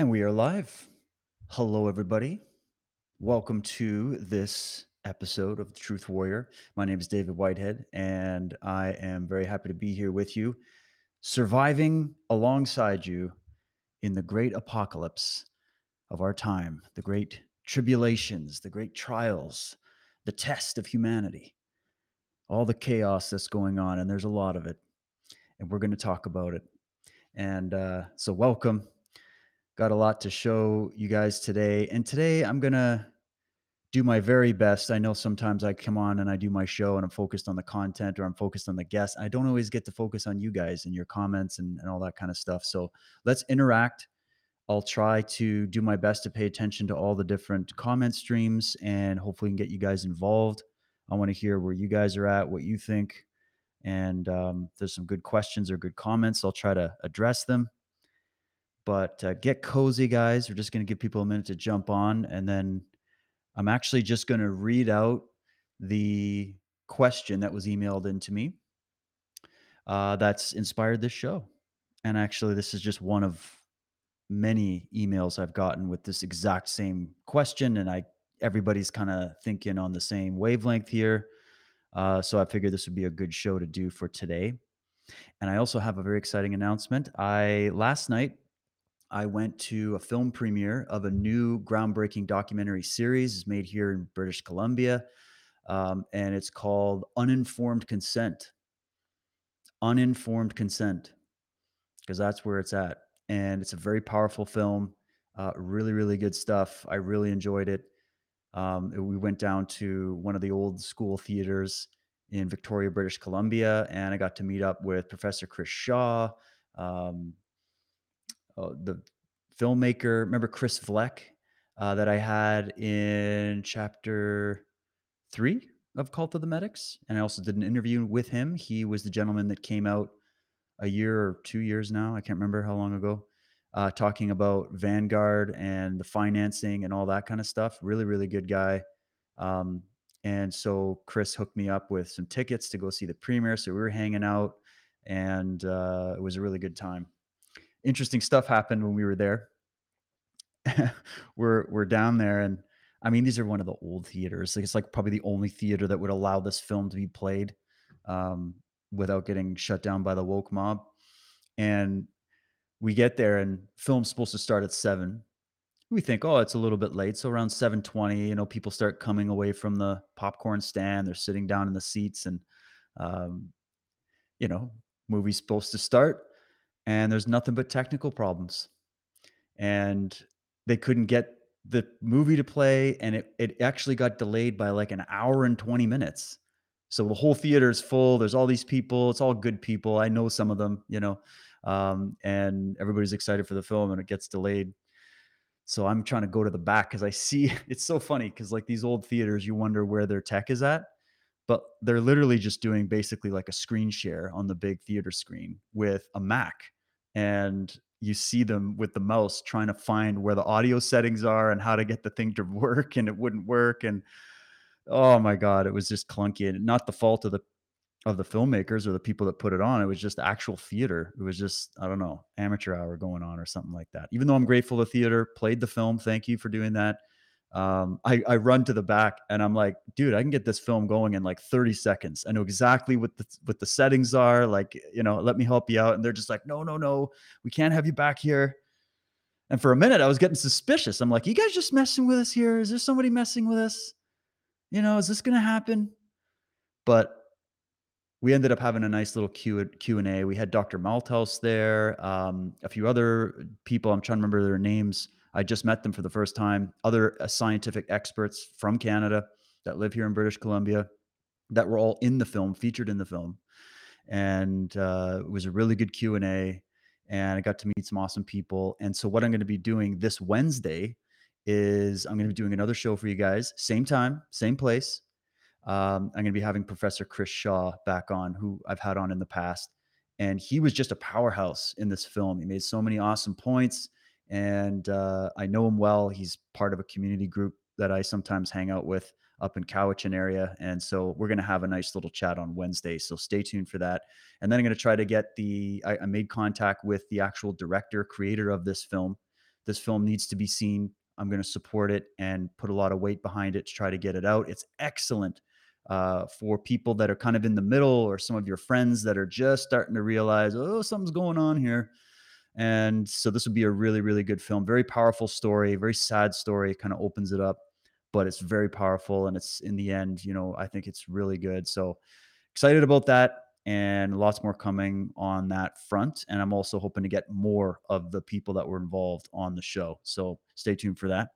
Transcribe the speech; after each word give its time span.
And 0.00 0.08
we 0.08 0.22
are 0.22 0.32
live. 0.32 0.88
Hello, 1.48 1.86
everybody. 1.86 2.40
Welcome 3.18 3.60
to 3.60 4.16
this 4.16 4.86
episode 5.04 5.60
of 5.60 5.74
the 5.74 5.78
Truth 5.78 6.08
Warrior. 6.08 6.48
My 6.74 6.86
name 6.86 6.98
is 6.98 7.06
David 7.06 7.36
Whitehead, 7.36 7.84
and 7.92 8.56
I 8.62 8.96
am 9.02 9.28
very 9.28 9.44
happy 9.44 9.68
to 9.68 9.74
be 9.74 9.92
here 9.94 10.10
with 10.10 10.38
you, 10.38 10.56
surviving 11.20 12.14
alongside 12.30 13.04
you 13.04 13.30
in 14.02 14.14
the 14.14 14.22
great 14.22 14.54
apocalypse 14.54 15.44
of 16.10 16.22
our 16.22 16.32
time, 16.32 16.80
the 16.94 17.02
great 17.02 17.42
tribulations, 17.66 18.58
the 18.58 18.70
great 18.70 18.94
trials, 18.94 19.76
the 20.24 20.32
test 20.32 20.78
of 20.78 20.86
humanity, 20.86 21.54
all 22.48 22.64
the 22.64 22.72
chaos 22.72 23.28
that's 23.28 23.48
going 23.48 23.78
on. 23.78 23.98
And 23.98 24.08
there's 24.08 24.24
a 24.24 24.30
lot 24.30 24.56
of 24.56 24.64
it. 24.64 24.78
And 25.58 25.68
we're 25.68 25.78
going 25.78 25.90
to 25.90 25.96
talk 25.98 26.24
about 26.24 26.54
it. 26.54 26.62
And 27.34 27.74
uh, 27.74 28.04
so, 28.16 28.32
welcome. 28.32 28.84
Got 29.80 29.92
a 29.92 29.94
lot 29.94 30.20
to 30.20 30.30
show 30.30 30.92
you 30.94 31.08
guys 31.08 31.40
today. 31.40 31.88
And 31.88 32.04
today 32.04 32.44
I'm 32.44 32.60
going 32.60 32.74
to 32.74 33.06
do 33.92 34.04
my 34.04 34.20
very 34.20 34.52
best. 34.52 34.90
I 34.90 34.98
know 34.98 35.14
sometimes 35.14 35.64
I 35.64 35.72
come 35.72 35.96
on 35.96 36.20
and 36.20 36.28
I 36.28 36.36
do 36.36 36.50
my 36.50 36.66
show 36.66 36.96
and 36.96 37.04
I'm 37.04 37.08
focused 37.08 37.48
on 37.48 37.56
the 37.56 37.62
content 37.62 38.18
or 38.18 38.24
I'm 38.24 38.34
focused 38.34 38.68
on 38.68 38.76
the 38.76 38.84
guests. 38.84 39.16
I 39.18 39.28
don't 39.28 39.46
always 39.46 39.70
get 39.70 39.86
to 39.86 39.90
focus 39.90 40.26
on 40.26 40.38
you 40.38 40.50
guys 40.52 40.84
and 40.84 40.94
your 40.94 41.06
comments 41.06 41.60
and, 41.60 41.80
and 41.80 41.88
all 41.88 41.98
that 42.00 42.14
kind 42.14 42.28
of 42.28 42.36
stuff. 42.36 42.62
So 42.62 42.92
let's 43.24 43.42
interact. 43.48 44.06
I'll 44.68 44.82
try 44.82 45.22
to 45.22 45.66
do 45.66 45.80
my 45.80 45.96
best 45.96 46.24
to 46.24 46.30
pay 46.30 46.44
attention 46.44 46.86
to 46.88 46.94
all 46.94 47.14
the 47.14 47.24
different 47.24 47.74
comment 47.76 48.14
streams 48.14 48.76
and 48.82 49.18
hopefully 49.18 49.50
can 49.50 49.56
get 49.56 49.70
you 49.70 49.78
guys 49.78 50.04
involved. 50.04 50.62
I 51.10 51.14
want 51.14 51.30
to 51.30 51.32
hear 51.32 51.58
where 51.58 51.72
you 51.72 51.88
guys 51.88 52.18
are 52.18 52.26
at, 52.26 52.50
what 52.50 52.64
you 52.64 52.76
think. 52.76 53.24
And 53.82 54.28
um, 54.28 54.68
if 54.70 54.78
there's 54.78 54.94
some 54.94 55.06
good 55.06 55.22
questions 55.22 55.70
or 55.70 55.78
good 55.78 55.96
comments, 55.96 56.44
I'll 56.44 56.52
try 56.52 56.74
to 56.74 56.92
address 57.02 57.44
them. 57.46 57.70
But 58.86 59.22
uh, 59.22 59.34
get 59.34 59.62
cozy, 59.62 60.08
guys. 60.08 60.48
We're 60.48 60.54
just 60.54 60.72
going 60.72 60.84
to 60.84 60.88
give 60.88 60.98
people 60.98 61.22
a 61.22 61.26
minute 61.26 61.46
to 61.46 61.54
jump 61.54 61.90
on. 61.90 62.24
And 62.26 62.48
then 62.48 62.82
I'm 63.56 63.68
actually 63.68 64.02
just 64.02 64.26
going 64.26 64.40
to 64.40 64.50
read 64.50 64.88
out 64.88 65.24
the 65.78 66.54
question 66.86 67.40
that 67.40 67.52
was 67.52 67.66
emailed 67.66 68.06
into 68.06 68.32
me 68.32 68.54
uh, 69.86 70.16
that's 70.16 70.52
inspired 70.52 71.00
this 71.00 71.12
show. 71.12 71.44
And 72.04 72.16
actually, 72.16 72.54
this 72.54 72.74
is 72.74 72.80
just 72.80 73.02
one 73.02 73.24
of 73.24 73.44
many 74.28 74.86
emails 74.94 75.38
I've 75.38 75.52
gotten 75.52 75.88
with 75.88 76.04
this 76.04 76.22
exact 76.22 76.68
same 76.68 77.10
question. 77.26 77.78
And 77.78 77.90
I 77.90 78.04
everybody's 78.40 78.90
kind 78.90 79.10
of 79.10 79.32
thinking 79.42 79.78
on 79.78 79.92
the 79.92 80.00
same 80.00 80.36
wavelength 80.36 80.88
here. 80.88 81.26
Uh, 81.94 82.22
so 82.22 82.40
I 82.40 82.44
figured 82.44 82.72
this 82.72 82.86
would 82.86 82.94
be 82.94 83.04
a 83.04 83.10
good 83.10 83.34
show 83.34 83.58
to 83.58 83.66
do 83.66 83.90
for 83.90 84.08
today. 84.08 84.54
And 85.40 85.50
I 85.50 85.56
also 85.56 85.78
have 85.78 85.98
a 85.98 86.02
very 86.02 86.16
exciting 86.16 86.54
announcement. 86.54 87.10
I 87.18 87.70
last 87.74 88.08
night 88.08 88.32
I 89.10 89.26
went 89.26 89.58
to 89.58 89.96
a 89.96 89.98
film 89.98 90.30
premiere 90.30 90.86
of 90.88 91.04
a 91.04 91.10
new 91.10 91.60
groundbreaking 91.60 92.26
documentary 92.26 92.82
series 92.82 93.36
it's 93.36 93.46
made 93.46 93.66
here 93.66 93.90
in 93.92 94.06
British 94.14 94.42
Columbia. 94.42 95.04
Um, 95.68 96.04
and 96.12 96.34
it's 96.34 96.50
called 96.50 97.04
Uninformed 97.16 97.86
Consent. 97.86 98.52
Uninformed 99.82 100.54
Consent, 100.54 101.12
because 102.00 102.18
that's 102.18 102.44
where 102.44 102.58
it's 102.58 102.72
at. 102.72 102.98
And 103.28 103.62
it's 103.62 103.72
a 103.72 103.76
very 103.76 104.00
powerful 104.00 104.44
film. 104.44 104.94
Uh, 105.36 105.52
really, 105.56 105.92
really 105.92 106.16
good 106.16 106.34
stuff. 106.34 106.84
I 106.88 106.96
really 106.96 107.30
enjoyed 107.30 107.68
it. 107.68 107.82
Um, 108.52 108.92
we 108.96 109.16
went 109.16 109.38
down 109.38 109.66
to 109.66 110.16
one 110.16 110.34
of 110.34 110.40
the 110.40 110.50
old 110.50 110.80
school 110.80 111.16
theaters 111.16 111.88
in 112.30 112.48
Victoria, 112.48 112.90
British 112.90 113.18
Columbia, 113.18 113.86
and 113.90 114.12
I 114.12 114.16
got 114.16 114.36
to 114.36 114.44
meet 114.44 114.62
up 114.62 114.84
with 114.84 115.08
Professor 115.08 115.46
Chris 115.46 115.68
Shaw, 115.68 116.30
um, 116.76 117.32
uh, 118.60 118.74
the 118.82 119.00
filmmaker. 119.58 120.24
Remember 120.24 120.48
Chris 120.48 120.78
Vleck 120.78 121.20
uh, 121.78 121.94
that 121.94 122.08
I 122.08 122.16
had 122.16 122.72
in 122.78 123.62
chapter 123.64 124.66
three 125.32 125.68
of 125.96 126.12
Cult 126.12 126.34
of 126.34 126.40
the 126.40 126.46
Medics, 126.46 126.98
and 127.08 127.18
I 127.18 127.20
also 127.20 127.42
did 127.42 127.56
an 127.56 127.62
interview 127.62 128.04
with 128.04 128.28
him. 128.28 128.54
He 128.54 128.84
was 128.84 129.02
the 129.02 129.10
gentleman 129.10 129.48
that 129.48 129.62
came 129.62 129.86
out 129.86 130.10
a 130.80 130.86
year 130.86 131.18
or 131.18 131.40
two 131.44 131.60
years 131.60 131.90
now. 131.90 132.14
I 132.14 132.20
can't 132.20 132.38
remember 132.38 132.62
how 132.62 132.74
long 132.74 132.94
ago. 132.94 133.24
Uh, 133.72 133.90
talking 133.90 134.32
about 134.32 134.68
Vanguard 134.72 135.54
and 135.56 136.00
the 136.00 136.04
financing 136.04 136.84
and 136.84 136.92
all 136.92 137.06
that 137.06 137.24
kind 137.26 137.38
of 137.38 137.46
stuff. 137.46 137.78
Really, 137.82 138.04
really 138.04 138.26
good 138.26 138.48
guy. 138.48 138.82
Um, 139.38 139.82
and 140.24 140.52
so 140.52 141.00
Chris 141.06 141.34
hooked 141.34 141.56
me 141.56 141.68
up 141.68 141.90
with 141.90 142.10
some 142.10 142.26
tickets 142.26 142.68
to 142.70 142.78
go 142.78 142.90
see 142.90 143.06
the 143.06 143.14
premiere. 143.14 143.56
So 143.56 143.72
we 143.72 143.78
were 143.78 143.88
hanging 143.88 144.24
out, 144.24 144.54
and 145.06 145.64
uh, 145.64 146.14
it 146.16 146.22
was 146.22 146.36
a 146.36 146.40
really 146.40 146.58
good 146.58 146.76
time 146.76 147.06
interesting 147.84 148.20
stuff 148.20 148.46
happened 148.46 148.82
when 148.82 148.94
we 148.94 149.04
were 149.04 149.16
there. 149.16 149.48
we're 151.36 151.66
we're 151.70 151.86
down 151.86 152.18
there, 152.18 152.40
and 152.40 152.62
I 153.02 153.10
mean, 153.10 153.24
these 153.24 153.38
are 153.38 153.46
one 153.46 153.60
of 153.60 153.66
the 153.66 153.74
old 153.82 154.06
theaters. 154.06 154.56
Like, 154.56 154.64
it's 154.64 154.74
like 154.74 154.92
probably 154.92 155.12
the 155.12 155.22
only 155.22 155.48
theater 155.48 155.86
that 155.86 155.98
would 155.98 156.10
allow 156.10 156.40
this 156.40 156.60
film 156.60 156.90
to 156.90 156.96
be 156.96 157.06
played 157.06 157.54
um, 158.06 158.54
without 158.92 159.26
getting 159.26 159.56
shut 159.56 159.82
down 159.82 160.02
by 160.02 160.14
the 160.14 160.24
woke 160.24 160.52
mob. 160.52 160.82
And 161.56 162.06
we 162.80 162.94
get 162.94 163.16
there, 163.16 163.38
and 163.38 163.60
film's 163.76 164.08
supposed 164.08 164.32
to 164.32 164.38
start 164.38 164.64
at 164.64 164.72
seven. 164.72 165.22
We 165.90 166.00
think, 166.00 166.24
oh, 166.24 166.38
it's 166.38 166.54
a 166.54 166.58
little 166.58 166.78
bit 166.78 166.94
late, 166.94 167.16
so 167.16 167.30
around 167.30 167.50
seven 167.50 167.82
twenty, 167.82 168.28
you 168.28 168.34
know, 168.34 168.46
people 168.46 168.70
start 168.70 169.00
coming 169.00 169.28
away 169.28 169.52
from 169.52 169.76
the 169.76 170.02
popcorn 170.16 170.60
stand. 170.60 171.06
They're 171.06 171.14
sitting 171.14 171.46
down 171.46 171.66
in 171.68 171.74
the 171.74 171.80
seats, 171.80 172.26
and 172.26 172.40
um, 172.98 173.48
you 174.38 174.48
know, 174.48 174.72
movie's 175.08 175.38
supposed 175.38 175.72
to 175.72 175.78
start 175.78 176.26
and 176.90 177.12
there's 177.12 177.28
nothing 177.28 177.54
but 177.54 177.70
technical 177.70 178.10
problems. 178.10 178.68
And 179.58 180.18
they 180.66 180.76
couldn't 180.76 181.06
get 181.06 181.28
the 181.68 181.86
movie 182.02 182.34
to 182.34 182.42
play, 182.42 182.96
and 183.00 183.14
it 183.14 183.32
it 183.38 183.56
actually 183.60 183.94
got 183.94 184.18
delayed 184.18 184.56
by 184.56 184.70
like 184.70 184.90
an 184.90 185.04
hour 185.08 185.44
and 185.44 185.56
20 185.56 185.86
minutes. 185.86 186.38
So 186.88 187.06
the 187.06 187.14
whole 187.14 187.34
theater 187.34 187.70
is 187.70 187.80
full. 187.80 188.18
There's 188.18 188.34
all 188.34 188.46
these 188.46 188.64
people. 188.64 189.08
It's 189.10 189.20
all 189.20 189.34
good 189.34 189.62
people. 189.62 189.98
I 189.98 190.08
know 190.08 190.28
some 190.28 190.50
of 190.50 190.58
them, 190.58 190.82
you 190.88 190.98
know, 190.98 191.20
um, 191.62 192.16
and 192.24 192.76
everybody's 192.80 193.12
excited 193.12 193.46
for 193.46 193.54
the 193.54 193.62
film, 193.62 193.92
and 193.92 194.00
it 194.00 194.08
gets 194.08 194.26
delayed. 194.26 194.72
So 195.66 195.86
I'm 195.86 196.02
trying 196.02 196.22
to 196.22 196.28
go 196.28 196.42
to 196.42 196.50
the 196.50 196.58
back 196.58 196.90
because 196.90 197.04
I 197.04 197.10
see 197.10 197.52
it's 197.68 197.86
so 197.86 198.00
funny 198.00 198.30
because 198.30 198.50
like 198.50 198.66
these 198.66 198.82
old 198.84 199.06
theaters, 199.06 199.46
you 199.46 199.54
wonder 199.54 199.84
where 199.84 200.06
their 200.06 200.22
tech 200.22 200.50
is 200.50 200.64
at 200.64 200.82
but 201.50 201.62
they're 201.82 202.00
literally 202.00 202.38
just 202.38 202.62
doing 202.62 202.86
basically 202.86 203.28
like 203.28 203.48
a 203.48 203.52
screen 203.52 203.90
share 203.90 204.30
on 204.32 204.46
the 204.46 204.54
big 204.54 204.80
theater 204.82 205.10
screen 205.10 205.58
with 205.74 206.06
a 206.14 206.20
Mac. 206.20 206.54
And 207.14 207.72
you 208.00 208.14
see 208.14 208.44
them 208.44 208.76
with 208.76 208.94
the 208.94 209.00
mouse 209.00 209.42
trying 209.42 209.66
to 209.66 209.74
find 209.74 210.22
where 210.22 210.34
the 210.34 210.44
audio 210.44 210.78
settings 210.78 211.24
are 211.24 211.50
and 211.50 211.60
how 211.60 211.76
to 211.76 211.84
get 211.84 212.02
the 212.02 212.10
thing 212.10 212.32
to 212.34 212.44
work, 212.44 212.96
and 212.96 213.08
it 213.08 213.16
wouldn't 213.16 213.46
work. 213.46 213.84
And 213.84 214.02
oh 214.88 215.18
my 215.18 215.36
god, 215.36 215.66
it 215.66 215.74
was 215.74 215.88
just 215.88 216.08
clunky 216.08 216.48
and 216.48 216.64
not 216.64 216.86
the 216.86 216.92
fault 216.92 217.24
of 217.24 217.32
the 217.32 217.40
of 218.06 218.16
the 218.16 218.24
filmmakers 218.24 218.86
or 218.86 218.92
the 218.92 218.98
people 218.98 219.26
that 219.26 219.38
put 219.38 219.52
it 219.52 219.60
on. 219.60 219.82
It 219.82 219.86
was 219.86 220.00
just 220.00 220.18
actual 220.18 220.56
theater. 220.56 221.12
It 221.18 221.22
was 221.22 221.36
just, 221.36 221.74
I 221.78 221.86
don't 221.86 221.98
know, 221.98 222.24
amateur 222.38 222.74
hour 222.74 222.96
going 222.96 223.22
on 223.22 223.38
or 223.38 223.44
something 223.44 223.74
like 223.74 223.88
that. 223.92 224.08
Even 224.10 224.26
though 224.26 224.34
I'm 224.34 224.46
grateful 224.46 224.78
the 224.78 224.86
theater 224.86 225.28
played 225.36 225.60
the 225.60 225.66
film, 225.66 225.98
thank 225.98 226.26
you 226.26 226.38
for 226.38 226.48
doing 226.48 226.72
that 226.72 226.96
um, 227.52 227.98
I, 228.04 228.22
I 228.28 228.36
run 228.36 228.64
to 228.64 228.72
the 228.72 228.82
back 228.82 229.18
and 229.28 229.42
I'm 229.42 229.54
like, 229.54 229.74
dude, 229.96 230.14
I 230.14 230.22
can 230.22 230.30
get 230.30 230.44
this 230.44 230.58
film 230.58 230.86
going 230.86 231.14
in 231.14 231.24
like 231.24 231.40
30 231.40 231.72
seconds. 231.72 232.24
I 232.28 232.32
know 232.32 232.42
exactly 232.42 232.96
what 232.96 233.16
the 233.16 233.26
what 233.44 233.58
the 233.58 233.66
settings 233.66 234.14
are. 234.14 234.46
Like, 234.46 234.80
you 234.94 235.02
know, 235.02 235.16
let 235.16 235.36
me 235.36 235.44
help 235.44 235.68
you 235.68 235.80
out. 235.80 235.94
And 235.94 236.04
they're 236.04 236.12
just 236.12 236.30
like, 236.30 236.46
no, 236.46 236.62
no, 236.62 236.76
no, 236.76 237.10
we 237.42 237.50
can't 237.50 237.74
have 237.74 237.86
you 237.86 237.92
back 237.92 238.20
here. 238.20 238.56
And 239.50 239.60
for 239.60 239.72
a 239.72 239.76
minute, 239.76 240.00
I 240.00 240.06
was 240.06 240.18
getting 240.18 240.36
suspicious. 240.36 241.00
I'm 241.00 241.10
like, 241.10 241.26
you 241.26 241.34
guys 241.34 241.52
just 241.52 241.72
messing 241.72 242.06
with 242.06 242.18
us 242.18 242.30
here? 242.30 242.60
Is 242.60 242.70
there 242.70 242.78
somebody 242.78 243.10
messing 243.10 243.48
with 243.48 243.58
us? 243.58 243.94
You 244.70 244.82
know, 244.82 244.98
is 244.98 245.08
this 245.08 245.20
gonna 245.20 245.40
happen? 245.40 245.90
But 246.86 247.16
we 248.20 248.32
ended 248.32 248.52
up 248.52 248.60
having 248.60 248.84
a 248.84 248.88
nice 248.88 249.16
little 249.16 249.28
Q 249.28 249.64
Q 249.80 249.98
and 249.98 250.06
A. 250.06 250.24
We 250.24 250.36
had 250.36 250.52
Dr. 250.52 250.78
Malthouse 250.78 251.40
there, 251.40 251.96
um, 252.04 252.52
a 252.62 252.68
few 252.68 252.86
other 252.86 253.48
people. 253.64 253.92
I'm 253.92 254.00
trying 254.00 254.18
to 254.18 254.22
remember 254.22 254.44
their 254.44 254.58
names 254.58 255.08
I 255.32 255.42
just 255.42 255.64
met 255.64 255.82
them 255.82 255.92
for 255.92 256.02
the 256.02 256.10
first 256.10 256.34
time. 256.34 256.72
Other 256.84 257.16
uh, 257.20 257.26
scientific 257.26 257.86
experts 257.88 258.48
from 258.58 258.78
Canada 258.78 259.24
that 259.64 259.78
live 259.78 259.92
here 259.92 260.06
in 260.06 260.12
British 260.12 260.38
Columbia 260.38 260.88
that 261.50 261.68
were 261.68 261.78
all 261.78 261.98
in 262.00 262.18
the 262.18 262.24
film, 262.24 262.54
featured 262.54 262.88
in 262.88 262.98
the 262.98 263.04
film, 263.04 263.38
and 264.08 264.76
uh, 264.76 265.18
it 265.20 265.30
was 265.30 265.46
a 265.46 265.50
really 265.50 265.74
good 265.74 265.92
Q 265.92 266.14
and 266.16 266.24
A. 266.24 266.62
And 267.08 267.38
I 267.38 267.40
got 267.40 267.58
to 267.60 267.66
meet 267.66 267.84
some 267.84 267.98
awesome 267.98 268.22
people. 268.22 268.76
And 268.80 268.94
so, 268.94 269.08
what 269.08 269.24
I'm 269.24 269.32
going 269.32 269.40
to 269.40 269.46
be 269.46 269.58
doing 269.58 269.98
this 269.98 270.20
Wednesday 270.20 270.96
is 271.46 272.06
I'm 272.06 272.16
going 272.16 272.28
to 272.28 272.34
be 272.34 272.40
doing 272.40 272.52
another 272.52 272.74
show 272.74 272.94
for 272.96 273.08
you 273.08 273.16
guys, 273.16 273.52
same 273.56 273.84
time, 273.84 274.22
same 274.30 274.56
place. 274.56 275.02
Um, 275.66 276.10
I'm 276.14 276.22
going 276.22 276.26
to 276.26 276.32
be 276.32 276.40
having 276.40 276.64
Professor 276.64 277.04
Chris 277.04 277.28
Shaw 277.28 277.72
back 277.84 278.10
on, 278.10 278.34
who 278.34 278.60
I've 278.66 278.78
had 278.78 278.96
on 278.96 279.10
in 279.10 279.18
the 279.18 279.26
past. 279.26 279.70
And 280.18 280.38
he 280.38 280.60
was 280.60 280.72
just 280.72 280.92
a 280.92 280.96
powerhouse 280.96 281.74
in 281.78 281.88
this 281.88 282.04
film. 282.04 282.38
He 282.38 282.46
made 282.46 282.62
so 282.62 282.80
many 282.80 282.98
awesome 282.98 283.34
points 283.34 283.88
and 284.30 284.88
uh, 284.88 285.30
I 285.36 285.46
know 285.46 285.66
him 285.66 285.76
well. 285.76 286.08
He's 286.08 286.38
part 286.54 286.72
of 286.72 286.80
a 286.80 286.84
community 286.84 287.26
group 287.26 287.54
that 287.78 287.92
I 287.92 288.02
sometimes 288.02 288.50
hang 288.50 288.70
out 288.70 288.86
with 288.86 289.12
up 289.40 289.56
in 289.56 289.64
Cowichan 289.64 290.14
area, 290.14 290.54
and 290.60 290.82
so 290.82 291.14
we're 291.16 291.28
going 291.28 291.38
to 291.38 291.44
have 291.44 291.62
a 291.62 291.68
nice 291.68 291.94
little 291.94 292.10
chat 292.10 292.38
on 292.38 292.54
Wednesday. 292.54 292.98
So 292.98 293.16
stay 293.16 293.42
tuned 293.42 293.68
for 293.68 293.78
that. 293.78 294.02
And 294.40 294.50
then 294.50 294.58
I'm 294.58 294.64
going 294.64 294.74
to 294.74 294.80
try 294.80 294.96
to 294.96 295.04
get 295.04 295.34
the. 295.36 295.82
I, 295.86 295.98
I 296.02 296.06
made 296.06 296.28
contact 296.28 296.84
with 296.84 297.08
the 297.10 297.20
actual 297.20 297.52
director, 297.52 298.04
creator 298.04 298.50
of 298.50 298.64
this 298.64 298.84
film, 298.84 299.16
This 299.66 299.78
film 299.78 300.04
needs 300.04 300.26
to 300.28 300.36
be 300.36 300.46
seen. 300.46 300.90
I'm 301.18 301.28
going 301.28 301.42
to 301.42 301.48
support 301.48 301.90
it 301.90 302.06
and 302.18 302.48
put 302.56 302.70
a 302.70 302.74
lot 302.74 302.92
of 302.92 303.00
weight 303.00 303.22
behind 303.22 303.54
it 303.56 303.66
to 303.66 303.72
try 303.72 303.90
to 303.90 303.98
get 303.98 304.16
it 304.16 304.24
out. 304.24 304.48
It's 304.48 304.64
excellent 304.78 305.40
uh, 305.88 306.26
for 306.38 306.58
people 306.58 306.94
that 306.94 307.10
are 307.10 307.16
kind 307.16 307.36
of 307.36 307.44
in 307.44 307.54
the 307.54 307.62
middle 307.62 307.88
or 307.88 308.18
some 308.18 308.36
of 308.36 308.46
your 308.46 308.56
friends 308.56 309.02
that 309.02 309.18
are 309.18 309.26
just 309.26 309.64
starting 309.64 309.94
to 309.94 310.02
realize, 310.02 310.54
oh, 310.54 310.82
something's 310.82 311.10
going 311.10 311.36
on 311.36 311.56
here. 311.56 311.90
And 312.56 313.08
so 313.08 313.30
this 313.30 313.46
would 313.46 313.54
be 313.54 313.62
a 313.62 313.70
really, 313.70 314.00
really 314.00 314.22
good 314.22 314.42
film. 314.42 314.66
Very 314.66 314.84
powerful 314.84 315.28
story, 315.28 315.76
very 315.76 315.94
sad 315.94 316.34
story. 316.34 316.72
It 316.72 316.78
kind 316.78 316.92
of 316.92 317.00
opens 317.00 317.32
it 317.32 317.40
up, 317.40 317.58
but 318.12 318.26
it's 318.26 318.40
very 318.40 318.68
powerful. 318.68 319.28
And 319.28 319.36
it's 319.36 319.60
in 319.60 319.76
the 319.76 319.90
end, 319.90 320.24
you 320.24 320.34
know, 320.34 320.54
I 320.58 320.66
think 320.66 320.86
it's 320.86 321.08
really 321.08 321.38
good. 321.38 321.68
So 321.68 321.98
excited 322.52 322.82
about 322.82 323.06
that 323.06 323.44
and 323.66 324.18
lots 324.18 324.42
more 324.42 324.54
coming 324.54 325.10
on 325.16 325.48
that 325.48 325.74
front. 325.88 326.24
And 326.28 326.40
I'm 326.40 326.52
also 326.52 326.78
hoping 326.78 327.02
to 327.02 327.08
get 327.08 327.30
more 327.30 327.80
of 327.88 328.10
the 328.10 328.20
people 328.20 328.54
that 328.54 328.66
were 328.66 328.78
involved 328.78 329.28
on 329.32 329.54
the 329.54 329.62
show. 329.62 330.00
So 330.02 330.38
stay 330.54 330.74
tuned 330.74 330.98
for 330.98 331.08
that. 331.08 331.28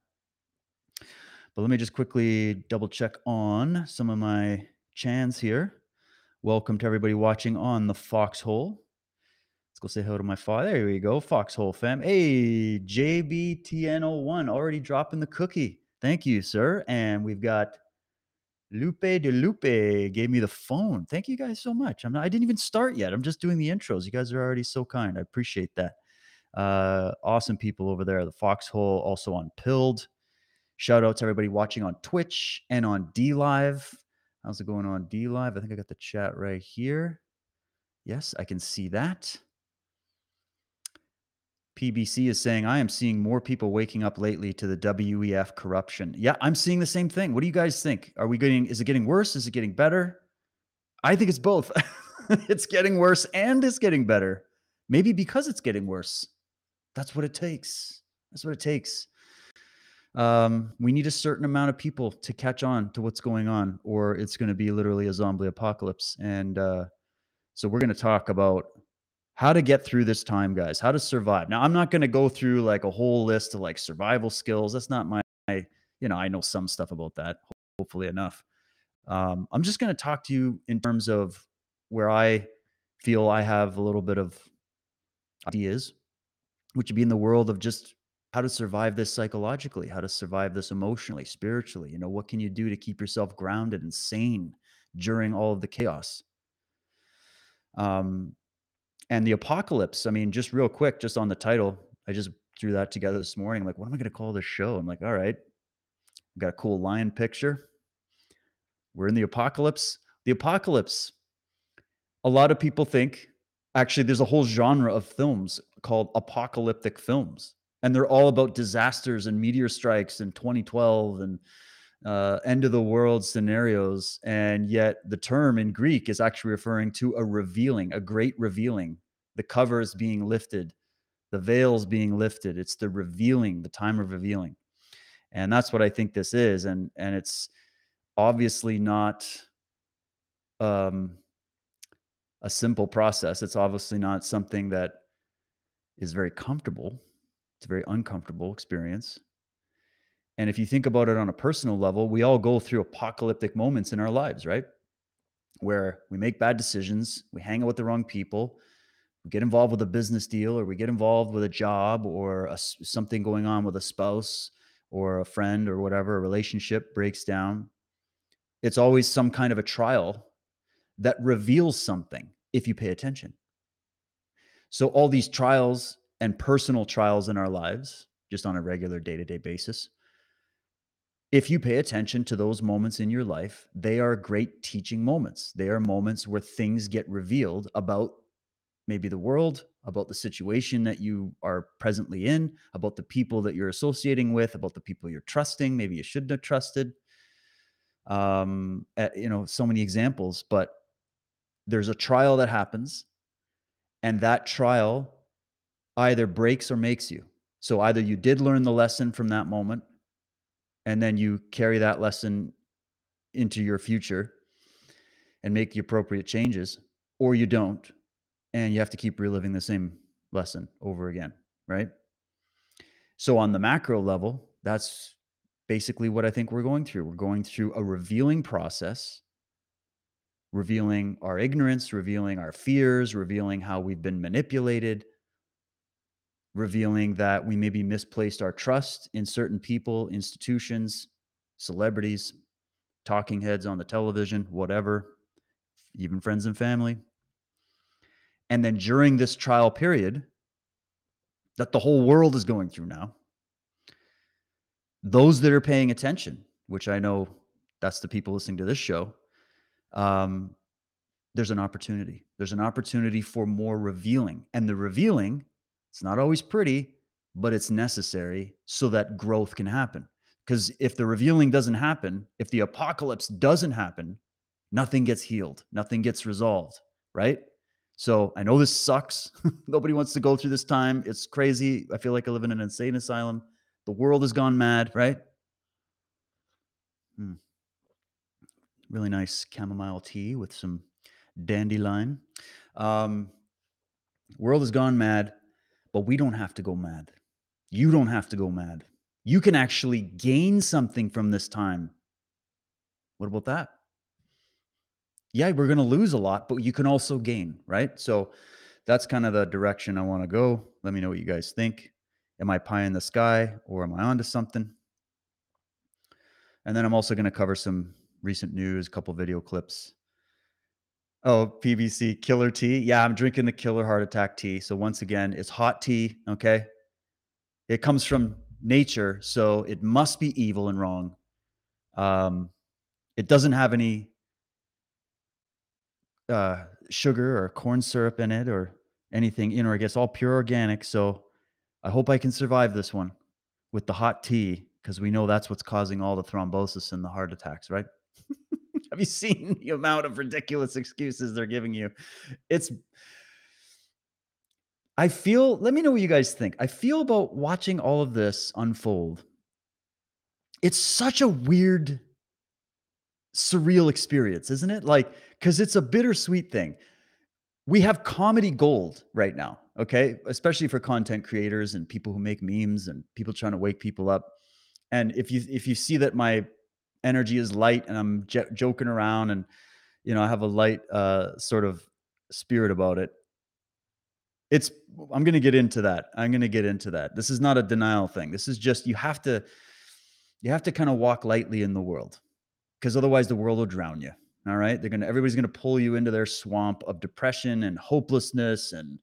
But 1.54 1.62
let 1.62 1.70
me 1.70 1.76
just 1.76 1.92
quickly 1.92 2.64
double 2.68 2.88
check 2.88 3.14
on 3.24 3.84
some 3.86 4.10
of 4.10 4.18
my 4.18 4.66
chans 4.94 5.38
here. 5.38 5.82
Welcome 6.42 6.78
to 6.78 6.86
everybody 6.86 7.14
watching 7.14 7.56
on 7.56 7.86
the 7.86 7.94
Foxhole. 7.94 8.83
Go 9.84 9.88
say 9.88 10.00
hello 10.00 10.16
to 10.16 10.24
my 10.24 10.34
father. 10.34 10.72
There 10.72 10.86
we 10.86 10.98
go, 10.98 11.20
Foxhole 11.20 11.74
fam. 11.74 12.00
Hey, 12.00 12.78
JBTN01 12.78 14.48
already 14.48 14.80
dropping 14.80 15.20
the 15.20 15.26
cookie. 15.26 15.78
Thank 16.00 16.24
you, 16.24 16.40
sir. 16.40 16.82
And 16.88 17.22
we've 17.22 17.42
got 17.42 17.76
Lupe 18.70 19.02
de 19.02 19.30
Lupe 19.30 19.60
gave 19.60 20.30
me 20.30 20.40
the 20.40 20.48
phone. 20.48 21.04
Thank 21.04 21.28
you 21.28 21.36
guys 21.36 21.60
so 21.60 21.74
much. 21.74 22.06
I'm 22.06 22.14
not, 22.14 22.24
I 22.24 22.30
didn't 22.30 22.44
even 22.44 22.56
start 22.56 22.96
yet. 22.96 23.12
I'm 23.12 23.20
just 23.20 23.42
doing 23.42 23.58
the 23.58 23.68
intros. 23.68 24.06
You 24.06 24.10
guys 24.10 24.32
are 24.32 24.42
already 24.42 24.62
so 24.62 24.86
kind. 24.86 25.18
I 25.18 25.20
appreciate 25.20 25.74
that. 25.74 25.96
Uh, 26.56 27.12
awesome 27.22 27.58
people 27.58 27.90
over 27.90 28.06
there. 28.06 28.24
The 28.24 28.32
Foxhole 28.32 29.02
also 29.04 29.34
on 29.34 29.50
Pilled. 29.58 30.08
Shout 30.78 31.04
out 31.04 31.18
to 31.18 31.26
everybody 31.26 31.48
watching 31.48 31.82
on 31.82 31.94
Twitch 31.96 32.62
and 32.70 32.86
on 32.86 33.08
DLive. 33.08 33.94
How's 34.42 34.62
it 34.62 34.66
going 34.66 34.86
on 34.86 35.08
DLive? 35.12 35.58
I 35.58 35.60
think 35.60 35.74
I 35.74 35.76
got 35.76 35.88
the 35.88 35.94
chat 35.96 36.38
right 36.38 36.62
here. 36.62 37.20
Yes, 38.06 38.34
I 38.38 38.44
can 38.44 38.58
see 38.58 38.88
that. 38.88 39.36
PBC 41.76 42.28
is 42.28 42.40
saying, 42.40 42.64
I 42.66 42.78
am 42.78 42.88
seeing 42.88 43.20
more 43.20 43.40
people 43.40 43.72
waking 43.72 44.04
up 44.04 44.18
lately 44.18 44.52
to 44.54 44.66
the 44.66 44.76
WEF 44.76 45.54
corruption. 45.56 46.14
Yeah, 46.16 46.36
I'm 46.40 46.54
seeing 46.54 46.78
the 46.78 46.86
same 46.86 47.08
thing. 47.08 47.34
What 47.34 47.40
do 47.40 47.46
you 47.46 47.52
guys 47.52 47.82
think? 47.82 48.12
Are 48.16 48.28
we 48.28 48.38
getting, 48.38 48.66
is 48.66 48.80
it 48.80 48.84
getting 48.84 49.06
worse? 49.06 49.34
Is 49.34 49.46
it 49.46 49.50
getting 49.50 49.72
better? 49.72 50.20
I 51.02 51.16
think 51.16 51.28
it's 51.28 51.38
both. 51.38 51.72
it's 52.48 52.66
getting 52.66 52.98
worse 52.98 53.24
and 53.34 53.64
it's 53.64 53.78
getting 53.78 54.06
better. 54.06 54.44
Maybe 54.88 55.12
because 55.12 55.48
it's 55.48 55.60
getting 55.60 55.86
worse. 55.86 56.26
That's 56.94 57.16
what 57.16 57.24
it 57.24 57.34
takes. 57.34 58.02
That's 58.30 58.44
what 58.44 58.52
it 58.52 58.60
takes. 58.60 59.08
Um, 60.14 60.72
we 60.78 60.92
need 60.92 61.08
a 61.08 61.10
certain 61.10 61.44
amount 61.44 61.70
of 61.70 61.78
people 61.78 62.12
to 62.12 62.32
catch 62.32 62.62
on 62.62 62.90
to 62.90 63.02
what's 63.02 63.20
going 63.20 63.48
on, 63.48 63.80
or 63.82 64.14
it's 64.14 64.36
going 64.36 64.48
to 64.48 64.54
be 64.54 64.70
literally 64.70 65.08
a 65.08 65.12
zombie 65.12 65.48
apocalypse. 65.48 66.16
And 66.20 66.56
uh, 66.56 66.84
so 67.54 67.66
we're 67.66 67.80
going 67.80 67.92
to 67.92 68.00
talk 68.00 68.28
about 68.28 68.66
how 69.34 69.52
to 69.52 69.62
get 69.62 69.84
through 69.84 70.04
this 70.04 70.22
time, 70.22 70.54
guys, 70.54 70.78
how 70.78 70.92
to 70.92 70.98
survive. 70.98 71.48
Now, 71.48 71.62
I'm 71.62 71.72
not 71.72 71.90
going 71.90 72.02
to 72.02 72.08
go 72.08 72.28
through 72.28 72.62
like 72.62 72.84
a 72.84 72.90
whole 72.90 73.24
list 73.24 73.54
of 73.54 73.60
like 73.60 73.78
survival 73.78 74.30
skills. 74.30 74.72
That's 74.72 74.90
not 74.90 75.08
my, 75.08 75.22
you 75.48 76.08
know, 76.08 76.16
I 76.16 76.28
know 76.28 76.40
some 76.40 76.68
stuff 76.68 76.92
about 76.92 77.14
that, 77.16 77.38
hopefully 77.78 78.06
enough. 78.06 78.44
Um, 79.08 79.48
I'm 79.50 79.62
just 79.62 79.80
going 79.80 79.94
to 79.94 80.02
talk 80.02 80.24
to 80.24 80.32
you 80.32 80.60
in 80.68 80.80
terms 80.80 81.08
of 81.08 81.44
where 81.88 82.10
I 82.10 82.46
feel 83.02 83.28
I 83.28 83.42
have 83.42 83.76
a 83.76 83.82
little 83.82 84.02
bit 84.02 84.18
of 84.18 84.38
ideas, 85.48 85.92
which 86.74 86.90
would 86.90 86.96
be 86.96 87.02
in 87.02 87.08
the 87.08 87.16
world 87.16 87.50
of 87.50 87.58
just 87.58 87.94
how 88.32 88.40
to 88.40 88.48
survive 88.48 88.96
this 88.96 89.12
psychologically, 89.12 89.88
how 89.88 90.00
to 90.00 90.08
survive 90.08 90.54
this 90.54 90.70
emotionally, 90.70 91.24
spiritually. 91.24 91.90
You 91.90 91.98
know, 91.98 92.08
what 92.08 92.28
can 92.28 92.40
you 92.40 92.48
do 92.48 92.70
to 92.70 92.76
keep 92.76 93.00
yourself 93.00 93.36
grounded 93.36 93.82
and 93.82 93.92
sane 93.92 94.54
during 94.96 95.34
all 95.34 95.52
of 95.52 95.60
the 95.60 95.66
chaos? 95.66 96.22
Um, 97.76 98.34
and 99.10 99.26
the 99.26 99.32
apocalypse. 99.32 100.06
I 100.06 100.10
mean, 100.10 100.32
just 100.32 100.52
real 100.52 100.68
quick, 100.68 101.00
just 101.00 101.18
on 101.18 101.28
the 101.28 101.34
title, 101.34 101.78
I 102.08 102.12
just 102.12 102.30
threw 102.58 102.72
that 102.72 102.90
together 102.90 103.18
this 103.18 103.36
morning. 103.36 103.64
Like, 103.64 103.78
what 103.78 103.86
am 103.86 103.94
I 103.94 103.96
going 103.96 104.04
to 104.04 104.10
call 104.10 104.32
this 104.32 104.44
show? 104.44 104.76
I'm 104.76 104.86
like, 104.86 105.02
all 105.02 105.12
right, 105.12 105.36
got 106.38 106.48
a 106.48 106.52
cool 106.52 106.80
lion 106.80 107.10
picture. 107.10 107.68
We're 108.94 109.08
in 109.08 109.14
the 109.14 109.22
apocalypse. 109.22 109.98
The 110.24 110.32
apocalypse. 110.32 111.12
A 112.24 112.28
lot 112.28 112.50
of 112.50 112.58
people 112.58 112.84
think, 112.84 113.26
actually, 113.74 114.04
there's 114.04 114.20
a 114.20 114.24
whole 114.24 114.44
genre 114.44 114.94
of 114.94 115.04
films 115.04 115.60
called 115.82 116.10
apocalyptic 116.14 116.98
films, 116.98 117.54
and 117.82 117.94
they're 117.94 118.06
all 118.06 118.28
about 118.28 118.54
disasters 118.54 119.26
and 119.26 119.38
meteor 119.38 119.68
strikes 119.68 120.20
in 120.20 120.32
2012 120.32 121.20
and 121.20 121.38
uh, 122.04 122.38
end 122.44 122.64
of 122.64 122.72
the 122.72 122.82
world 122.82 123.24
scenarios. 123.24 124.20
And 124.24 124.68
yet, 124.68 124.96
the 125.08 125.16
term 125.16 125.58
in 125.58 125.72
Greek 125.72 126.08
is 126.08 126.20
actually 126.20 126.52
referring 126.52 126.92
to 126.92 127.14
a 127.16 127.24
revealing, 127.24 127.92
a 127.92 128.00
great 128.00 128.34
revealing. 128.38 128.98
The 129.36 129.42
covers 129.42 129.94
being 129.94 130.28
lifted, 130.28 130.72
the 131.32 131.38
veils 131.38 131.86
being 131.86 132.16
lifted. 132.16 132.56
It's 132.56 132.76
the 132.76 132.88
revealing, 132.88 133.62
the 133.62 133.68
time 133.68 133.98
of 133.98 134.10
revealing. 134.10 134.54
And 135.32 135.52
that's 135.52 135.72
what 135.72 135.82
I 135.82 135.88
think 135.88 136.14
this 136.14 136.34
is. 136.34 136.64
And 136.66 136.90
and 136.96 137.14
it's 137.14 137.48
obviously 138.16 138.78
not 138.78 139.26
um, 140.60 141.18
a 142.42 142.50
simple 142.50 142.86
process. 142.86 143.42
It's 143.42 143.56
obviously 143.56 143.98
not 143.98 144.24
something 144.24 144.68
that 144.68 144.92
is 145.98 146.12
very 146.12 146.30
comfortable. 146.30 147.00
It's 147.58 147.66
a 147.66 147.68
very 147.68 147.84
uncomfortable 147.86 148.52
experience. 148.52 149.18
And 150.38 150.50
if 150.50 150.58
you 150.58 150.66
think 150.66 150.86
about 150.86 151.08
it 151.08 151.16
on 151.16 151.28
a 151.28 151.32
personal 151.32 151.78
level, 151.78 152.08
we 152.08 152.22
all 152.22 152.38
go 152.38 152.58
through 152.58 152.80
apocalyptic 152.80 153.54
moments 153.54 153.92
in 153.92 154.00
our 154.00 154.10
lives, 154.10 154.46
right? 154.46 154.64
Where 155.60 156.00
we 156.10 156.18
make 156.18 156.40
bad 156.40 156.56
decisions, 156.56 157.24
we 157.32 157.40
hang 157.40 157.62
out 157.62 157.68
with 157.68 157.76
the 157.76 157.84
wrong 157.84 158.04
people, 158.04 158.58
we 159.24 159.30
get 159.30 159.42
involved 159.42 159.70
with 159.70 159.82
a 159.82 159.86
business 159.86 160.26
deal, 160.26 160.58
or 160.58 160.64
we 160.64 160.76
get 160.76 160.88
involved 160.88 161.32
with 161.32 161.44
a 161.44 161.48
job, 161.48 162.04
or 162.04 162.46
a, 162.46 162.58
something 162.58 163.22
going 163.22 163.46
on 163.46 163.64
with 163.64 163.76
a 163.76 163.80
spouse, 163.80 164.50
or 164.90 165.20
a 165.20 165.24
friend, 165.24 165.68
or 165.68 165.80
whatever, 165.80 166.16
a 166.16 166.20
relationship 166.20 166.94
breaks 166.94 167.24
down. 167.24 167.70
It's 168.62 168.76
always 168.76 169.08
some 169.08 169.30
kind 169.30 169.52
of 169.52 169.58
a 169.58 169.62
trial 169.62 170.26
that 170.98 171.16
reveals 171.20 171.80
something 171.80 172.28
if 172.52 172.68
you 172.68 172.74
pay 172.74 172.88
attention. 172.88 173.32
So, 174.70 174.88
all 174.88 175.08
these 175.08 175.28
trials 175.28 175.98
and 176.20 176.38
personal 176.38 176.84
trials 176.84 177.28
in 177.28 177.36
our 177.36 177.48
lives, 177.48 178.06
just 178.30 178.44
on 178.44 178.56
a 178.56 178.62
regular 178.62 179.00
day 179.00 179.16
to 179.16 179.24
day 179.24 179.38
basis, 179.38 179.88
if 181.34 181.50
you 181.50 181.58
pay 181.58 181.78
attention 181.78 182.22
to 182.22 182.36
those 182.36 182.62
moments 182.62 183.00
in 183.00 183.10
your 183.10 183.24
life, 183.24 183.66
they 183.74 183.98
are 183.98 184.14
great 184.14 184.62
teaching 184.62 185.04
moments. 185.04 185.50
They 185.50 185.68
are 185.68 185.80
moments 185.80 186.28
where 186.28 186.40
things 186.40 186.86
get 186.86 187.08
revealed 187.08 187.66
about 187.74 188.12
maybe 188.86 189.08
the 189.08 189.18
world, 189.18 189.64
about 189.84 190.06
the 190.06 190.14
situation 190.14 190.84
that 190.84 191.00
you 191.00 191.34
are 191.42 191.66
presently 191.80 192.26
in, 192.26 192.52
about 192.72 192.94
the 192.94 193.02
people 193.02 193.42
that 193.42 193.56
you're 193.56 193.68
associating 193.68 194.32
with, 194.32 194.54
about 194.54 194.74
the 194.74 194.80
people 194.80 195.10
you're 195.10 195.22
trusting. 195.22 195.76
Maybe 195.76 195.96
you 195.96 196.04
shouldn't 196.04 196.30
have 196.30 196.40
trusted. 196.40 196.92
Um, 198.06 198.86
eh, 198.96 199.08
you 199.16 199.28
know, 199.28 199.44
so 199.44 199.66
many 199.66 199.80
examples, 199.80 200.44
but 200.48 200.70
there's 201.66 201.88
a 201.88 201.96
trial 201.96 202.36
that 202.36 202.48
happens, 202.48 203.06
and 204.04 204.20
that 204.20 204.46
trial 204.46 205.12
either 205.96 206.28
breaks 206.28 206.70
or 206.70 206.76
makes 206.76 207.10
you. 207.10 207.24
So 207.58 207.80
either 207.80 208.00
you 208.00 208.14
did 208.14 208.40
learn 208.40 208.62
the 208.62 208.70
lesson 208.70 209.10
from 209.10 209.26
that 209.28 209.48
moment, 209.48 209.82
and 210.86 211.02
then 211.02 211.16
you 211.16 211.40
carry 211.50 211.78
that 211.78 212.00
lesson 212.00 212.52
into 213.34 213.62
your 213.62 213.78
future 213.78 214.34
and 215.42 215.52
make 215.52 215.72
the 215.72 215.80
appropriate 215.80 216.26
changes 216.26 216.78
or 217.18 217.34
you 217.34 217.46
don't 217.46 217.90
and 218.52 218.72
you 218.72 218.78
have 218.78 218.90
to 218.90 218.96
keep 218.96 219.18
reliving 219.18 219.52
the 219.52 219.60
same 219.60 219.92
lesson 220.32 220.68
over 220.80 221.08
again 221.08 221.32
right? 221.66 221.88
So 223.16 223.38
on 223.38 223.52
the 223.52 223.58
macro 223.58 224.00
level 224.00 224.48
that's 224.62 225.14
basically 225.66 226.08
what 226.08 226.24
i 226.26 226.30
think 226.30 226.52
we're 226.52 226.62
going 226.62 226.84
through. 226.84 227.04
We're 227.04 227.14
going 227.14 227.42
through 227.42 227.74
a 227.74 227.82
revealing 227.82 228.42
process 228.42 229.20
revealing 230.52 231.16
our 231.20 231.38
ignorance 231.38 231.92
revealing 231.92 232.38
our 232.38 232.52
fears 232.52 233.14
revealing 233.14 233.60
how 233.60 233.80
we've 233.80 234.02
been 234.02 234.20
manipulated 234.20 235.04
revealing 236.54 237.14
that 237.14 237.44
we 237.44 237.56
maybe 237.56 237.82
misplaced 237.82 238.40
our 238.40 238.52
trust 238.52 239.10
in 239.14 239.26
certain 239.26 239.58
people, 239.58 240.08
institutions, 240.08 241.08
celebrities, 241.56 242.34
talking 243.04 243.40
heads 243.40 243.66
on 243.66 243.76
the 243.76 243.84
television, 243.84 244.46
whatever, 244.50 245.16
even 245.96 246.20
friends 246.20 246.46
and 246.46 246.56
family. 246.56 246.96
And 248.50 248.64
then 248.64 248.76
during 248.76 249.16
this 249.16 249.36
trial 249.36 249.70
period 249.70 250.22
that 251.56 251.72
the 251.72 251.78
whole 251.78 252.04
world 252.04 252.34
is 252.34 252.44
going 252.44 252.68
through 252.68 252.86
now, 252.86 253.14
those 255.02 255.40
that 255.40 255.52
are 255.52 255.60
paying 255.60 255.90
attention, 255.90 256.44
which 256.66 256.88
I 256.88 256.98
know 256.98 257.28
that's 257.80 258.00
the 258.00 258.08
people 258.08 258.32
listening 258.32 258.56
to 258.58 258.64
this 258.64 258.78
show, 258.78 259.12
um, 259.92 260.50
there's 261.34 261.50
an 261.50 261.58
opportunity. 261.58 262.24
There's 262.38 262.52
an 262.52 262.60
opportunity 262.60 263.20
for 263.20 263.44
more 263.44 263.78
revealing. 263.78 264.46
And 264.54 264.68
the 264.68 264.76
revealing 264.76 265.44
it's 265.94 266.02
not 266.02 266.18
always 266.18 266.42
pretty, 266.42 266.90
but 267.36 267.52
it's 267.52 267.70
necessary 267.70 268.56
so 268.66 268.88
that 268.88 269.16
growth 269.16 269.54
can 269.54 269.64
happen. 269.64 270.08
Because 270.44 270.72
if 270.80 270.96
the 270.96 271.06
revealing 271.06 271.52
doesn't 271.52 271.74
happen, 271.74 272.26
if 272.40 272.50
the 272.50 272.60
apocalypse 272.60 273.28
doesn't 273.28 273.70
happen, 273.70 274.18
nothing 274.72 275.04
gets 275.04 275.22
healed, 275.22 275.62
nothing 275.70 276.02
gets 276.02 276.26
resolved, 276.26 276.80
right? 277.14 277.38
So 277.94 278.32
I 278.36 278.42
know 278.42 278.58
this 278.58 278.74
sucks. 278.74 279.30
Nobody 279.68 279.94
wants 279.94 280.12
to 280.14 280.20
go 280.20 280.36
through 280.36 280.50
this 280.50 280.64
time. 280.64 281.04
It's 281.06 281.28
crazy. 281.28 281.86
I 281.92 281.98
feel 281.98 282.10
like 282.12 282.26
I 282.26 282.32
live 282.32 282.42
in 282.42 282.50
an 282.50 282.60
insane 282.60 282.96
asylum. 282.96 283.40
The 283.86 283.92
world 283.92 284.22
has 284.22 284.32
gone 284.32 284.58
mad, 284.58 284.90
right? 284.96 285.18
Hmm. 287.16 287.34
Really 288.90 289.10
nice 289.10 289.46
chamomile 289.48 290.00
tea 290.00 290.34
with 290.34 290.52
some 290.52 290.80
dandelion. 291.44 292.18
Um, 292.76 293.30
world 294.38 294.62
has 294.62 294.72
gone 294.72 294.98
mad, 294.98 295.34
but 295.94 296.00
we 296.00 296.16
don't 296.16 296.34
have 296.34 296.52
to 296.52 296.60
go 296.60 296.74
mad. 296.74 297.12
You 297.70 297.92
don't 297.92 298.08
have 298.08 298.28
to 298.30 298.36
go 298.36 298.50
mad. 298.50 298.84
You 299.22 299.40
can 299.40 299.54
actually 299.54 300.00
gain 300.02 300.60
something 300.60 301.08
from 301.08 301.30
this 301.30 301.48
time. 301.48 301.90
What 303.18 303.28
about 303.28 303.44
that? 303.44 303.68
Yeah, 305.32 305.52
we're 305.52 305.68
going 305.68 305.78
to 305.78 305.84
lose 305.84 306.12
a 306.12 306.18
lot, 306.18 306.48
but 306.48 306.56
you 306.56 306.72
can 306.72 306.86
also 306.86 307.16
gain, 307.16 307.60
right? 307.66 307.98
So 307.98 308.32
that's 308.86 309.06
kind 309.06 309.24
of 309.24 309.32
the 309.32 309.46
direction 309.46 309.96
I 309.96 310.02
want 310.02 310.24
to 310.24 310.26
go. 310.26 310.64
Let 310.82 310.92
me 310.92 311.00
know 311.00 311.10
what 311.10 311.18
you 311.18 311.24
guys 311.24 311.52
think. 311.52 311.92
Am 312.40 312.50
I 312.50 312.58
pie 312.58 312.82
in 312.82 312.92
the 312.92 313.00
sky 313.00 313.54
or 313.64 313.84
am 313.84 313.94
I 313.94 314.02
onto 314.02 314.24
something? 314.24 314.68
And 316.66 316.76
then 316.76 316.84
I'm 316.84 316.94
also 316.94 317.14
going 317.14 317.24
to 317.24 317.30
cover 317.30 317.54
some 317.54 317.94
recent 318.22 318.52
news, 318.52 318.88
a 318.88 318.90
couple 318.90 319.14
video 319.14 319.40
clips. 319.40 319.94
Oh, 321.26 321.50
PBC 321.62 322.20
killer 322.20 322.50
tea. 322.50 322.78
Yeah, 322.78 323.02
I'm 323.02 323.14
drinking 323.14 323.46
the 323.46 323.52
killer 323.52 323.84
heart 323.84 324.02
attack 324.02 324.36
tea. 324.36 324.60
So 324.60 324.76
once 324.76 325.00
again, 325.00 325.32
it's 325.32 325.48
hot 325.48 325.80
tea. 325.80 326.18
Okay. 326.28 326.66
It 327.68 327.80
comes 327.80 328.04
from 328.04 328.36
nature, 328.62 329.18
so 329.22 329.62
it 329.62 329.82
must 329.82 330.20
be 330.20 330.40
evil 330.40 330.68
and 330.68 330.78
wrong. 330.78 331.16
Um, 331.96 332.50
it 333.16 333.26
doesn't 333.26 333.52
have 333.52 333.72
any 333.72 334.10
uh, 336.28 336.64
sugar 336.90 337.42
or 337.42 337.48
corn 337.48 337.80
syrup 337.80 338.20
in 338.20 338.30
it 338.30 338.48
or 338.48 338.76
anything 339.12 339.52
in, 339.52 339.64
or 339.64 339.72
I 339.72 339.78
guess 339.78 339.96
all 339.96 340.08
pure 340.08 340.34
organic. 340.34 340.84
So 340.84 341.24
I 341.82 341.88
hope 341.88 342.10
I 342.10 342.18
can 342.18 342.32
survive 342.32 342.74
this 342.74 342.92
one 342.92 343.12
with 343.72 343.86
the 343.86 343.92
hot 343.94 344.22
tea 344.22 344.66
because 344.82 345.00
we 345.00 345.10
know 345.10 345.26
that's 345.26 345.48
what's 345.48 345.62
causing 345.62 346.02
all 346.02 346.16
the 346.16 346.24
thrombosis 346.24 346.92
and 346.92 347.02
the 347.02 347.08
heart 347.08 347.32
attacks, 347.32 347.70
right? 347.70 347.86
Have 348.94 349.00
you 349.00 349.06
seen 349.06 349.56
the 349.60 349.70
amount 349.70 350.06
of 350.06 350.18
ridiculous 350.18 350.76
excuses 350.76 351.34
they're 351.34 351.46
giving 351.46 351.74
you? 351.74 351.90
It's 352.48 352.70
I 354.96 355.08
feel, 355.08 355.58
let 355.58 355.74
me 355.74 355.82
know 355.82 355.90
what 355.90 356.00
you 356.00 356.06
guys 356.06 356.32
think. 356.32 356.54
I 356.60 356.68
feel 356.68 357.00
about 357.00 357.34
watching 357.34 357.80
all 357.80 358.02
of 358.02 358.14
this 358.14 358.52
unfold. 358.54 359.24
It's 360.62 360.78
such 360.78 361.22
a 361.22 361.26
weird, 361.26 361.98
surreal 363.34 363.90
experience, 363.90 364.48
isn't 364.52 364.70
it? 364.70 364.84
Like, 364.84 365.12
because 365.40 365.58
it's 365.58 365.74
a 365.74 365.82
bittersweet 365.82 366.52
thing. 366.52 366.76
We 367.66 367.80
have 367.80 368.04
comedy 368.04 368.52
gold 368.52 369.02
right 369.12 369.34
now, 369.34 369.58
okay? 369.76 370.20
Especially 370.26 370.68
for 370.68 370.78
content 370.78 371.24
creators 371.24 371.74
and 371.74 371.88
people 371.88 372.12
who 372.12 372.20
make 372.20 372.42
memes 372.44 372.86
and 372.86 373.02
people 373.16 373.32
trying 373.32 373.50
to 373.50 373.58
wake 373.58 373.80
people 373.80 374.08
up. 374.08 374.34
And 374.92 375.10
if 375.16 375.32
you 375.32 375.44
if 375.50 375.66
you 375.66 375.74
see 375.74 375.96
that 375.96 376.14
my 376.14 376.44
energy 377.04 377.38
is 377.38 377.54
light 377.54 377.84
and 377.86 377.96
I'm 377.96 378.24
j- 378.26 378.46
joking 378.52 378.88
around 378.88 379.30
and 379.30 379.44
you 380.02 380.14
know 380.14 380.22
I 380.22 380.28
have 380.28 380.42
a 380.42 380.46
light 380.46 380.80
uh, 380.90 381.38
sort 381.38 381.64
of 381.64 381.82
spirit 382.30 382.70
about 382.70 382.98
it, 382.98 383.10
it's 384.50 384.70
I'm 385.12 385.24
going 385.24 385.34
to 385.34 385.40
get 385.40 385.54
into 385.54 385.82
that. 385.82 386.06
I'm 386.16 386.30
going 386.30 386.40
to 386.40 386.48
get 386.48 386.64
into 386.64 386.90
that. 386.92 387.16
This 387.16 387.30
is 387.30 387.40
not 387.40 387.58
a 387.58 387.62
denial 387.62 388.08
thing. 388.08 388.30
This 388.30 388.48
is 388.48 388.58
just 388.58 388.86
you 388.86 388.94
have 388.94 389.22
to 389.22 389.42
you 390.42 390.50
have 390.50 390.62
to 390.64 390.72
kind 390.72 390.90
of 390.90 390.96
walk 390.96 391.24
lightly 391.24 391.62
in 391.62 391.74
the 391.74 391.80
world 391.80 392.20
because 392.80 392.96
otherwise 392.96 393.28
the 393.28 393.36
world 393.36 393.58
will 393.58 393.66
drown 393.66 394.00
you. 394.00 394.10
All 394.46 394.56
right? 394.56 394.80
They're 394.80 394.90
going 394.90 395.00
to 395.00 395.06
everybody's 395.06 395.34
going 395.34 395.50
to 395.50 395.60
pull 395.60 395.80
you 395.80 395.96
into 395.96 396.10
their 396.10 396.26
swamp 396.26 396.82
of 396.86 397.00
depression 397.00 397.64
and 397.64 397.78
hopelessness 397.78 398.72
and 398.72 398.98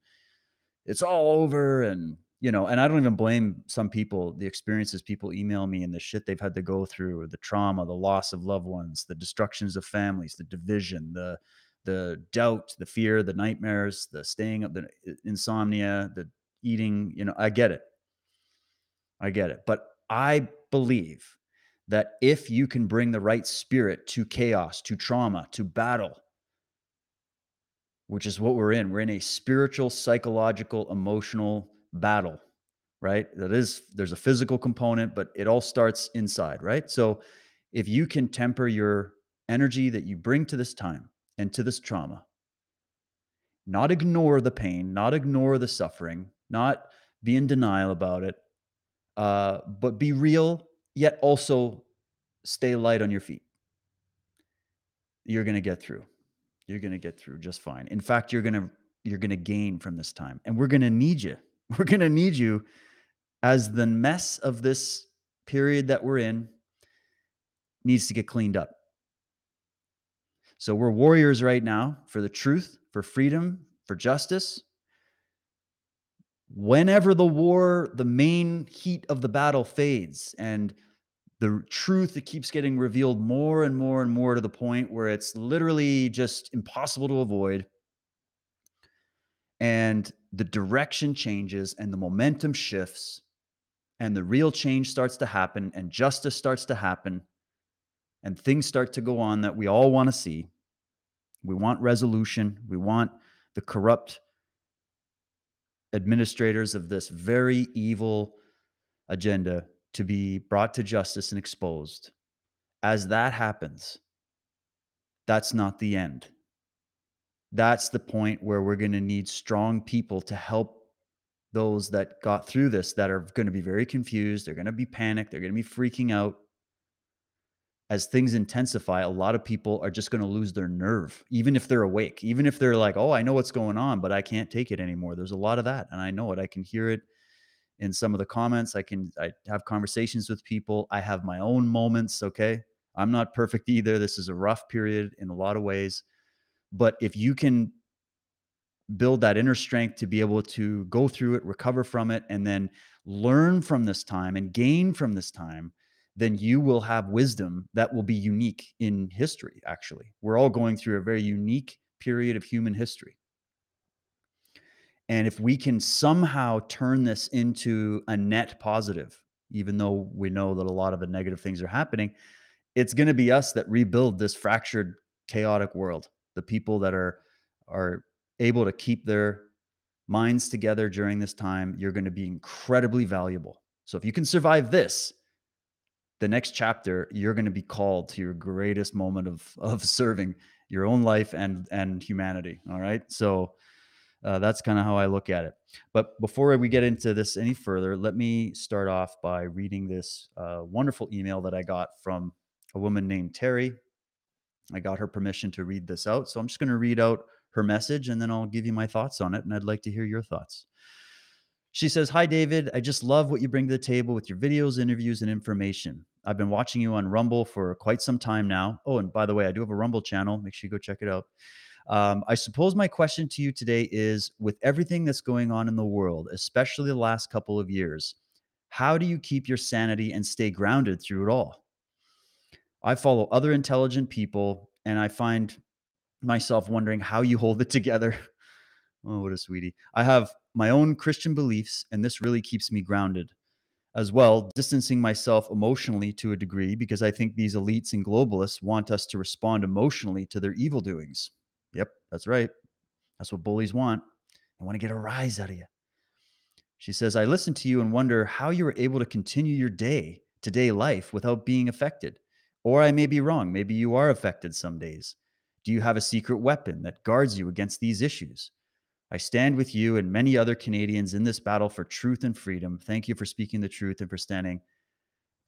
it's 0.84 1.02
all 1.02 1.32
over 1.42 1.82
and 1.82 2.16
you 2.42 2.50
know, 2.50 2.66
and 2.66 2.80
I 2.80 2.88
don't 2.88 2.98
even 2.98 3.14
blame 3.14 3.62
some 3.68 3.88
people, 3.88 4.32
the 4.32 4.46
experiences 4.46 5.00
people 5.00 5.32
email 5.32 5.68
me 5.68 5.84
and 5.84 5.94
the 5.94 6.00
shit 6.00 6.26
they've 6.26 6.40
had 6.40 6.56
to 6.56 6.62
go 6.62 6.84
through, 6.84 7.28
the 7.28 7.36
trauma, 7.36 7.86
the 7.86 7.94
loss 7.94 8.32
of 8.32 8.42
loved 8.42 8.66
ones, 8.66 9.04
the 9.08 9.14
destructions 9.14 9.76
of 9.76 9.84
families, 9.84 10.34
the 10.34 10.44
division, 10.44 11.12
the 11.12 11.38
the 11.84 12.20
doubt, 12.32 12.74
the 12.78 12.86
fear, 12.86 13.22
the 13.22 13.32
nightmares, 13.32 14.08
the 14.10 14.24
staying 14.24 14.64
up, 14.64 14.74
the 14.74 14.88
insomnia, 15.24 16.10
the 16.16 16.28
eating, 16.62 17.12
you 17.14 17.24
know, 17.24 17.34
I 17.38 17.48
get 17.50 17.70
it. 17.70 17.82
I 19.20 19.30
get 19.30 19.50
it. 19.50 19.60
But 19.64 19.86
I 20.10 20.48
believe 20.72 21.24
that 21.88 22.12
if 22.22 22.50
you 22.50 22.66
can 22.66 22.86
bring 22.88 23.12
the 23.12 23.20
right 23.20 23.46
spirit 23.46 24.06
to 24.08 24.24
chaos, 24.24 24.82
to 24.82 24.96
trauma, 24.96 25.46
to 25.52 25.62
battle, 25.64 26.16
which 28.08 28.26
is 28.26 28.40
what 28.40 28.54
we're 28.56 28.72
in, 28.72 28.90
we're 28.90 29.00
in 29.00 29.10
a 29.10 29.20
spiritual, 29.20 29.90
psychological, 29.90 30.90
emotional 30.90 31.71
battle, 31.92 32.38
right? 33.00 33.26
That 33.36 33.52
is, 33.52 33.82
there's 33.94 34.12
a 34.12 34.16
physical 34.16 34.58
component, 34.58 35.14
but 35.14 35.28
it 35.34 35.46
all 35.46 35.60
starts 35.60 36.10
inside, 36.14 36.62
right? 36.62 36.90
So 36.90 37.20
if 37.72 37.88
you 37.88 38.06
can 38.06 38.28
temper 38.28 38.68
your 38.68 39.14
energy 39.48 39.90
that 39.90 40.04
you 40.04 40.16
bring 40.16 40.46
to 40.46 40.56
this 40.56 40.74
time 40.74 41.08
and 41.38 41.52
to 41.54 41.62
this 41.62 41.80
trauma. 41.80 42.24
Not 43.66 43.90
ignore 43.90 44.40
the 44.40 44.50
pain, 44.50 44.92
not 44.92 45.14
ignore 45.14 45.58
the 45.58 45.68
suffering, 45.68 46.30
not 46.50 46.86
be 47.22 47.36
in 47.36 47.46
denial 47.46 47.90
about 47.90 48.24
it, 48.24 48.34
uh, 49.16 49.58
but 49.80 49.98
be 49.98 50.12
real, 50.12 50.66
yet 50.94 51.18
also 51.22 51.84
stay 52.44 52.74
light 52.74 53.02
on 53.02 53.10
your 53.10 53.20
feet. 53.20 53.42
You're 55.24 55.44
going 55.44 55.54
to 55.54 55.60
get 55.60 55.80
through. 55.80 56.04
You're 56.66 56.80
going 56.80 56.92
to 56.92 56.98
get 56.98 57.18
through 57.18 57.38
just 57.38 57.60
fine. 57.60 57.86
In 57.90 58.00
fact, 58.00 58.32
you're 58.32 58.42
going 58.42 58.54
to 58.54 58.70
you're 59.04 59.18
going 59.18 59.30
to 59.30 59.36
gain 59.36 59.80
from 59.80 59.96
this 59.96 60.12
time. 60.12 60.40
And 60.44 60.56
we're 60.56 60.68
going 60.68 60.82
to 60.82 60.90
need 60.90 61.20
you. 61.20 61.36
We're 61.78 61.84
going 61.84 62.00
to 62.00 62.08
need 62.08 62.34
you 62.34 62.64
as 63.42 63.70
the 63.72 63.86
mess 63.86 64.38
of 64.38 64.62
this 64.62 65.06
period 65.46 65.88
that 65.88 66.02
we're 66.02 66.18
in 66.18 66.48
needs 67.84 68.06
to 68.08 68.14
get 68.14 68.26
cleaned 68.26 68.56
up. 68.56 68.70
So 70.58 70.74
we're 70.74 70.90
warriors 70.90 71.42
right 71.42 71.62
now 71.62 71.98
for 72.06 72.20
the 72.20 72.28
truth, 72.28 72.78
for 72.92 73.02
freedom, 73.02 73.66
for 73.84 73.96
justice. 73.96 74.62
Whenever 76.54 77.14
the 77.14 77.26
war, 77.26 77.90
the 77.94 78.04
main 78.04 78.68
heat 78.70 79.04
of 79.08 79.20
the 79.20 79.28
battle 79.28 79.64
fades 79.64 80.34
and 80.38 80.72
the 81.40 81.64
truth 81.68 82.14
that 82.14 82.26
keeps 82.26 82.50
getting 82.50 82.78
revealed 82.78 83.20
more 83.20 83.64
and 83.64 83.76
more 83.76 84.02
and 84.02 84.10
more 84.10 84.34
to 84.36 84.40
the 84.40 84.48
point 84.48 84.90
where 84.90 85.08
it's 85.08 85.34
literally 85.34 86.08
just 86.08 86.50
impossible 86.52 87.08
to 87.08 87.20
avoid. 87.20 87.66
And 89.58 90.12
the 90.32 90.44
direction 90.44 91.14
changes 91.14 91.74
and 91.78 91.92
the 91.92 91.96
momentum 91.96 92.52
shifts 92.52 93.20
and 94.00 94.16
the 94.16 94.24
real 94.24 94.50
change 94.50 94.90
starts 94.90 95.16
to 95.18 95.26
happen 95.26 95.70
and 95.74 95.90
justice 95.90 96.34
starts 96.34 96.64
to 96.64 96.74
happen 96.74 97.22
and 98.22 98.38
things 98.38 98.66
start 98.66 98.92
to 98.94 99.00
go 99.00 99.20
on 99.20 99.42
that 99.42 99.56
we 99.56 99.66
all 99.66 99.90
want 99.90 100.08
to 100.08 100.12
see. 100.12 100.46
We 101.44 101.54
want 101.54 101.80
resolution. 101.80 102.58
We 102.68 102.76
want 102.76 103.10
the 103.54 103.60
corrupt 103.60 104.20
administrators 105.92 106.74
of 106.74 106.88
this 106.88 107.08
very 107.08 107.68
evil 107.74 108.34
agenda 109.08 109.66
to 109.94 110.04
be 110.04 110.38
brought 110.38 110.74
to 110.74 110.82
justice 110.82 111.32
and 111.32 111.38
exposed. 111.38 112.10
As 112.82 113.08
that 113.08 113.32
happens, 113.32 113.98
that's 115.26 115.52
not 115.52 115.78
the 115.78 115.96
end. 115.96 116.28
That's 117.52 117.90
the 117.90 117.98
point 117.98 118.42
where 118.42 118.62
we're 118.62 118.76
going 118.76 118.92
to 118.92 119.00
need 119.00 119.28
strong 119.28 119.82
people 119.82 120.20
to 120.22 120.34
help 120.34 120.78
those 121.52 121.90
that 121.90 122.22
got 122.22 122.46
through 122.46 122.70
this 122.70 122.94
that 122.94 123.10
are 123.10 123.26
going 123.34 123.46
to 123.46 123.52
be 123.52 123.60
very 123.60 123.84
confused. 123.84 124.46
They're 124.46 124.54
going 124.54 124.66
to 124.66 124.72
be 124.72 124.86
panicked. 124.86 125.30
They're 125.30 125.40
going 125.40 125.54
to 125.54 125.62
be 125.62 125.62
freaking 125.62 126.12
out 126.12 126.36
as 127.92 128.06
things 128.06 128.32
intensify, 128.32 129.02
a 129.02 129.08
lot 129.08 129.34
of 129.34 129.44
people 129.44 129.78
are 129.82 129.90
just 129.90 130.10
going 130.10 130.22
to 130.22 130.26
lose 130.26 130.50
their 130.50 130.66
nerve, 130.66 131.22
even 131.30 131.54
if 131.54 131.68
they're 131.68 131.82
awake, 131.82 132.24
even 132.24 132.46
if 132.46 132.58
they're 132.58 132.74
like, 132.74 132.96
oh, 132.96 133.12
I 133.12 133.20
know 133.20 133.34
what's 133.34 133.50
going 133.50 133.76
on, 133.76 134.00
but 134.00 134.10
I 134.10 134.22
can't 134.22 134.50
take 134.50 134.72
it 134.72 134.80
anymore. 134.80 135.14
There's 135.14 135.32
a 135.32 135.36
lot 135.36 135.58
of 135.58 135.66
that. 135.66 135.88
And 135.90 136.00
I 136.00 136.10
know 136.10 136.32
it. 136.32 136.38
I 136.38 136.46
can 136.46 136.62
hear 136.64 136.88
it 136.88 137.02
in 137.80 137.92
some 137.92 138.14
of 138.14 138.18
the 138.18 138.24
comments. 138.24 138.74
I 138.74 138.80
can, 138.80 139.12
I 139.20 139.30
have 139.46 139.66
conversations 139.66 140.30
with 140.30 140.42
people. 140.44 140.86
I 140.90 141.00
have 141.00 141.22
my 141.22 141.38
own 141.40 141.68
moments. 141.68 142.22
Okay. 142.22 142.62
I'm 142.96 143.10
not 143.10 143.34
perfect 143.34 143.68
either. 143.68 143.98
This 143.98 144.18
is 144.18 144.28
a 144.28 144.34
rough 144.34 144.66
period 144.70 145.14
in 145.18 145.28
a 145.28 145.34
lot 145.34 145.58
of 145.58 145.62
ways. 145.62 146.02
But 146.72 146.96
if 147.00 147.16
you 147.16 147.34
can 147.34 147.72
build 148.96 149.20
that 149.20 149.36
inner 149.36 149.54
strength 149.54 149.96
to 149.96 150.06
be 150.06 150.20
able 150.20 150.42
to 150.42 150.84
go 150.86 151.08
through 151.08 151.34
it, 151.34 151.44
recover 151.44 151.84
from 151.84 152.10
it, 152.10 152.24
and 152.28 152.46
then 152.46 152.70
learn 153.04 153.62
from 153.62 153.84
this 153.84 154.04
time 154.04 154.36
and 154.36 154.52
gain 154.52 154.92
from 154.92 155.12
this 155.12 155.30
time, 155.30 155.72
then 156.16 156.36
you 156.36 156.60
will 156.60 156.80
have 156.80 157.08
wisdom 157.08 157.68
that 157.74 157.92
will 157.92 158.02
be 158.02 158.14
unique 158.14 158.66
in 158.80 159.08
history, 159.10 159.60
actually. 159.66 160.12
We're 160.20 160.38
all 160.38 160.50
going 160.50 160.76
through 160.76 160.98
a 160.98 161.02
very 161.02 161.22
unique 161.22 161.78
period 162.00 162.36
of 162.36 162.44
human 162.44 162.74
history. 162.74 163.16
And 165.08 165.26
if 165.26 165.40
we 165.40 165.56
can 165.56 165.80
somehow 165.80 166.60
turn 166.68 167.04
this 167.04 167.28
into 167.28 168.02
a 168.08 168.16
net 168.16 168.60
positive, 168.60 169.20
even 169.50 169.76
though 169.76 170.10
we 170.14 170.30
know 170.30 170.54
that 170.54 170.66
a 170.66 170.72
lot 170.72 170.94
of 170.94 171.00
the 171.00 171.06
negative 171.06 171.40
things 171.40 171.62
are 171.62 171.66
happening, 171.66 172.12
it's 172.74 172.94
going 172.94 173.08
to 173.08 173.14
be 173.14 173.30
us 173.30 173.52
that 173.52 173.68
rebuild 173.68 174.18
this 174.18 174.34
fractured, 174.34 174.94
chaotic 175.28 175.74
world. 175.74 176.08
The 176.34 176.42
people 176.42 176.78
that 176.80 176.94
are 176.94 177.20
are 177.68 178.04
able 178.40 178.64
to 178.64 178.72
keep 178.72 179.04
their 179.06 179.42
minds 180.08 180.48
together 180.48 180.88
during 180.88 181.18
this 181.18 181.34
time, 181.34 181.74
you're 181.78 181.92
going 181.92 182.04
to 182.04 182.10
be 182.10 182.26
incredibly 182.26 183.04
valuable. 183.04 183.62
So 183.84 183.96
if 183.96 184.04
you 184.04 184.12
can 184.12 184.24
survive 184.24 184.70
this, 184.70 185.12
the 186.20 186.28
next 186.28 186.52
chapter, 186.52 187.08
you're 187.10 187.34
going 187.34 187.46
to 187.46 187.50
be 187.50 187.62
called 187.62 188.08
to 188.10 188.20
your 188.20 188.34
greatest 188.34 188.94
moment 188.94 189.28
of 189.28 189.42
of 189.58 189.84
serving 189.98 190.34
your 190.68 190.86
own 190.86 191.02
life 191.02 191.34
and 191.34 191.68
and 191.70 192.02
humanity. 192.02 192.60
All 192.70 192.80
right. 192.80 193.02
So 193.08 193.52
uh, 194.24 194.38
that's 194.38 194.62
kind 194.62 194.78
of 194.78 194.84
how 194.84 194.96
I 194.96 195.06
look 195.06 195.30
at 195.30 195.44
it. 195.44 195.54
But 195.92 196.20
before 196.20 196.56
we 196.56 196.68
get 196.68 196.84
into 196.84 197.12
this 197.12 197.36
any 197.36 197.54
further, 197.54 197.96
let 197.96 198.14
me 198.14 198.54
start 198.54 198.88
off 198.88 199.20
by 199.20 199.42
reading 199.42 199.88
this 199.88 200.28
uh, 200.36 200.60
wonderful 200.62 201.08
email 201.12 201.40
that 201.42 201.54
I 201.54 201.62
got 201.62 201.88
from 202.02 202.32
a 202.74 202.78
woman 202.78 203.08
named 203.08 203.34
Terry. 203.34 203.72
I 204.74 204.80
got 204.80 204.98
her 204.98 205.06
permission 205.06 205.50
to 205.52 205.64
read 205.64 205.86
this 205.86 206.06
out. 206.06 206.28
So 206.28 206.40
I'm 206.40 206.46
just 206.46 206.58
going 206.58 206.68
to 206.68 206.76
read 206.76 207.00
out 207.00 207.24
her 207.50 207.62
message 207.62 208.08
and 208.08 208.20
then 208.20 208.30
I'll 208.30 208.46
give 208.46 208.66
you 208.66 208.72
my 208.72 208.86
thoughts 208.86 209.20
on 209.20 209.34
it. 209.34 209.44
And 209.44 209.54
I'd 209.54 209.64
like 209.64 209.82
to 209.82 209.90
hear 209.90 210.04
your 210.04 210.22
thoughts. 210.22 210.66
She 211.72 211.88
says, 211.88 212.10
Hi, 212.10 212.26
David. 212.26 212.70
I 212.74 212.80
just 212.80 213.02
love 213.02 213.30
what 213.30 213.40
you 213.40 213.48
bring 213.48 213.66
to 213.68 213.72
the 213.72 213.78
table 213.78 214.14
with 214.14 214.28
your 214.28 214.38
videos, 214.38 214.78
interviews, 214.78 215.22
and 215.22 215.30
information. 215.30 216.04
I've 216.24 216.36
been 216.36 216.50
watching 216.50 216.80
you 216.80 216.94
on 216.94 217.08
Rumble 217.08 217.44
for 217.44 217.74
quite 217.76 218.02
some 218.02 218.18
time 218.18 218.46
now. 218.46 218.80
Oh, 218.86 218.98
and 218.98 219.12
by 219.12 219.26
the 219.26 219.34
way, 219.34 219.46
I 219.46 219.52
do 219.52 219.60
have 219.60 219.70
a 219.70 219.74
Rumble 219.74 220.02
channel. 220.02 220.38
Make 220.38 220.54
sure 220.54 220.68
you 220.68 220.70
go 220.70 220.78
check 220.78 220.98
it 221.00 221.08
out. 221.08 221.26
Um, 221.88 222.22
I 222.28 222.34
suppose 222.34 222.76
my 222.76 222.86
question 222.86 223.28
to 223.30 223.42
you 223.42 223.50
today 223.52 223.88
is 223.90 224.30
with 224.38 224.56
everything 224.62 225.04
that's 225.04 225.20
going 225.20 225.50
on 225.50 225.66
in 225.66 225.74
the 225.74 225.84
world, 225.84 226.28
especially 226.32 226.88
the 226.88 226.94
last 226.94 227.30
couple 227.30 227.58
of 227.58 227.70
years, 227.70 228.14
how 228.68 228.96
do 228.96 229.04
you 229.04 229.18
keep 229.18 229.48
your 229.48 229.56
sanity 229.56 230.12
and 230.12 230.24
stay 230.24 230.50
grounded 230.50 231.02
through 231.02 231.28
it 231.28 231.32
all? 231.32 231.61
I 232.84 232.94
follow 232.94 233.28
other 233.30 233.52
intelligent 233.52 234.10
people 234.10 234.70
and 234.84 234.98
I 234.98 235.08
find 235.08 235.56
myself 236.22 236.68
wondering 236.68 237.00
how 237.00 237.22
you 237.22 237.38
hold 237.38 237.60
it 237.60 237.70
together. 237.78 238.16
oh, 239.06 239.20
what 239.20 239.32
a 239.32 239.36
sweetie. 239.36 239.74
I 239.94 240.04
have 240.04 240.30
my 240.54 240.70
own 240.70 240.94
Christian 240.94 241.34
beliefs, 241.34 241.86
and 241.90 242.04
this 242.04 242.20
really 242.20 242.42
keeps 242.42 242.70
me 242.70 242.82
grounded 242.82 243.30
as 243.94 244.10
well, 244.10 244.50
distancing 244.54 245.00
myself 245.00 245.50
emotionally 245.50 246.12
to 246.14 246.32
a 246.32 246.36
degree 246.36 246.74
because 246.74 247.02
I 247.02 247.10
think 247.10 247.34
these 247.34 247.54
elites 247.54 247.92
and 247.92 248.04
globalists 248.04 248.62
want 248.62 248.90
us 248.90 249.06
to 249.06 249.18
respond 249.18 249.64
emotionally 249.64 250.24
to 250.26 250.40
their 250.40 250.54
evil 250.54 250.80
doings. 250.80 251.30
Yep, 251.74 251.88
that's 252.10 252.26
right. 252.26 252.48
That's 253.18 253.32
what 253.32 253.44
bullies 253.44 253.74
want. 253.74 254.02
They 254.58 254.64
want 254.64 254.74
to 254.74 254.80
get 254.80 254.90
a 254.90 254.94
rise 254.94 255.38
out 255.40 255.50
of 255.50 255.56
you. 255.56 255.64
She 256.78 256.92
says, 256.92 257.16
I 257.16 257.26
listen 257.26 257.54
to 257.54 257.68
you 257.68 257.80
and 257.80 257.92
wonder 257.92 258.24
how 258.24 258.50
you 258.50 258.64
were 258.64 258.74
able 258.76 258.98
to 258.98 259.06
continue 259.06 259.54
your 259.54 259.68
day 259.68 260.22
to 260.42 260.50
day 260.50 260.72
life 260.72 261.12
without 261.12 261.46
being 261.46 261.68
affected. 261.68 262.16
Or 262.64 262.82
I 262.82 262.92
may 262.92 263.06
be 263.06 263.20
wrong. 263.20 263.52
Maybe 263.52 263.74
you 263.74 263.94
are 263.96 264.10
affected 264.10 264.54
some 264.54 264.78
days. 264.78 265.16
Do 265.64 265.72
you 265.72 265.80
have 265.80 265.96
a 265.96 266.00
secret 266.00 266.38
weapon 266.38 266.82
that 266.82 267.02
guards 267.04 267.38
you 267.38 267.48
against 267.48 267.80
these 267.80 268.02
issues? 268.02 268.50
I 269.10 269.16
stand 269.18 269.56
with 269.56 269.74
you 269.74 269.98
and 269.98 270.10
many 270.10 270.36
other 270.36 270.54
Canadians 270.54 271.14
in 271.14 271.22
this 271.22 271.38
battle 271.38 271.68
for 271.68 271.84
truth 271.84 272.24
and 272.24 272.36
freedom. 272.36 272.78
Thank 272.78 273.08
you 273.08 273.14
for 273.14 273.26
speaking 273.26 273.60
the 273.60 273.68
truth 273.68 274.00
and 274.00 274.08
for 274.08 274.16
standing 274.16 274.60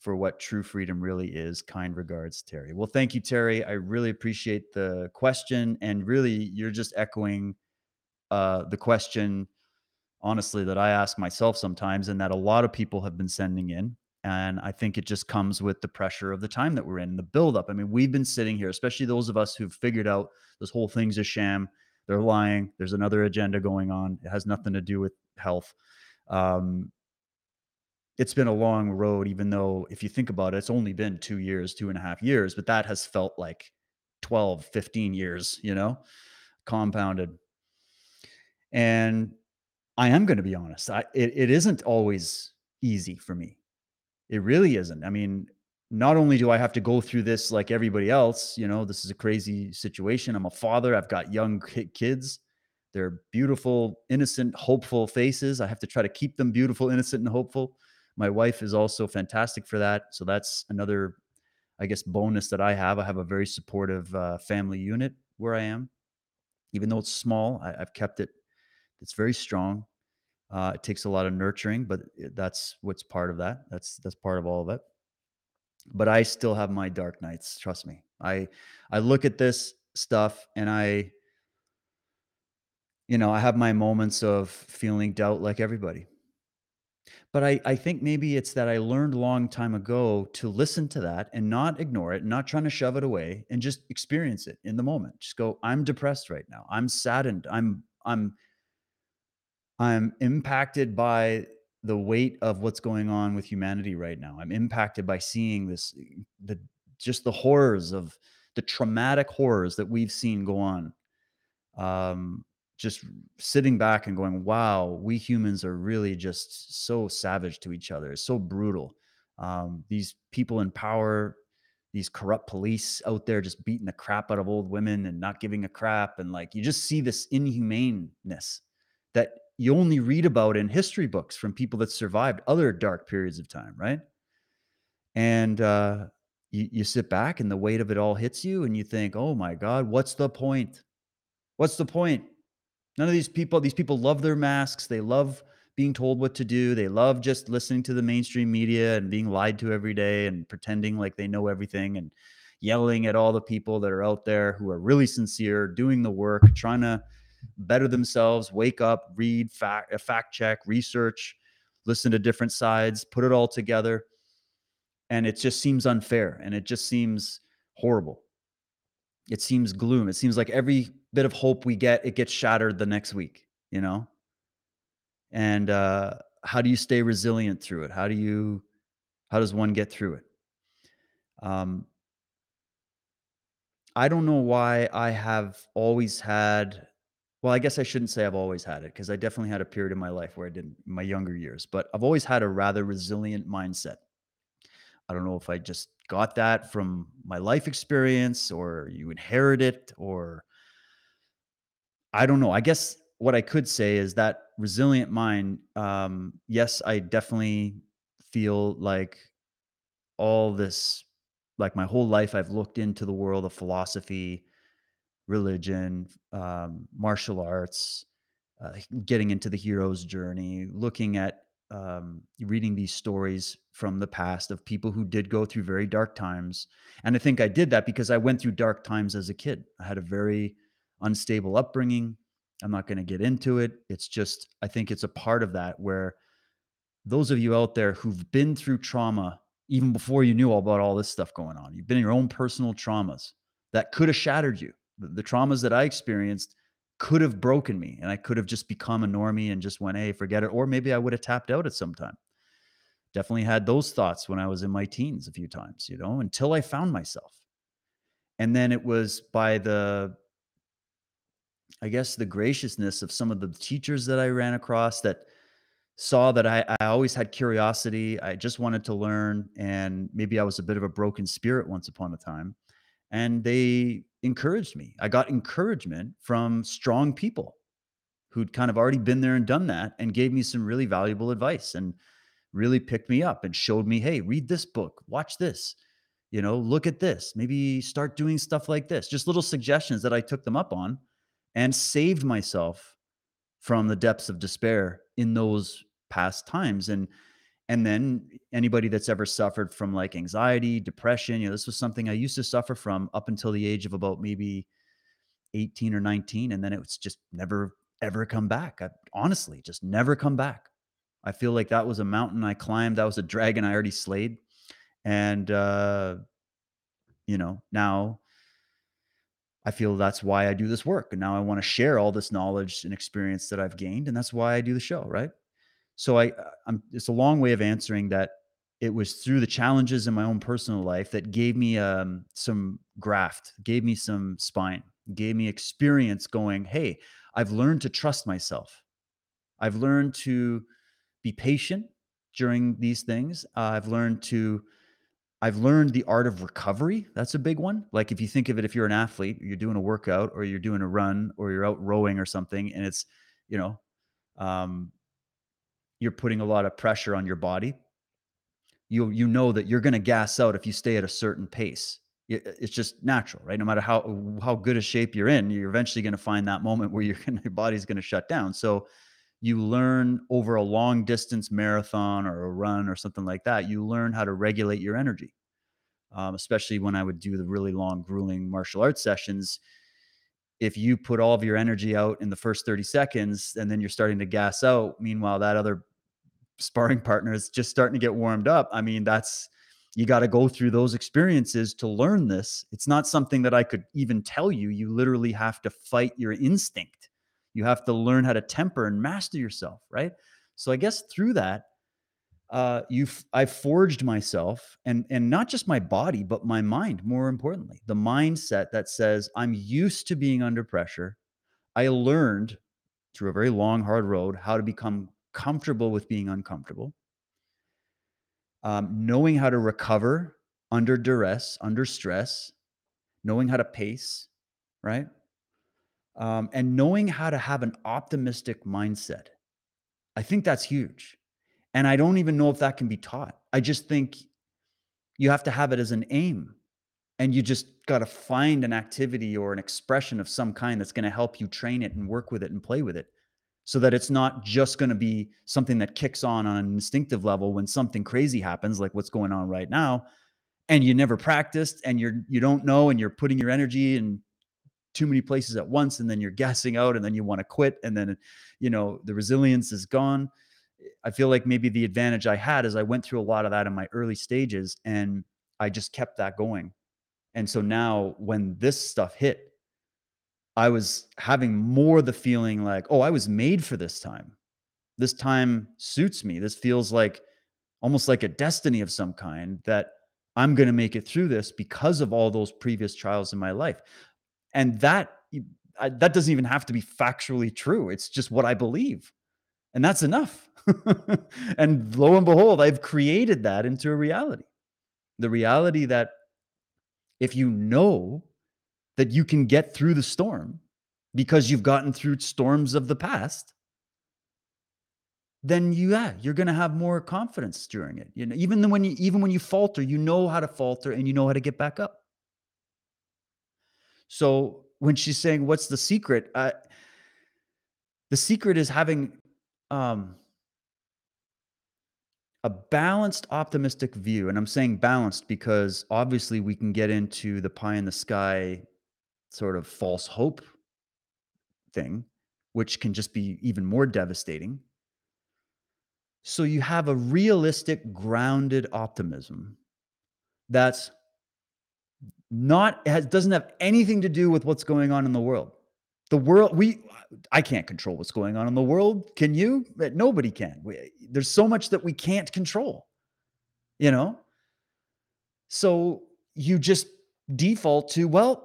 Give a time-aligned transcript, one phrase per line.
[0.01, 1.63] for what true freedom really is.
[1.63, 2.75] Kind regards, Terry.
[2.75, 3.65] Well, thank you, Terry.
[3.65, 5.79] I really appreciate the question.
[5.81, 7.55] And really, you're just echoing
[8.31, 9.49] uh, the question,
[10.21, 13.71] honestly, that I ask myself sometimes and that a lot of people have been sending
[13.71, 13.97] in.
[14.25, 17.15] And I think it just comes with the pressure of the time that we're in,
[17.15, 17.67] the buildup.
[17.69, 20.89] I mean, we've been sitting here, especially those of us who've figured out this whole
[20.89, 21.69] thing's a sham.
[22.09, 22.73] They're lying.
[22.79, 24.19] There's another agenda going on.
[24.25, 25.75] It has nothing to do with health.
[26.29, 26.91] Um,
[28.17, 31.19] it's been a long road, even though if you think about it, it's only been
[31.19, 33.73] two years, two and a half years, but that has felt like
[34.23, 35.99] 12, 15 years, you know,
[36.65, 37.37] compounded.
[38.73, 39.33] And
[39.99, 43.59] I am going to be honest, I, it, it isn't always easy for me.
[44.31, 45.05] It really isn't.
[45.05, 45.47] I mean,
[45.91, 49.05] not only do I have to go through this like everybody else, you know, this
[49.05, 50.35] is a crazy situation.
[50.35, 51.63] I'm a father, I've got young
[51.95, 52.41] kids.
[52.93, 55.61] They're beautiful, innocent, hopeful faces.
[55.61, 57.77] I have to try to keep them beautiful, innocent, and hopeful.
[58.17, 60.05] My wife is also fantastic for that.
[60.13, 61.17] So that's another,
[61.81, 63.01] I guess, bonus that I have.
[63.01, 65.91] I have a very supportive uh, family unit where I am.
[66.73, 68.31] Even though it's small, I, I've kept it,
[69.01, 69.85] it's very strong.
[70.51, 72.01] Uh, it takes a lot of nurturing, but
[72.35, 73.65] that's what's part of that.
[73.71, 74.81] That's that's part of all of it
[75.93, 77.59] but I still have my dark nights.
[77.59, 78.03] Trust me.
[78.21, 78.49] I
[78.91, 81.11] I look at this stuff and I,
[83.09, 86.07] you know, I have my moments of feeling doubt like everybody.
[87.33, 90.89] But I, I think maybe it's that I learned a long time ago to listen
[90.91, 94.47] to that and not ignore it, not trying to shove it away and just experience
[94.47, 95.19] it in the moment.
[95.19, 96.65] Just go, I'm depressed right now.
[96.71, 97.47] I'm saddened.
[97.51, 98.35] I'm I'm
[99.79, 101.47] I'm impacted by
[101.83, 104.39] the weight of what's going on with humanity right now.
[104.41, 105.95] I'm impacted by seeing this
[106.45, 106.59] the
[106.99, 108.17] just the horrors of
[108.55, 110.93] the traumatic horrors that we've seen go on.
[111.77, 112.45] Um,
[112.77, 113.05] just
[113.39, 118.17] sitting back and going, wow, we humans are really just so savage to each other.
[118.17, 118.95] So brutal.
[119.39, 121.37] Um, these people in power,
[121.93, 125.41] these corrupt police out there just beating the crap out of old women and not
[125.41, 126.19] giving a crap.
[126.19, 128.61] And like, you just see this inhumaneness
[129.15, 133.39] that you only read about in history books from people that survived other dark periods
[133.39, 134.01] of time, right?
[135.15, 136.07] And uh,
[136.51, 139.15] you, you sit back and the weight of it all hits you, and you think,
[139.15, 140.83] oh my God, what's the point?
[141.57, 142.25] What's the point?
[142.99, 144.87] None of these people, these people love their masks.
[144.87, 145.43] They love
[145.77, 146.75] being told what to do.
[146.75, 150.49] They love just listening to the mainstream media and being lied to every day and
[150.49, 152.11] pretending like they know everything and
[152.61, 156.11] yelling at all the people that are out there who are really sincere, doing the
[156.11, 157.03] work, trying to
[157.59, 161.37] better themselves, wake up, read, fact, uh, fact check, research,
[161.87, 164.05] listen to different sides, put it all together.
[165.11, 167.41] And it just seems unfair and it just seems
[167.75, 168.23] horrible.
[169.31, 170.09] It seems gloom.
[170.09, 173.47] It seems like every bit of hope we get, it gets shattered the next week,
[173.71, 174.07] you know?
[175.33, 177.91] And uh, how do you stay resilient through it?
[177.91, 178.63] How do you,
[179.31, 180.25] how does one get through it?
[181.43, 181.87] Um,
[183.97, 186.87] I don't know why I have always had
[187.45, 189.67] Well, I guess I shouldn't say I've always had it because I definitely had a
[189.67, 192.49] period in my life where I didn't my younger years, but I've always had a
[192.49, 193.97] rather resilient mindset.
[195.11, 199.61] I don't know if I just got that from my life experience or you inherit
[199.61, 200.43] it or
[202.15, 202.51] I don't know.
[202.51, 207.77] I guess what I could say is that resilient mind, um, yes, I definitely
[208.33, 209.19] feel like
[210.17, 211.05] all this,
[211.59, 214.47] like my whole life, I've looked into the world of philosophy,
[215.27, 218.07] religion, um, martial arts,
[218.63, 218.73] uh,
[219.05, 224.65] getting into the hero's journey, looking at um, reading these stories from the past of
[224.65, 226.69] people who did go through very dark times.
[227.03, 229.65] And I think I did that because I went through dark times as a kid.
[229.81, 230.55] I had a very
[231.01, 232.17] unstable upbringing.
[232.63, 233.73] I'm not going to get into it.
[233.89, 236.15] It's just, I think it's a part of that where
[237.05, 240.95] those of you out there who've been through trauma even before you knew about all
[240.95, 243.33] this stuff going on, you've been in your own personal traumas
[243.73, 244.73] that could have shattered you.
[244.99, 246.55] The, the traumas that I experienced
[246.99, 249.97] could have broken me and I could have just become a normie and just went,
[249.97, 250.47] hey, forget it.
[250.49, 252.17] Or maybe I would have tapped out at some time.
[253.13, 256.21] Definitely had those thoughts when I was in my teens a few times, you know,
[256.21, 257.33] until I found myself.
[258.39, 260.17] And then it was by the,
[261.83, 265.27] I guess, the graciousness of some of the teachers that I ran across that
[265.97, 268.21] saw that I, I always had curiosity.
[268.21, 269.49] I just wanted to learn.
[269.57, 272.57] And maybe I was a bit of a broken spirit once upon a time.
[273.15, 274.97] And they encouraged me.
[275.01, 277.55] I got encouragement from strong people
[278.31, 281.31] who'd kind of already been there and done that and gave me some really valuable
[281.31, 281.95] advice and
[282.53, 285.77] really picked me up and showed me, hey, read this book, watch this,
[286.33, 289.07] you know, look at this, maybe start doing stuff like this.
[289.07, 290.99] Just little suggestions that I took them up on
[291.55, 292.97] and saved myself
[293.61, 296.89] from the depths of despair in those past times.
[296.89, 297.07] And
[297.69, 302.09] and then anybody that's ever suffered from like anxiety, depression, you know, this was something
[302.09, 304.67] I used to suffer from up until the age of about maybe
[305.55, 306.53] 18 or 19.
[306.53, 308.81] And then it's just never, ever come back.
[308.83, 310.69] I honestly just never come back.
[311.25, 312.97] I feel like that was a mountain I climbed.
[312.97, 314.37] That was a dragon I already slayed.
[315.07, 316.17] And, uh,
[317.27, 318.21] you know, now
[319.65, 321.09] I feel that's why I do this work.
[321.13, 324.09] And now I want to share all this knowledge and experience that I've gained.
[324.09, 325.03] And that's why I do the show.
[325.09, 325.31] Right.
[325.97, 328.31] So I, uh, I'm, it's a long way of answering that
[328.81, 332.79] it was through the challenges in my own personal life that gave me um, some
[333.01, 334.83] graft, gave me some spine,
[335.15, 336.99] gave me experience going, hey,
[337.35, 338.83] I've learned to trust myself.
[339.61, 340.63] I've learned to
[341.23, 341.87] be patient
[342.37, 343.45] during these things.
[343.57, 344.63] Uh, I've learned to,
[345.41, 347.07] I've learned the art of recovery.
[347.15, 347.85] That's a big one.
[347.93, 350.45] Like if you think of it, if you're an athlete, you're doing a workout or
[350.45, 353.07] you're doing a run or you're out rowing or something, and it's,
[353.49, 353.79] you know,
[354.39, 354.91] um,
[356.05, 357.75] you're putting a lot of pressure on your body.
[358.89, 361.47] You you know that you're going to gas out if you stay at a certain
[361.49, 361.99] pace.
[362.29, 363.59] It's just natural, right?
[363.59, 366.63] No matter how how good a shape you're in, you're eventually going to find that
[366.63, 368.55] moment where gonna, your body's going to shut down.
[368.55, 368.87] So
[369.41, 373.69] you learn over a long distance marathon or a run or something like that.
[373.69, 375.35] You learn how to regulate your energy.
[376.13, 379.59] Um, especially when I would do the really long, grueling martial arts sessions.
[380.61, 383.81] If you put all of your energy out in the first 30 seconds and then
[383.81, 385.83] you're starting to gas out, meanwhile, that other
[386.59, 388.69] sparring partners just starting to get warmed up.
[388.73, 389.49] I mean, that's
[389.97, 392.65] you got to go through those experiences to learn this.
[392.73, 394.69] It's not something that I could even tell you.
[394.69, 397.11] You literally have to fight your instinct.
[397.55, 400.13] You have to learn how to temper and master yourself, right?
[400.57, 401.65] So I guess through that,
[402.51, 407.05] uh, you've I forged myself and and not just my body, but my mind.
[407.05, 411.17] More importantly, the mindset that says I'm used to being under pressure.
[411.77, 412.57] I learned
[413.15, 416.95] through a very long, hard road how to become comfortable with being uncomfortable,
[418.63, 420.37] um, knowing how to recover
[420.71, 422.53] under duress, under stress,
[423.23, 424.29] knowing how to pace,
[424.83, 425.07] right?
[426.17, 429.27] Um, and knowing how to have an optimistic mindset.
[430.17, 431.19] I think that's huge.
[431.75, 433.37] And I don't even know if that can be taught.
[433.53, 434.17] I just think
[435.19, 436.55] you have to have it as an aim.
[437.19, 440.93] And you just got to find an activity or an expression of some kind that's
[440.93, 443.07] going to help you train it and work with it and play with it
[443.65, 447.25] so that it's not just going to be something that kicks on on an instinctive
[447.25, 450.05] level when something crazy happens like what's going on right now
[450.69, 454.21] and you never practiced and you're you don't know and you're putting your energy in
[454.95, 457.45] too many places at once and then you're gassing out and then you want to
[457.45, 458.17] quit and then
[458.61, 460.31] you know the resilience is gone.
[461.03, 463.51] I feel like maybe the advantage i had is i went through a lot of
[463.51, 465.25] that in my early stages and
[465.61, 466.73] i just kept that going.
[467.35, 469.54] And so now when this stuff hit
[470.57, 474.33] I was having more the feeling like, oh, I was made for this time.
[474.99, 476.39] This time suits me.
[476.39, 477.21] This feels like
[477.81, 479.91] almost like a destiny of some kind that
[480.37, 483.51] I'm going to make it through this because of all those previous trials in my
[483.51, 483.81] life.
[484.53, 485.11] And that
[485.81, 487.91] that doesn't even have to be factually true.
[487.91, 489.13] It's just what I believe.
[489.75, 490.49] And that's enough.
[491.59, 494.45] and lo and behold, I've created that into a reality.
[495.19, 496.11] The reality that
[497.19, 498.23] if you know
[498.97, 500.61] that you can get through the storm
[501.15, 503.55] because you've gotten through storms of the past,
[505.43, 508.09] then you yeah, you're going to have more confidence during it.
[508.15, 511.07] You know, even when you even when you falter, you know how to falter and
[511.07, 512.03] you know how to get back up.
[514.09, 516.33] So when she's saying, "What's the secret?"
[518.11, 519.13] The secret is having
[519.71, 520.15] um,
[522.45, 527.51] a balanced, optimistic view, and I'm saying balanced because obviously we can get into the
[527.51, 528.63] pie in the sky
[529.35, 530.41] sort of false hope
[531.73, 532.05] thing,
[532.53, 534.61] which can just be even more devastating.
[536.23, 539.57] So you have a realistic, grounded optimism
[540.49, 540.91] that's
[542.31, 545.53] not has doesn't have anything to do with what's going on in the world.
[546.11, 546.81] The world we
[547.33, 549.11] I can't control what's going on in the world.
[549.17, 549.67] Can you?
[549.77, 550.61] Nobody can.
[550.63, 552.87] We, there's so much that we can't control.
[553.79, 554.19] You know?
[555.49, 556.03] So
[556.35, 556.87] you just
[557.37, 558.44] default to, well,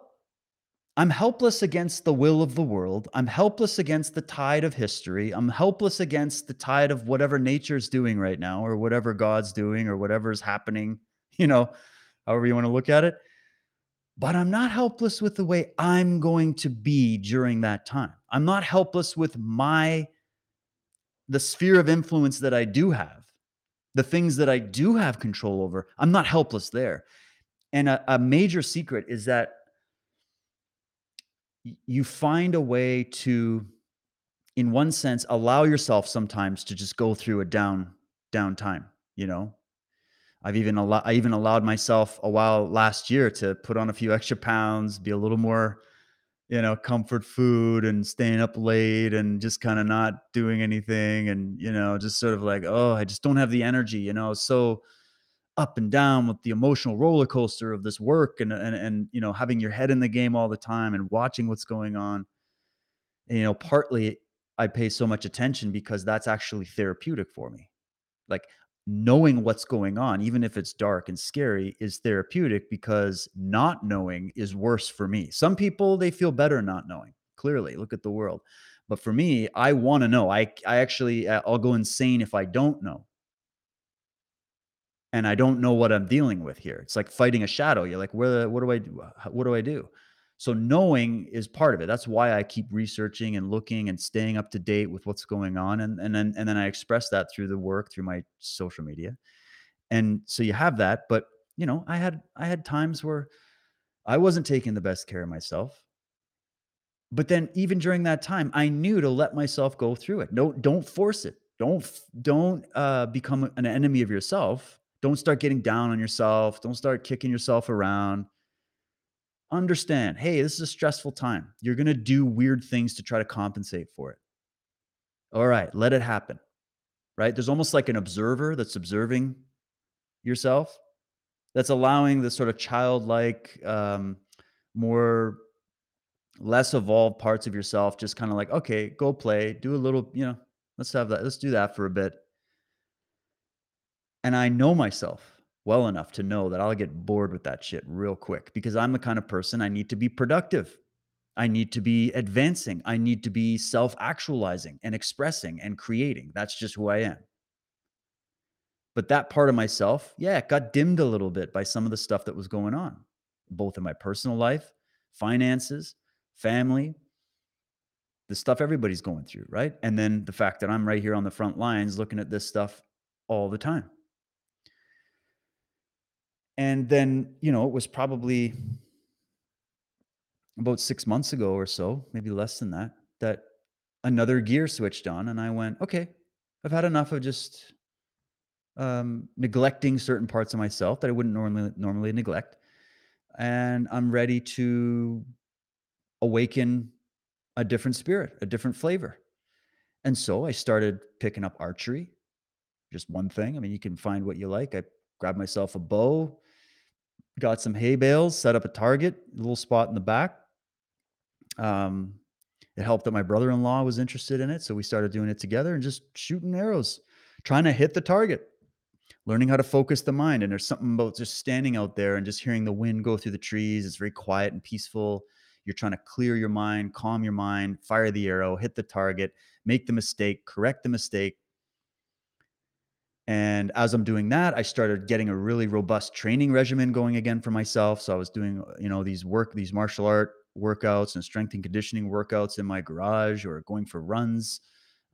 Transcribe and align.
I'm 0.99 1.09
helpless 1.09 1.63
against 1.63 2.03
the 2.03 2.13
will 2.13 2.41
of 2.41 2.55
the 2.55 2.61
world. 2.61 3.07
I'm 3.13 3.27
helpless 3.27 3.79
against 3.79 4.13
the 4.13 4.21
tide 4.21 4.65
of 4.65 4.73
history. 4.73 5.31
I'm 5.31 5.47
helpless 5.47 6.01
against 6.01 6.47
the 6.47 6.53
tide 6.53 6.91
of 6.91 7.07
whatever 7.07 7.39
nature's 7.39 7.87
doing 7.87 8.19
right 8.19 8.39
now 8.39 8.65
or 8.65 8.75
whatever 8.75 9.13
God's 9.13 9.53
doing 9.53 9.87
or 9.87 9.95
whatever's 9.95 10.41
happening, 10.41 10.99
you 11.37 11.47
know, 11.47 11.69
however 12.27 12.45
you 12.45 12.53
want 12.53 12.65
to 12.65 12.71
look 12.71 12.89
at 12.89 13.03
it 13.03 13.15
but 14.19 14.35
I'm 14.35 14.51
not 14.51 14.69
helpless 14.69 15.21
with 15.21 15.35
the 15.35 15.45
way 15.45 15.71
I'm 15.79 16.19
going 16.19 16.53
to 16.55 16.69
be 16.69 17.17
during 17.17 17.61
that 17.61 17.85
time. 17.85 18.13
I'm 18.29 18.43
not 18.43 18.63
helpless 18.63 19.15
with 19.15 19.37
my 19.37 20.07
the 21.29 21.39
sphere 21.39 21.79
of 21.79 21.87
influence 21.87 22.39
that 22.39 22.53
I 22.53 22.65
do 22.65 22.91
have, 22.91 23.23
the 23.95 24.03
things 24.03 24.35
that 24.35 24.49
I 24.49 24.59
do 24.59 24.97
have 24.97 25.19
control 25.19 25.61
over. 25.61 25.87
I'm 25.97 26.11
not 26.11 26.27
helpless 26.27 26.69
there. 26.69 27.05
And 27.71 27.87
a, 27.87 28.03
a 28.07 28.19
major 28.19 28.61
secret 28.61 29.05
is 29.07 29.25
that 29.25 29.53
you 31.63 32.03
find 32.03 32.55
a 32.55 32.61
way 32.61 33.03
to, 33.03 33.65
in 34.55 34.71
one 34.71 34.91
sense, 34.91 35.25
allow 35.29 35.63
yourself 35.63 36.07
sometimes 36.07 36.63
to 36.65 36.75
just 36.75 36.97
go 36.97 37.15
through 37.15 37.41
a 37.41 37.45
down 37.45 37.93
down 38.31 38.55
time. 38.55 38.85
You 39.15 39.27
know, 39.27 39.55
I've 40.43 40.55
even 40.55 40.77
allowed 40.77 41.03
I 41.05 41.13
even 41.13 41.33
allowed 41.33 41.63
myself 41.63 42.19
a 42.23 42.29
while 42.29 42.69
last 42.69 43.09
year 43.09 43.29
to 43.31 43.55
put 43.55 43.77
on 43.77 43.89
a 43.89 43.93
few 43.93 44.13
extra 44.13 44.37
pounds, 44.37 44.99
be 44.99 45.11
a 45.11 45.17
little 45.17 45.37
more, 45.37 45.81
you 46.49 46.61
know, 46.61 46.75
comfort 46.75 47.25
food 47.25 47.85
and 47.85 48.05
staying 48.05 48.41
up 48.41 48.57
late 48.57 49.13
and 49.13 49.41
just 49.41 49.61
kind 49.61 49.79
of 49.79 49.87
not 49.87 50.15
doing 50.33 50.61
anything 50.61 51.29
and 51.29 51.59
you 51.61 51.71
know, 51.71 51.97
just 51.97 52.19
sort 52.19 52.33
of 52.33 52.43
like, 52.43 52.63
oh, 52.65 52.93
I 52.93 53.03
just 53.05 53.23
don't 53.23 53.37
have 53.37 53.51
the 53.51 53.63
energy, 53.63 53.99
you 53.99 54.13
know, 54.13 54.33
so 54.33 54.81
up 55.59 55.77
and 55.77 55.91
down 55.91 56.25
with 56.25 56.41
the 56.43 56.51
emotional 56.51 56.97
roller 56.97 57.25
coaster 57.27 57.73
of 57.73 57.83
this 57.83 57.99
work 57.99 58.39
and 58.39 58.53
and 58.53 58.75
and 58.75 59.07
you 59.11 59.21
know, 59.21 59.33
having 59.33 59.59
your 59.59 59.71
head 59.71 59.91
in 59.91 59.99
the 59.99 60.07
game 60.07 60.35
all 60.35 60.47
the 60.47 60.57
time 60.57 60.93
and 60.93 61.11
watching 61.11 61.47
what's 61.47 61.65
going 61.65 61.95
on. 61.95 62.25
And, 63.27 63.37
you 63.37 63.43
know, 63.43 63.53
partly 63.53 64.19
I 64.57 64.67
pay 64.67 64.89
so 64.89 65.05
much 65.05 65.25
attention 65.25 65.71
because 65.71 66.03
that's 66.03 66.27
actually 66.27 66.65
therapeutic 66.65 67.27
for 67.35 67.49
me. 67.49 67.69
Like 68.29 68.43
knowing 68.87 69.43
what's 69.43 69.65
going 69.65 69.97
on, 69.97 70.21
even 70.21 70.43
if 70.43 70.57
it's 70.57 70.73
dark 70.73 71.09
and 71.09 71.19
scary, 71.19 71.77
is 71.79 71.97
therapeutic 71.97 72.69
because 72.69 73.27
not 73.35 73.85
knowing 73.85 74.31
is 74.35 74.55
worse 74.55 74.89
for 74.89 75.07
me. 75.07 75.29
Some 75.29 75.55
people, 75.55 75.97
they 75.97 76.11
feel 76.11 76.31
better 76.31 76.61
not 76.61 76.87
knowing. 76.87 77.13
Clearly, 77.35 77.75
look 77.75 77.93
at 77.93 78.03
the 78.03 78.11
world. 78.11 78.41
But 78.87 78.99
for 78.99 79.13
me, 79.13 79.47
I 79.53 79.73
want 79.73 80.01
to 80.03 80.07
know. 80.07 80.31
I, 80.31 80.51
I 80.65 80.77
actually, 80.77 81.27
uh, 81.27 81.41
I'll 81.45 81.59
go 81.59 81.75
insane 81.75 82.21
if 82.21 82.33
I 82.33 82.45
don't 82.45 82.81
know. 82.81 83.05
And 85.11 85.27
I 85.27 85.35
don't 85.35 85.59
know 85.59 85.73
what 85.73 85.91
I'm 85.91 86.05
dealing 86.05 86.43
with 86.43 86.57
here. 86.57 86.77
It's 86.77 86.95
like 86.95 87.09
fighting 87.09 87.43
a 87.43 87.47
shadow. 87.47 87.83
You're 87.83 87.97
like, 87.97 88.13
where, 88.13 88.47
what 88.47 88.61
do 88.61 88.71
I 88.71 88.77
do? 88.77 89.03
What 89.29 89.45
do 89.45 89.55
I 89.55 89.61
do? 89.61 89.89
So 90.37 90.53
knowing 90.53 91.27
is 91.33 91.47
part 91.47 91.75
of 91.75 91.81
it. 91.81 91.87
That's 91.87 92.07
why 92.07 92.33
I 92.33 92.43
keep 92.43 92.67
researching 92.71 93.35
and 93.35 93.51
looking 93.51 93.89
and 93.89 93.99
staying 93.99 94.37
up 94.37 94.49
to 94.51 94.59
date 94.59 94.85
with 94.85 95.05
what's 95.05 95.25
going 95.25 95.57
on. 95.57 95.81
And, 95.81 95.99
and 95.99 96.15
then 96.15 96.33
and 96.37 96.47
then 96.47 96.55
I 96.55 96.67
express 96.67 97.09
that 97.09 97.27
through 97.33 97.47
the 97.47 97.57
work, 97.57 97.91
through 97.91 98.05
my 98.05 98.23
social 98.39 98.85
media. 98.85 99.17
And 99.91 100.21
so 100.25 100.43
you 100.43 100.53
have 100.53 100.77
that. 100.77 101.01
But 101.09 101.25
you 101.57 101.65
know, 101.65 101.83
I 101.87 101.97
had 101.97 102.21
I 102.37 102.45
had 102.45 102.63
times 102.63 103.03
where 103.03 103.27
I 104.05 104.17
wasn't 104.17 104.45
taking 104.45 104.73
the 104.73 104.81
best 104.81 105.07
care 105.07 105.23
of 105.23 105.29
myself. 105.29 105.81
But 107.11 107.27
then 107.27 107.49
even 107.53 107.77
during 107.77 108.03
that 108.03 108.21
time, 108.21 108.49
I 108.53 108.69
knew 108.69 109.01
to 109.01 109.09
let 109.09 109.35
myself 109.35 109.77
go 109.77 109.93
through 109.93 110.21
it. 110.21 110.31
No, 110.31 110.53
don't 110.53 110.87
force 110.87 111.25
it. 111.25 111.35
Don't 111.57 111.85
don't 112.21 112.65
uh, 112.75 113.07
become 113.07 113.51
an 113.57 113.65
enemy 113.65 114.01
of 114.01 114.09
yourself. 114.09 114.78
Don't 115.01 115.17
start 115.17 115.39
getting 115.39 115.61
down 115.61 115.91
on 115.91 115.99
yourself. 115.99 116.61
Don't 116.61 116.75
start 116.75 117.03
kicking 117.03 117.31
yourself 117.31 117.69
around 117.69 118.25
understand 119.51 120.17
hey, 120.17 120.41
this 120.41 120.53
is 120.53 120.61
a 120.61 120.67
stressful 120.67 121.11
time. 121.11 121.47
You're 121.61 121.75
going 121.75 121.87
to 121.87 121.93
do 121.93 122.25
weird 122.25 122.63
things 122.63 122.95
to 122.95 123.03
try 123.03 123.19
to 123.19 123.25
compensate 123.25 123.87
for 123.95 124.11
it. 124.11 124.17
All 125.33 125.47
right, 125.47 125.73
let 125.73 125.93
it 125.93 126.01
happen. 126.01 126.39
Right? 127.17 127.35
There's 127.35 127.49
almost 127.49 127.73
like 127.73 127.89
an 127.89 127.97
observer 127.97 128.55
that's 128.55 128.75
observing 128.75 129.35
yourself, 130.23 130.77
that's 131.53 131.69
allowing 131.69 132.21
the 132.21 132.31
sort 132.31 132.49
of 132.49 132.57
childlike, 132.57 133.59
um, 133.65 134.17
more 134.73 135.37
less 136.39 136.73
evolved 136.73 137.19
parts 137.19 137.47
of 137.47 137.53
yourself 137.53 137.97
just 137.97 138.15
kind 138.15 138.31
of 138.31 138.37
like, 138.37 138.49
okay, 138.51 138.89
go 138.89 139.11
play, 139.11 139.51
do 139.53 139.75
a 139.75 139.77
little, 139.77 140.09
you 140.13 140.25
know, 140.25 140.37
let's 140.77 140.93
have 140.93 141.09
that, 141.09 141.23
let's 141.23 141.37
do 141.37 141.49
that 141.51 141.75
for 141.75 141.85
a 141.85 141.89
bit. 141.89 142.13
And 144.23 144.35
I 144.35 144.49
know 144.49 144.75
myself 144.75 145.39
well 145.65 145.87
enough 145.87 146.11
to 146.13 146.23
know 146.23 146.49
that 146.49 146.61
I'll 146.61 146.75
get 146.75 147.05
bored 147.05 147.31
with 147.31 147.43
that 147.43 147.63
shit 147.63 147.83
real 147.87 148.15
quick 148.15 148.51
because 148.53 148.75
I'm 148.75 148.91
the 148.91 148.99
kind 148.99 149.17
of 149.17 149.27
person 149.27 149.61
I 149.61 149.69
need 149.69 149.89
to 149.89 149.95
be 149.95 150.09
productive. 150.09 150.77
I 151.37 151.47
need 151.47 151.71
to 151.73 151.81
be 151.81 152.11
advancing. 152.13 152.81
I 152.85 152.97
need 152.97 153.23
to 153.23 153.29
be 153.29 153.57
self 153.57 153.95
actualizing 153.99 154.79
and 154.83 154.93
expressing 154.93 155.61
and 155.61 155.77
creating. 155.77 156.31
That's 156.33 156.57
just 156.57 156.75
who 156.75 156.89
I 156.89 156.99
am. 156.99 157.17
But 158.95 159.07
that 159.07 159.29
part 159.29 159.47
of 159.47 159.55
myself, 159.55 160.13
yeah, 160.17 160.37
it 160.37 160.49
got 160.49 160.73
dimmed 160.73 160.99
a 160.99 161.05
little 161.05 161.29
bit 161.29 161.53
by 161.53 161.63
some 161.63 161.85
of 161.85 161.91
the 161.91 161.97
stuff 161.97 162.25
that 162.25 162.35
was 162.35 162.47
going 162.47 162.73
on, 162.73 162.97
both 163.49 163.77
in 163.77 163.83
my 163.83 163.93
personal 163.93 164.35
life, 164.35 164.73
finances, 165.13 165.95
family, 166.35 166.95
the 168.27 168.35
stuff 168.35 168.59
everybody's 168.59 169.01
going 169.01 169.25
through, 169.25 169.45
right? 169.49 169.73
And 169.83 169.97
then 169.97 170.25
the 170.25 170.31
fact 170.31 170.59
that 170.59 170.69
I'm 170.69 170.87
right 170.87 171.01
here 171.01 171.15
on 171.15 171.23
the 171.23 171.31
front 171.31 171.57
lines 171.57 171.97
looking 171.97 172.19
at 172.19 172.29
this 172.29 172.47
stuff 172.47 172.81
all 173.27 173.49
the 173.49 173.57
time. 173.57 173.89
And 176.59 176.89
then, 176.89 177.35
you 177.39 177.53
know, 177.53 177.65
it 177.65 177.71
was 177.71 177.87
probably 177.87 178.53
about 180.59 180.81
six 180.81 181.07
months 181.07 181.31
ago 181.31 181.53
or 181.53 181.65
so, 181.65 182.05
maybe 182.11 182.31
less 182.31 182.59
than 182.59 182.69
that, 182.71 182.91
that 183.21 183.43
another 184.03 184.41
gear 184.41 184.67
switched 184.67 185.07
on. 185.07 185.29
And 185.29 185.39
I 185.39 185.51
went, 185.51 185.79
okay, 185.79 186.09
I've 186.65 186.73
had 186.73 186.83
enough 186.83 187.13
of 187.13 187.21
just 187.21 187.75
um, 188.75 189.29
neglecting 189.37 189.97
certain 189.97 190.27
parts 190.27 190.53
of 190.53 190.59
myself 190.59 190.99
that 190.99 191.07
I 191.07 191.11
wouldn't 191.11 191.33
normally 191.33 191.71
normally 191.77 192.11
neglect. 192.11 192.57
And 193.37 193.87
I'm 193.89 194.11
ready 194.11 194.41
to 194.57 195.23
awaken 196.21 196.91
a 197.55 197.63
different 197.63 197.95
spirit, 197.95 198.33
a 198.41 198.45
different 198.45 198.75
flavor. 198.75 199.17
And 200.03 200.17
so 200.17 200.45
I 200.45 200.51
started 200.51 200.99
picking 201.21 201.45
up 201.45 201.55
archery, 201.57 202.09
just 202.91 203.09
one 203.09 203.29
thing. 203.29 203.55
I 203.55 203.61
mean, 203.61 203.71
you 203.71 203.79
can 203.79 203.95
find 203.95 204.25
what 204.25 204.35
you 204.35 204.49
like. 204.49 204.75
I 204.75 204.83
grabbed 205.21 205.37
myself 205.37 205.75
a 205.75 205.79
bow, 205.79 206.37
got 207.39 207.61
some 207.61 207.73
hay 207.73 207.95
bales, 207.95 208.37
set 208.37 208.55
up 208.55 208.65
a 208.65 208.69
target, 208.69 209.15
a 209.33 209.37
little 209.37 209.55
spot 209.55 209.87
in 209.87 209.93
the 209.93 210.01
back. 210.01 210.37
Um, 211.57 212.15
it 212.77 212.83
helped 212.83 213.05
that 213.05 213.11
my 213.11 213.23
brother-in-law 213.23 213.83
was 213.83 213.99
interested 213.99 214.39
in 214.39 214.49
it, 214.49 214.61
so 214.61 214.73
we 214.73 214.83
started 214.83 215.11
doing 215.11 215.29
it 215.29 215.39
together 215.39 215.73
and 215.73 215.83
just 215.83 216.03
shooting 216.17 216.55
arrows, 216.55 217.01
trying 217.43 217.65
to 217.65 217.71
hit 217.71 217.93
the 217.93 218.01
target, 218.01 218.47
learning 219.25 219.49
how 219.49 219.57
to 219.57 219.63
focus 219.63 220.01
the 220.01 220.11
mind. 220.11 220.43
And 220.43 220.51
there's 220.51 220.67
something 220.67 220.93
about 220.93 221.17
just 221.17 221.37
standing 221.37 221.75
out 221.75 221.95
there 221.95 222.15
and 222.15 222.25
just 222.25 222.41
hearing 222.41 222.63
the 222.63 222.71
wind 222.71 223.03
go 223.03 223.17
through 223.17 223.33
the 223.33 223.37
trees. 223.37 223.85
It's 223.85 223.97
very 223.97 224.11
quiet 224.11 224.53
and 224.53 224.63
peaceful. 224.63 225.23
You're 225.65 225.73
trying 225.73 225.91
to 225.91 225.99
clear 226.05 226.37
your 226.37 226.49
mind, 226.49 226.93
calm 226.93 227.23
your 227.23 227.33
mind, 227.33 227.79
fire 227.81 228.11
the 228.11 228.27
arrow, 228.27 228.55
hit 228.55 228.75
the 228.75 228.83
target, 228.83 229.33
make 229.65 229.85
the 229.85 229.93
mistake, 229.93 230.45
correct 230.45 230.83
the 230.83 230.89
mistake. 230.89 231.37
And 233.29 233.71
as 233.75 233.93
I'm 233.93 234.03
doing 234.03 234.27
that, 234.29 234.57
I 234.57 234.63
started 234.63 235.07
getting 235.07 235.29
a 235.29 235.35
really 235.35 235.67
robust 235.67 236.15
training 236.15 236.51
regimen 236.51 236.91
going 236.91 237.17
again 237.17 237.41
for 237.41 237.51
myself. 237.51 238.01
So 238.01 238.11
I 238.11 238.15
was 238.15 238.31
doing, 238.31 238.63
you 238.79 238.89
know, 238.89 239.03
these 239.03 239.23
work, 239.23 239.53
these 239.53 239.71
martial 239.71 240.07
art 240.07 240.33
workouts 240.57 241.13
and 241.13 241.23
strength 241.23 241.53
and 241.53 241.61
conditioning 241.61 242.09
workouts 242.09 242.57
in 242.57 242.65
my 242.65 242.81
garage 242.81 243.45
or 243.45 243.61
going 243.67 243.85
for 243.85 244.01
runs. 244.01 244.61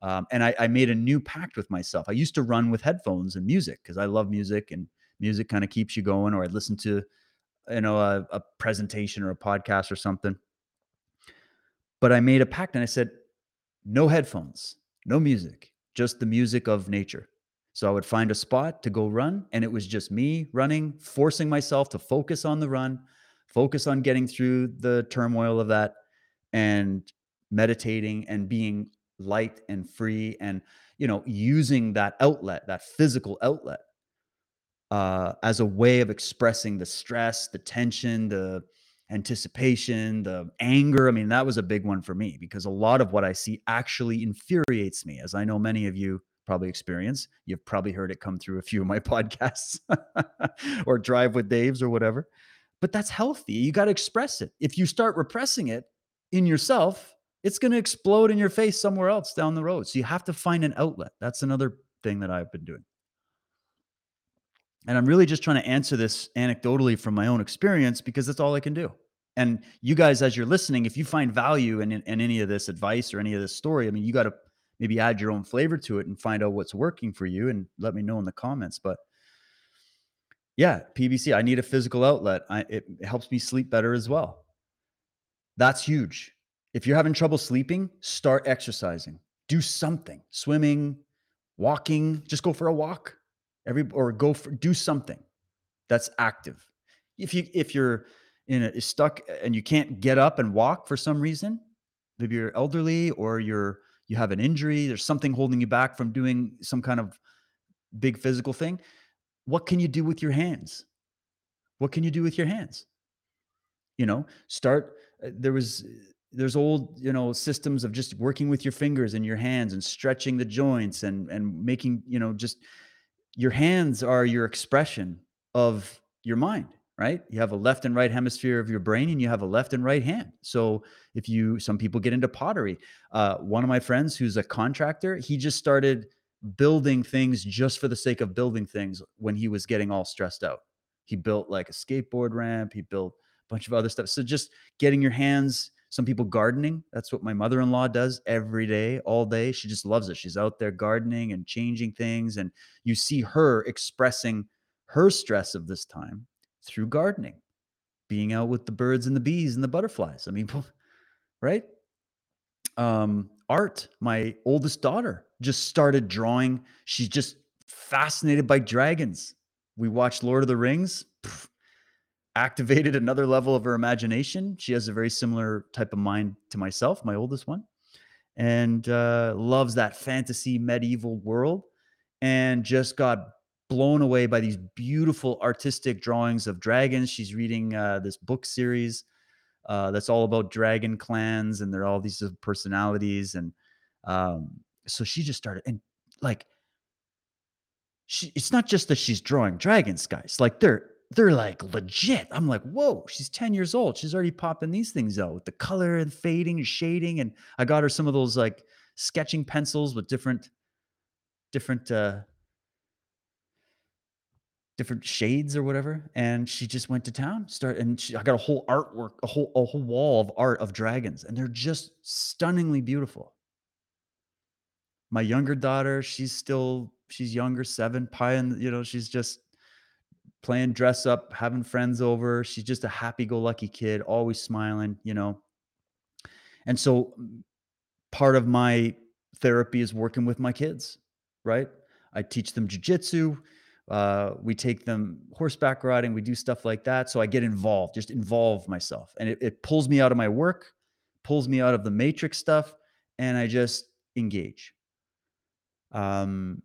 Um, 0.02 0.28
and 0.32 0.46
I, 0.46 0.56
I 0.58 0.68
made 0.68 0.90
a 0.90 0.96
new 0.96 1.20
pact 1.20 1.58
with 1.58 1.70
myself. 1.70 2.06
I 2.08 2.14
used 2.14 2.34
to 2.36 2.44
run 2.44 2.72
with 2.72 2.80
headphones 2.80 3.36
and 3.36 3.46
music 3.46 3.82
because 3.84 3.98
I 3.98 4.06
love 4.06 4.30
music 4.30 4.72
and 4.72 4.88
music 5.20 5.50
kind 5.50 5.66
of 5.66 5.70
keeps 5.70 5.98
you 5.98 6.02
going. 6.02 6.34
Or 6.34 6.46
I'd 6.46 6.54
listen 6.54 6.78
to, 6.78 7.04
you 7.70 7.82
know, 7.82 7.98
a, 7.98 8.26
a 8.32 8.42
presentation 8.60 9.24
or 9.24 9.32
a 9.32 9.36
podcast 9.36 9.92
or 9.92 9.98
something. 9.98 10.38
But 12.00 12.14
I 12.14 12.22
made 12.22 12.40
a 12.40 12.46
pact 12.46 12.76
and 12.76 12.82
I 12.82 12.86
said, 12.86 13.10
no 13.84 14.08
headphones, 14.08 14.78
no 15.06 15.20
music, 15.20 15.74
just 15.96 16.22
the 16.22 16.26
music 16.26 16.70
of 16.70 16.88
nature. 16.88 17.28
So 17.76 17.90
I 17.90 17.92
would 17.92 18.06
find 18.06 18.32
a 18.32 18.36
spot 18.36 18.82
to 18.84 18.90
go 18.90 19.10
run, 19.10 19.48
and 19.52 19.62
it 19.62 19.72
was 19.72 19.86
just 19.86 20.10
me 20.10 20.48
running, 20.54 20.94
forcing 20.94 21.50
myself 21.50 21.90
to 21.90 22.00
focus 22.00 22.46
on 22.46 22.62
the 22.62 22.70
run, 22.70 23.02
focus 23.48 23.86
on 23.86 24.02
getting 24.02 24.28
through 24.28 24.68
the 24.80 25.06
turmoil 25.10 25.60
of 25.60 25.68
that, 25.68 25.94
and 26.54 27.04
meditating 27.52 28.30
and 28.30 28.48
being 28.48 28.90
light 29.20 29.60
and 29.68 29.90
free 29.90 30.38
and 30.40 30.62
you 30.98 31.08
know 31.08 31.22
using 31.26 31.94
that 31.94 32.16
outlet 32.20 32.66
that 32.68 32.84
physical 32.84 33.38
outlet 33.42 33.80
uh, 34.92 35.34
as 35.44 35.60
a 35.60 35.66
way 35.66 36.00
of 36.00 36.10
expressing 36.10 36.78
the 36.78 36.86
stress, 36.86 37.50
the 37.50 37.58
tension, 37.58 38.30
the 38.30 38.62
anticipation, 39.12 40.24
the 40.24 40.50
anger. 40.62 41.10
I 41.10 41.12
mean, 41.12 41.28
that 41.28 41.46
was 41.46 41.58
a 41.58 41.64
big 41.64 41.84
one 41.86 42.02
for 42.02 42.16
me 42.16 42.38
because 42.40 42.64
a 42.64 42.70
lot 42.70 43.02
of 43.02 43.12
what 43.12 43.26
I 43.26 43.34
see 43.34 43.62
actually 43.68 44.24
infuriates 44.24 45.06
me, 45.06 45.20
as 45.20 45.36
I 45.36 45.44
know 45.44 45.60
many 45.60 45.88
of 45.88 45.98
you 45.98 46.22
probably 46.46 46.70
experience. 46.70 47.28
You've 47.46 47.66
probably 47.66 47.92
heard 47.92 48.12
it 48.12 48.20
come 48.20 48.38
through 48.38 48.60
a 48.60 48.64
few 48.64 48.82
of 48.82 48.88
my 48.88 49.00
podcasts 49.00 49.80
or 50.86 50.98
Drive 50.98 51.36
with 51.36 51.50
Dave's 51.50 51.82
or 51.82 51.90
whatever. 51.90 52.28
But 52.82 52.92
that's 52.92 53.10
healthy. 53.10 53.54
You 53.54 53.72
got 53.72 53.86
to 53.86 53.92
express 53.92 54.42
it. 54.42 54.52
If 54.60 54.78
you 54.78 54.86
start 54.86 55.18
repressing 55.18 55.70
it 55.70 55.86
in 56.32 56.46
yourself, 56.46 57.14
it's 57.44 57.60
going 57.60 57.72
to 57.72 57.78
explode 57.78 58.32
in 58.32 58.38
your 58.38 58.50
face 58.50 58.80
somewhere 58.80 59.10
else 59.10 59.34
down 59.34 59.56
the 59.56 59.64
road. 59.64 59.88
So 59.88 60.00
you 60.00 60.04
have 60.06 60.24
to 60.26 60.34
find 60.34 60.64
an 60.64 60.74
outlet. 60.78 61.12
That's 61.20 61.44
another 61.44 61.78
thing 62.04 62.20
that 62.20 62.32
I've 62.32 62.52
been 62.52 62.66
doing. 62.66 62.84
And 64.88 64.98
I'm 64.98 65.06
really 65.06 65.26
just 65.26 65.44
trying 65.44 65.62
to 65.62 65.68
answer 65.68 65.98
this 65.98 66.30
anecdotally 66.36 66.98
from 67.00 67.16
my 67.16 67.28
own 67.28 67.42
experience 67.42 68.02
because 68.02 68.28
that's 68.28 68.40
all 68.40 68.54
I 68.54 68.60
can 68.60 68.74
do. 68.74 68.92
And 69.38 69.60
you 69.82 69.96
guys, 69.96 70.22
as 70.22 70.38
you're 70.38 70.46
listening, 70.46 70.86
if 70.86 70.96
you 70.96 71.04
find 71.04 71.32
value 71.32 71.82
in, 71.82 71.92
in, 71.92 72.02
in 72.06 72.22
any 72.22 72.40
of 72.42 72.50
this 72.50 72.70
advice 72.70 73.14
or 73.14 73.20
any 73.20 73.34
of 73.34 73.42
this 73.42 73.56
story, 73.56 73.88
I 73.88 73.92
mean, 73.92 74.04
you 74.04 74.14
got 74.14 74.24
to 74.24 74.34
maybe 74.80 75.00
add 75.00 75.22
your 75.22 75.32
own 75.32 75.44
flavor 75.44 75.78
to 75.78 76.00
it 76.00 76.08
and 76.08 76.20
find 76.20 76.44
out 76.44 76.54
what's 76.54 76.74
working 76.74 77.14
for 77.14 77.26
you 77.26 77.50
and 77.50 77.66
let 77.80 77.96
me 77.96 78.02
know 78.02 78.20
in 78.20 78.26
the 78.26 78.32
comments. 78.32 78.80
But 78.80 78.98
yeah, 80.58 80.82
PBC, 80.98 81.36
I 81.36 81.42
need 81.42 81.60
a 81.60 81.64
physical 81.64 82.04
outlet. 82.04 82.44
I, 82.50 82.62
it, 82.70 82.86
it 83.00 83.06
helps 83.06 83.30
me 83.32 83.40
sleep 83.40 83.70
better 83.70 83.94
as 83.94 84.08
well. 84.08 84.46
That's 85.58 85.84
huge. 85.84 86.34
If 86.74 86.86
you're 86.86 86.98
having 86.98 87.14
trouble 87.14 87.38
sleeping, 87.38 87.90
start 88.02 88.44
exercising. 88.48 89.20
Do 89.48 89.62
something, 89.62 90.22
swimming, 90.32 90.98
walking, 91.58 92.24
just 92.28 92.44
go 92.44 92.52
for 92.52 92.68
a 92.68 92.74
walk 92.74 93.16
every 93.68 93.88
or 93.94 94.12
go 94.12 94.34
for 94.34 94.52
do 94.52 94.74
something 94.74 95.20
that's 95.90 96.10
active. 96.20 96.66
If 97.18 97.34
you 97.34 97.48
if 97.54 97.74
you're 97.74 98.06
in 98.48 98.64
a 98.64 98.82
stuck 98.82 99.22
and 99.42 99.56
you 99.56 99.64
can't 99.64 100.00
get 100.00 100.18
up 100.18 100.40
and 100.40 100.54
walk 100.54 100.88
for 100.88 100.98
some 100.98 101.20
reason, 101.20 101.60
maybe 102.20 102.36
you're 102.36 102.56
elderly 102.56 103.12
or 103.12 103.40
you're 103.40 103.80
you 104.08 104.16
have 104.16 104.32
an 104.32 104.40
injury, 104.40 104.88
there's 104.88 105.04
something 105.04 105.34
holding 105.34 105.62
you 105.62 105.68
back 105.68 105.98
from 105.98 106.12
doing 106.12 106.54
some 106.62 106.82
kind 106.82 107.00
of 107.00 107.18
big 108.00 108.18
physical 108.18 108.54
thing. 108.54 108.80
What 109.46 109.66
can 109.66 109.80
you 109.80 109.88
do 109.88 110.04
with 110.04 110.22
your 110.22 110.32
hands? 110.32 110.86
What 111.80 111.92
can 111.92 112.04
you 112.04 112.12
do 112.12 112.24
with 112.24 112.38
your 112.38 112.48
hands? 112.48 112.86
You 113.98 114.06
know, 114.06 114.26
start 114.48 114.98
uh, 115.24 115.30
there 115.34 115.54
was 115.54 115.86
there's 116.32 116.56
old 116.56 117.00
you 117.00 117.14
know 117.14 117.32
systems 117.32 117.84
of 117.84 117.92
just 117.92 118.14
working 118.16 118.50
with 118.50 118.66
your 118.66 118.72
fingers 118.72 119.14
and 119.14 119.26
your 119.26 119.38
hands 119.38 119.74
and 119.74 119.84
stretching 119.84 120.38
the 120.38 120.46
joints 120.46 121.04
and 121.04 121.30
and 121.30 121.66
making 121.66 122.04
you 122.08 122.20
know 122.20 122.34
just 122.34 122.58
your 123.36 123.52
hands 123.52 124.04
are 124.04 124.26
your 124.26 124.46
expression 124.46 125.20
of 125.54 126.00
your 126.24 126.36
mind 126.36 126.68
right 126.98 127.22
you 127.30 127.40
have 127.40 127.52
a 127.52 127.56
left 127.56 127.86
and 127.86 127.96
right 127.96 128.12
hemisphere 128.12 128.60
of 128.60 128.70
your 128.70 128.80
brain 128.80 129.10
and 129.10 129.22
you 129.22 129.28
have 129.28 129.42
a 129.42 129.46
left 129.46 129.74
and 129.74 129.84
right 129.84 130.04
hand 130.04 130.32
so 130.42 130.84
if 131.14 131.28
you 131.28 131.60
some 131.60 131.78
people 131.78 132.00
get 132.00 132.14
into 132.14 132.28
pottery 132.28 132.78
uh, 133.12 133.36
one 133.38 133.64
of 133.64 133.70
my 133.70 133.80
friends 133.80 134.16
who's 134.16 134.38
a 134.38 134.44
contractor 134.44 135.18
he 135.18 135.38
just 135.38 135.58
started 135.58 136.08
building 136.58 137.02
things 137.04 137.44
just 137.44 137.80
for 137.80 137.88
the 137.88 137.96
sake 137.96 138.22
of 138.22 138.36
building 138.36 138.66
things 138.66 139.02
when 139.18 139.36
he 139.36 139.48
was 139.48 139.66
getting 139.66 139.92
all 139.92 140.06
stressed 140.06 140.44
out 140.44 140.60
he 141.06 141.16
built 141.16 141.50
like 141.50 141.70
a 141.70 141.74
skateboard 141.74 142.34
ramp 142.34 142.72
he 142.74 142.82
built 142.82 143.14
a 143.50 143.54
bunch 143.54 143.68
of 143.68 143.74
other 143.74 143.90
stuff 143.90 144.08
so 144.08 144.24
just 144.24 144.52
getting 144.80 145.02
your 145.02 145.12
hands 145.12 145.72
some 145.96 146.04
people 146.04 146.26
gardening. 146.26 146.84
That's 146.92 147.14
what 147.14 147.24
my 147.24 147.34
mother 147.34 147.62
in 147.62 147.72
law 147.72 147.88
does 147.88 148.20
every 148.26 148.68
day, 148.68 149.00
all 149.00 149.26
day. 149.26 149.54
She 149.54 149.70
just 149.70 149.86
loves 149.86 150.10
it. 150.10 150.18
She's 150.18 150.36
out 150.36 150.60
there 150.60 150.72
gardening 150.72 151.32
and 151.32 151.48
changing 151.48 151.94
things. 151.94 152.36
And 152.36 152.52
you 152.84 152.96
see 152.96 153.22
her 153.22 153.62
expressing 153.64 154.44
her 154.88 155.10
stress 155.10 155.56
of 155.56 155.68
this 155.68 155.86
time 155.86 156.28
through 156.66 156.88
gardening, 156.88 157.36
being 158.10 158.34
out 158.34 158.50
with 158.50 158.66
the 158.66 158.72
birds 158.72 159.08
and 159.08 159.16
the 159.16 159.22
bees 159.22 159.56
and 159.56 159.64
the 159.64 159.70
butterflies. 159.70 160.28
I 160.28 160.32
mean, 160.32 160.50
right? 161.42 161.64
Um, 162.78 163.30
art, 163.50 163.88
my 164.00 164.36
oldest 164.46 164.82
daughter 164.82 165.26
just 165.42 165.68
started 165.68 166.08
drawing. 166.08 166.64
She's 166.86 167.10
just 167.10 167.38
fascinated 167.68 168.48
by 168.48 168.60
dragons. 168.60 169.36
We 169.78 169.90
watched 169.90 170.24
Lord 170.24 170.44
of 170.44 170.48
the 170.48 170.58
Rings. 170.58 171.06
Pff, 171.24 171.48
activated 172.36 172.96
another 172.96 173.26
level 173.26 173.56
of 173.56 173.64
her 173.64 173.74
imagination. 173.74 174.58
She 174.60 174.74
has 174.74 174.88
a 174.88 174.94
very 174.94 175.10
similar 175.10 175.66
type 175.72 175.94
of 175.94 176.00
mind 176.00 176.36
to 176.50 176.58
myself, 176.58 177.06
my 177.06 177.16
oldest 177.16 177.48
one, 177.48 177.64
and 178.36 178.88
uh, 178.90 179.34
loves 179.36 179.76
that 179.76 179.96
fantasy 179.96 180.60
medieval 180.60 181.18
world 181.18 181.64
and 182.22 182.64
just 182.64 182.98
got 182.98 183.30
blown 183.70 184.02
away 184.02 184.26
by 184.26 184.40
these 184.40 184.58
beautiful 184.58 185.40
artistic 185.42 186.02
drawings 186.02 186.48
of 186.48 186.60
dragons. 186.60 187.10
She's 187.10 187.34
reading 187.34 187.74
uh, 187.74 188.00
this 188.00 188.18
book 188.18 188.46
series 188.46 189.06
uh, 189.68 189.92
that's 189.92 190.10
all 190.10 190.24
about 190.24 190.52
dragon 190.52 190.98
clans 190.98 191.62
and 191.62 191.74
they're 191.74 191.86
all 191.86 192.00
these 192.00 192.22
personalities. 192.42 193.36
And 193.36 193.52
um, 194.06 194.50
so 194.86 195.04
she 195.04 195.24
just 195.24 195.38
started, 195.38 195.64
and 195.66 195.82
like, 196.22 196.46
she, 198.08 198.32
it's 198.36 198.52
not 198.52 198.68
just 198.68 198.88
that 198.90 198.98
she's 198.98 199.22
drawing 199.22 199.58
dragons, 199.58 200.06
guys. 200.06 200.38
Like 200.40 200.60
they're 200.60 200.92
they're 201.12 201.32
like 201.32 201.64
legit. 201.74 202.28
I'm 202.32 202.48
like, 202.48 202.62
whoa, 202.64 203.06
she's 203.10 203.30
10 203.30 203.54
years 203.54 203.76
old. 203.76 203.98
She's 203.98 204.14
already 204.14 204.32
popping 204.32 204.72
these 204.72 204.92
things 204.92 205.20
out 205.20 205.34
with 205.34 205.46
the 205.46 205.52
color 205.52 205.98
and 205.98 206.12
fading 206.14 206.58
and 206.58 206.68
shading. 206.68 207.20
And 207.20 207.32
I 207.58 207.66
got 207.66 207.84
her 207.84 207.90
some 207.90 208.08
of 208.08 208.14
those 208.14 208.36
like 208.36 208.64
sketching 208.96 209.46
pencils 209.46 209.96
with 209.96 210.08
different, 210.08 210.50
different, 211.52 211.92
uh, 211.92 212.20
different 214.78 215.06
shades 215.06 215.56
or 215.56 215.64
whatever. 215.64 216.04
And 216.16 216.50
she 216.50 216.68
just 216.68 216.90
went 216.90 217.06
to 217.06 217.12
town, 217.12 217.48
start, 217.48 217.78
and 217.78 218.00
she, 218.00 218.16
I 218.16 218.24
got 218.24 218.36
a 218.36 218.38
whole 218.38 218.66
artwork, 218.68 219.12
a 219.24 219.28
whole, 219.28 219.52
a 219.56 219.64
whole 219.64 219.82
wall 219.82 220.22
of 220.22 220.32
art 220.38 220.60
of 220.60 220.74
dragons, 220.74 221.24
and 221.24 221.38
they're 221.38 221.48
just 221.48 221.92
stunningly 222.02 222.82
beautiful. 222.82 223.34
My 225.12 225.22
younger 225.22 225.56
daughter, 225.56 226.02
she's 226.02 226.32
still, 226.32 226.92
she's 227.10 227.34
younger, 227.34 227.64
seven, 227.64 228.08
pie, 228.08 228.34
and 228.34 228.62
you 228.62 228.72
know, 228.72 228.84
she's 228.84 229.08
just 229.08 229.40
playing 230.44 230.74
dress 230.74 231.06
up, 231.06 231.34
having 231.34 231.64
friends 231.64 232.02
over. 232.02 232.44
She's 232.44 232.64
just 232.64 232.84
a 232.84 232.90
happy 232.90 233.26
go 233.26 233.40
lucky 233.40 233.68
kid, 233.68 234.02
always 234.02 234.42
smiling, 234.42 234.98
you 235.04 235.14
know. 235.14 235.40
And 236.66 236.80
so 236.80 237.14
part 238.12 238.36
of 238.36 238.48
my 238.48 238.96
therapy 239.40 239.82
is 239.82 239.94
working 239.94 240.26
with 240.26 240.40
my 240.40 240.52
kids, 240.52 240.98
right? 241.44 241.68
I 242.14 242.22
teach 242.22 242.54
them 242.54 242.68
jujitsu. 242.68 243.38
Uh, 243.90 244.32
we 244.42 244.56
take 244.56 244.84
them 244.84 245.20
horseback 245.34 245.84
riding. 245.84 246.14
We 246.14 246.22
do 246.22 246.34
stuff 246.34 246.66
like 246.66 246.84
that. 246.86 247.10
So 247.10 247.22
I 247.22 247.28
get 247.28 247.44
involved, 247.44 247.94
just 247.94 248.10
involve 248.10 248.68
myself. 248.68 249.14
And 249.20 249.30
it, 249.30 249.38
it 249.42 249.62
pulls 249.62 249.88
me 249.88 250.02
out 250.02 250.12
of 250.12 250.18
my 250.18 250.28
work, 250.28 250.74
pulls 251.24 251.48
me 251.48 251.62
out 251.62 251.74
of 251.74 251.84
the 251.84 251.92
matrix 251.92 252.38
stuff, 252.38 252.74
and 253.20 253.38
I 253.38 253.48
just 253.48 253.86
engage. 254.16 254.74
Um, 255.92 256.62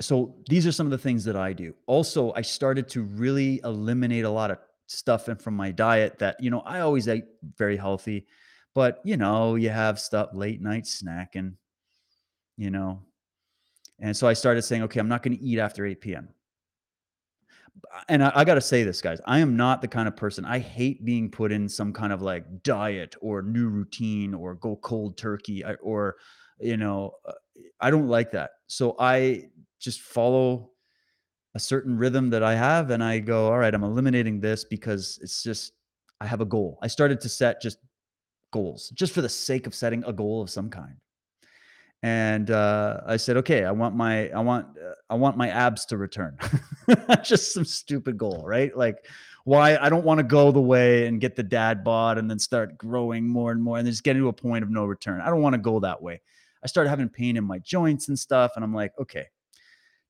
so 0.00 0.36
these 0.48 0.66
are 0.66 0.72
some 0.72 0.86
of 0.86 0.90
the 0.90 0.98
things 0.98 1.24
that 1.24 1.36
I 1.36 1.52
do. 1.52 1.74
Also, 1.86 2.32
I 2.34 2.42
started 2.42 2.88
to 2.90 3.02
really 3.02 3.60
eliminate 3.64 4.24
a 4.24 4.30
lot 4.30 4.50
of 4.50 4.58
stuff 4.86 5.28
from 5.40 5.54
my 5.54 5.70
diet 5.70 6.18
that, 6.18 6.40
you 6.40 6.50
know, 6.50 6.60
I 6.60 6.80
always 6.80 7.08
ate 7.08 7.24
very 7.56 7.76
healthy, 7.76 8.26
but 8.74 9.00
you 9.04 9.16
know, 9.16 9.56
you 9.56 9.70
have 9.70 9.98
stuff 9.98 10.30
late 10.32 10.60
night 10.60 10.84
snacking, 10.84 11.54
you 12.56 12.70
know. 12.70 13.02
And 13.98 14.16
so 14.16 14.26
I 14.26 14.32
started 14.32 14.62
saying, 14.62 14.82
okay, 14.84 15.00
I'm 15.00 15.08
not 15.08 15.22
going 15.22 15.36
to 15.36 15.42
eat 15.42 15.58
after 15.58 15.86
8 15.86 16.00
p.m. 16.00 16.28
and 18.08 18.24
I, 18.24 18.32
I 18.34 18.44
got 18.44 18.54
to 18.54 18.60
say 18.60 18.82
this, 18.82 19.00
guys. 19.00 19.20
I 19.26 19.38
am 19.38 19.56
not 19.56 19.80
the 19.80 19.88
kind 19.88 20.08
of 20.08 20.16
person. 20.16 20.44
I 20.44 20.58
hate 20.58 21.04
being 21.04 21.30
put 21.30 21.52
in 21.52 21.68
some 21.68 21.92
kind 21.92 22.12
of 22.12 22.22
like 22.22 22.62
diet 22.62 23.16
or 23.20 23.42
new 23.42 23.68
routine 23.68 24.34
or 24.34 24.54
go 24.54 24.76
cold 24.76 25.16
turkey 25.16 25.64
or, 25.82 26.16
you 26.60 26.76
know, 26.76 27.12
uh, 27.26 27.32
I 27.80 27.90
don't 27.90 28.08
like 28.08 28.30
that. 28.32 28.50
So 28.66 28.96
I 28.98 29.44
just 29.78 30.00
follow 30.00 30.70
a 31.54 31.58
certain 31.58 31.96
rhythm 31.96 32.30
that 32.30 32.42
I 32.42 32.54
have, 32.54 32.90
and 32.90 33.04
I 33.04 33.18
go, 33.18 33.46
all 33.46 33.58
right, 33.58 33.74
I'm 33.74 33.84
eliminating 33.84 34.40
this 34.40 34.64
because 34.64 35.18
it's 35.22 35.42
just 35.42 35.72
I 36.20 36.26
have 36.26 36.40
a 36.40 36.46
goal. 36.46 36.78
I 36.82 36.86
started 36.86 37.20
to 37.20 37.28
set 37.28 37.60
just 37.60 37.78
goals, 38.52 38.90
just 38.90 39.12
for 39.12 39.20
the 39.20 39.28
sake 39.28 39.66
of 39.66 39.74
setting 39.74 40.02
a 40.06 40.12
goal 40.12 40.40
of 40.40 40.48
some 40.48 40.70
kind 40.70 40.94
and 42.02 42.50
uh, 42.50 43.00
I 43.06 43.16
said, 43.16 43.36
"Okay, 43.38 43.64
I 43.64 43.70
want 43.70 43.94
my 43.94 44.28
I 44.30 44.40
want 44.40 44.66
uh, 44.76 44.94
I 45.08 45.14
want 45.14 45.36
my 45.36 45.48
abs 45.48 45.84
to 45.86 45.96
return." 45.96 46.36
Just 47.22 47.54
some 47.54 47.64
stupid 47.64 48.18
goal, 48.18 48.42
right? 48.44 48.76
Like, 48.76 49.06
why 49.44 49.76
I 49.76 49.88
don't 49.88 50.04
want 50.04 50.18
to 50.18 50.24
go 50.24 50.50
the 50.50 50.60
way 50.60 51.06
and 51.06 51.20
get 51.20 51.36
the 51.36 51.44
dad 51.44 51.84
bod 51.84 52.18
and 52.18 52.28
then 52.28 52.40
start 52.40 52.76
growing 52.76 53.28
more 53.28 53.52
and 53.52 53.62
more 53.62 53.78
and 53.78 53.86
just 53.86 54.02
getting 54.02 54.22
to 54.22 54.28
a 54.28 54.32
point 54.32 54.64
of 54.64 54.70
no 54.70 54.84
return. 54.84 55.20
I 55.20 55.30
don't 55.30 55.42
want 55.42 55.54
to 55.54 55.60
go 55.60 55.78
that 55.80 56.02
way. 56.02 56.20
I 56.62 56.66
started 56.66 56.90
having 56.90 57.08
pain 57.08 57.36
in 57.36 57.44
my 57.44 57.58
joints 57.60 58.08
and 58.08 58.18
stuff, 58.18 58.52
and 58.56 58.64
I'm 58.64 58.74
like, 58.74 58.92
okay, 58.98 59.26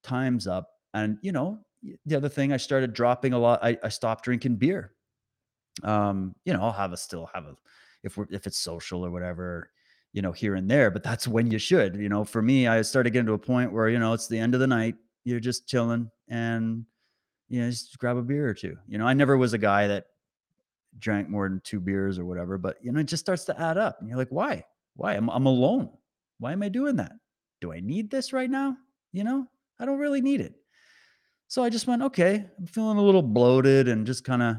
time's 0.02 0.46
up. 0.46 0.70
And 0.94 1.18
you 1.20 1.32
know, 1.32 1.58
the 2.06 2.16
other 2.16 2.28
thing, 2.30 2.54
I 2.54 2.56
started 2.56 2.94
dropping 2.94 3.34
a 3.34 3.38
lot. 3.38 3.60
I, 3.62 3.76
I 3.82 3.90
stopped 3.90 4.24
drinking 4.24 4.56
beer. 4.56 4.92
Um, 5.82 6.34
you 6.46 6.54
know, 6.54 6.62
I'll 6.62 6.72
have 6.72 6.92
a 6.92 6.96
still 6.96 7.28
have 7.34 7.44
a 7.44 7.56
if 8.02 8.16
we're 8.16 8.26
if 8.30 8.46
it's 8.46 8.58
social 8.58 9.04
or 9.04 9.10
whatever 9.10 9.68
you 10.12 10.22
know, 10.22 10.32
here 10.32 10.54
and 10.54 10.70
there, 10.70 10.90
but 10.90 11.02
that's 11.02 11.26
when 11.26 11.50
you 11.50 11.58
should. 11.58 11.96
You 11.96 12.08
know, 12.08 12.24
for 12.24 12.42
me, 12.42 12.68
I 12.68 12.82
started 12.82 13.10
getting 13.10 13.26
to 13.26 13.32
a 13.32 13.38
point 13.38 13.72
where, 13.72 13.88
you 13.88 13.98
know, 13.98 14.12
it's 14.12 14.28
the 14.28 14.38
end 14.38 14.54
of 14.54 14.60
the 14.60 14.66
night, 14.66 14.96
you're 15.24 15.40
just 15.40 15.66
chilling 15.66 16.10
and 16.28 16.84
you 17.48 17.60
know, 17.60 17.70
just 17.70 17.98
grab 17.98 18.16
a 18.16 18.22
beer 18.22 18.48
or 18.48 18.54
two. 18.54 18.76
You 18.88 18.98
know, 18.98 19.06
I 19.06 19.12
never 19.12 19.36
was 19.36 19.52
a 19.52 19.58
guy 19.58 19.86
that 19.86 20.06
drank 20.98 21.28
more 21.28 21.48
than 21.48 21.60
two 21.64 21.80
beers 21.80 22.18
or 22.18 22.24
whatever, 22.24 22.58
but 22.58 22.76
you 22.82 22.92
know, 22.92 23.00
it 23.00 23.04
just 23.04 23.24
starts 23.24 23.44
to 23.46 23.60
add 23.60 23.76
up. 23.78 23.98
And 24.00 24.08
you're 24.08 24.18
like, 24.18 24.30
why? 24.30 24.64
Why? 24.96 25.14
I'm 25.14 25.28
I'm 25.28 25.46
alone. 25.46 25.90
Why 26.38 26.52
am 26.52 26.62
I 26.62 26.68
doing 26.68 26.96
that? 26.96 27.12
Do 27.60 27.72
I 27.72 27.80
need 27.80 28.10
this 28.10 28.32
right 28.32 28.50
now? 28.50 28.76
You 29.12 29.24
know, 29.24 29.46
I 29.78 29.84
don't 29.84 29.98
really 29.98 30.20
need 30.20 30.40
it. 30.40 30.54
So 31.48 31.62
I 31.62 31.68
just 31.68 31.86
went, 31.86 32.02
okay, 32.02 32.46
I'm 32.58 32.66
feeling 32.66 32.96
a 32.96 33.02
little 33.02 33.22
bloated 33.22 33.86
and 33.88 34.06
just 34.06 34.24
kind 34.24 34.42
of 34.42 34.56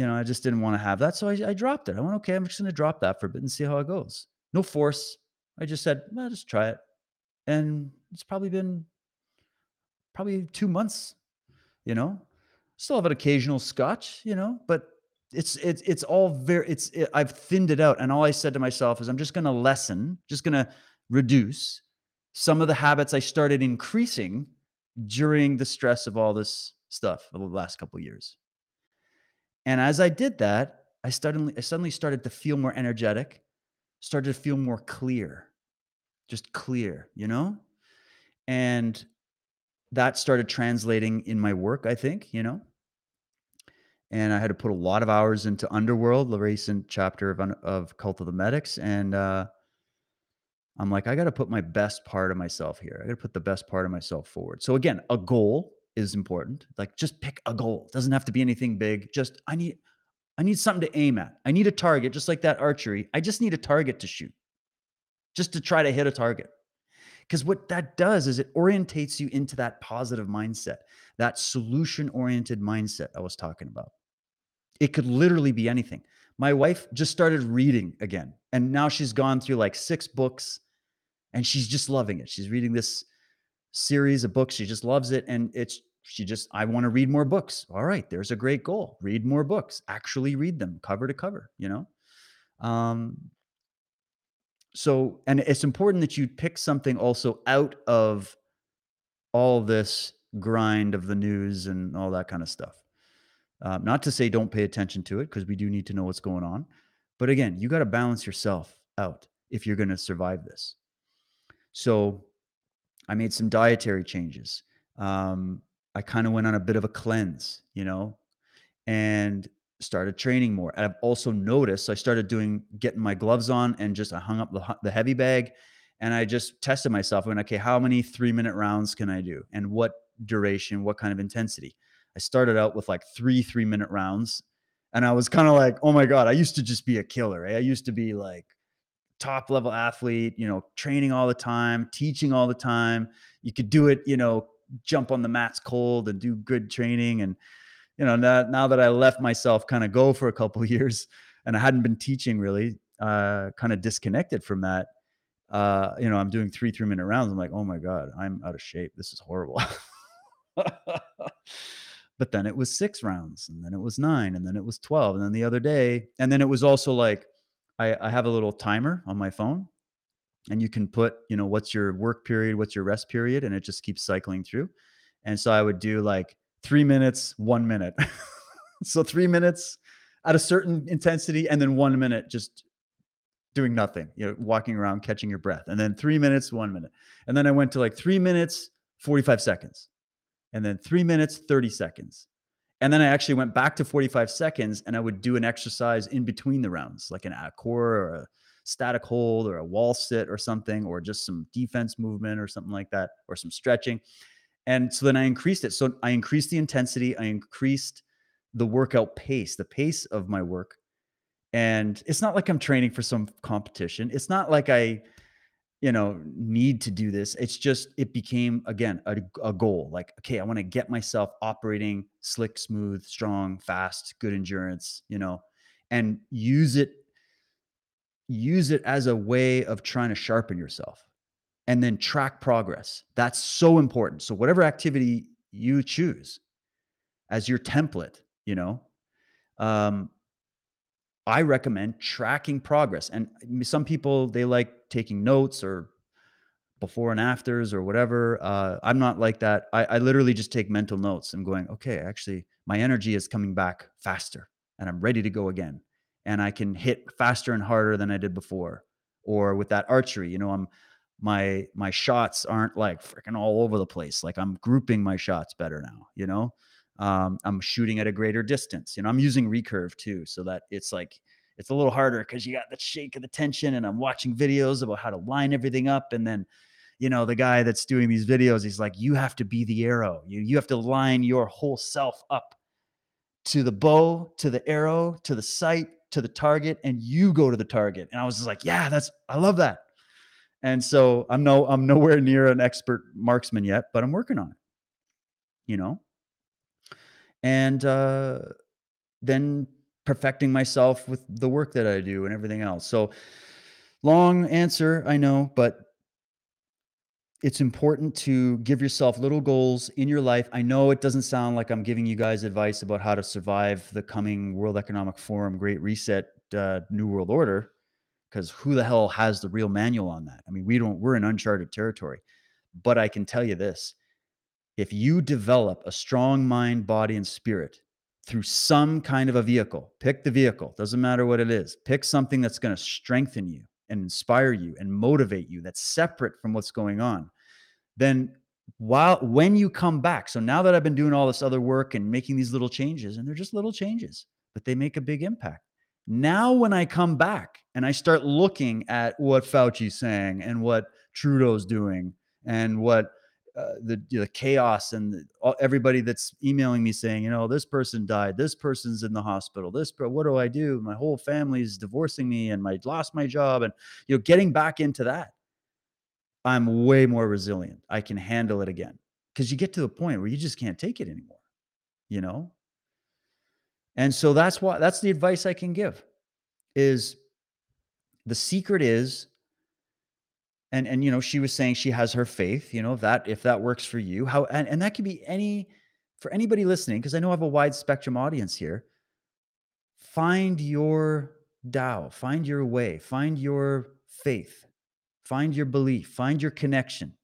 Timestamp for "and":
3.42-3.52, 7.46-7.90, 18.00-18.10, 29.70-29.80, 38.48-39.02, 44.10-44.32, 48.78-49.14, 78.52-78.72, 81.32-81.46, 85.28-85.50, 95.26-95.40, 101.66-101.96, 118.86-119.48, 123.78-123.96, 126.00-126.14, 129.52-129.70, 134.92-135.06, 146.08-146.20, 147.22-147.36, 151.46-151.56, 163.48-163.64, 164.36-164.46, 165.16-165.24, 166.20-166.30, 170.48-170.62, 173.44-173.54, 175.24-175.38, 181.48-181.60, 185.66-185.78, 187.26-187.36, 190.52-190.64, 192.80-192.92, 194.86-194.96, 204.66-204.92, 211.52-212.02, 225.90-226.18, 231.66-231.82, 243.10-243.28, 247.10-247.20, 254.78-254.88, 256.26-256.40, 257.52-257.62, 273.74-273.86, 276.12-276.26, 286.84-287.00, 288.12-288.20, 290.62-290.82, 297.42-297.84, 302.24-302.34, 327.16-327.26, 333.90-334.02, 334.78-334.92, 341.94-342.10, 343.18-343.26, 347.74-347.86, 350.42-350.60, 352.46-352.80, 354.92-355.12, 362.50-362.66, 363.62-363.72, 373.96-374.14, 380.72-380.86, 380.86-381.04, 384.46-384.68, 384.68-384.80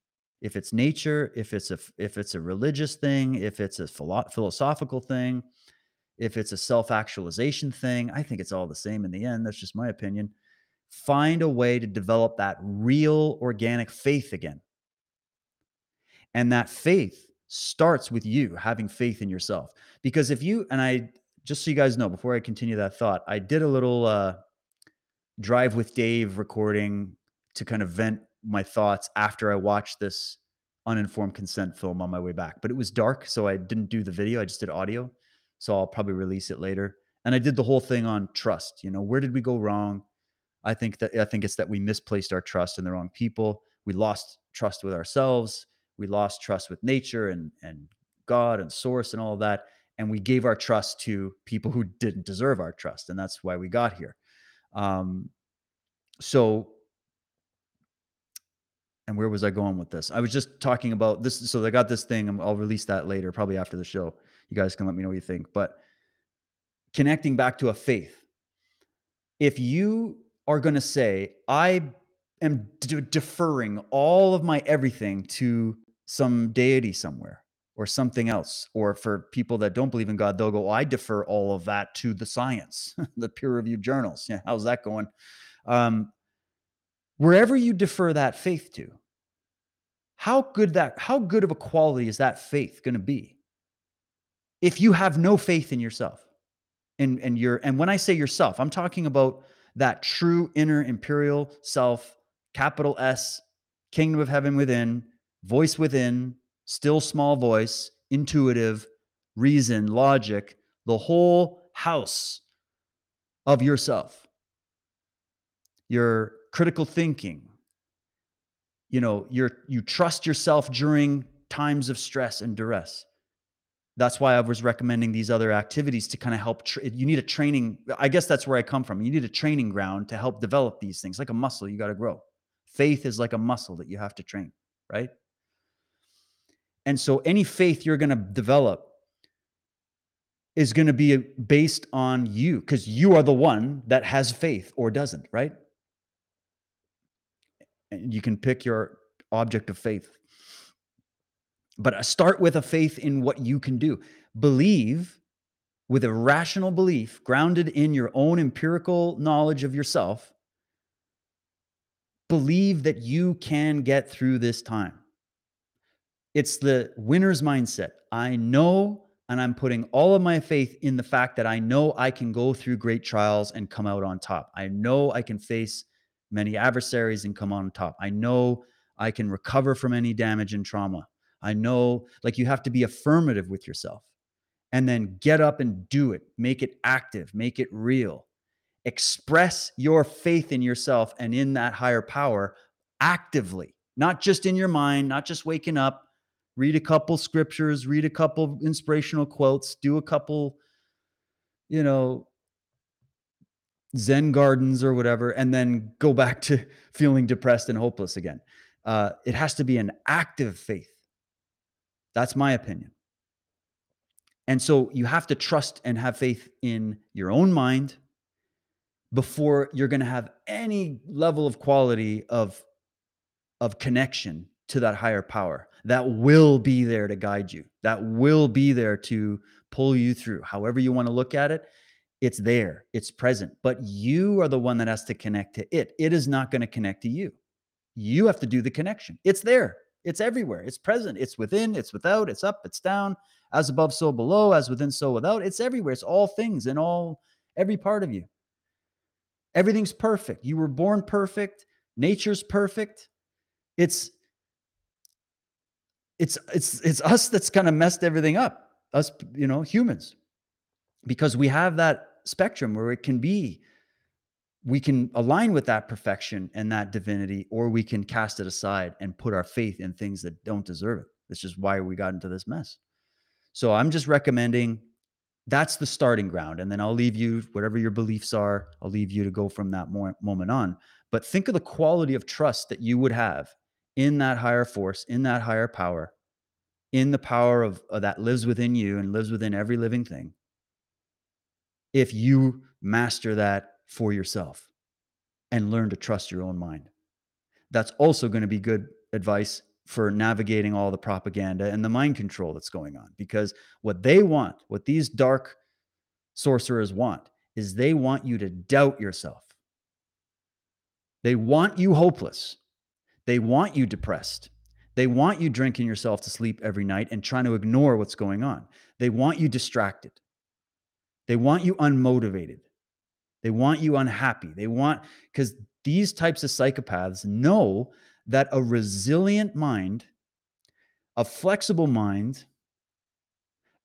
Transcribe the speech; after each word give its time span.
If 0.42 0.55
it's 0.57 0.72
nature 0.72 1.32
if 1.34 1.53
it's 1.53 1.70
a 1.70 1.78
if 1.99 2.18
it's 2.18 2.34
a 2.34 2.40
religious 2.40 2.94
thing 2.97 3.36
if 3.36 3.61
it's 3.61 3.80
a 3.80 3.86
philo- 3.88 4.28
philosophical 4.32 5.01
thing 5.01 5.42
if 6.18 6.36
it's 6.36 6.53
a 6.53 6.57
self-actualization 6.57 7.72
thing 7.72 8.11
i 8.12 8.22
think 8.22 8.40
it's 8.40 8.53
all 8.53 8.66
the 8.66 8.74
same 8.74 9.05
in 9.05 9.11
the 9.11 9.24
end 9.24 9.44
that's 9.44 9.59
just 9.59 9.74
my 9.74 9.88
opinion 9.88 10.30
find 10.91 11.43
a 11.43 11.49
way 11.49 11.78
to 11.78 11.87
develop 11.87 12.37
that 12.37 12.59
real 12.61 13.39
organic 13.41 13.91
faith 13.91 14.32
again. 14.32 14.61
And 16.34 16.53
that 16.53 16.68
faith 16.68 17.26
starts 17.49 18.11
with 18.11 18.26
you 18.26 18.57
having 18.57 18.89
faith 18.89 19.22
in 19.22 19.30
yourself. 19.30 19.70
Because 20.03 20.30
if 20.30 20.43
you, 20.43 20.66
and 20.70 20.80
I, 20.80 21.11
just 21.45 21.64
so 21.64 21.70
you 21.70 21.76
guys 21.76 21.97
know, 21.97 22.09
before 22.09 22.34
I 22.34 22.41
continue 22.41 22.76
that 22.76 22.99
thought, 22.99 23.22
I 23.26 23.39
did 23.39 23.62
a 23.62 23.68
little 23.68 24.05
uh, 24.05 24.34
drive 25.41 25.74
with 25.74 25.95
Dave 25.95 26.39
recording 26.39 27.16
to 27.55 27.64
kind 27.64 27.82
of 27.82 27.91
vent 27.91 28.20
my 28.45 28.62
thoughts 28.62 29.11
after 29.16 29.51
I 29.51 29.57
watched 29.57 29.99
this 30.01 30.39
uninformed 30.87 31.34
consent 31.34 31.76
film 31.76 32.01
on 32.01 32.11
my 32.11 32.20
way 32.20 32.32
back. 32.32 32.61
But 32.62 32.70
it 32.70 32.76
was 32.76 32.91
dark, 32.91 33.26
so 33.26 33.49
I 33.49 33.57
didn't 33.57 33.91
do 33.91 34.03
the 34.05 34.12
video, 34.12 34.41
I 34.41 34.45
just 34.45 34.61
did 34.61 34.70
audio. 34.70 35.11
So 35.59 35.74
I'll 35.74 35.87
probably 35.87 36.12
release 36.12 36.51
it 36.51 36.61
later. 36.61 36.97
And 37.24 37.34
I 37.34 37.39
did 37.39 37.57
the 37.57 37.62
whole 37.62 37.80
thing 37.80 38.07
on 38.07 38.28
trust. 38.34 38.84
You 38.84 38.91
know, 38.91 39.03
where 39.03 39.20
did 39.20 39.34
we 39.34 39.41
go 39.41 39.57
wrong? 39.57 40.03
I 40.67 40.75
think 40.75 40.99
that 40.99 41.14
I 41.17 41.25
think 41.25 41.45
it's 41.45 41.55
that 41.55 41.69
we 41.69 41.79
misplaced 41.79 42.33
our 42.33 42.41
trust 42.41 42.79
in 42.79 42.85
the 42.85 42.91
wrong 42.91 43.09
people. 43.14 43.62
We 43.87 43.93
lost 43.93 44.39
trust 44.53 44.83
with 44.83 44.93
ourselves. 44.93 45.67
We 45.97 46.09
lost 46.09 46.43
trust 46.43 46.69
with 46.69 46.83
nature 46.83 47.31
and 47.31 47.53
and 47.62 47.87
God 48.27 48.61
and 48.61 48.71
source 48.71 49.12
and 49.12 49.23
all 49.23 49.35
of 49.35 49.39
that. 49.41 49.67
And 49.99 50.11
we 50.11 50.19
gave 50.19 50.45
our 50.45 50.57
trust 50.57 51.01
to 51.03 51.33
people 51.47 51.71
who 51.71 51.85
didn't 51.85 52.27
deserve 52.27 52.61
our 52.61 52.73
trust. 52.73 53.09
And 53.09 53.19
that's 53.19 53.43
why 53.43 53.57
we 53.57 53.69
got 53.69 53.95
here. 53.95 54.17
Um, 54.75 55.31
so 56.21 56.69
and 59.07 59.17
where 59.17 59.29
was 59.29 59.45
I 59.45 59.51
going 59.51 59.79
with 59.79 59.91
this? 59.91 60.11
I 60.11 60.19
was 60.19 60.33
just 60.33 60.61
talking 60.61 60.93
about 60.93 61.23
this. 61.23 61.49
So 61.49 61.64
I 61.64 61.71
got 61.71 61.89
this 61.89 62.03
thing. 62.03 62.41
I'll 62.41 62.57
release 62.57 62.85
that 62.87 63.07
later, 63.07 63.31
probably 63.31 63.57
after 63.57 63.77
the 63.77 63.85
show. 63.85 64.12
You 64.51 64.57
guys 64.57 64.75
can 64.75 64.87
let 64.87 64.97
me 64.97 65.03
know 65.03 65.11
what 65.11 65.14
you 65.14 65.21
think. 65.21 65.53
But 65.53 65.79
connecting 66.93 67.37
back 67.37 67.57
to 67.59 67.69
a 67.69 67.75
faith. 67.75 68.21
If 69.39 69.61
you 69.61 70.19
are 70.47 70.61
going 70.61 70.74
to 70.74 70.80
say, 70.80 71.32
I 71.49 71.82
am 72.40 72.68
de- 72.80 73.01
deferring 73.01 73.78
all 73.90 74.34
of 74.34 74.44
my 74.44 74.62
everything 74.66 75.24
to 75.24 75.76
some 76.05 76.53
deity 76.53 76.92
somewhere 76.92 77.42
or 77.76 77.86
something 77.86 78.28
else. 78.28 78.68
Or 78.74 78.94
for 78.94 79.28
people 79.32 79.59
that 79.59 79.74
don't 79.74 79.90
believe 79.90 80.09
in 80.09 80.16
God, 80.16 80.38
they'll 80.38 80.51
go, 80.51 80.68
I 80.68 80.84
defer 80.84 81.24
all 81.24 81.55
of 81.55 81.64
that 81.66 81.94
to 81.97 82.14
the 82.14 82.26
science, 82.26 82.94
the 83.16 83.28
peer 83.28 83.51
reviewed 83.51 83.82
journals. 83.82 84.26
Yeah, 84.28 84.40
how's 84.44 84.64
that 84.64 84.82
going? 84.82 85.09
Um, 85.66 86.12
wherever 87.16 87.57
you 87.57 87.72
defer 87.72 88.12
that 88.12 88.38
faith 88.38 88.72
to, 88.74 88.92
how 90.16 90.42
good 90.42 90.74
that 90.74 90.99
how 90.99 91.18
good 91.18 91.44
of 91.44 91.51
a 91.51 91.55
quality 91.55 92.09
is 92.09 92.16
that 92.16 92.38
faith 92.38 92.80
going 92.82 92.94
to 92.94 92.99
be 92.99 93.36
if 94.62 94.80
you 94.80 94.92
have 94.92 95.18
no 95.18 95.36
faith 95.36 95.72
in 95.72 95.80
yourself 95.80 96.26
and 96.99 97.20
and 97.20 97.38
your 97.38 97.61
and 97.62 97.78
when 97.78 97.88
i 97.88 97.97
say 97.97 98.14
yourself 98.14 98.59
i'm 98.59 98.70
talking 98.70 99.07
about 99.07 99.44
that 99.77 100.03
true 100.03 100.51
inner 100.55 100.83
imperial 100.83 101.51
self, 101.62 102.16
capital 102.55 102.97
S, 102.99 103.41
kingdom 103.93 104.20
of 104.20 104.29
heaven 104.29 104.57
within, 104.57 105.05
voice 105.45 105.79
within, 105.79 106.35
still 106.64 107.01
small 107.01 107.37
voice, 107.37 107.91
intuitive, 108.11 108.87
reason, 109.37 109.87
logic, 109.87 110.57
the 110.87 110.99
whole 110.99 111.70
house 111.72 112.41
of 113.45 113.62
yourself. 113.62 114.27
Your 115.89 116.33
critical 116.53 116.85
thinking, 116.85 117.43
you 118.89 119.01
know, 119.01 119.27
you're 119.31 119.59
you 119.68 119.83
trust 119.83 120.27
yourself 120.27 120.72
during 120.72 121.24
times 121.49 121.91
of 121.91 121.99
stress 121.99 122.41
and 122.41 122.57
duress. 122.57 123.05
That's 123.97 124.20
why 124.20 124.34
I 124.34 124.40
was 124.40 124.62
recommending 124.62 125.11
these 125.11 125.30
other 125.30 125.53
activities 125.53 126.07
to 126.09 126.16
kind 126.18 126.34
of 126.34 126.40
help. 126.40 126.64
Tra- 126.64 126.84
you 126.84 127.07
need 127.07 127.18
a 127.18 127.22
training. 127.22 127.78
I 127.99 128.09
guess 128.09 128.26
that's 128.26 128.47
where 128.47 128.59
I 128.59 128.62
come 128.62 128.84
from. 128.84 129.01
You 129.01 129.11
need 129.11 129.24
a 129.24 129.28
training 129.28 129.70
ground 129.70 130.09
to 130.11 130.18
help 130.18 130.40
develop 130.40 130.80
these 130.80 131.01
things, 131.01 131.18
like 131.18 131.30
a 131.30 131.34
muscle. 131.34 131.68
You 131.68 131.78
got 131.78 131.88
to 131.88 131.94
grow. 131.94 132.22
Faith 132.66 133.07
is 133.07 133.18
like 133.18 133.32
a 133.32 133.38
muscle 133.38 133.76
that 133.76 133.88
you 133.88 133.97
have 133.97 134.14
to 134.16 134.22
train, 134.22 134.53
right? 134.92 135.09
And 136.84 137.01
so, 137.01 137.18
any 137.18 137.42
faith 137.42 137.86
you're 137.86 137.97
going 137.97 138.11
to 138.11 138.16
develop 138.16 138.86
is 140.57 140.72
going 140.72 140.86
to 140.86 140.92
be 140.92 141.16
based 141.16 141.86
on 141.92 142.26
you 142.26 142.61
because 142.61 142.88
you 142.88 143.14
are 143.16 143.22
the 143.22 143.32
one 143.32 143.82
that 143.86 144.05
has 144.05 144.30
faith 144.30 144.72
or 144.76 144.90
doesn't, 144.90 145.26
right? 145.32 145.53
And 147.90 148.12
you 148.12 148.20
can 148.20 148.36
pick 148.36 148.64
your 148.64 148.99
object 149.32 149.70
of 149.70 149.78
faith. 149.78 150.16
But 151.79 151.95
uh, 151.95 152.03
start 152.03 152.41
with 152.41 152.57
a 152.57 152.62
faith 152.62 152.99
in 152.99 153.22
what 153.22 153.39
you 153.39 153.61
can 153.61 153.79
do. 153.79 154.01
Believe 154.39 155.20
with 155.89 156.05
a 156.05 156.12
rational 156.12 156.70
belief 156.70 157.22
grounded 157.22 157.68
in 157.68 157.95
your 157.95 158.11
own 158.14 158.39
empirical 158.39 159.16
knowledge 159.18 159.62
of 159.62 159.74
yourself. 159.74 160.33
Believe 162.29 162.83
that 162.83 162.99
you 162.99 163.35
can 163.35 163.83
get 163.83 164.11
through 164.11 164.39
this 164.39 164.62
time. 164.62 164.99
It's 166.35 166.57
the 166.57 166.93
winner's 166.97 167.41
mindset. 167.41 167.91
I 168.11 168.37
know 168.37 169.07
and 169.29 169.41
I'm 169.41 169.55
putting 169.55 169.85
all 169.85 170.14
of 170.14 170.22
my 170.22 170.39
faith 170.39 170.77
in 170.83 170.97
the 170.97 171.03
fact 171.03 171.37
that 171.37 171.47
I 171.47 171.59
know 171.59 171.95
I 171.97 172.11
can 172.11 172.33
go 172.33 172.55
through 172.55 172.77
great 172.77 173.03
trials 173.03 173.51
and 173.51 173.68
come 173.68 173.87
out 173.87 174.05
on 174.05 174.18
top. 174.18 174.53
I 174.55 174.68
know 174.68 175.12
I 175.12 175.22
can 175.22 175.39
face 175.39 175.85
many 176.31 176.57
adversaries 176.57 177.24
and 177.24 177.35
come 177.35 177.53
on 177.53 177.70
top. 177.72 177.97
I 178.01 178.11
know 178.11 178.64
I 178.99 179.11
can 179.11 179.31
recover 179.31 179.74
from 179.74 179.93
any 179.93 180.12
damage 180.12 180.55
and 180.55 180.64
trauma. 180.64 181.07
I 181.43 181.53
know, 181.53 182.07
like, 182.22 182.39
you 182.39 182.47
have 182.47 182.62
to 182.64 182.70
be 182.70 182.82
affirmative 182.82 183.49
with 183.49 183.66
yourself 183.66 184.03
and 184.72 184.89
then 184.89 185.16
get 185.20 185.41
up 185.41 185.61
and 185.61 185.89
do 185.89 186.12
it. 186.12 186.22
Make 186.39 186.62
it 186.62 186.78
active, 186.84 187.34
make 187.34 187.59
it 187.59 187.68
real. 187.70 188.26
Express 188.84 189.72
your 189.76 190.05
faith 190.05 190.53
in 190.53 190.62
yourself 190.62 191.14
and 191.18 191.34
in 191.34 191.55
that 191.55 191.72
higher 191.72 192.03
power 192.03 192.55
actively, 193.01 193.74
not 193.97 194.20
just 194.20 194.47
in 194.47 194.57
your 194.57 194.68
mind, 194.68 195.09
not 195.09 195.24
just 195.24 195.47
waking 195.47 195.76
up, 195.76 196.07
read 196.57 196.76
a 196.76 196.80
couple 196.80 197.16
scriptures, 197.18 197.87
read 197.87 198.05
a 198.05 198.11
couple 198.11 198.59
inspirational 198.62 199.26
quotes, 199.26 199.74
do 199.76 199.97
a 199.99 200.03
couple, 200.03 200.57
you 201.68 201.82
know, 201.82 202.26
Zen 203.97 204.32
gardens 204.32 204.84
or 204.84 204.95
whatever, 204.95 205.30
and 205.30 205.53
then 205.53 205.93
go 205.99 206.12
back 206.12 206.41
to 206.43 206.64
feeling 206.95 207.26
depressed 207.26 207.68
and 207.68 207.78
hopeless 207.78 208.16
again. 208.16 208.41
Uh, 208.84 209.11
it 209.24 209.34
has 209.34 209.55
to 209.55 209.64
be 209.64 209.78
an 209.78 209.91
active 210.07 210.59
faith. 210.59 210.91
That's 212.17 212.35
my 212.35 212.55
opinion. 212.55 212.93
And 214.49 214.61
so 214.61 214.91
you 214.95 215.05
have 215.05 215.27
to 215.27 215.35
trust 215.35 215.83
and 215.85 215.99
have 215.99 216.17
faith 216.17 216.49
in 216.62 216.99
your 217.12 217.31
own 217.31 217.53
mind 217.53 217.97
before 219.12 219.69
you're 219.75 219.87
going 219.87 220.01
to 220.01 220.07
have 220.07 220.31
any 220.47 220.99
level 221.07 221.47
of 221.47 221.59
quality 221.59 222.25
of 222.31 222.61
of 223.61 223.79
connection 223.79 224.47
to 224.69 224.81
that 224.81 224.95
higher 224.95 225.21
power 225.21 225.69
that 225.85 226.09
will 226.09 226.59
be 226.59 226.85
there 226.85 227.07
to 227.07 227.17
guide 227.17 227.53
you, 227.53 227.64
that 227.83 228.03
will 228.03 228.49
be 228.49 228.73
there 228.73 228.97
to 228.97 229.39
pull 229.71 229.95
you 229.95 230.14
through. 230.14 230.41
However, 230.43 230.81
you 230.81 230.93
want 230.93 231.09
to 231.09 231.12
look 231.12 231.35
at 231.35 231.51
it, 231.51 231.67
it's 232.23 232.39
there, 232.39 232.87
it's 232.95 233.11
present, 233.11 233.53
but 233.62 233.79
you 233.83 234.41
are 234.41 234.49
the 234.49 234.59
one 234.59 234.79
that 234.79 234.89
has 234.89 235.05
to 235.05 235.14
connect 235.14 235.55
to 235.57 235.77
it. 235.77 235.93
It 235.99 236.14
is 236.14 236.27
not 236.27 236.51
going 236.51 236.62
to 236.62 236.67
connect 236.67 237.03
to 237.03 237.11
you. 237.11 237.31
You 237.95 238.27
have 238.27 238.41
to 238.41 238.47
do 238.47 238.62
the 238.62 238.71
connection. 238.71 239.19
It's 239.23 239.43
there, 239.43 239.77
it's 240.07 240.20
everywhere, 240.20 240.62
it's 240.62 240.78
present, 240.78 241.18
it's 241.18 241.36
within, 241.36 241.74
it's 241.74 241.92
without, 241.92 242.30
it's 242.30 242.44
up, 242.44 242.62
it's 242.64 242.80
down, 242.80 243.16
as 243.52 243.68
above, 243.68 243.92
so 243.92 244.12
below, 244.12 244.52
as 244.52 244.70
within, 244.70 244.90
so 244.90 245.11
without. 245.11 245.42
It's 245.42 245.61
everywhere, 245.61 245.92
it's 245.92 246.04
all 246.04 246.28
things 246.28 246.68
in 246.68 246.78
all, 246.78 247.20
every 247.59 247.76
part 247.76 248.04
of 248.04 248.12
you. 248.12 248.24
Everything's 249.57 249.92
perfect. 249.92 250.44
You 250.44 250.57
were 250.57 250.68
born 250.68 251.02
perfect, 251.02 251.66
nature's 251.96 252.42
perfect. 252.42 253.09
It's 253.76 254.11
it's 256.18 256.38
it's 256.54 256.80
it's 256.80 257.00
us 257.02 257.28
that's 257.28 257.50
kind 257.50 257.68
of 257.68 257.74
messed 257.74 258.02
everything 258.02 258.38
up 258.38 258.70
us 258.94 259.11
you 259.34 259.46
know 259.46 259.61
humans 259.61 260.16
because 261.07 261.36
we 261.36 261.46
have 261.46 261.76
that 261.76 262.09
spectrum 262.24 262.74
where 262.74 262.90
it 262.90 263.02
can 263.02 263.18
be 263.18 263.61
we 264.67 264.81
can 264.81 265.09
align 265.14 265.53
with 265.53 265.64
that 265.67 265.89
perfection 265.89 266.51
and 266.53 266.71
that 266.73 266.91
divinity 266.91 267.47
or 267.51 267.69
we 267.69 267.85
can 267.85 268.03
cast 268.03 268.41
it 268.41 268.49
aside 268.49 268.95
and 269.01 269.17
put 269.17 269.33
our 269.33 269.45
faith 269.45 269.79
in 269.79 269.93
things 269.93 270.21
that 270.23 270.43
don't 270.43 270.67
deserve 270.67 270.99
it. 270.99 271.07
This 271.29 271.45
is 271.45 271.57
why 271.57 271.81
we 271.81 271.95
got 271.95 272.12
into 272.12 272.29
this 272.29 272.49
mess. 272.49 272.77
So 273.53 273.73
i'm 273.73 273.91
just 273.91 274.09
recommending 274.09 274.81
that's 275.47 275.77
the 275.77 275.87
starting 275.87 276.29
ground 276.29 276.59
and 276.59 276.71
then 276.71 276.81
i'll 276.81 276.93
leave 276.93 277.14
you 277.14 277.45
whatever 277.53 277.79
your 277.79 277.93
beliefs 277.93 278.35
are. 278.35 278.67
I'll 278.83 278.91
leave 278.91 279.12
you 279.12 279.23
to 279.23 279.31
go 279.31 279.49
from 279.49 279.71
that 279.71 279.89
moment 280.21 280.51
on. 280.51 280.77
But 281.12 281.25
think 281.25 281.47
of 281.47 281.55
the 281.55 281.61
quality 281.61 282.14
of 282.17 282.27
trust 282.27 282.69
that 282.69 282.81
you 282.81 282.99
would 282.99 283.12
have 283.12 283.49
in 283.95 284.19
that 284.19 284.37
higher 284.37 284.64
force, 284.64 285.07
in 285.09 285.23
that 285.23 285.43
higher 285.43 285.69
power, 285.69 286.12
in 286.93 287.12
the 287.12 287.19
power 287.19 287.62
of, 287.62 287.81
of 287.89 288.03
that 288.03 288.21
lives 288.21 288.47
within 288.47 288.75
you 288.75 288.99
and 288.99 289.12
lives 289.12 289.31
within 289.31 289.55
every 289.55 289.77
living 289.77 290.05
thing. 290.05 290.33
If 291.93 292.12
you 292.12 292.62
master 292.83 293.37
that 293.37 293.76
for 293.87 294.12
yourself 294.12 294.68
and 295.51 295.70
learn 295.70 295.91
to 295.91 295.97
trust 295.97 296.30
your 296.30 296.43
own 296.43 296.59
mind, 296.59 296.91
that's 297.70 297.93
also 297.99 298.28
going 298.28 298.43
to 298.43 298.49
be 298.49 298.61
good 298.61 298.89
advice 299.12 299.62
for 299.87 300.11
navigating 300.11 300.74
all 300.74 300.91
the 300.91 300.99
propaganda 300.99 301.70
and 301.70 301.84
the 301.84 301.89
mind 301.89 302.16
control 302.16 302.53
that's 302.53 302.68
going 302.68 302.97
on. 302.97 303.11
Because 303.16 303.55
what 303.82 304.03
they 304.03 304.22
want, 304.22 304.57
what 304.68 304.84
these 304.84 305.09
dark 305.09 305.57
sorcerers 306.34 306.93
want, 306.93 307.22
is 307.55 307.74
they 307.74 307.95
want 307.95 308.24
you 308.24 308.37
to 308.39 308.49
doubt 308.49 309.01
yourself. 309.01 309.45
They 311.22 311.34
want 311.34 311.78
you 311.78 311.95
hopeless. 311.95 312.57
They 313.26 313.39
want 313.39 313.76
you 313.76 313.87
depressed. 313.87 314.51
They 314.95 315.07
want 315.07 315.41
you 315.41 315.51
drinking 315.51 315.87
yourself 315.87 316.20
to 316.22 316.30
sleep 316.30 316.61
every 316.62 316.84
night 316.84 317.09
and 317.11 317.22
trying 317.22 317.45
to 317.45 317.55
ignore 317.55 317.97
what's 317.97 318.14
going 318.14 318.43
on. 318.43 318.66
They 318.99 319.11
want 319.11 319.39
you 319.39 319.49
distracted. 319.49 320.12
They 321.28 321.37
want 321.37 321.64
you 321.64 321.74
unmotivated. 321.76 322.61
They 323.47 323.51
want 323.51 323.78
you 323.78 323.97
unhappy. 323.97 324.49
They 324.49 324.66
want, 324.66 325.03
because 325.30 325.55
these 325.84 326.12
types 326.12 326.42
of 326.42 326.51
psychopaths 326.51 327.24
know 327.24 327.92
that 328.26 328.49
a 328.51 328.61
resilient 328.61 329.55
mind, 329.55 330.05
a 331.16 331.24
flexible 331.24 331.86
mind, 331.86 332.44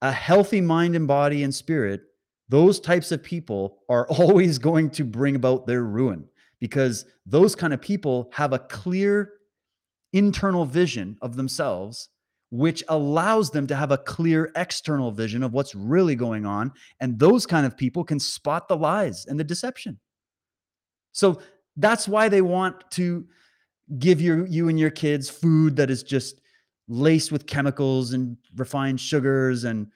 a 0.01 0.11
healthy 0.11 0.61
mind 0.61 0.95
and 0.95 1.07
body 1.07 1.43
and 1.43 1.53
spirit, 1.53 2.01
those 2.49 2.79
types 2.79 3.11
of 3.11 3.21
people 3.21 3.83
are 3.87 4.07
always 4.09 4.57
going 4.57 4.89
to 4.89 5.03
bring 5.03 5.35
about 5.35 5.67
their 5.67 5.83
ruin 5.83 6.27
because 6.59 7.05
those 7.27 7.53
kind 7.53 7.71
of 7.71 7.79
people 7.79 8.31
have 8.33 8.53
a 8.53 8.57
clear 8.57 9.33
internal 10.11 10.65
vision 10.65 11.19
of 11.21 11.35
themselves 11.35 12.09
which 12.51 12.83
allows 12.89 13.49
them 13.49 13.65
to 13.65 13.75
have 13.75 13.91
a 13.91 13.97
clear 13.97 14.51
external 14.55 15.11
vision 15.11 15.41
of 15.41 15.53
what's 15.53 15.73
really 15.73 16.15
going 16.15 16.45
on 16.45 16.71
and 16.99 17.17
those 17.17 17.45
kind 17.45 17.65
of 17.65 17.75
people 17.75 18.03
can 18.03 18.19
spot 18.19 18.67
the 18.67 18.77
lies 18.77 19.25
and 19.25 19.39
the 19.39 19.43
deception 19.43 19.97
so 21.11 21.41
that's 21.77 22.07
why 22.07 22.29
they 22.29 22.41
want 22.41 22.89
to 22.91 23.25
give 23.99 24.21
your 24.21 24.45
you 24.47 24.69
and 24.69 24.79
your 24.79 24.89
kids 24.89 25.29
food 25.29 25.75
that 25.75 25.89
is 25.89 26.03
just 26.03 26.41
laced 26.87 27.31
with 27.31 27.47
chemicals 27.47 28.13
and 28.13 28.37
refined 28.55 28.99
sugars 28.99 29.63
and 29.63 29.87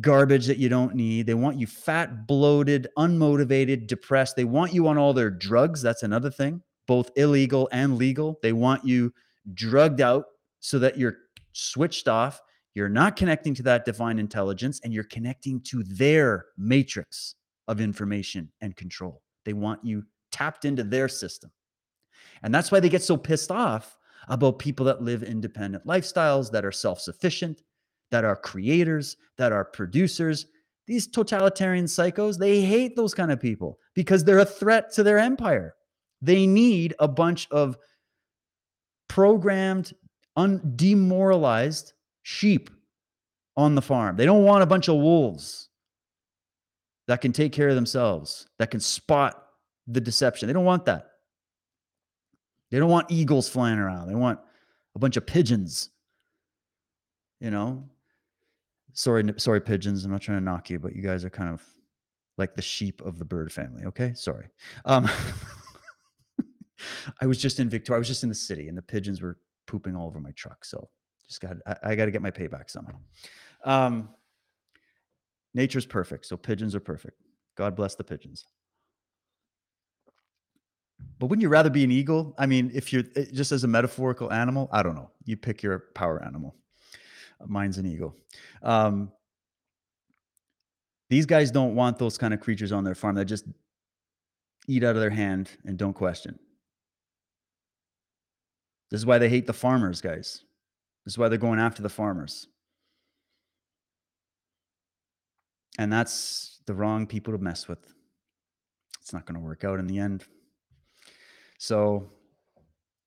garbage 0.00 0.46
that 0.46 0.58
you 0.58 0.68
don't 0.68 0.94
need. 0.94 1.26
They 1.26 1.34
want 1.34 1.58
you 1.58 1.66
fat, 1.66 2.26
bloated, 2.26 2.88
unmotivated, 2.98 3.86
depressed. 3.86 4.36
They 4.36 4.44
want 4.44 4.72
you 4.72 4.88
on 4.88 4.98
all 4.98 5.12
their 5.12 5.30
drugs. 5.30 5.82
That's 5.82 6.02
another 6.02 6.30
thing, 6.30 6.62
both 6.86 7.10
illegal 7.16 7.68
and 7.72 7.96
legal. 7.96 8.38
They 8.42 8.52
want 8.52 8.84
you 8.84 9.12
drugged 9.54 10.00
out 10.00 10.26
so 10.60 10.78
that 10.80 10.98
you're 10.98 11.18
switched 11.56 12.08
off. 12.08 12.40
You're 12.74 12.88
not 12.88 13.16
connecting 13.16 13.54
to 13.54 13.62
that 13.64 13.84
divine 13.84 14.18
intelligence 14.18 14.80
and 14.84 14.92
you're 14.92 15.04
connecting 15.04 15.60
to 15.62 15.82
their 15.84 16.46
matrix 16.58 17.34
of 17.68 17.80
information 17.80 18.50
and 18.60 18.76
control. 18.76 19.22
They 19.44 19.54
want 19.54 19.84
you 19.84 20.04
tapped 20.30 20.64
into 20.64 20.84
their 20.84 21.08
system. 21.08 21.50
And 22.42 22.54
that's 22.54 22.70
why 22.70 22.80
they 22.80 22.90
get 22.90 23.02
so 23.02 23.16
pissed 23.16 23.50
off 23.50 23.96
about 24.28 24.58
people 24.58 24.84
that 24.86 25.02
live 25.02 25.22
independent 25.22 25.86
lifestyles, 25.86 26.50
that 26.50 26.64
are 26.64 26.72
self 26.72 27.00
sufficient, 27.00 27.62
that 28.10 28.24
are 28.24 28.36
creators, 28.36 29.16
that 29.38 29.52
are 29.52 29.64
producers. 29.64 30.46
These 30.86 31.08
totalitarian 31.08 31.86
psychos, 31.86 32.38
they 32.38 32.60
hate 32.60 32.94
those 32.94 33.14
kind 33.14 33.32
of 33.32 33.40
people 33.40 33.78
because 33.94 34.22
they're 34.22 34.38
a 34.38 34.44
threat 34.44 34.92
to 34.92 35.02
their 35.02 35.18
empire. 35.18 35.74
They 36.20 36.46
need 36.46 36.94
a 36.98 37.08
bunch 37.08 37.48
of 37.50 37.76
programmed, 39.08 39.92
un- 40.36 40.74
demoralized 40.76 41.92
sheep 42.22 42.70
on 43.56 43.74
the 43.74 43.82
farm. 43.82 44.16
They 44.16 44.26
don't 44.26 44.44
want 44.44 44.62
a 44.62 44.66
bunch 44.66 44.88
of 44.88 44.96
wolves 44.96 45.68
that 47.08 47.20
can 47.20 47.32
take 47.32 47.52
care 47.52 47.68
of 47.68 47.74
themselves, 47.74 48.46
that 48.58 48.70
can 48.70 48.80
spot 48.80 49.42
the 49.86 50.00
deception. 50.00 50.46
They 50.46 50.52
don't 50.52 50.64
want 50.64 50.84
that. 50.86 51.06
They 52.70 52.78
don't 52.78 52.90
want 52.90 53.10
eagles 53.10 53.48
flying 53.48 53.78
around. 53.78 54.08
They 54.08 54.14
want 54.14 54.40
a 54.94 54.98
bunch 54.98 55.16
of 55.16 55.26
pigeons. 55.26 55.90
You 57.40 57.50
know, 57.50 57.84
sorry, 58.92 59.24
sorry, 59.36 59.60
pigeons. 59.60 60.04
I'm 60.04 60.10
not 60.10 60.22
trying 60.22 60.38
to 60.38 60.44
knock 60.44 60.70
you, 60.70 60.78
but 60.78 60.96
you 60.96 61.02
guys 61.02 61.24
are 61.24 61.30
kind 61.30 61.52
of 61.52 61.62
like 62.38 62.54
the 62.54 62.62
sheep 62.62 63.02
of 63.02 63.18
the 63.18 63.24
bird 63.24 63.52
family. 63.52 63.84
Okay, 63.84 64.12
sorry. 64.14 64.48
Um, 64.84 65.08
I 67.20 67.26
was 67.26 67.38
just 67.38 67.60
in 67.60 67.68
Victoria. 67.68 67.98
I 67.98 68.00
was 68.00 68.08
just 68.08 68.22
in 68.22 68.28
the 68.28 68.34
city, 68.34 68.68
and 68.68 68.76
the 68.76 68.82
pigeons 68.82 69.22
were 69.22 69.38
pooping 69.66 69.96
all 69.96 70.06
over 70.06 70.20
my 70.20 70.32
truck. 70.32 70.64
So 70.64 70.88
just 71.28 71.40
got 71.40 71.56
I, 71.66 71.76
I 71.82 71.94
got 71.94 72.06
to 72.06 72.10
get 72.10 72.22
my 72.22 72.30
payback 72.30 72.70
somehow. 72.70 72.96
Um, 73.64 74.08
nature's 75.54 75.86
perfect, 75.86 76.26
so 76.26 76.36
pigeons 76.36 76.74
are 76.74 76.80
perfect. 76.80 77.20
God 77.56 77.74
bless 77.74 77.94
the 77.94 78.04
pigeons. 78.04 78.44
But 81.18 81.26
wouldn't 81.26 81.42
you 81.42 81.48
rather 81.48 81.70
be 81.70 81.84
an 81.84 81.90
eagle? 81.90 82.34
I 82.38 82.46
mean, 82.46 82.70
if 82.74 82.92
you're 82.92 83.04
eh, 83.16 83.26
just 83.32 83.52
as 83.52 83.64
a 83.64 83.68
metaphorical 83.68 84.32
animal, 84.32 84.68
I 84.72 84.82
don't 84.82 84.94
know. 84.94 85.10
You 85.24 85.36
pick 85.36 85.62
your 85.62 85.84
power 85.94 86.22
animal. 86.22 86.54
Mine's 87.46 87.78
an 87.78 87.86
eagle. 87.86 88.16
Um, 88.62 89.12
these 91.08 91.26
guys 91.26 91.50
don't 91.50 91.74
want 91.74 91.98
those 91.98 92.18
kind 92.18 92.34
of 92.34 92.40
creatures 92.40 92.72
on 92.72 92.84
their 92.84 92.94
farm 92.94 93.14
that 93.16 93.26
just 93.26 93.46
eat 94.66 94.82
out 94.82 94.96
of 94.96 95.00
their 95.00 95.10
hand 95.10 95.50
and 95.64 95.76
don't 95.76 95.92
question. 95.92 96.38
This 98.90 99.00
is 99.00 99.06
why 99.06 99.18
they 99.18 99.28
hate 99.28 99.46
the 99.46 99.52
farmers, 99.52 100.00
guys. 100.00 100.42
This 101.04 101.14
is 101.14 101.18
why 101.18 101.28
they're 101.28 101.38
going 101.38 101.58
after 101.58 101.82
the 101.82 101.88
farmers. 101.88 102.48
And 105.78 105.92
that's 105.92 106.60
the 106.66 106.74
wrong 106.74 107.06
people 107.06 107.32
to 107.32 107.38
mess 107.38 107.68
with. 107.68 107.78
It's 109.00 109.12
not 109.12 109.26
going 109.26 109.34
to 109.34 109.44
work 109.44 109.64
out 109.64 109.78
in 109.78 109.86
the 109.86 109.98
end. 109.98 110.24
So, 111.58 112.10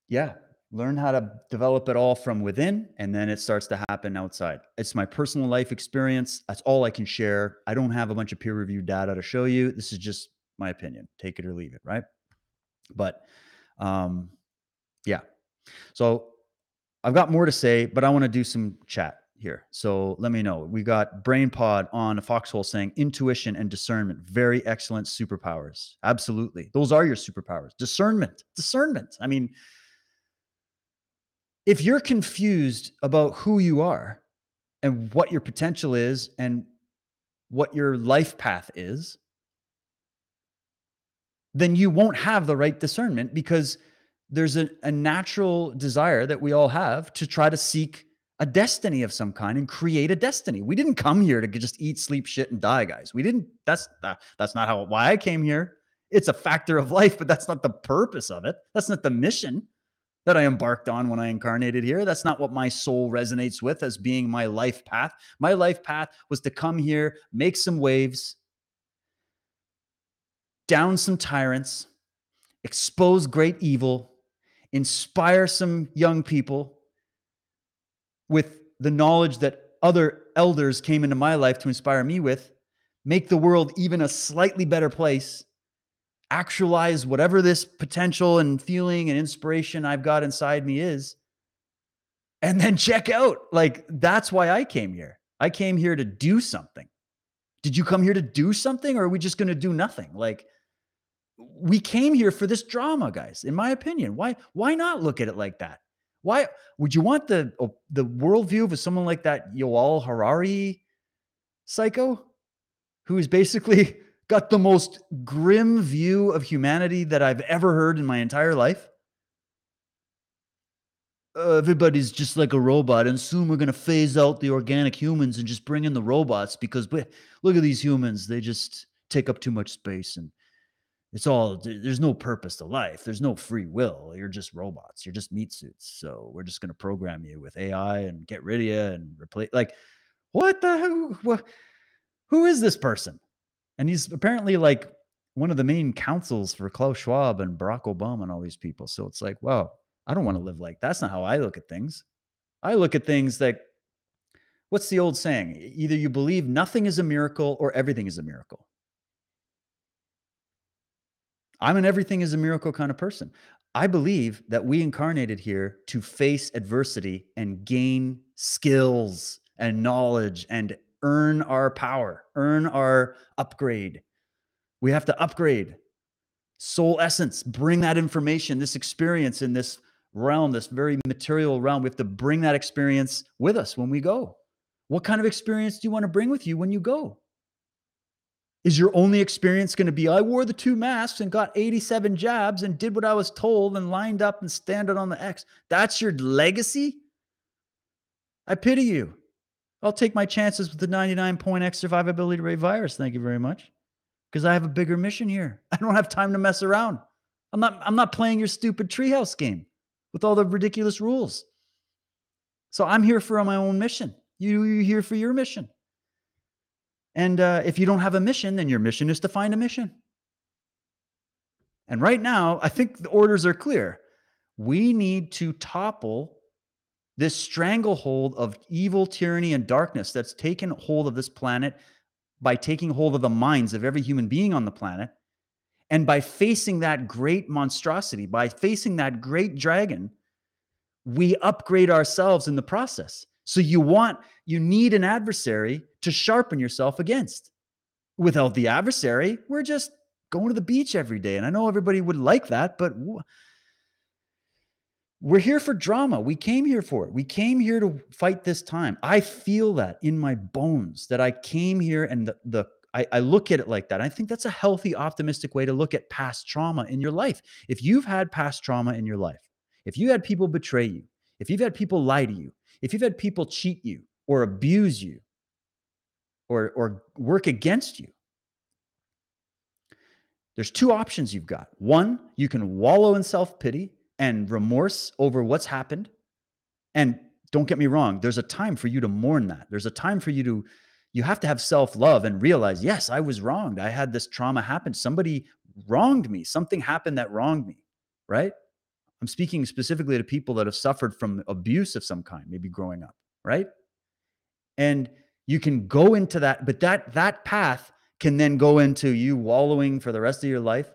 yeah, 0.07 0.33
learn 0.71 0.97
how 0.97 1.11
to 1.11 1.31
develop 1.49 1.89
it 1.89 1.95
all 1.95 2.15
from 2.15 2.41
within 2.41 2.87
and 2.97 3.13
then 3.13 3.27
it 3.29 3.39
starts 3.39 3.67
to 3.67 3.83
happen 3.89 4.15
outside. 4.15 4.59
It's 4.77 4.93
my 4.93 5.05
personal 5.05 5.47
life 5.47 5.71
experience. 5.71 6.43
That's 6.47 6.61
all 6.61 6.83
I 6.83 6.91
can 6.91 7.05
share. 7.05 7.57
I 7.65 7.73
don't 7.73 7.91
have 7.91 8.11
a 8.11 8.15
bunch 8.15 8.31
of 8.31 8.39
peer 8.39 8.53
reviewed 8.53 8.85
data 8.85 9.15
to 9.15 9.21
show 9.21 9.45
you. 9.45 9.71
This 9.71 9.91
is 9.91 9.97
just 9.97 10.29
my 10.59 10.69
opinion. 10.69 11.07
Take 11.19 11.39
it 11.39 11.45
or 11.45 11.53
leave 11.53 11.73
it, 11.73 11.81
right? 11.83 12.03
But 12.95 13.21
um 13.79 14.29
yeah. 15.05 15.21
So 15.93 16.27
I've 17.03 17.13
got 17.13 17.31
more 17.31 17.45
to 17.45 17.51
say, 17.51 17.85
but 17.85 18.03
I 18.03 18.09
want 18.09 18.23
to 18.23 18.29
do 18.29 18.43
some 18.43 18.77
chat 18.87 19.17
here. 19.37 19.65
So 19.71 20.15
let 20.19 20.31
me 20.31 20.41
know. 20.41 20.59
We 20.59 20.83
got 20.83 21.23
BrainPod 21.23 21.87
on 21.93 22.19
a 22.19 22.21
foxhole 22.21 22.63
saying 22.63 22.91
intuition 22.97 23.55
and 23.55 23.69
discernment, 23.69 24.19
very 24.25 24.65
excellent 24.67 25.07
superpowers. 25.07 25.95
Absolutely. 26.03 26.69
Those 26.73 26.91
are 26.91 27.05
your 27.05 27.15
superpowers. 27.15 27.71
Discernment. 27.77 28.43
Discernment. 28.55 29.17
I 29.21 29.27
mean, 29.27 29.49
if 31.65 31.81
you're 31.81 31.99
confused 31.99 32.93
about 33.03 33.35
who 33.35 33.59
you 33.59 33.81
are 33.81 34.21
and 34.83 35.13
what 35.13 35.31
your 35.31 35.41
potential 35.41 35.95
is 35.95 36.31
and 36.37 36.65
what 37.49 37.73
your 37.73 37.97
life 37.97 38.37
path 38.37 38.69
is, 38.75 39.17
then 41.53 41.75
you 41.75 41.89
won't 41.89 42.17
have 42.17 42.45
the 42.45 42.55
right 42.57 42.79
discernment 42.79 43.33
because 43.33 43.77
there's 44.29 44.57
a, 44.57 44.69
a 44.83 44.91
natural 44.91 45.71
desire 45.71 46.25
that 46.25 46.41
we 46.41 46.51
all 46.51 46.67
have 46.67 47.11
to 47.13 47.27
try 47.27 47.49
to 47.49 47.57
seek 47.57 48.05
a 48.39 48.45
destiny 48.45 49.03
of 49.03 49.11
some 49.11 49.33
kind 49.33 49.57
and 49.57 49.67
create 49.67 50.11
a 50.11 50.15
destiny. 50.15 50.61
We 50.61 50.75
didn't 50.75 50.95
come 50.95 51.21
here 51.21 51.41
to 51.41 51.47
just 51.47 51.81
eat, 51.81 51.99
sleep, 51.99 52.25
shit, 52.25 52.51
and 52.51 52.61
die, 52.61 52.85
guys. 52.85 53.13
We 53.13 53.23
didn't. 53.23 53.47
That's 53.65 53.89
that's 54.37 54.55
not 54.55 54.67
how 54.67 54.83
why 54.85 55.09
I 55.11 55.17
came 55.17 55.43
here. 55.43 55.77
It's 56.11 56.27
a 56.27 56.33
factor 56.33 56.77
of 56.77 56.91
life, 56.91 57.17
but 57.17 57.27
that's 57.27 57.47
not 57.47 57.61
the 57.61 57.69
purpose 57.69 58.29
of 58.29 58.45
it. 58.45 58.55
That's 58.73 58.89
not 58.89 59.03
the 59.03 59.09
mission 59.09 59.67
that 60.25 60.37
I 60.37 60.45
embarked 60.45 60.89
on 60.89 61.09
when 61.09 61.19
I 61.19 61.27
incarnated 61.27 61.83
here. 61.83 62.05
That's 62.05 62.25
not 62.25 62.39
what 62.39 62.51
my 62.51 62.69
soul 62.69 63.11
resonates 63.11 63.61
with 63.61 63.83
as 63.83 63.97
being 63.97 64.29
my 64.29 64.45
life 64.45 64.85
path. 64.85 65.13
My 65.39 65.53
life 65.53 65.83
path 65.83 66.09
was 66.29 66.39
to 66.41 66.49
come 66.49 66.77
here, 66.77 67.17
make 67.33 67.57
some 67.57 67.79
waves, 67.79 68.35
down 70.67 70.97
some 70.97 71.17
tyrants, 71.17 71.87
expose 72.63 73.27
great 73.27 73.57
evil, 73.59 74.08
inspire 74.71 75.47
some 75.47 75.89
young 75.93 76.23
people 76.23 76.77
with 78.27 78.59
the 78.79 78.91
knowledge 78.91 79.39
that 79.39 79.61
other 79.81 80.23
elders 80.35 80.81
came 80.81 81.03
into 81.03 81.15
my 81.15 81.35
life 81.35 81.59
to 81.59 81.67
inspire 81.67 82.03
me 82.03 82.19
with, 82.19 82.51
make 83.05 83.29
the 83.29 83.37
world 83.37 83.71
even 83.77 84.01
a 84.01 84.09
slightly 84.09 84.65
better 84.65 84.89
place, 84.89 85.43
actualize 86.31 87.05
whatever 87.05 87.41
this 87.41 87.65
potential 87.65 88.39
and 88.39 88.61
feeling 88.61 89.09
and 89.09 89.17
inspiration 89.17 89.85
I've 89.85 90.03
got 90.03 90.23
inside 90.23 90.65
me 90.65 90.79
is, 90.79 91.15
and 92.41 92.59
then 92.59 92.77
check 92.77 93.09
out. 93.09 93.37
Like, 93.51 93.85
that's 93.89 94.31
why 94.31 94.51
I 94.51 94.63
came 94.63 94.93
here. 94.93 95.19
I 95.39 95.49
came 95.49 95.77
here 95.77 95.95
to 95.95 96.05
do 96.05 96.39
something. 96.39 96.87
Did 97.63 97.75
you 97.75 97.83
come 97.83 98.03
here 98.03 98.13
to 98.13 98.21
do 98.21 98.53
something 98.53 98.97
or 98.97 99.03
are 99.03 99.09
we 99.09 99.19
just 99.19 99.37
going 99.37 99.47
to 99.47 99.55
do 99.55 99.73
nothing? 99.73 100.11
Like, 100.13 100.45
we 101.39 101.79
came 101.79 102.13
here 102.13 102.31
for 102.31 102.47
this 102.47 102.63
drama, 102.63 103.11
guys, 103.11 103.43
in 103.43 103.55
my 103.55 103.71
opinion. 103.71 104.15
Why, 104.15 104.35
why 104.53 104.75
not 104.75 105.01
look 105.01 105.21
at 105.21 105.27
it 105.27 105.37
like 105.37 105.59
that? 105.59 105.79
Why 106.21 106.47
would 106.77 106.93
you 106.93 107.01
want 107.01 107.27
the 107.27 107.53
oh, 107.59 107.75
the 107.91 108.05
worldview 108.05 108.71
of 108.71 108.77
someone 108.77 109.05
like 109.05 109.23
that 109.23 109.53
Yuval 109.53 110.03
Harari 110.03 110.83
psycho, 111.65 112.25
who 113.05 113.17
is 113.17 113.27
basically 113.27 113.97
got 114.27 114.49
the 114.49 114.59
most 114.59 114.99
grim 115.23 115.81
view 115.81 116.31
of 116.31 116.43
humanity 116.43 117.05
that 117.05 117.21
I've 117.21 117.41
ever 117.41 117.73
heard 117.73 117.99
in 117.99 118.05
my 118.05 118.17
entire 118.17 118.53
life? 118.53 118.89
Uh, 121.37 121.53
everybody's 121.53 122.11
just 122.11 122.35
like 122.35 122.51
a 122.51 122.59
robot, 122.59 123.07
and 123.07 123.17
soon 123.17 123.47
we're 123.47 123.55
going 123.55 123.67
to 123.67 123.73
phase 123.73 124.17
out 124.17 124.41
the 124.41 124.49
organic 124.49 124.93
humans 124.93 125.37
and 125.37 125.47
just 125.47 125.63
bring 125.63 125.85
in 125.85 125.93
the 125.93 126.03
robots 126.03 126.57
because 126.57 126.91
look 126.91 127.55
at 127.55 127.61
these 127.61 127.81
humans; 127.81 128.27
they 128.27 128.41
just 128.41 128.87
take 129.09 129.29
up 129.29 129.39
too 129.39 129.51
much 129.51 129.69
space 129.69 130.17
and 130.17 130.31
it's 131.11 131.27
all 131.27 131.57
there's 131.57 131.99
no 131.99 132.13
purpose 132.13 132.55
to 132.55 132.65
life 132.65 133.03
there's 133.03 133.21
no 133.21 133.35
free 133.35 133.65
will 133.65 134.13
you're 134.15 134.27
just 134.27 134.53
robots 134.53 135.05
you're 135.05 135.13
just 135.13 135.31
meat 135.31 135.51
suits 135.51 135.97
so 135.99 136.29
we're 136.33 136.43
just 136.43 136.61
going 136.61 136.69
to 136.69 136.73
program 136.75 137.25
you 137.25 137.41
with 137.41 137.57
ai 137.57 137.99
and 137.99 138.27
get 138.27 138.43
rid 138.43 138.59
of 138.59 138.65
you 138.65 138.79
and 138.79 139.15
replace 139.19 139.49
like 139.53 139.73
what 140.31 140.61
the 140.61 140.77
who, 140.77 141.39
who 142.27 142.45
is 142.45 142.61
this 142.61 142.77
person? 142.77 143.19
And 143.77 143.89
he's 143.89 144.11
apparently 144.11 144.57
like 144.57 144.91
one 145.35 145.51
of 145.51 145.57
the 145.57 145.63
main 145.63 145.93
counsels 145.93 146.53
for 146.53 146.69
klaus 146.69 146.97
schwab 146.97 147.39
and 147.39 147.57
barack 147.57 147.83
obama 147.83 148.23
and 148.23 148.31
all 148.31 148.41
these 148.41 148.57
people 148.57 148.87
so 148.87 149.05
it's 149.07 149.21
like 149.21 149.37
wow 149.41 149.71
i 150.05 150.13
don't 150.13 150.25
want 150.25 150.37
to 150.37 150.43
live 150.43 150.59
like 150.59 150.79
that's 150.81 151.01
not 151.01 151.11
how 151.11 151.23
i 151.23 151.37
look 151.37 151.57
at 151.57 151.67
things. 151.67 152.03
I 152.61 152.73
look 152.73 152.93
at 152.93 153.05
things 153.05 153.39
like 153.39 153.59
what's 154.69 154.89
the 154.89 154.99
old 154.99 155.17
saying? 155.17 155.55
Either 155.75 155.95
you 155.95 156.09
believe 156.09 156.45
nothing 156.45 156.85
is 156.85 156.99
a 156.99 157.03
miracle 157.03 157.55
or 157.59 157.71
everything 157.71 158.05
is 158.05 158.17
a 158.17 158.23
miracle 158.23 158.67
I'm 161.61 161.77
an 161.77 161.85
everything 161.85 162.21
is 162.21 162.33
a 162.33 162.37
miracle 162.37 162.71
kind 162.71 162.89
of 162.89 162.97
person. 162.97 163.31
I 163.75 163.87
believe 163.87 164.41
that 164.47 164.65
we 164.65 164.81
incarnated 164.81 165.39
here 165.39 165.79
to 165.87 166.01
face 166.01 166.51
adversity 166.53 167.27
and 167.37 167.63
gain 167.65 168.21
skills 168.35 169.41
and 169.57 169.83
knowledge 169.83 170.45
and 170.49 170.75
earn 171.03 171.41
our 171.43 171.69
power, 171.71 172.25
earn 172.35 172.65
our 172.65 173.15
upgrade. 173.37 174.01
We 174.81 174.91
have 174.91 175.05
to 175.05 175.21
upgrade 175.21 175.75
soul 176.57 176.99
essence, 176.99 177.43
bring 177.43 177.81
that 177.81 177.97
information, 177.97 178.59
this 178.59 178.75
experience 178.75 179.41
in 179.41 179.53
this 179.53 179.79
realm, 180.13 180.51
this 180.51 180.67
very 180.67 180.97
material 181.07 181.61
realm. 181.61 181.83
We 181.83 181.87
have 181.87 181.95
to 181.97 182.03
bring 182.03 182.41
that 182.41 182.55
experience 182.55 183.23
with 183.37 183.57
us 183.57 183.77
when 183.77 183.89
we 183.89 184.01
go. 184.01 184.37
What 184.87 185.03
kind 185.03 185.19
of 185.19 185.25
experience 185.25 185.79
do 185.79 185.87
you 185.87 185.91
want 185.91 186.03
to 186.03 186.09
bring 186.09 186.29
with 186.29 186.47
you 186.47 186.57
when 186.57 186.71
you 186.71 186.79
go? 186.79 187.17
Is 188.65 188.77
your 188.77 188.91
only 188.93 189.21
experience 189.21 189.73
going 189.73 189.85
to 189.85 189.91
be 189.91 190.07
I 190.09 190.21
wore 190.21 190.43
the 190.43 190.53
two 190.53 190.75
masks 190.75 191.21
and 191.21 191.31
got 191.31 191.51
87 191.55 192.15
jabs 192.15 192.63
and 192.63 192.77
did 192.77 192.93
what 192.93 193.05
I 193.05 193.13
was 193.13 193.31
told 193.31 193.77
and 193.77 193.89
lined 193.89 194.21
up 194.21 194.41
and 194.41 194.51
standed 194.51 194.97
on 194.97 195.09
the 195.09 195.21
X? 195.21 195.45
That's 195.69 196.01
your 196.01 196.11
legacy? 196.13 196.97
I 198.47 198.55
pity 198.55 198.81
you. 198.81 199.13
I'll 199.81 199.93
take 199.93 200.13
my 200.13 200.25
chances 200.25 200.69
with 200.69 200.79
the 200.79 200.87
99 200.87 201.37
point 201.37 201.63
X 201.63 201.79
survivability 201.79 202.41
rate 202.41 202.59
virus. 202.59 202.97
Thank 202.97 203.13
you 203.13 203.21
very 203.21 203.39
much. 203.39 203.71
Because 204.29 204.43
I 204.43 204.53
have 204.53 204.65
a 204.65 204.69
bigger 204.69 204.97
mission 204.97 205.29
here. 205.29 205.61
I 205.71 205.77
don't 205.77 205.95
have 205.95 206.09
time 206.09 206.33
to 206.33 206.37
mess 206.37 206.61
around. 206.61 206.99
I'm 207.53 207.59
not 207.59 207.79
I'm 207.81 207.95
not 207.95 208.11
playing 208.11 208.39
your 208.39 208.47
stupid 208.47 208.89
treehouse 208.89 209.37
game 209.37 209.65
with 210.11 210.23
all 210.23 210.35
the 210.35 210.45
ridiculous 210.45 210.99
rules. 210.99 211.45
So 212.71 212.85
I'm 212.85 213.03
here 213.03 213.21
for 213.21 213.43
my 213.43 213.55
own 213.55 213.79
mission. 213.79 214.13
You 214.37 214.63
you 214.63 214.83
here 214.83 215.01
for 215.01 215.15
your 215.15 215.33
mission. 215.33 215.69
And 217.15 217.39
uh, 217.39 217.61
if 217.65 217.79
you 217.79 217.85
don't 217.85 217.99
have 217.99 218.15
a 218.15 218.19
mission, 218.19 218.55
then 218.55 218.69
your 218.69 218.79
mission 218.79 219.09
is 219.09 219.19
to 219.21 219.27
find 219.29 219.53
a 219.53 219.57
mission. 219.57 219.91
And 221.87 222.01
right 222.01 222.21
now, 222.21 222.59
I 222.61 222.69
think 222.69 222.99
the 222.99 223.09
orders 223.09 223.45
are 223.45 223.53
clear. 223.53 223.99
We 224.57 224.93
need 224.93 225.31
to 225.33 225.53
topple 225.53 226.37
this 227.17 227.35
stranglehold 227.35 228.35
of 228.35 228.57
evil, 228.69 229.05
tyranny, 229.05 229.53
and 229.53 229.65
darkness 229.67 230.11
that's 230.11 230.33
taken 230.33 230.69
hold 230.69 231.07
of 231.07 231.15
this 231.15 231.29
planet 231.29 231.75
by 232.41 232.55
taking 232.55 232.91
hold 232.91 233.15
of 233.15 233.21
the 233.21 233.29
minds 233.29 233.73
of 233.73 233.83
every 233.83 234.01
human 234.01 234.27
being 234.27 234.53
on 234.53 234.65
the 234.65 234.71
planet 234.71 235.09
And 235.89 236.05
by 236.05 236.21
facing 236.21 236.79
that 236.79 237.07
great 237.07 237.49
monstrosity, 237.49 238.25
by 238.25 238.49
facing 238.49 238.97
that 238.97 239.21
great 239.21 239.55
dragon, 239.55 240.11
we 241.05 241.35
upgrade 241.37 241.89
ourselves 241.89 242.47
in 242.47 242.55
the 242.55 242.61
process. 242.61 243.25
So 243.49 243.61
you 243.61 243.81
want, 243.81 244.19
you 244.45 244.59
need 244.59 244.93
an 244.93 245.03
adversary 245.03 245.81
to 246.03 246.11
sharpen 246.11 246.59
yourself 246.59 246.99
against. 246.99 247.49
Without 248.15 248.53
the 248.53 248.67
adversary, 248.67 249.39
we're 249.47 249.63
just 249.63 249.89
going 250.29 250.49
to 250.49 250.53
the 250.53 250.61
beach 250.61 250.93
every 250.93 251.17
day. 251.17 251.35
And 251.35 251.43
I 251.43 251.49
know 251.49 251.67
everybody 251.67 251.99
would 251.99 252.15
like 252.15 252.49
that, 252.49 252.77
but 252.77 252.93
we're 255.19 255.39
here 255.39 255.59
for 255.59 255.73
drama. 255.73 256.19
We 256.19 256.35
came 256.35 256.63
here 256.63 256.83
for 256.83 257.05
it. 257.05 257.11
We 257.11 257.23
came 257.23 257.59
here 257.59 257.79
to 257.79 257.99
fight 258.11 258.43
this 258.43 258.61
time. 258.61 258.99
I 259.01 259.19
feel 259.19 259.73
that 259.73 259.97
in 260.03 260.19
my 260.19 260.35
bones 260.35 261.07
that 261.07 261.19
I 261.19 261.31
came 261.31 261.79
here 261.79 262.03
and 262.03 262.27
the, 262.27 262.35
the 262.45 262.65
I, 262.93 263.07
I, 263.11 263.19
look 263.19 263.49
at 263.49 263.59
it 263.59 263.67
like 263.67 263.89
that. 263.89 263.99
I 263.99 264.09
think 264.09 264.29
that's 264.29 264.45
a 264.45 264.51
healthy, 264.51 264.95
optimistic 264.95 265.55
way 265.55 265.65
to 265.65 265.73
look 265.73 265.95
at 265.95 266.07
past 266.11 266.47
trauma 266.47 266.83
in 266.83 267.01
your 267.01 267.11
life. 267.11 267.41
If 267.67 267.81
you've 267.81 268.05
had 268.05 268.31
past 268.31 268.63
trauma 268.63 268.93
in 268.93 269.07
your 269.07 269.17
life, 269.17 269.41
if 269.87 269.97
you 269.97 270.11
had 270.11 270.23
people 270.23 270.47
betray 270.47 270.85
you, 270.85 271.05
if 271.39 271.49
you've 271.49 271.61
had 271.61 271.73
people 271.73 272.03
lie 272.03 272.27
to 272.27 272.33
you, 272.33 272.51
if 272.81 272.93
you've 272.93 273.01
had 273.01 273.17
people 273.17 273.45
cheat 273.45 273.83
you 273.83 274.01
or 274.27 274.43
abuse 274.43 275.01
you 275.01 275.19
or, 276.47 276.71
or 276.75 277.03
work 277.17 277.47
against 277.47 277.99
you, 277.99 278.07
there's 280.55 280.71
two 280.71 280.91
options 280.91 281.33
you've 281.33 281.45
got. 281.45 281.67
One, 281.77 282.19
you 282.35 282.49
can 282.49 282.77
wallow 282.77 283.15
in 283.15 283.23
self 283.23 283.59
pity 283.59 283.91
and 284.17 284.49
remorse 284.49 285.11
over 285.17 285.43
what's 285.43 285.65
happened. 285.65 286.09
And 286.95 287.19
don't 287.51 287.67
get 287.67 287.77
me 287.77 287.87
wrong, 287.87 288.19
there's 288.19 288.37
a 288.37 288.43
time 288.43 288.75
for 288.75 288.87
you 288.87 288.99
to 288.99 289.07
mourn 289.07 289.47
that. 289.47 289.67
There's 289.69 289.85
a 289.85 289.91
time 289.91 290.19
for 290.19 290.31
you 290.31 290.43
to 290.43 290.65
you 291.13 291.23
have 291.23 291.39
to 291.39 291.47
have 291.47 291.61
self 291.61 291.95
love 291.95 292.25
and 292.25 292.41
realize, 292.41 292.83
yes, 292.83 293.09
I 293.09 293.19
was 293.19 293.41
wronged. 293.41 293.79
I 293.79 293.89
had 293.89 294.13
this 294.13 294.27
trauma 294.27 294.61
happen. 294.61 294.93
Somebody 294.93 295.45
wronged 295.87 296.29
me. 296.29 296.43
Something 296.43 296.81
happened 296.81 297.17
that 297.17 297.31
wronged 297.31 297.67
me, 297.67 297.77
right? 298.27 298.51
I'm 299.21 299.27
speaking 299.27 299.65
specifically 299.65 300.17
to 300.17 300.23
people 300.23 300.55
that 300.55 300.67
have 300.67 300.75
suffered 300.75 301.15
from 301.15 301.43
abuse 301.47 301.95
of 301.95 302.03
some 302.03 302.23
kind, 302.23 302.45
maybe 302.47 302.69
growing 302.69 303.03
up, 303.03 303.15
right? 303.43 303.67
And 304.77 305.09
you 305.45 305.59
can 305.59 305.87
go 305.87 306.13
into 306.13 306.39
that, 306.39 306.65
but 306.65 306.79
that 306.79 307.13
that 307.13 307.43
path 307.43 307.91
can 308.19 308.37
then 308.37 308.57
go 308.57 308.79
into 308.79 309.09
you 309.09 309.35
wallowing 309.35 309.99
for 309.99 310.11
the 310.11 310.21
rest 310.21 310.43
of 310.43 310.49
your 310.49 310.59
life 310.59 310.91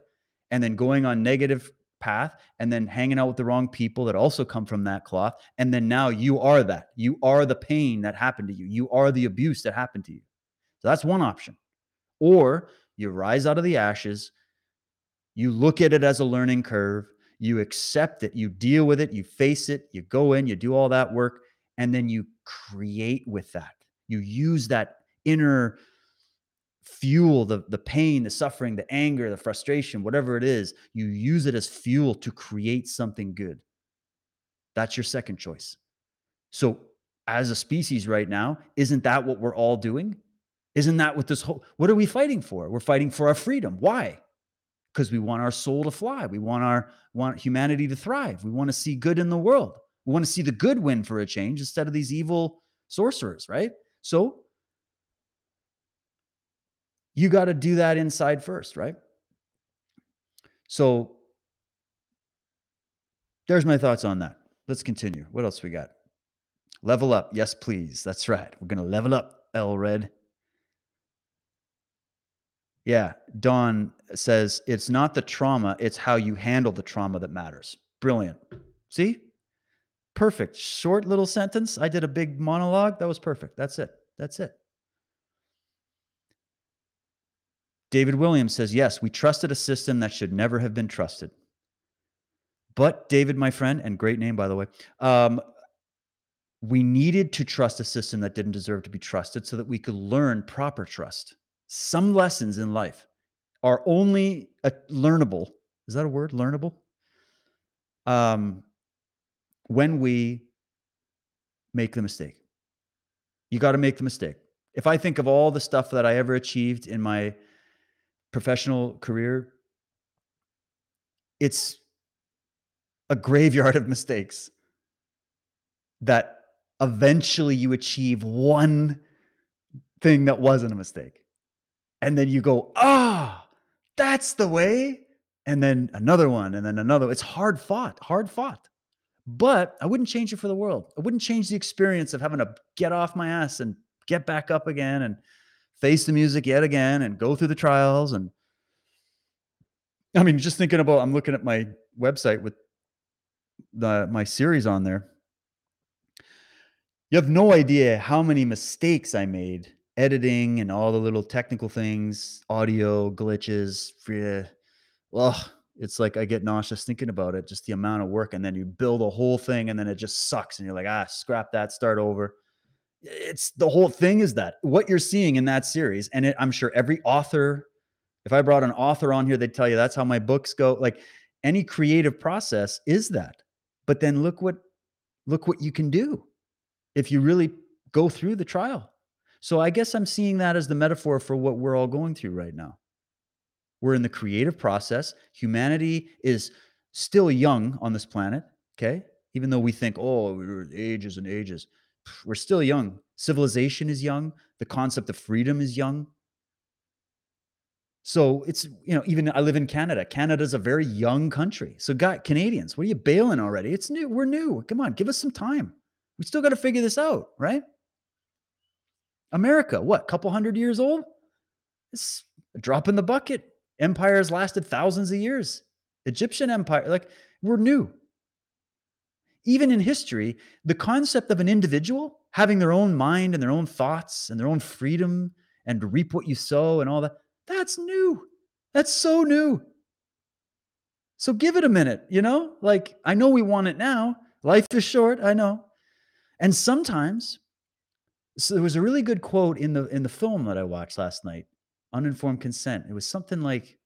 and 0.51 0.63
then 0.63 0.77
going 0.77 1.05
on 1.05 1.23
negative 1.23 1.71
path 2.01 2.35
and 2.59 2.73
then 2.73 2.87
hanging 2.87 3.19
out 3.19 3.27
with 3.27 3.37
the 3.37 3.45
wrong 3.45 3.69
people 3.69 4.05
that 4.05 4.15
also 4.15 4.45
come 4.45 4.67
from 4.67 4.85
that 4.85 5.05
cloth. 5.05 5.35
And 5.59 5.73
then 5.73 5.89
now 5.89 6.11
you 6.11 6.39
are 6.39 6.63
that. 6.63 6.89
You 6.97 7.19
are 7.23 7.47
the 7.47 7.55
pain 7.55 8.03
that 8.03 8.15
happened 8.15 8.49
to 8.49 8.55
you. 8.55 8.67
You 8.67 8.91
are 8.91 9.11
the 9.11 9.25
abuse 9.25 9.63
that 9.63 9.75
happened 9.75 10.05
to 10.07 10.13
you. 10.13 10.21
So 10.81 10.89
that's 10.89 11.05
one 11.05 11.23
option. 11.23 11.57
Or 12.21 12.69
you 12.97 13.11
rise 13.11 13.47
out 13.47 13.59
of 13.59 13.65
the 13.65 13.79
ashes. 13.79 14.33
You 15.35 15.51
look 15.51 15.81
at 15.81 15.93
it 15.93 16.05
as 16.05 16.21
a 16.21 16.25
learning 16.25 16.63
curve 16.63 17.07
you 17.45 17.61
accept 17.61 18.23
it 18.23 18.35
you 18.35 18.49
deal 18.49 18.85
with 18.87 19.01
it 19.01 19.13
you 19.13 19.23
face 19.23 19.69
it 19.69 19.89
you 19.93 20.03
go 20.03 20.33
in 20.33 20.47
you 20.47 20.57
do 20.57 20.75
all 20.75 20.89
that 20.89 21.13
work 21.13 21.41
and 21.79 21.95
then 21.95 22.09
you 22.09 22.27
create 22.45 23.25
with 23.27 23.51
that. 23.53 23.75
You 24.09 24.19
use 24.19 24.69
that 24.69 24.97
inner 25.25 25.79
fuel 26.83 27.47
the 27.47 27.65
the 27.71 27.79
pain 27.79 28.25
the 28.25 28.31
suffering 28.31 28.77
the 28.77 28.91
anger 28.93 29.31
the 29.31 29.37
frustration 29.39 30.03
whatever 30.03 30.37
it 30.37 30.45
is 30.45 30.75
you 30.93 31.07
use 31.07 31.47
it 31.47 31.55
as 31.55 31.67
fuel 31.67 32.15
to 32.15 32.31
create 32.31 32.87
something 32.87 33.35
good. 33.35 33.59
That's 34.77 34.97
your 34.97 35.05
second 35.05 35.37
choice. 35.37 35.77
So 36.51 36.81
as 37.27 37.51
a 37.51 37.57
species 37.57 38.07
right 38.07 38.29
now 38.29 38.59
isn't 38.77 39.05
that 39.05 39.25
what 39.25 39.41
we're 39.41 39.57
all 39.57 39.79
doing? 39.79 40.17
Isn't 40.75 40.99
that 40.99 41.17
what 41.17 41.27
this 41.27 41.41
whole 41.41 41.65
what 41.79 41.89
are 41.89 41.95
we 41.95 42.07
fighting 42.07 42.43
for? 42.43 42.69
We're 42.69 42.81
fighting 42.81 43.11
for 43.11 43.29
our 43.29 43.35
freedom. 43.35 43.79
Why 43.81 44.19
because 44.95 45.11
we 45.11 45.19
want 45.19 45.43
our 45.43 45.51
soul 45.51 45.85
to 45.85 45.91
fly 45.91 46.27
we 46.27 46.39
want 46.39 46.63
our 46.63 46.91
want 47.13 47.39
humanity 47.39 47.89
to 47.89 47.97
thrive 47.97 48.43
we 48.45 48.51
want 48.51 48.69
to 48.69 48.73
see 48.73 48.95
good 48.95 49.19
in 49.19 49.29
the 49.29 49.37
world 49.37 49.77
we 50.07 50.13
want 50.13 50.25
to 50.25 50.31
see 50.31 50.43
the 50.43 50.53
good 50.53 50.79
win 50.79 51.03
for 51.03 51.21
a 51.21 51.27
change 51.27 51.61
instead 51.61 51.87
of 51.87 51.93
these 51.93 52.13
evil 52.13 52.63
sorcerers 52.89 53.47
right 53.49 53.73
so 54.03 54.45
you 57.15 57.29
got 57.29 57.45
to 57.47 57.55
do 57.55 57.77
that 57.77 57.97
inside 57.97 58.43
first, 58.43 58.77
right? 58.77 58.97
So 60.69 61.17
there's 63.47 63.65
my 63.65 63.79
thoughts 63.79 64.05
on 64.05 64.19
that. 64.19 64.37
Let's 64.67 64.83
continue. 64.83 65.27
What 65.31 65.45
else 65.45 65.63
we 65.63 65.71
got? 65.71 65.91
Level 66.83 67.13
up. 67.13 67.31
Yes, 67.33 67.55
please. 67.55 68.03
That's 68.03 68.29
right. 68.29 68.53
We're 68.61 68.67
going 68.67 68.85
to 68.85 68.91
level 68.91 69.15
up, 69.15 69.45
L 69.55 69.79
Red. 69.79 70.11
Yeah. 72.85 73.15
Don 73.41 73.93
says 74.15 74.61
it's 74.67 74.91
not 74.91 75.15
the 75.15 75.23
trauma, 75.23 75.77
it's 75.79 75.97
how 75.97 76.17
you 76.17 76.35
handle 76.35 76.73
the 76.73 76.83
trauma 76.83 77.19
that 77.19 77.31
matters. 77.31 77.77
Brilliant. 78.01 78.39
See? 78.91 79.19
Perfect. 80.15 80.57
Short 80.57 81.07
little 81.07 81.27
sentence. 81.27 81.79
I 81.79 81.89
did 81.89 82.05
a 82.05 82.09
big 82.09 82.39
monologue. 82.39 82.99
That 82.99 83.09
was 83.09 83.19
perfect. 83.19 83.57
That's 83.57 83.79
it. 83.79 83.91
That's 84.19 84.39
it. 84.39 84.55
David 87.91 88.15
Williams 88.15 88.55
says, 88.55 88.75
Yes, 88.75 89.01
we 89.03 89.11
trusted 89.11 89.51
a 89.51 89.57
system 89.57 90.01
that 90.01 90.13
should 90.13 90.33
never 90.33 90.59
have 90.59 90.75
been 90.75 90.89
trusted. 90.89 91.31
But, 92.77 93.09
David, 93.09 93.37
my 93.37 93.51
friend, 93.51 93.81
and 93.85 93.99
great 93.99 94.19
name, 94.19 94.35
by 94.35 94.49
the 94.49 94.57
way, 94.57 94.67
um, 94.99 95.41
we 96.61 96.83
needed 96.83 97.33
to 97.35 97.45
trust 97.45 97.79
a 97.79 97.85
system 97.85 98.21
that 98.21 98.35
didn't 98.35 98.53
deserve 98.53 98.83
to 98.83 98.91
be 98.91 98.99
trusted 98.99 99.47
so 99.47 99.57
that 99.57 99.69
we 99.69 99.79
could 99.79 99.95
learn 99.95 100.43
proper 100.43 100.85
trust. 100.85 101.37
Some 101.77 102.15
lessons 102.15 102.59
in 102.59 102.73
life 102.73 103.05
are 103.65 103.83
only 103.85 104.51
uh, 104.63 104.71
learnable. 104.93 105.49
Is 105.89 105.95
that 105.95 106.05
a 106.05 106.09
word? 106.09 106.31
Learnable? 106.31 106.75
Um, 108.07 108.63
when 109.65 109.99
we 109.99 110.45
make 111.73 111.93
the 111.93 112.01
mistake. 112.01 112.37
You 113.51 113.59
got 113.59 113.73
to 113.73 113.79
make 113.79 113.97
the 113.97 114.05
mistake. 114.05 114.37
If 114.75 114.87
I 114.87 114.97
think 114.97 115.19
of 115.19 115.27
all 115.27 115.51
the 115.51 115.59
stuff 115.59 115.91
that 115.91 116.07
I 116.07 116.15
ever 116.15 116.37
achieved 116.37 116.87
in 116.87 117.01
my 117.01 117.35
professional 118.31 118.97
career, 118.99 119.49
it's 121.41 121.79
a 123.11 123.17
graveyard 123.17 123.75
of 123.75 123.89
mistakes 123.89 124.49
that 126.03 126.39
eventually 126.81 127.57
you 127.57 127.73
achieve 127.73 128.23
one 128.23 129.01
thing 130.01 130.27
that 130.27 130.39
wasn't 130.39 130.73
a 130.73 130.77
mistake. 130.77 131.24
And 132.05 132.19
then 132.19 132.29
you 132.29 132.43
go, 132.43 132.71
ah, 132.77 133.47
that's 133.97 134.35
the 134.35 134.47
way. 134.47 135.01
And 135.47 135.63
then 135.63 135.89
another 135.95 136.29
one, 136.29 136.55
and 136.55 136.65
then 136.65 136.79
another. 136.79 137.11
It's 137.11 137.23
hard 137.23 137.59
fought, 137.59 137.99
hard 138.03 138.31
fought. 138.31 138.69
But 139.27 139.79
I 139.81 139.87
wouldn't 139.87 140.11
change 140.11 140.31
it 140.35 140.37
for 140.39 140.49
the 140.49 140.55
world. 140.55 140.93
I 140.99 141.01
wouldn't 141.01 141.23
change 141.23 141.49
the 141.49 141.57
experience 141.57 142.13
of 142.13 142.21
having 142.21 142.41
to 142.41 142.55
get 142.77 142.93
off 142.93 143.17
my 143.17 143.29
ass 143.29 143.61
and 143.61 143.75
get 144.07 144.27
back 144.27 144.51
up 144.51 144.67
again 144.67 145.01
and 145.01 145.17
face 145.81 146.05
the 146.05 146.13
music 146.13 146.45
yet 146.45 146.63
again 146.63 147.01
and 147.01 147.19
go 147.19 147.35
through 147.35 147.49
the 147.49 147.55
trials 147.55 148.13
and 148.13 148.31
I 150.15 150.23
mean 150.23 150.39
just 150.39 150.59
thinking 150.59 150.81
about 150.81 151.01
I'm 151.01 151.15
looking 151.15 151.35
at 151.35 151.43
my 151.43 151.67
website 151.99 152.43
with 152.43 152.55
the 153.73 154.07
my 154.11 154.25
series 154.25 154.67
on 154.67 154.85
there. 154.85 155.07
You 157.11 157.17
have 157.17 157.31
no 157.31 157.55
idea 157.55 157.99
how 157.99 158.23
many 158.23 158.45
mistakes 158.45 159.15
I 159.15 159.25
made 159.25 159.74
editing 159.97 160.61
and 160.61 160.73
all 160.73 160.93
the 160.93 160.99
little 160.99 161.23
technical 161.23 161.69
things, 161.69 162.43
audio 162.49 163.11
glitches. 163.11 163.93
Well, 165.13 165.37
it's 165.77 165.99
like 165.99 166.17
I 166.17 166.25
get 166.25 166.45
nauseous 166.45 166.85
thinking 166.85 167.09
about 167.09 167.35
it, 167.35 167.49
just 167.49 167.67
the 167.67 167.73
amount 167.73 168.03
of 168.03 168.09
work. 168.09 168.35
And 168.35 168.45
then 168.45 168.55
you 168.55 168.65
build 168.65 169.03
a 169.03 169.11
whole 169.11 169.39
thing 169.39 169.71
and 169.71 169.79
then 169.79 169.89
it 169.89 169.97
just 169.97 170.29
sucks. 170.29 170.59
And 170.59 170.67
you're 170.67 170.75
like, 170.75 170.87
ah, 170.89 171.05
scrap 171.07 171.53
that, 171.53 171.73
start 171.73 171.99
over 171.99 172.35
it's 173.05 173.51
the 173.51 173.69
whole 173.69 173.89
thing 173.89 174.21
is 174.21 174.35
that 174.35 174.55
what 174.63 174.89
you're 174.89 174.99
seeing 174.99 175.37
in 175.37 175.45
that 175.45 175.67
series 175.67 176.09
and 176.09 176.27
it, 176.27 176.37
i'm 176.39 176.51
sure 176.51 176.73
every 176.75 177.01
author 177.05 177.69
if 178.25 178.33
i 178.33 178.41
brought 178.41 178.63
an 178.63 178.73
author 178.73 179.13
on 179.13 179.27
here 179.27 179.37
they'd 179.37 179.55
tell 179.55 179.69
you 179.69 179.77
that's 179.77 179.95
how 179.95 180.05
my 180.05 180.19
books 180.19 180.55
go 180.55 180.75
like 180.81 181.01
any 181.43 181.63
creative 181.63 182.19
process 182.19 182.81
is 182.87 183.09
that 183.09 183.37
but 183.87 184.01
then 184.01 184.23
look 184.23 184.41
what 184.41 184.57
look 185.27 185.47
what 185.47 185.61
you 185.61 185.71
can 185.71 185.91
do 185.91 186.25
if 186.95 187.13
you 187.13 187.21
really 187.21 187.51
go 187.93 188.09
through 188.09 188.37
the 188.37 188.45
trial 188.45 188.91
so 189.45 189.61
i 189.61 189.71
guess 189.71 189.95
i'm 189.95 190.07
seeing 190.07 190.39
that 190.39 190.57
as 190.57 190.69
the 190.69 190.75
metaphor 190.75 191.19
for 191.21 191.37
what 191.37 191.59
we're 191.59 191.77
all 191.77 191.87
going 191.87 192.15
through 192.15 192.31
right 192.31 192.55
now 192.55 192.77
we're 193.81 193.95
in 193.95 194.03
the 194.03 194.09
creative 194.09 194.57
process 194.57 195.15
humanity 195.33 196.09
is 196.23 196.53
still 196.93 197.31
young 197.31 197.79
on 197.81 197.93
this 197.93 198.07
planet 198.07 198.43
okay 198.77 199.03
even 199.35 199.51
though 199.51 199.59
we 199.59 199.73
think 199.73 199.97
oh 199.99 200.35
we're 200.35 200.69
ages 200.73 201.19
and 201.19 201.27
ages 201.27 201.67
we're 202.25 202.35
still 202.35 202.63
young. 202.63 202.99
Civilization 203.17 203.89
is 203.89 204.03
young. 204.03 204.33
The 204.59 204.65
concept 204.65 205.11
of 205.11 205.17
freedom 205.17 205.61
is 205.61 205.77
young. 205.77 206.07
So 208.03 208.45
it's, 208.47 208.65
you 208.85 208.95
know, 208.95 209.03
even 209.07 209.33
I 209.35 209.41
live 209.41 209.57
in 209.57 209.67
Canada. 209.67 210.05
Canada's 210.05 210.53
a 210.53 210.59
very 210.59 210.85
young 210.85 211.31
country. 211.31 211.75
So, 211.79 211.95
got 211.95 212.23
Canadians, 212.23 212.77
what 212.77 212.85
are 212.85 212.89
you 212.89 212.95
bailing 212.95 213.41
already? 213.41 213.73
It's 213.73 213.89
new. 213.89 214.09
We're 214.09 214.27
new. 214.27 214.63
Come 214.69 214.81
on, 214.81 214.93
give 214.93 215.09
us 215.09 215.17
some 215.17 215.31
time. 215.31 215.73
We 216.19 216.27
still 216.27 216.43
got 216.43 216.51
to 216.51 216.57
figure 216.57 216.83
this 216.83 216.99
out, 216.99 217.31
right? 217.39 217.63
America, 219.35 219.83
what, 219.83 220.09
couple 220.09 220.31
hundred 220.31 220.57
years 220.57 220.79
old? 220.81 221.05
It's 221.93 222.25
a 222.55 222.59
drop 222.59 222.89
in 222.89 222.95
the 222.95 223.03
bucket. 223.03 223.51
Empires 223.81 224.31
lasted 224.31 224.65
thousands 224.65 225.11
of 225.11 225.19
years. 225.19 225.63
Egyptian 226.07 226.51
empire, 226.51 226.85
like 226.89 227.11
we're 227.43 227.57
new. 227.57 227.91
Even 229.45 229.73
in 229.73 229.81
history, 229.81 230.37
the 230.65 230.75
concept 230.75 231.31
of 231.31 231.41
an 231.41 231.49
individual 231.49 232.21
having 232.31 232.59
their 232.59 232.73
own 232.73 232.95
mind 232.95 233.35
and 233.35 233.43
their 233.43 233.51
own 233.51 233.67
thoughts 233.67 234.31
and 234.31 234.39
their 234.39 234.47
own 234.47 234.61
freedom 234.61 235.33
and 235.67 235.93
reap 235.93 236.15
what 236.15 236.29
you 236.29 236.35
sow 236.35 236.81
and 236.81 236.89
all 236.89 237.01
that, 237.01 237.17
that's 237.47 237.77
new. 237.77 238.29
That's 238.73 238.93
so 238.93 239.23
new. 239.23 239.61
So 241.17 241.33
give 241.33 241.57
it 241.57 241.65
a 241.65 241.69
minute, 241.69 242.03
you 242.09 242.23
know? 242.23 242.55
Like, 242.63 242.95
I 243.05 243.15
know 243.15 243.29
we 243.29 243.43
want 243.43 243.67
it 243.67 243.79
now. 243.79 244.17
Life 244.43 244.67
is 244.73 244.85
short, 244.85 245.21
I 245.23 245.35
know. 245.35 245.65
And 246.41 246.55
sometimes, 246.55 247.41
so 248.37 248.55
there 248.55 248.63
was 248.63 248.77
a 248.77 248.83
really 248.83 249.03
good 249.03 249.21
quote 249.21 249.59
in 249.59 249.73
the 249.73 249.87
in 249.87 250.03
the 250.03 250.09
film 250.09 250.45
that 250.47 250.59
I 250.59 250.65
watched 250.65 250.99
last 250.99 251.25
night, 251.25 251.47
Uninformed 251.93 252.41
Consent. 252.41 252.87
It 252.89 252.93
was 252.93 253.07
something 253.07 253.43
like 253.43 253.79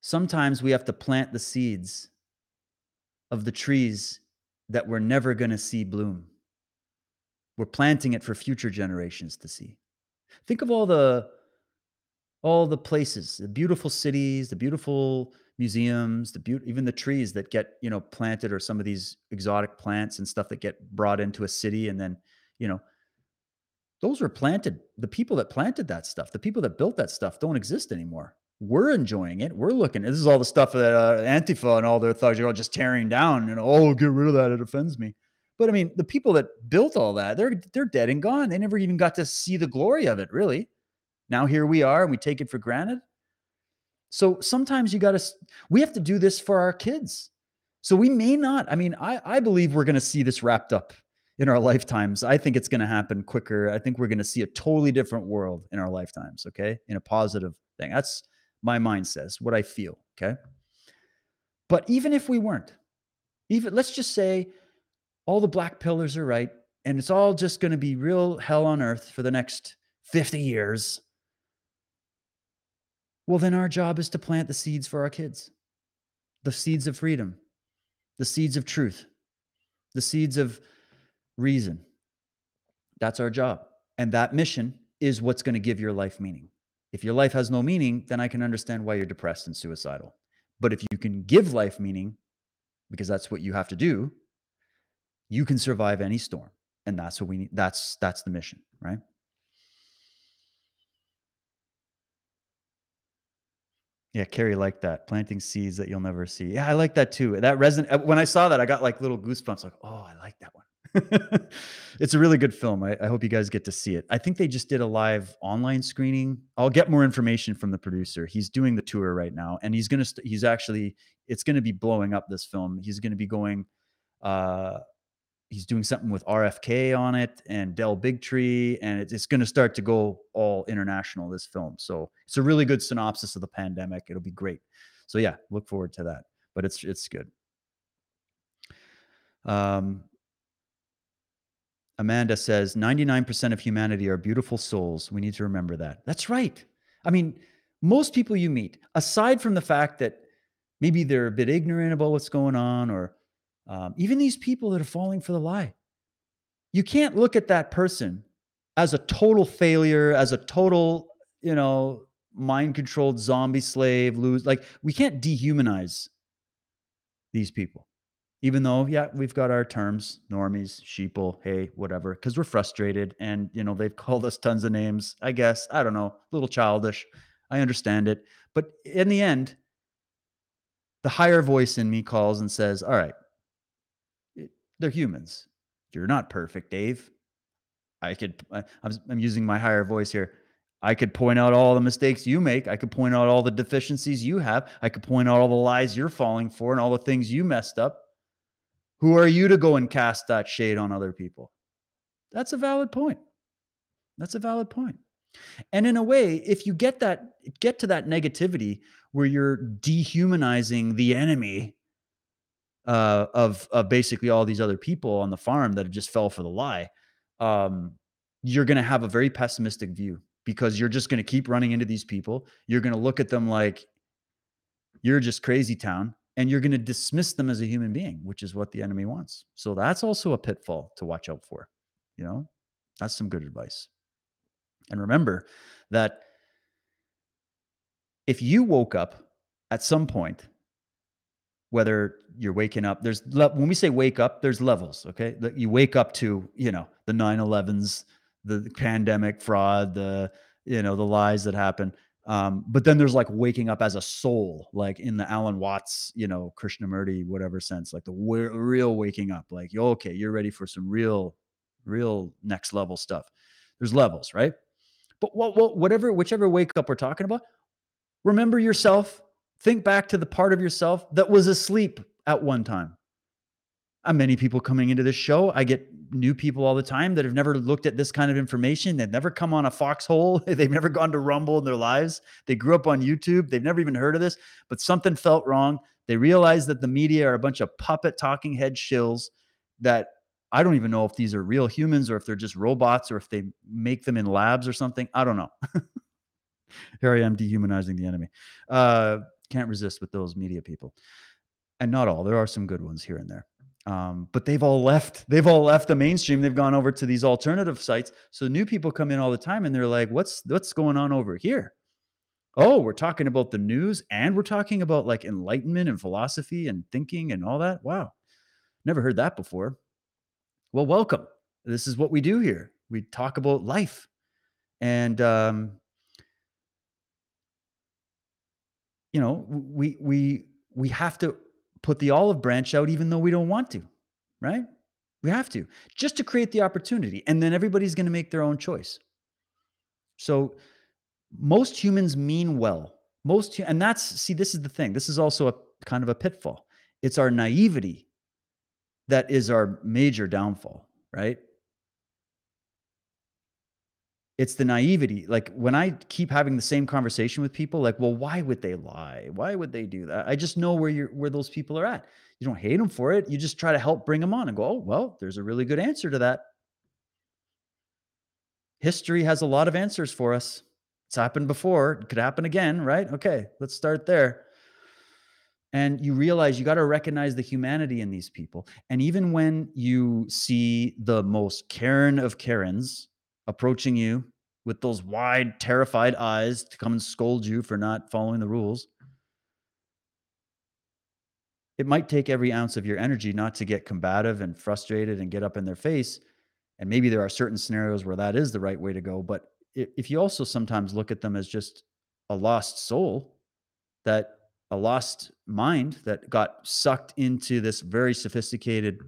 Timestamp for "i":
35.68-35.72, 48.70-48.76, 49.00-49.20, 49.24-49.40, 52.24-52.38, 53.70-53.78, 59.54-59.62, 88.20-88.28, 106.68-106.74, 108.18-108.24, 108.60-108.66, 110.06-110.14, 112.82-112.96, 113.00-113.06, 114.10-114.18, 147.04-147.10, 175.22-175.32, 175.70-175.82, 177.50-177.60, 188.00-188.14, 190.82-190.96, 192.66-192.76, 194.82-194.88, 275.54-275.62, 290.50-290.62, 295.14-295.24, 297.14-297.22, 355.74-355.90, 360.26-360.36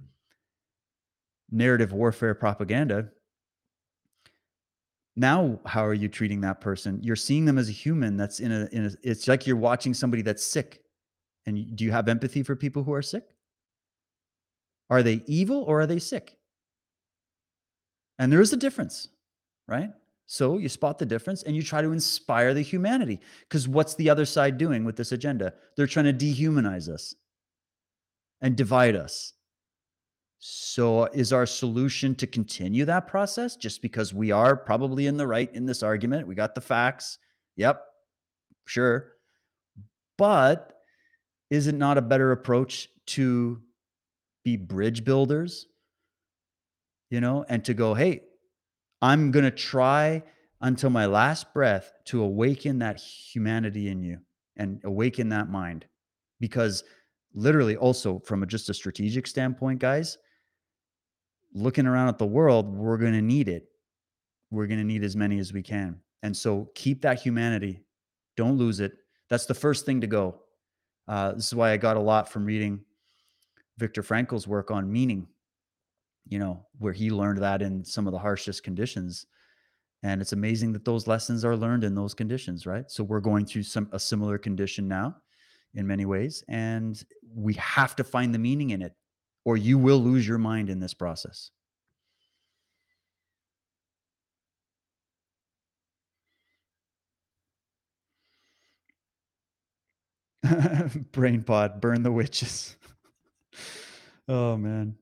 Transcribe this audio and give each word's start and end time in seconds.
narrative 1.51 1.93
warfare 1.93 2.35
propaganda 2.35 3.09
now 5.15 5.59
how 5.65 5.85
are 5.85 5.93
you 5.93 6.09
treating 6.09 6.41
that 6.41 6.61
person? 6.61 6.99
You're 7.01 7.15
seeing 7.15 7.45
them 7.45 7.57
as 7.57 7.69
a 7.69 7.71
human 7.71 8.17
that's 8.17 8.39
in 8.39 8.51
a 8.51 8.67
in 8.71 8.85
a 8.85 8.91
it's 9.03 9.27
like 9.27 9.47
you're 9.47 9.55
watching 9.55 9.93
somebody 9.93 10.21
that's 10.21 10.45
sick. 10.45 10.81
And 11.45 11.75
do 11.75 11.83
you 11.83 11.91
have 11.91 12.07
empathy 12.07 12.43
for 12.43 12.55
people 12.55 12.83
who 12.83 12.93
are 12.93 13.01
sick? 13.01 13.23
Are 14.89 15.03
they 15.03 15.23
evil 15.25 15.63
or 15.63 15.81
are 15.81 15.87
they 15.87 15.99
sick? 15.99 16.37
And 18.17 18.31
there 18.31 18.41
is 18.41 18.51
a 18.53 18.57
difference 18.57 19.09
right? 19.67 19.89
So 20.27 20.57
you 20.57 20.69
spot 20.69 20.97
the 20.97 21.05
difference 21.05 21.43
and 21.43 21.55
you 21.55 21.61
try 21.61 21.81
to 21.81 21.91
inspire 21.91 22.53
the 22.53 22.61
humanity. 22.61 23.19
Because 23.41 23.67
what's 23.67 23.95
the 23.95 24.09
other 24.09 24.25
side 24.25 24.57
doing 24.57 24.83
with 24.83 24.95
this 24.95 25.11
agenda? 25.11 25.53
They're 25.75 25.87
trying 25.87 26.05
to 26.05 26.13
dehumanize 26.13 26.89
us 26.89 27.15
and 28.41 28.55
divide 28.55 28.95
us 28.95 29.33
so, 30.39 31.05
is 31.05 31.33
our 31.33 31.45
solution 31.45 32.13
to 32.15 32.27
continue 32.27 32.85
that 32.85 33.07
process 33.07 33.55
just 33.55 33.81
because 33.81 34.13
we 34.13 34.31
are 34.31 34.55
probably 34.55 35.07
in 35.07 35.17
the 35.17 35.25
right 35.25 35.53
in 35.55 35.65
this 35.65 35.81
argument? 35.81 36.27
We 36.27 36.35
got 36.35 36.53
the 36.53 36.61
facts. 36.61 37.17
Yep, 37.55 37.83
sure. 38.65 39.13
But 40.17 40.73
is 41.49 41.67
it 41.67 41.75
not 41.75 41.97
a 41.97 42.01
better 42.01 42.31
approach 42.31 42.89
to 43.07 43.61
be 44.43 44.57
bridge 44.57 45.03
builders? 45.03 45.67
You 47.09 47.21
know, 47.21 47.45
and 47.47 47.63
to 47.65 47.73
go, 47.73 47.93
hey, 47.93 48.21
I'm 49.01 49.31
going 49.31 49.45
to 49.45 49.51
try 49.51 50.23
until 50.61 50.89
my 50.89 51.05
last 51.05 51.53
breath 51.53 51.93
to 52.05 52.23
awaken 52.23 52.79
that 52.79 52.99
humanity 52.99 53.89
in 53.89 54.01
you 54.01 54.19
and 54.57 54.81
awaken 54.83 55.29
that 55.29 55.49
mind. 55.49 55.85
Because 56.39 56.83
literally, 57.33 57.77
also 57.77 58.19
from 58.19 58.43
a, 58.43 58.45
just 58.45 58.69
a 58.69 58.73
strategic 58.73 59.27
standpoint, 59.27 59.79
guys, 59.79 60.17
looking 61.55 61.87
around 61.87 62.09
at 62.09 62.17
the 62.17 62.25
world, 62.25 62.75
we're 62.75 62.97
going 62.97 63.13
to 63.13 63.21
need 63.21 63.47
it. 63.47 63.69
We're 64.51 64.67
going 64.67 64.79
to 64.79 64.85
need 64.85 65.03
as 65.03 65.15
many 65.15 65.39
as 65.39 65.53
we 65.53 65.63
can. 65.63 65.99
And 66.21 66.35
so 66.35 66.69
keep 66.75 67.01
that 67.01 67.21
humanity. 67.21 67.81
Don't 68.35 68.57
lose 68.57 68.79
it. 68.79 68.93
That's 69.29 69.45
the 69.45 69.53
first 69.53 69.85
thing 69.85 70.01
to 70.01 70.07
go. 70.07 70.41
Uh, 71.07 71.31
this 71.33 71.47
is 71.47 71.55
why 71.55 71.71
I 71.71 71.77
got 71.77 71.97
a 71.97 72.01
lot 72.01 72.29
from 72.29 72.45
reading 72.45 72.81
Viktor 73.77 74.03
Frankl's 74.03 74.47
work 74.47 74.69
on 74.69 74.91
meaning, 74.91 75.27
you 76.27 76.39
know, 76.39 76.65
where 76.77 76.93
he 76.93 77.09
learned 77.09 77.39
that 77.39 77.61
in 77.61 77.83
some 77.83 78.05
of 78.05 78.11
the 78.11 78.19
harshest 78.19 78.63
conditions. 78.63 79.25
And 80.03 80.21
it's 80.21 80.33
amazing 80.33 80.73
that 80.73 80.85
those 80.85 81.07
lessons 81.07 81.45
are 81.45 81.55
learned 81.55 81.83
in 81.83 81.95
those 81.95 82.13
conditions, 82.13 82.65
right? 82.65 82.89
So 82.91 83.03
we're 83.03 83.19
going 83.21 83.45
through 83.45 83.63
some 83.63 83.89
a 83.91 83.99
similar 83.99 84.37
condition 84.37 84.87
now 84.87 85.15
in 85.73 85.87
many 85.87 86.05
ways, 86.05 86.43
and 86.47 87.03
we 87.33 87.53
have 87.55 87.95
to 87.95 88.03
find 88.03 88.33
the 88.33 88.39
meaning 88.39 88.69
in 88.69 88.81
it 88.81 88.93
or 89.45 89.55
you 89.55 89.77
will 89.77 89.99
lose 89.99 90.27
your 90.27 90.39
mind 90.39 90.69
in 90.69 90.79
this 90.79 90.93
process. 90.93 91.51
Brain 101.11 101.43
pod, 101.43 101.79
burn 101.79 102.03
the 102.03 102.11
witches. 102.11 102.75
oh 104.27 104.57
man. 104.57 104.97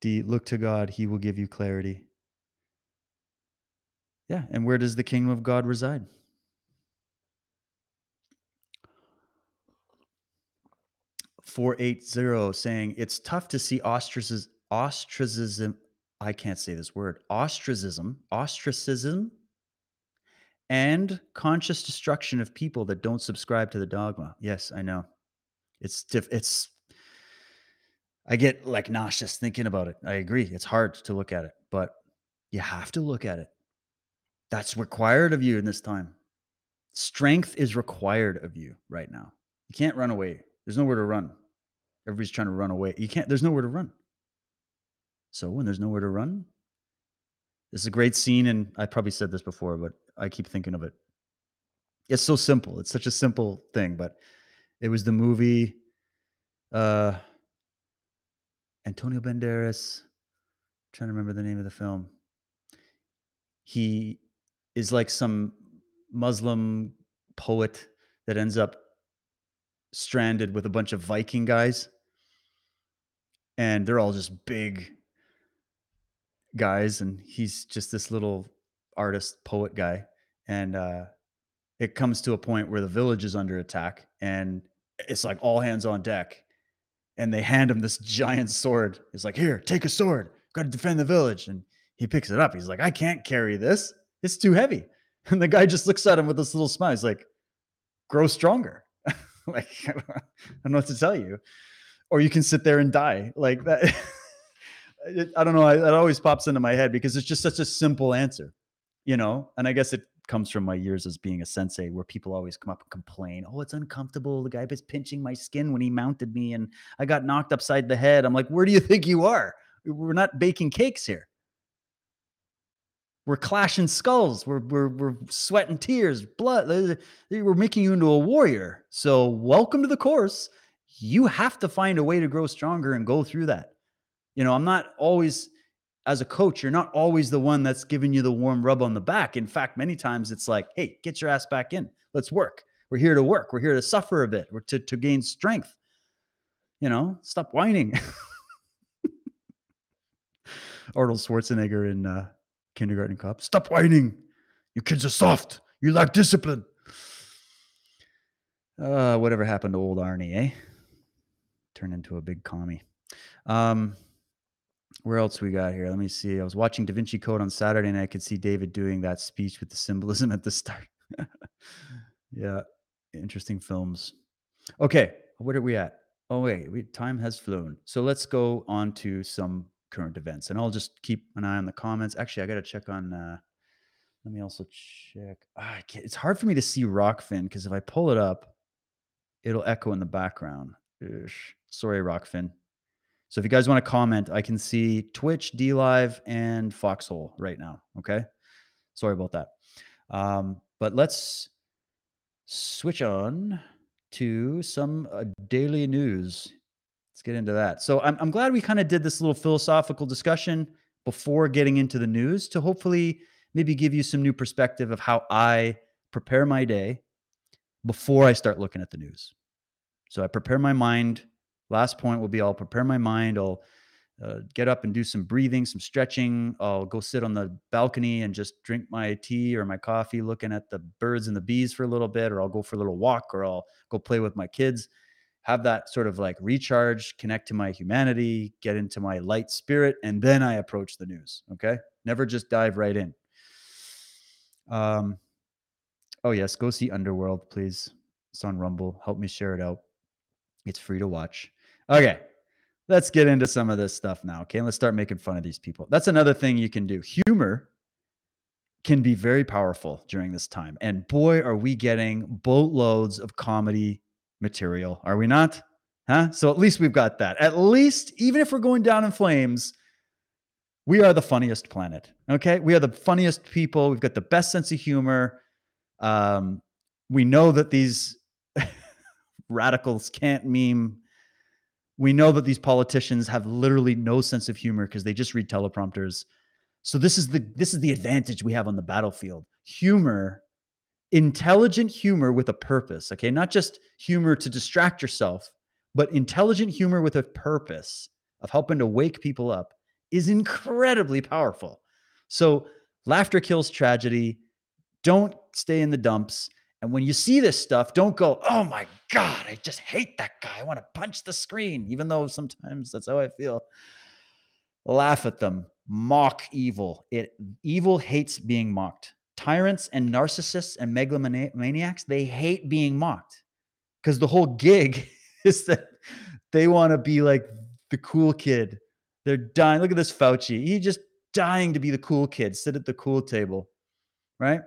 D, 0.00 0.22
look 0.22 0.44
to 0.46 0.58
God, 0.58 0.90
he 0.90 1.06
will 1.06 1.18
give 1.18 1.38
you 1.38 1.48
clarity. 1.48 2.02
Yeah, 4.28 4.42
and 4.50 4.64
where 4.64 4.78
does 4.78 4.96
the 4.96 5.04
kingdom 5.04 5.30
of 5.30 5.42
God 5.42 5.66
reside? 5.66 6.06
480 11.54 12.52
saying 12.52 12.94
it's 12.96 13.20
tough 13.20 13.46
to 13.48 13.58
see 13.58 13.80
ostracism 13.82 14.50
ostracism 14.70 15.76
I 16.20 16.32
can't 16.32 16.58
say 16.58 16.74
this 16.74 16.94
word 16.96 17.20
ostracism 17.30 18.18
ostracism 18.32 19.30
and 20.68 21.20
conscious 21.34 21.84
destruction 21.84 22.40
of 22.40 22.54
people 22.54 22.84
that 22.86 23.02
don't 23.02 23.22
subscribe 23.22 23.70
to 23.72 23.78
the 23.78 23.86
dogma. 23.86 24.34
Yes, 24.40 24.72
I 24.74 24.82
know. 24.82 25.04
It's 25.80 26.02
diff- 26.02 26.32
it's 26.32 26.70
I 28.26 28.36
get 28.36 28.66
like 28.66 28.88
nauseous 28.88 29.36
thinking 29.36 29.66
about 29.66 29.86
it. 29.86 29.96
I 30.04 30.14
agree. 30.14 30.48
It's 30.50 30.64
hard 30.64 30.94
to 30.94 31.12
look 31.12 31.32
at 31.32 31.44
it, 31.44 31.52
but 31.70 31.94
you 32.50 32.60
have 32.60 32.90
to 32.92 33.00
look 33.00 33.24
at 33.24 33.38
it. 33.38 33.48
That's 34.50 34.76
required 34.76 35.32
of 35.32 35.42
you 35.42 35.58
in 35.58 35.64
this 35.64 35.80
time. 35.80 36.14
Strength 36.94 37.54
is 37.58 37.76
required 37.76 38.42
of 38.42 38.56
you 38.56 38.76
right 38.88 39.10
now. 39.10 39.32
You 39.68 39.74
can't 39.74 39.96
run 39.96 40.10
away. 40.10 40.40
There's 40.64 40.78
nowhere 40.78 40.96
to 40.96 41.02
run. 41.02 41.32
Everybody's 42.06 42.30
trying 42.30 42.46
to 42.46 42.52
run 42.52 42.70
away. 42.70 42.94
You 42.96 43.08
can't, 43.08 43.28
there's 43.28 43.42
nowhere 43.42 43.62
to 43.62 43.68
run. 43.68 43.90
So 45.30 45.50
when 45.50 45.64
there's 45.64 45.80
nowhere 45.80 46.00
to 46.00 46.08
run, 46.08 46.44
this 47.72 47.82
is 47.82 47.86
a 47.86 47.90
great 47.90 48.14
scene. 48.14 48.46
And 48.46 48.70
I 48.76 48.86
probably 48.86 49.10
said 49.10 49.30
this 49.30 49.42
before, 49.42 49.76
but 49.76 49.92
I 50.16 50.28
keep 50.28 50.46
thinking 50.46 50.74
of 50.74 50.82
it. 50.82 50.92
It's 52.08 52.22
so 52.22 52.36
simple. 52.36 52.78
It's 52.80 52.90
such 52.90 53.06
a 53.06 53.10
simple 53.10 53.64
thing, 53.72 53.96
but 53.96 54.16
it 54.80 54.88
was 54.88 55.04
the 55.04 55.12
movie, 55.12 55.76
uh 56.72 57.14
Antonio 58.86 59.20
Banderas, 59.20 60.02
trying 60.92 61.08
to 61.08 61.14
remember 61.14 61.32
the 61.32 61.42
name 61.42 61.58
of 61.58 61.64
the 61.64 61.70
film. 61.70 62.08
He 63.64 64.20
is 64.74 64.92
like 64.92 65.08
some 65.08 65.52
Muslim 66.12 66.92
poet 67.36 67.86
that 68.26 68.36
ends 68.36 68.58
up 68.58 68.76
stranded 69.92 70.54
with 70.54 70.66
a 70.66 70.68
bunch 70.68 70.92
of 70.92 71.00
Viking 71.00 71.44
guys, 71.44 71.88
and 73.58 73.86
they're 73.86 73.98
all 73.98 74.12
just 74.12 74.44
big 74.46 74.90
guys, 76.56 77.00
and 77.00 77.20
he's 77.26 77.64
just 77.64 77.90
this 77.90 78.10
little 78.10 78.50
artist, 78.96 79.42
poet 79.44 79.74
guy, 79.74 80.04
and, 80.48 80.76
uh, 80.76 81.04
it 81.80 81.94
comes 81.94 82.20
to 82.22 82.32
a 82.32 82.38
point 82.38 82.68
where 82.68 82.80
the 82.80 82.88
village 82.88 83.24
is 83.24 83.36
under 83.36 83.58
attack, 83.58 84.06
and 84.20 84.62
it's 85.08 85.24
like 85.24 85.38
all 85.40 85.60
hands 85.60 85.86
on 85.86 86.02
deck, 86.02 86.42
and 87.16 87.32
they 87.32 87.42
hand 87.42 87.70
him 87.70 87.80
this 87.80 87.98
giant 88.02 88.50
sword. 88.50 89.00
It's 89.12 89.24
like, 89.24 89.36
"Here, 89.36 89.58
take 89.58 89.84
a 89.84 89.88
sword. 89.88 90.30
Gotta 90.54 90.68
defend 90.68 90.98
the 91.00 91.04
village." 91.04 91.48
And 91.48 91.62
he 91.96 92.06
picks 92.06 92.30
it 92.30 92.40
up. 92.40 92.54
He's 92.54 92.68
like, 92.68 92.80
"I 92.80 92.90
can't 92.90 93.24
carry 93.24 93.56
this. 93.56 93.92
It's 94.22 94.36
too 94.36 94.52
heavy." 94.52 94.84
And 95.30 95.40
the 95.40 95.48
guy 95.48 95.64
just 95.64 95.86
looks 95.86 96.06
at 96.06 96.18
him 96.18 96.26
with 96.26 96.36
this 96.36 96.54
little 96.54 96.68
smile. 96.68 96.90
He's 96.90 97.02
like, 97.02 97.24
"Grow 98.08 98.26
stronger." 98.26 98.84
Like, 99.46 99.68
I 99.86 99.92
don't 99.92 100.72
know 100.72 100.78
what 100.78 100.86
to 100.86 100.98
tell 100.98 101.14
you. 101.14 101.38
Or 102.14 102.20
you 102.20 102.30
can 102.30 102.44
sit 102.44 102.62
there 102.62 102.78
and 102.78 102.92
die. 102.92 103.32
Like 103.34 103.64
that 103.64 103.82
it 105.08 105.30
I 105.36 105.42
don't 105.42 105.56
know, 105.56 105.66
it 105.66 105.78
it 105.78 105.92
always 105.92 106.20
pops 106.20 106.46
into 106.46 106.60
my 106.60 106.72
head 106.74 106.92
because 106.92 107.16
it's 107.16 107.26
just 107.26 107.42
such 107.42 107.58
a 107.58 107.64
simple 107.64 108.14
answer, 108.14 108.54
you 109.04 109.16
know? 109.16 109.50
And 109.58 109.66
I 109.66 109.72
guess 109.72 109.92
it 109.92 110.02
comes 110.28 110.48
from 110.48 110.62
my 110.62 110.76
years 110.76 111.06
as 111.06 111.18
being 111.18 111.42
a 111.42 111.46
sensei 111.46 111.90
where 111.90 112.04
people 112.04 112.32
always 112.32 112.56
come 112.56 112.70
up 112.70 112.82
and 112.82 112.90
complain, 112.90 113.44
"Oh, 113.52 113.60
it's 113.62 113.72
uncomfortable. 113.72 114.44
The 114.44 114.50
guy 114.50 114.64
was 114.70 114.80
pinching 114.80 115.24
my 115.24 115.34
skin 115.34 115.72
when 115.72 115.82
he 115.82 115.90
mounted 115.90 116.32
me, 116.32 116.52
and 116.52 116.68
I 117.00 117.04
got 117.04 117.24
knocked 117.24 117.52
upside 117.52 117.88
the 117.88 117.96
head." 117.96 118.24
I'm 118.24 118.32
like, 118.32 118.46
"Where 118.46 118.64
do 118.64 118.70
you 118.70 118.80
think 118.90 119.08
you 119.08 119.24
are? 119.24 119.52
We're 119.84 120.12
not 120.12 120.38
baking 120.38 120.70
cakes 120.70 121.04
here. 121.04 121.26
We're 123.26 123.36
clashing 123.38 123.88
skulls. 123.88 124.46
We're 124.46 124.60
we're 124.60 124.88
we're 124.88 125.16
sweating 125.30 125.78
tears, 125.78 126.24
blood. 126.24 126.70
uh, 126.70 126.94
We're 127.28 127.54
making 127.54 127.82
you 127.82 127.92
into 127.92 128.08
a 128.08 128.18
warrior. 128.20 128.84
So 128.90 129.26
welcome 129.28 129.82
to 129.82 129.88
the 129.88 129.96
course. 129.96 130.48
You 130.98 131.26
have 131.26 131.58
to 131.60 131.68
find 131.68 131.98
a 131.98 132.04
way 132.04 132.20
to 132.20 132.28
grow 132.28 132.46
stronger 132.46 132.94
and 132.94 133.06
go 133.06 133.24
through 133.24 133.46
that. 133.46 133.72
You 134.34 134.44
know, 134.44 134.54
I'm 134.54 134.64
not 134.64 134.94
always 134.98 135.50
as 136.06 136.20
a 136.20 136.24
coach, 136.24 136.62
you're 136.62 136.72
not 136.72 136.92
always 136.92 137.30
the 137.30 137.40
one 137.40 137.62
that's 137.62 137.84
giving 137.84 138.12
you 138.12 138.20
the 138.22 138.32
warm 138.32 138.64
rub 138.64 138.82
on 138.82 138.92
the 138.94 139.00
back. 139.00 139.36
In 139.36 139.46
fact, 139.46 139.78
many 139.78 139.96
times 139.96 140.30
it's 140.30 140.48
like, 140.48 140.68
hey, 140.76 140.98
get 141.02 141.20
your 141.20 141.30
ass 141.30 141.46
back 141.46 141.72
in. 141.72 141.88
Let's 142.12 142.30
work. 142.30 142.64
We're 142.90 142.98
here 142.98 143.14
to 143.14 143.22
work. 143.22 143.52
We're 143.52 143.60
here 143.60 143.74
to 143.74 143.82
suffer 143.82 144.22
a 144.22 144.28
bit. 144.28 144.48
We're 144.50 144.60
to, 144.60 144.78
to 144.78 144.96
gain 144.96 145.22
strength. 145.22 145.74
You 146.80 146.90
know, 146.90 147.16
stop 147.22 147.54
whining. 147.54 147.98
Arnold 150.94 151.20
Schwarzenegger 151.20 151.90
in 151.90 152.04
uh, 152.04 152.28
Kindergarten 152.74 153.16
Cop. 153.16 153.40
Stop 153.40 153.70
whining. 153.70 154.14
You 154.74 154.82
kids 154.82 155.06
are 155.06 155.10
soft. 155.10 155.60
You 155.80 155.92
lack 155.92 156.12
discipline. 156.12 156.64
Uh, 158.80 159.16
whatever 159.16 159.44
happened 159.44 159.72
to 159.72 159.78
old 159.78 159.98
Arnie, 159.98 160.36
eh? 160.36 160.50
Turned 161.74 161.92
into 161.92 162.16
a 162.16 162.22
big 162.22 162.42
commie. 162.44 162.82
Um, 163.46 163.96
where 165.02 165.18
else 165.18 165.40
we 165.40 165.50
got 165.50 165.74
here? 165.74 165.88
Let 165.88 165.98
me 165.98 166.08
see. 166.08 166.40
I 166.40 166.44
was 166.44 166.56
watching 166.56 166.86
Da 166.86 166.94
Vinci 166.94 167.18
Code 167.18 167.40
on 167.40 167.50
Saturday 167.50 167.88
and 167.88 167.98
I 167.98 168.06
could 168.06 168.22
see 168.22 168.36
David 168.36 168.72
doing 168.72 169.00
that 169.02 169.20
speech 169.20 169.60
with 169.60 169.70
the 169.70 169.76
symbolism 169.76 170.32
at 170.32 170.42
the 170.42 170.50
start. 170.50 170.86
yeah, 172.32 172.60
interesting 173.12 173.60
films. 173.60 174.14
Okay, 174.80 175.14
what 175.38 175.56
are 175.56 175.62
we 175.62 175.76
at? 175.76 175.98
Oh 176.30 176.40
wait, 176.40 176.70
we, 176.70 176.82
time 176.82 177.18
has 177.18 177.38
flown. 177.38 177.76
So 177.84 178.02
let's 178.02 178.24
go 178.24 178.64
on 178.66 178.92
to 178.92 179.22
some 179.22 179.66
current 179.90 180.16
events, 180.16 180.50
and 180.50 180.58
I'll 180.58 180.70
just 180.70 181.02
keep 181.02 181.26
an 181.36 181.44
eye 181.44 181.58
on 181.58 181.66
the 181.66 181.72
comments. 181.72 182.16
Actually, 182.18 182.44
I 182.44 182.46
got 182.46 182.54
to 182.54 182.62
check 182.62 182.88
on. 182.88 183.12
Uh, 183.12 183.36
let 184.24 184.32
me 184.32 184.40
also 184.40 184.64
check. 185.12 185.36
Ah, 185.58 185.78
it's 185.92 186.14
hard 186.14 186.38
for 186.38 186.46
me 186.46 186.54
to 186.54 186.62
see 186.62 186.84
Rokfin 186.84 187.42
because 187.42 187.66
if 187.66 187.72
I 187.72 187.80
pull 187.80 188.10
it 188.10 188.16
up, 188.16 188.54
it'll 189.42 189.64
echo 189.64 189.92
in 189.92 190.00
the 190.00 190.06
background. 190.06 190.72
Sorry, 191.70 192.00
Rokfin. 192.00 192.50
So 193.28 193.40
if 193.40 193.44
you 193.44 193.50
guys 193.50 193.68
want 193.68 193.84
to 193.84 193.90
comment, 193.90 194.30
I 194.30 194.42
can 194.42 194.58
see 194.58 195.02
Twitch, 195.12 195.52
DLive, 195.56 196.20
and 196.26 196.72
Foxhole 196.72 197.34
right 197.38 197.58
now. 197.58 197.80
Okay. 197.98 198.24
Sorry 198.94 199.12
about 199.12 199.32
that. 199.32 199.48
Um, 200.10 200.58
but 200.78 200.94
let's 200.94 201.48
switch 202.46 203.02
on 203.02 203.58
to 204.12 204.62
some 204.62 205.08
uh, 205.12 205.24
daily 205.48 205.86
news. 205.86 206.52
Let's 207.12 207.22
get 207.22 207.34
into 207.34 207.52
that. 207.52 207.82
So 207.82 208.00
I'm, 208.00 208.16
I'm 208.20 208.30
glad 208.30 208.52
we 208.52 208.60
kind 208.60 208.78
of 208.78 208.86
did 208.86 209.02
this 209.02 209.20
little 209.20 209.34
philosophical 209.34 210.06
discussion 210.06 210.68
before 211.04 211.48
getting 211.48 211.78
into 211.78 211.98
the 211.98 212.06
news 212.06 212.48
to 212.48 212.60
hopefully 212.60 213.20
maybe 213.54 213.74
give 213.74 213.92
you 213.94 214.02
some 214.02 214.22
new 214.22 214.32
perspective 214.32 214.90
of 214.90 215.00
how 215.00 215.24
I 215.30 215.76
prepare 216.12 216.46
my 216.46 216.64
day 216.64 217.00
before 217.84 218.24
I 218.26 218.32
start 218.32 218.58
looking 218.58 218.80
at 218.80 218.90
the 218.90 218.96
news. 218.96 219.34
So 220.08 220.22
I 220.22 220.26
prepare 220.26 220.58
my 220.58 220.72
mind. 220.72 221.22
Last 221.70 221.98
point 221.98 222.20
will 222.20 222.28
be 222.28 222.40
I'll 222.40 222.54
prepare 222.54 222.84
my 222.84 222.98
mind. 222.98 223.38
I'll 223.38 223.62
uh, 224.22 224.40
get 224.54 224.68
up 224.68 224.84
and 224.84 224.94
do 224.94 225.02
some 225.02 225.24
breathing, 225.24 225.66
some 225.66 225.80
stretching. 225.80 226.54
I'll 226.60 226.86
go 226.86 227.00
sit 227.00 227.24
on 227.24 227.34
the 227.34 227.56
balcony 227.72 228.22
and 228.22 228.32
just 228.32 228.62
drink 228.62 228.84
my 228.90 229.14
tea 229.14 229.56
or 229.56 229.64
my 229.64 229.76
coffee, 229.76 230.22
looking 230.22 230.52
at 230.52 230.70
the 230.70 230.78
birds 231.00 231.26
and 231.26 231.36
the 231.36 231.40
bees 231.40 231.72
for 231.72 231.82
a 231.82 231.88
little 231.88 232.06
bit, 232.06 232.30
or 232.30 232.40
I'll 232.40 232.48
go 232.48 232.62
for 232.62 232.76
a 232.76 232.78
little 232.78 232.96
walk, 232.96 233.34
or 233.34 233.44
I'll 233.44 233.64
go 233.88 233.98
play 233.98 234.20
with 234.20 234.36
my 234.36 234.46
kids. 234.46 234.88
Have 235.42 235.62
that 235.64 235.90
sort 235.90 236.06
of 236.06 236.18
like 236.18 236.36
recharge, 236.40 237.16
connect 237.16 237.48
to 237.48 237.54
my 237.54 237.70
humanity, 237.70 238.54
get 238.62 238.76
into 238.76 239.00
my 239.00 239.18
light 239.18 239.50
spirit, 239.50 239.96
and 240.02 240.22
then 240.22 240.42
I 240.42 240.54
approach 240.54 240.96
the 240.96 241.06
news. 241.06 241.42
Okay. 241.52 241.76
Never 242.04 242.24
just 242.24 242.48
dive 242.48 242.76
right 242.78 242.96
in. 242.96 243.12
Um, 244.70 245.18
oh, 246.22 246.30
yes. 246.30 246.56
Go 246.56 246.70
see 246.70 246.90
Underworld, 246.90 247.50
please. 247.50 247.90
It's 248.32 248.44
on 248.44 248.58
Rumble. 248.58 249.00
Help 249.04 249.18
me 249.18 249.28
share 249.28 249.54
it 249.54 249.60
out. 249.60 249.80
It's 250.66 250.78
free 250.78 250.98
to 250.98 251.08
watch. 251.08 251.50
Okay. 251.90 252.18
Let's 252.88 253.10
get 253.10 253.28
into 253.28 253.46
some 253.46 253.70
of 253.70 253.78
this 253.78 253.94
stuff 253.94 254.24
now. 254.24 254.42
Okay. 254.42 254.60
Let's 254.60 254.76
start 254.76 254.94
making 254.94 255.18
fun 255.18 255.36
of 255.36 255.42
these 255.42 255.58
people. 255.58 255.86
That's 255.90 256.08
another 256.08 256.34
thing 256.34 256.58
you 256.58 256.68
can 256.68 256.86
do. 256.86 257.02
Humor 257.26 257.70
can 258.84 259.00
be 259.00 259.14
very 259.14 259.44
powerful 259.44 260.04
during 260.08 260.30
this 260.30 260.46
time. 260.46 260.76
And 260.80 261.08
boy, 261.08 261.40
are 261.40 261.56
we 261.56 261.74
getting 261.74 262.26
boatloads 262.26 263.18
of 263.18 263.34
comedy 263.36 264.02
material, 264.40 265.00
are 265.04 265.16
we 265.16 265.26
not? 265.26 265.60
Huh? 266.08 266.30
So 266.30 266.50
at 266.50 266.58
least 266.58 266.80
we've 266.80 266.92
got 266.92 267.18
that. 267.18 267.38
At 267.40 267.58
least, 267.58 268.12
even 268.18 268.42
if 268.42 268.52
we're 268.52 268.58
going 268.58 268.82
down 268.82 269.04
in 269.04 269.10
flames, 269.10 269.72
we 270.86 271.02
are 271.02 271.14
the 271.14 271.22
funniest 271.22 271.70
planet. 271.70 272.10
Okay. 272.30 272.60
We 272.60 272.74
are 272.74 272.80
the 272.80 272.88
funniest 272.88 273.42
people. 273.42 273.90
We've 273.90 274.00
got 274.00 274.14
the 274.14 274.20
best 274.20 274.52
sense 274.52 274.70
of 274.70 274.78
humor. 274.78 275.40
Um, 276.00 276.60
we 277.08 277.24
know 277.24 277.52
that 277.52 277.70
these 277.70 278.18
radicals 279.48 280.10
can't 280.10 280.44
meme. 280.44 280.96
We 281.96 282.12
know 282.12 282.32
that 282.32 282.44
these 282.44 282.58
politicians 282.58 283.28
have 283.28 283.46
literally 283.46 283.94
no 283.94 284.20
sense 284.20 284.48
of 284.48 284.56
humor 284.56 284.86
because 284.86 285.04
they 285.04 285.14
just 285.14 285.34
read 285.34 285.48
teleprompters. 285.48 286.24
So 286.82 286.98
this 286.98 287.18
is 287.18 287.28
the 287.28 287.46
this 287.54 287.72
is 287.72 287.80
the 287.80 287.92
advantage 287.92 288.42
we 288.42 288.52
have 288.52 288.68
on 288.68 288.76
the 288.76 288.82
battlefield. 288.82 289.46
Humor, 289.64 290.42
intelligent 291.12 291.90
humor 291.90 292.32
with 292.32 292.48
a 292.48 292.54
purpose, 292.54 293.12
okay? 293.12 293.30
Not 293.30 293.50
just 293.50 293.78
humor 293.98 294.36
to 294.36 294.50
distract 294.50 295.00
yourself, 295.00 295.48
but 295.94 296.12
intelligent 296.12 296.72
humor 296.72 297.00
with 297.00 297.16
a 297.16 297.22
purpose 297.22 298.08
of 298.42 298.50
helping 298.50 298.78
to 298.78 298.86
wake 298.86 299.20
people 299.20 299.50
up 299.50 299.72
is 300.10 300.28
incredibly 300.28 301.20
powerful. 301.20 301.80
So 302.28 302.66
laughter 303.06 303.40
kills 303.40 303.70
tragedy. 303.70 304.38
Don't 305.02 305.34
stay 305.54 305.80
in 305.80 305.90
the 305.90 305.96
dumps. 305.96 306.50
And 306.84 306.92
when 306.92 307.02
you 307.02 307.14
see 307.14 307.40
this 307.40 307.58
stuff, 307.58 307.94
don't 307.94 308.14
go, 308.14 308.40
oh 308.46 308.62
my 308.62 308.86
God, 309.10 309.46
I 309.48 309.56
just 309.62 309.80
hate 309.80 310.18
that 310.18 310.32
guy. 310.42 310.50
I 310.58 310.64
want 310.64 310.78
to 310.78 310.84
punch 310.92 311.24
the 311.24 311.32
screen, 311.32 311.86
even 311.88 312.08
though 312.08 312.26
sometimes 312.26 312.92
that's 312.92 313.06
how 313.06 313.20
I 313.20 313.30
feel. 313.30 313.62
Laugh 314.84 315.24
at 315.24 315.40
them, 315.40 315.64
mock 315.88 316.42
evil. 316.52 317.06
It 317.10 317.32
evil 317.62 317.96
hates 317.96 318.38
being 318.38 318.70
mocked. 318.70 319.14
Tyrants 319.34 319.88
and 319.94 320.10
narcissists 320.10 320.76
and 320.78 320.94
megalomaniacs, 320.94 322.04
they 322.04 322.26
hate 322.26 322.68
being 322.68 322.98
mocked 322.98 323.42
because 324.02 324.18
the 324.18 324.26
whole 324.26 324.44
gig 324.44 325.08
is 325.46 325.64
that 325.64 325.86
they 326.52 326.68
want 326.68 326.90
to 326.90 326.98
be 326.98 327.22
like 327.22 327.46
the 327.88 327.96
cool 327.96 328.34
kid. 328.34 328.78
They're 329.24 329.38
dying. 329.38 329.80
Look 329.80 329.90
at 329.90 329.96
this 329.96 330.12
Fauci. 330.12 330.62
He 330.66 330.78
just 330.78 331.00
dying 331.32 331.72
to 331.72 331.80
be 331.80 331.90
the 331.90 331.96
cool 331.96 332.26
kid, 332.26 332.54
sit 332.54 332.76
at 332.76 332.84
the 332.84 332.92
cool 332.92 333.22
table, 333.22 333.70
right? 334.38 334.60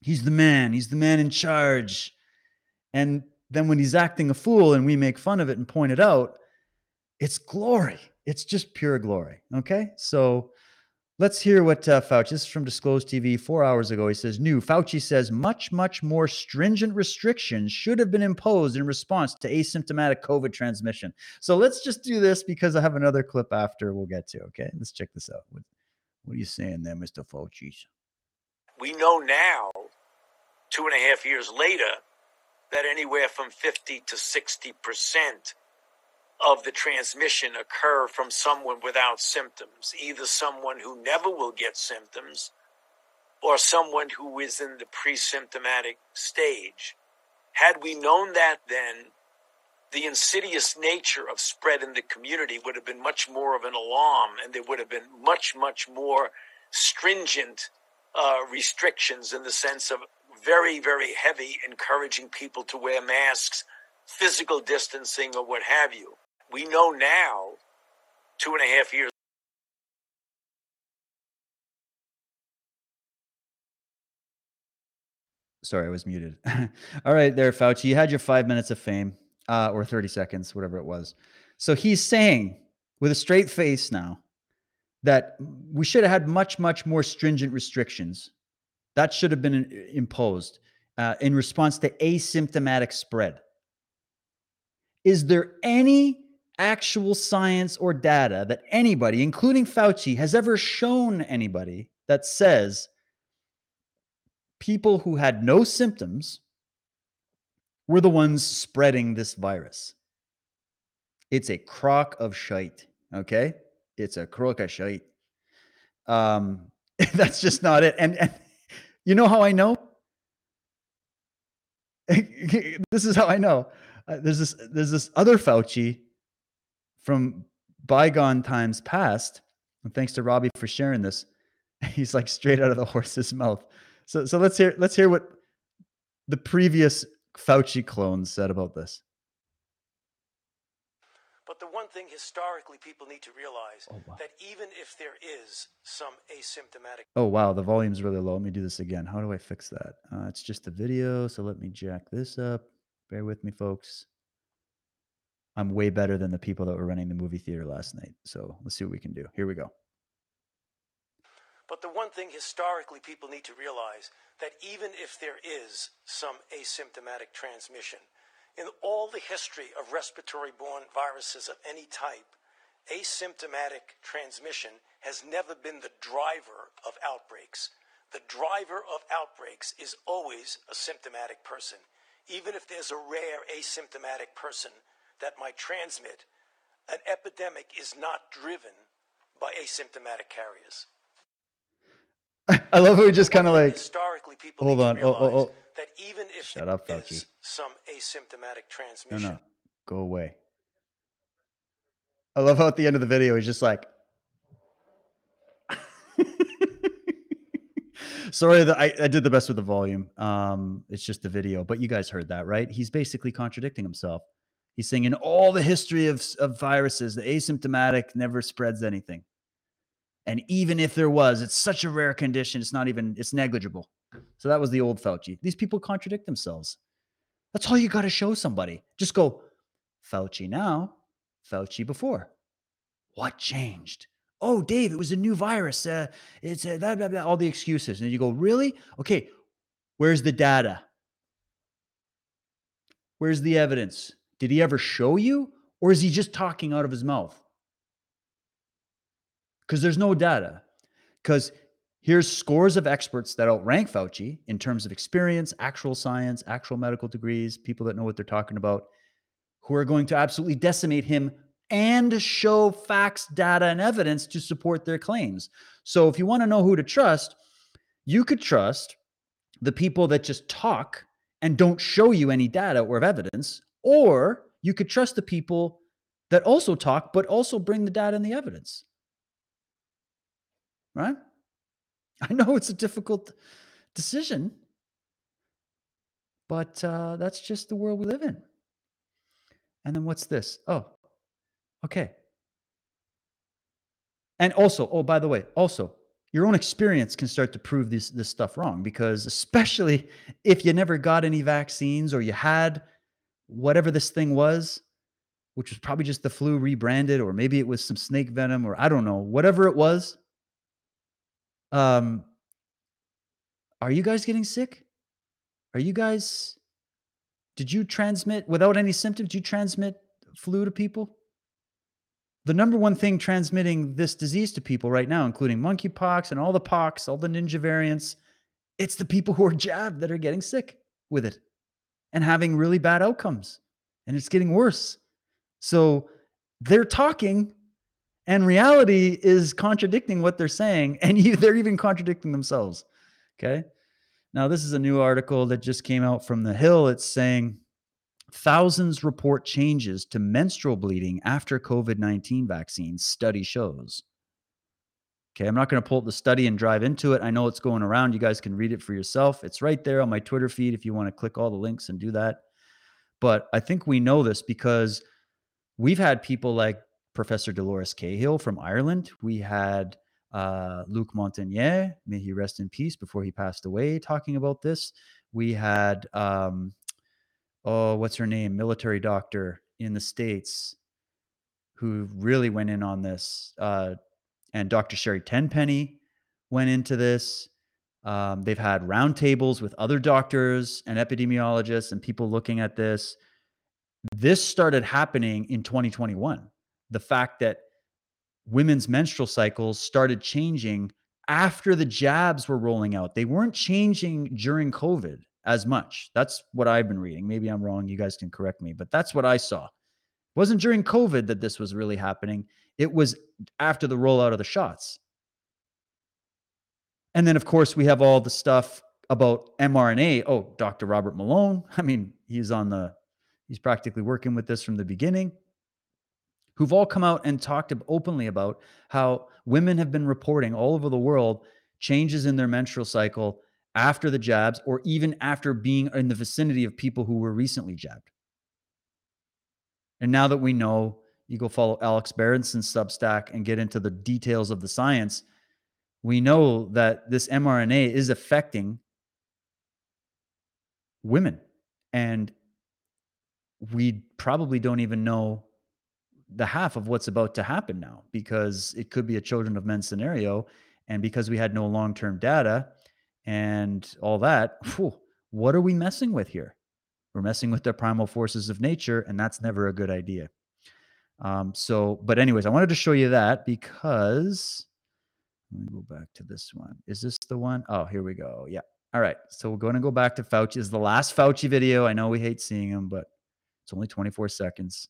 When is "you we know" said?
65.92-66.90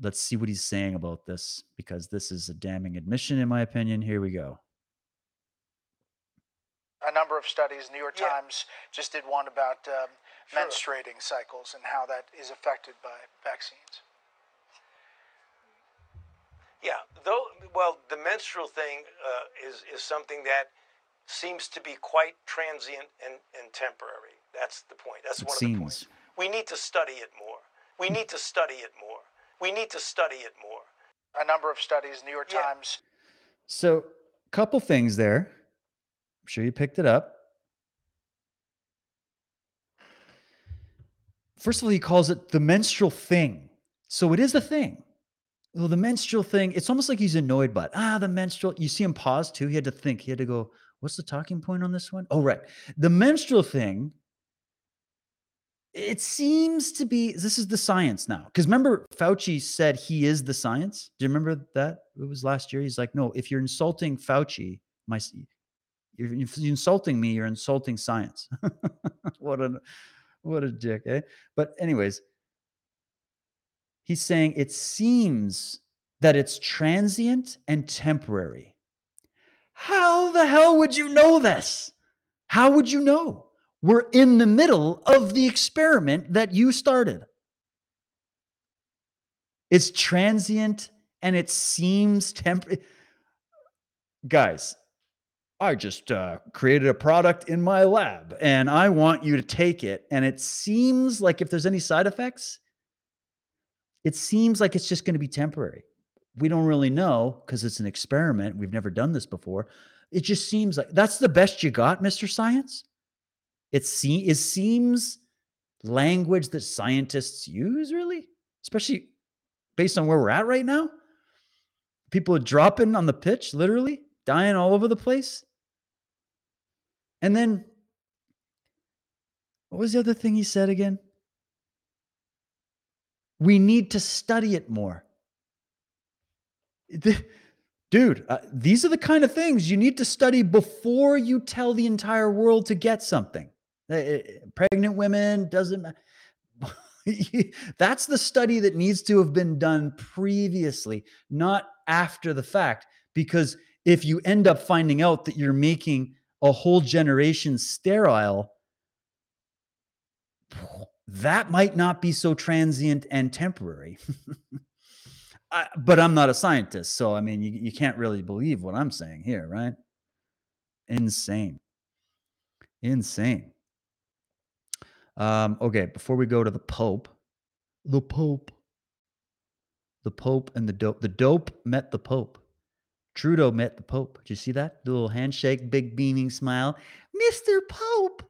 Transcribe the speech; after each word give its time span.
Let's 0.00 0.20
see 0.20 0.36
what 0.36 0.48
he's 0.48 0.64
saying 0.64 0.94
about 0.94 1.26
this 1.26 1.62
because 1.76 2.08
this 2.08 2.32
is 2.32 2.48
a 2.48 2.54
damning 2.54 2.96
admission, 2.96 3.38
in 3.38 3.48
my 3.48 3.60
opinion. 3.60 4.02
Here 4.02 4.20
we 4.20 4.30
go 4.30 4.60
a 7.06 7.12
number 7.12 7.38
of 7.38 7.46
studies. 7.46 7.90
New 7.92 7.98
York 7.98 8.18
yeah. 8.18 8.28
Times 8.28 8.64
just 8.90 9.12
did 9.12 9.24
one 9.26 9.48
about 9.48 9.86
um, 9.88 10.10
sure. 10.46 10.60
menstruating 10.60 11.20
cycles 11.20 11.74
and 11.74 11.82
how 11.84 12.06
that 12.06 12.26
is 12.38 12.50
affected 12.50 12.94
by 13.02 13.26
vaccines. 13.42 14.02
Yeah, 16.82 17.06
though. 17.24 17.46
Well, 17.74 17.98
the 18.10 18.16
menstrual 18.16 18.66
thing 18.66 19.06
uh, 19.22 19.68
is 19.68 19.84
is 19.92 20.02
something 20.02 20.42
that 20.44 20.74
seems 21.26 21.68
to 21.68 21.80
be 21.80 21.94
quite 22.00 22.34
transient 22.44 23.06
and, 23.24 23.38
and 23.54 23.72
temporary. 23.72 24.42
That's 24.52 24.82
the 24.82 24.96
point. 24.96 25.22
That's 25.24 25.42
it 25.42 25.48
one 25.48 25.56
seems. 25.56 25.70
of 25.70 25.78
the 25.78 25.82
points. 25.82 26.06
We 26.36 26.48
need 26.48 26.66
to 26.66 26.76
study 26.76 27.22
it 27.22 27.30
more. 27.38 27.62
We 28.00 28.10
need 28.10 28.28
to 28.30 28.38
study 28.38 28.82
it 28.82 28.90
more. 29.00 29.11
We 29.62 29.70
need 29.70 29.90
to 29.90 30.00
study 30.00 30.36
it 30.36 30.52
more. 30.60 30.80
A 31.40 31.46
number 31.46 31.70
of 31.70 31.78
studies, 31.78 32.22
New 32.26 32.32
York 32.32 32.52
yeah. 32.52 32.62
Times. 32.62 32.98
So, 33.66 34.04
couple 34.50 34.80
things 34.80 35.16
there. 35.16 35.48
I'm 35.48 36.46
sure 36.46 36.64
you 36.64 36.72
picked 36.72 36.98
it 36.98 37.06
up. 37.06 37.36
First 41.60 41.80
of 41.80 41.84
all, 41.84 41.90
he 41.90 42.00
calls 42.00 42.28
it 42.28 42.48
the 42.48 42.58
menstrual 42.58 43.10
thing. 43.10 43.70
So 44.08 44.32
it 44.32 44.40
is 44.40 44.52
a 44.56 44.60
thing. 44.60 45.04
Well, 45.74 45.86
the 45.86 45.96
menstrual 45.96 46.42
thing, 46.42 46.72
it's 46.72 46.90
almost 46.90 47.08
like 47.08 47.20
he's 47.20 47.36
annoyed 47.36 47.72
by 47.72 47.84
it. 47.84 47.92
Ah, 47.94 48.18
the 48.18 48.28
menstrual. 48.28 48.74
You 48.76 48.88
see 48.88 49.04
him 49.04 49.14
pause 49.14 49.52
too. 49.52 49.68
He 49.68 49.76
had 49.76 49.84
to 49.84 49.92
think. 49.92 50.20
He 50.20 50.32
had 50.32 50.38
to 50.38 50.44
go, 50.44 50.72
what's 50.98 51.16
the 51.16 51.22
talking 51.22 51.60
point 51.60 51.84
on 51.84 51.92
this 51.92 52.12
one? 52.12 52.26
Oh, 52.32 52.42
right. 52.42 52.60
The 52.98 53.08
menstrual 53.08 53.62
thing, 53.62 54.12
it 55.94 56.20
seems 56.20 56.92
to 56.92 57.04
be 57.04 57.32
this 57.32 57.58
is 57.58 57.66
the 57.66 57.76
science 57.76 58.28
now. 58.28 58.44
Because 58.46 58.66
remember, 58.66 59.06
Fauci 59.16 59.60
said 59.60 59.96
he 59.96 60.24
is 60.24 60.42
the 60.42 60.54
science. 60.54 61.10
Do 61.18 61.24
you 61.24 61.28
remember 61.28 61.66
that? 61.74 61.98
It 62.16 62.28
was 62.28 62.44
last 62.44 62.72
year. 62.72 62.82
He's 62.82 62.98
like, 62.98 63.14
no, 63.14 63.32
if 63.34 63.50
you're 63.50 63.60
insulting 63.60 64.16
Fauci, 64.16 64.80
my 65.06 65.20
you're, 66.16 66.32
you're 66.34 66.48
insulting 66.70 67.20
me, 67.20 67.32
you're 67.32 67.46
insulting 67.46 67.96
science. 67.96 68.48
what 69.38 69.60
a 69.60 69.80
what 70.42 70.64
a 70.64 70.70
dick, 70.70 71.02
eh? 71.06 71.20
But 71.56 71.74
anyways, 71.78 72.20
He's 74.04 74.20
saying 74.22 74.54
it 74.56 74.72
seems 74.72 75.80
that 76.20 76.36
it's 76.36 76.58
transient 76.58 77.58
and 77.68 77.88
temporary. 77.88 78.76
How 79.72 80.32
the 80.32 80.46
hell 80.46 80.78
would 80.78 80.96
you 80.96 81.08
know 81.08 81.38
this? 81.38 81.92
How 82.46 82.70
would 82.72 82.90
you 82.90 83.00
know? 83.00 83.46
We're 83.82 84.08
in 84.12 84.38
the 84.38 84.46
middle 84.46 85.02
of 85.06 85.34
the 85.34 85.46
experiment 85.46 86.32
that 86.34 86.52
you 86.52 86.70
started. 86.70 87.24
It's 89.70 89.90
transient 89.90 90.90
and 91.20 91.34
it 91.34 91.50
seems 91.50 92.32
temporary. 92.32 92.80
Guys, 94.26 94.76
I 95.58 95.74
just 95.74 96.12
uh, 96.12 96.38
created 96.52 96.88
a 96.88 96.94
product 96.94 97.48
in 97.48 97.60
my 97.60 97.84
lab 97.84 98.36
and 98.40 98.70
I 98.70 98.88
want 98.88 99.24
you 99.24 99.36
to 99.36 99.42
take 99.42 99.82
it. 99.82 100.06
And 100.10 100.24
it 100.24 100.40
seems 100.40 101.20
like 101.20 101.40
if 101.40 101.50
there's 101.50 101.66
any 101.66 101.80
side 101.80 102.06
effects, 102.06 102.60
it 104.04 104.14
seems 104.14 104.60
like 104.60 104.76
it's 104.76 104.88
just 104.88 105.04
going 105.04 105.14
to 105.14 105.20
be 105.20 105.28
temporary. 105.28 105.82
We 106.36 106.48
don't 106.48 106.66
really 106.66 106.90
know 106.90 107.42
because 107.44 107.64
it's 107.64 107.80
an 107.80 107.86
experiment. 107.86 108.56
We've 108.56 108.72
never 108.72 108.90
done 108.90 109.12
this 109.12 109.26
before. 109.26 109.68
It 110.10 110.20
just 110.20 110.48
seems 110.48 110.78
like 110.78 110.90
that's 110.90 111.18
the 111.18 111.28
best 111.28 111.62
you 111.62 111.70
got, 111.70 112.02
Mr. 112.02 112.28
Science. 112.28 112.84
It, 113.72 113.86
se- 113.86 114.26
it 114.26 114.36
seems 114.36 115.18
language 115.82 116.50
that 116.50 116.60
scientists 116.60 117.48
use, 117.48 117.92
really, 117.92 118.26
especially 118.62 119.08
based 119.76 119.98
on 119.98 120.06
where 120.06 120.18
we're 120.18 120.30
at 120.30 120.46
right 120.46 120.64
now. 120.64 120.90
People 122.10 122.36
are 122.36 122.40
dropping 122.40 122.94
on 122.94 123.06
the 123.06 123.12
pitch, 123.14 123.54
literally. 123.54 124.02
dying 124.26 124.54
all 124.54 124.74
over 124.74 124.86
the 124.86 124.96
place. 124.96 125.44
And 127.22 127.34
then, 127.34 127.64
what 129.70 129.78
was 129.78 129.92
the 129.94 130.00
other 130.00 130.14
thing 130.14 130.34
he 130.36 130.42
said 130.42 130.68
again? 130.68 130.98
We 133.40 133.58
need 133.58 133.92
to 133.92 134.00
study 134.00 134.54
it 134.54 134.68
more. 134.70 135.04
The- 136.90 137.24
dude, 137.90 138.24
uh, 138.28 138.38
these 138.52 138.84
are 138.84 138.88
the 138.90 138.98
kind 138.98 139.24
of 139.24 139.32
things 139.32 139.70
you 139.70 139.76
need 139.76 139.96
to 139.98 140.04
study 140.04 140.42
before 140.42 141.16
you 141.16 141.40
tell 141.40 141.74
the 141.74 141.86
entire 141.86 142.30
world 142.30 142.66
to 142.66 142.74
get 142.74 143.02
something. 143.02 143.48
Uh, 143.90 143.94
uh, 143.94 144.18
pregnant 144.54 144.94
women 144.94 145.48
doesn't 145.48 145.84
That's 147.78 148.06
the 148.06 148.18
study 148.18 148.60
that 148.60 148.76
needs 148.76 149.02
to 149.02 149.18
have 149.18 149.32
been 149.32 149.58
done 149.58 149.92
previously, 149.96 151.04
not 151.30 151.68
after 151.88 152.32
the 152.32 152.42
fact. 152.42 152.86
Because 153.14 153.56
if 153.84 154.04
you 154.04 154.20
end 154.24 154.46
up 154.46 154.60
finding 154.60 155.02
out 155.02 155.24
that 155.24 155.36
you're 155.36 155.52
making 155.52 156.14
a 156.42 156.52
whole 156.52 156.80
generation 156.80 157.58
sterile, 157.58 158.52
that 161.08 161.50
might 161.50 161.76
not 161.76 162.00
be 162.00 162.12
so 162.12 162.34
transient 162.34 163.06
and 163.10 163.32
temporary. 163.32 163.98
I, 165.50 165.66
but 165.76 166.00
I'm 166.00 166.14
not 166.14 166.30
a 166.30 166.34
scientist, 166.34 166.96
so 166.96 167.14
I 167.14 167.20
mean, 167.20 167.42
you, 167.42 167.50
you 167.50 167.72
can't 167.72 167.98
really 167.98 168.22
believe 168.22 168.62
what 168.62 168.74
I'm 168.74 168.90
saying 168.90 169.22
here, 169.24 169.46
right? 169.46 169.74
Insane, 170.88 171.60
insane. 172.80 173.51
Um, 175.16 175.58
okay, 175.60 175.86
before 175.86 176.16
we 176.16 176.26
go 176.26 176.42
to 176.42 176.50
the 176.50 176.58
Pope, 176.58 177.08
the 177.84 178.00
Pope, 178.00 178.50
the 180.04 180.10
Pope 180.10 180.50
and 180.54 180.68
the 180.68 180.72
dope. 180.72 181.00
The 181.00 181.08
dope 181.08 181.50
met 181.64 181.90
the 181.90 181.98
Pope. 181.98 182.38
Trudeau 183.14 183.50
met 183.50 183.76
the 183.76 183.82
Pope. 183.82 184.18
Did 184.18 184.30
you 184.30 184.36
see 184.36 184.52
that? 184.52 184.84
The 184.84 184.92
little 184.92 185.08
handshake, 185.08 185.70
big 185.70 185.94
beaming 185.96 186.30
smile. 186.30 186.76
Mr. 187.14 187.60
Pope, 187.68 188.22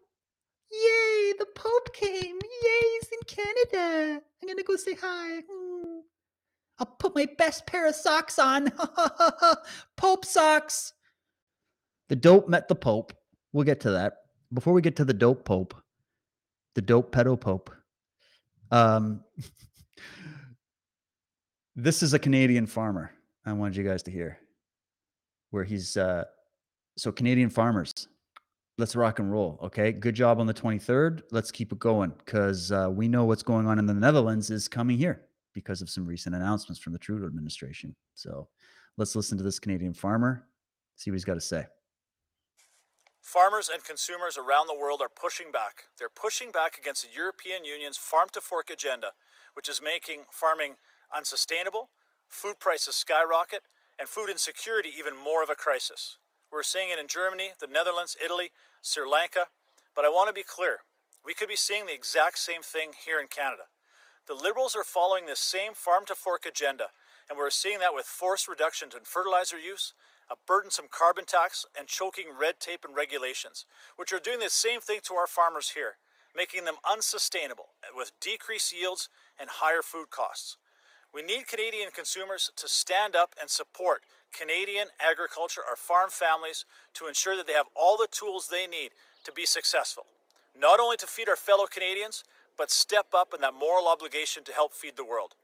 yay! 0.71 1.33
The 1.39 1.47
Pope 1.55 1.95
came. 1.95 2.37
Yay! 2.37 2.83
He's 3.01 3.09
in 3.13 3.21
Canada. 3.27 4.23
I'm 4.43 4.49
gonna 4.49 4.63
go 4.63 4.77
say 4.77 4.97
hi. 5.01 5.43
Hmm. 5.51 6.01
I'll 6.79 6.87
put 6.87 7.15
my 7.15 7.29
best 7.39 7.67
pair 7.67 7.87
of 7.87 7.95
socks 7.95 8.39
on. 8.39 8.73
Pope 9.97 10.25
socks. 10.25 10.93
The 12.09 12.17
dope 12.17 12.49
met 12.49 12.69
the 12.69 12.75
Pope. 12.75 13.13
We'll 13.53 13.65
get 13.65 13.81
to 13.81 13.91
that. 13.93 14.15
Before 14.53 14.73
we 14.73 14.83
get 14.83 14.97
to 14.97 15.05
the 15.05 15.15
dope 15.15 15.45
Pope, 15.45 15.75
the 16.75 16.83
dope 16.83 17.15
pedo 17.15 17.39
Pope. 17.39 17.71
Um, 18.71 19.23
this 21.77 22.03
is 22.03 22.15
a 22.15 22.19
Canadian 22.19 22.67
farmer. 22.67 23.13
I 23.45 23.53
wanted 23.53 23.77
you 23.77 23.85
guys 23.85 24.03
to 24.05 24.11
hear 24.11 24.39
where 25.51 25.65
he's 25.65 25.97
uh, 25.97 26.25
so 26.97 27.13
Canadian 27.13 27.51
farmers. 27.51 28.09
Let's 28.79 28.97
rock 28.97 29.19
and 29.19 29.31
roll. 29.31 29.59
Okay. 29.63 29.93
Good 29.93 30.15
job 30.15 30.41
on 30.41 30.47
the 30.47 30.55
23rd. 30.55 31.23
Let's 31.31 31.51
keep 31.51 31.73
it 31.73 31.79
going 31.79 32.13
because 32.19 32.73
uh, 32.73 32.89
we 32.91 33.07
know 33.07 33.25
what's 33.25 33.43
going 33.43 33.67
on 33.67 33.79
in 33.79 33.87
the 33.87 33.95
Netherlands 33.95 34.51
is 34.51 34.67
coming 34.67 34.97
here 34.97 35.23
because 35.53 35.83
of 35.83 35.91
some 35.91 36.07
recent 36.07 36.35
announcements 36.35 36.81
from 36.81 36.95
the 36.95 36.99
Trudeau 36.99 37.27
administration. 37.27 37.95
So 38.15 38.49
let's 38.97 39.15
listen 39.15 39.37
to 39.39 39.45
this 39.45 39.59
Canadian 39.59 39.93
farmer, 39.93 40.47
see 40.97 41.11
what 41.11 41.17
he's 41.17 41.25
got 41.25 41.35
to 41.35 41.41
say. 41.41 41.67
Farmers 43.23 43.71
and 43.73 43.85
consumers 43.85 44.37
around 44.37 44.67
the 44.67 44.77
world 44.77 45.01
are 45.01 45.09
pushing 45.09 45.53
back. 45.53 45.85
They're 45.97 46.11
pushing 46.11 46.51
back 46.51 46.77
against 46.77 47.03
the 47.07 47.15
European 47.17 47.65
Union's 47.65 47.97
farm 47.97 48.29
to 48.33 48.41
fork 48.41 48.69
agenda, 48.69 49.13
which 49.55 49.69
is 49.69 49.81
making 49.81 50.25
farming 50.31 50.75
unsustainable, 51.15 51.89
food 52.29 52.59
prices 52.59 52.97
skyrocket, 52.97 53.63
and 53.97 54.09
food 54.09 54.29
insecurity 54.29 54.91
even 54.99 55.15
more 55.17 55.43
of 55.43 55.51
a 55.51 55.55
crisis. 55.55 56.19
We're 56.51 56.65
seeing 56.65 56.91
it 56.91 56.99
in 56.99 57.07
Germany, 57.07 57.53
the 57.61 57.69
Netherlands, 57.69 58.17
Italy, 58.23 58.51
Sri 58.83 59.09
Lanka, 59.09 59.47
but 59.95 60.05
I 60.05 60.09
want 60.09 60.29
to 60.29 60.35
be 60.35 60.43
clear. 60.43 60.79
We 61.25 61.33
could 61.33 61.49
be 61.49 61.57
seeing 61.57 61.87
the 61.87 61.95
exact 61.95 62.39
same 62.39 62.63
thing 62.63 62.91
here 63.07 63.21
in 63.21 63.29
Canada. 63.29 63.71
The 64.27 64.35
Liberals 64.35 64.75
are 64.75 64.85
following 64.85 65.27
this 65.27 65.41
same 65.41 65.75
farm 65.75 66.05
to 66.07 66.17
fork 66.17 66.45
agenda, 66.45 66.89
and 67.31 67.39
we're 67.39 67.51
seeing 67.51 67.79
that 67.79 67.95
with 67.95 68.07
forced 68.07 68.49
reductions 68.49 68.95
in 68.95 69.05
fertilizer 69.05 69.59
use, 69.59 69.95
a 70.33 70.37
burdensome 70.47 70.87
carbon 70.91 71.27
tax, 71.27 71.67
and 71.79 71.87
choking 71.87 72.33
red 72.41 72.59
tape 72.59 72.87
and 72.87 72.97
regulations, 72.97 73.67
which 73.97 74.13
are 74.13 74.19
doing 74.19 74.41
the 74.41 74.49
same 74.49 74.81
thing 74.81 75.01
to 75.03 75.15
our 75.15 75.27
farmers 75.27 75.73
here, 75.77 75.97
making 76.35 76.65
them 76.65 76.77
unsustainable 76.91 77.69
with 77.95 78.13
decreased 78.19 78.73
yields 78.73 79.11
and 79.39 79.51
higher 79.61 79.83
food 79.83 80.09
costs. 80.09 80.57
We 81.13 81.21
need 81.21 81.47
Canadian 81.47 81.91
consumers 81.95 82.51
to 82.57 82.67
stand 82.67 83.15
up 83.15 83.35
and 83.39 83.51
support 83.51 84.01
Canadian 84.33 84.89
agriculture, 84.99 85.61
our 85.69 85.77
farm 85.77 86.09
families, 86.09 86.65
to 86.95 87.07
ensure 87.07 87.37
that 87.37 87.47
they 87.47 87.53
have 87.53 87.69
all 87.77 87.99
the 87.99 88.09
tools 88.11 88.49
they 88.49 88.67
need 88.67 88.93
to 89.25 89.33
be 89.33 89.45
successful, 89.45 90.07
not 90.59 90.81
only 90.81 90.97
to 90.97 91.07
feed 91.07 91.29
our 91.29 91.37
fellow 91.37 91.67
Canadians, 91.67 92.25
but 92.57 92.71
step 92.71 93.09
up 93.15 93.35
in 93.35 93.43
that 93.43 93.53
moral 93.53 93.87
obligation 93.87 94.45
to 94.45 94.53
help 94.53 94.73
feed 94.73 94.97
the 94.97 95.05
world. 95.05 95.35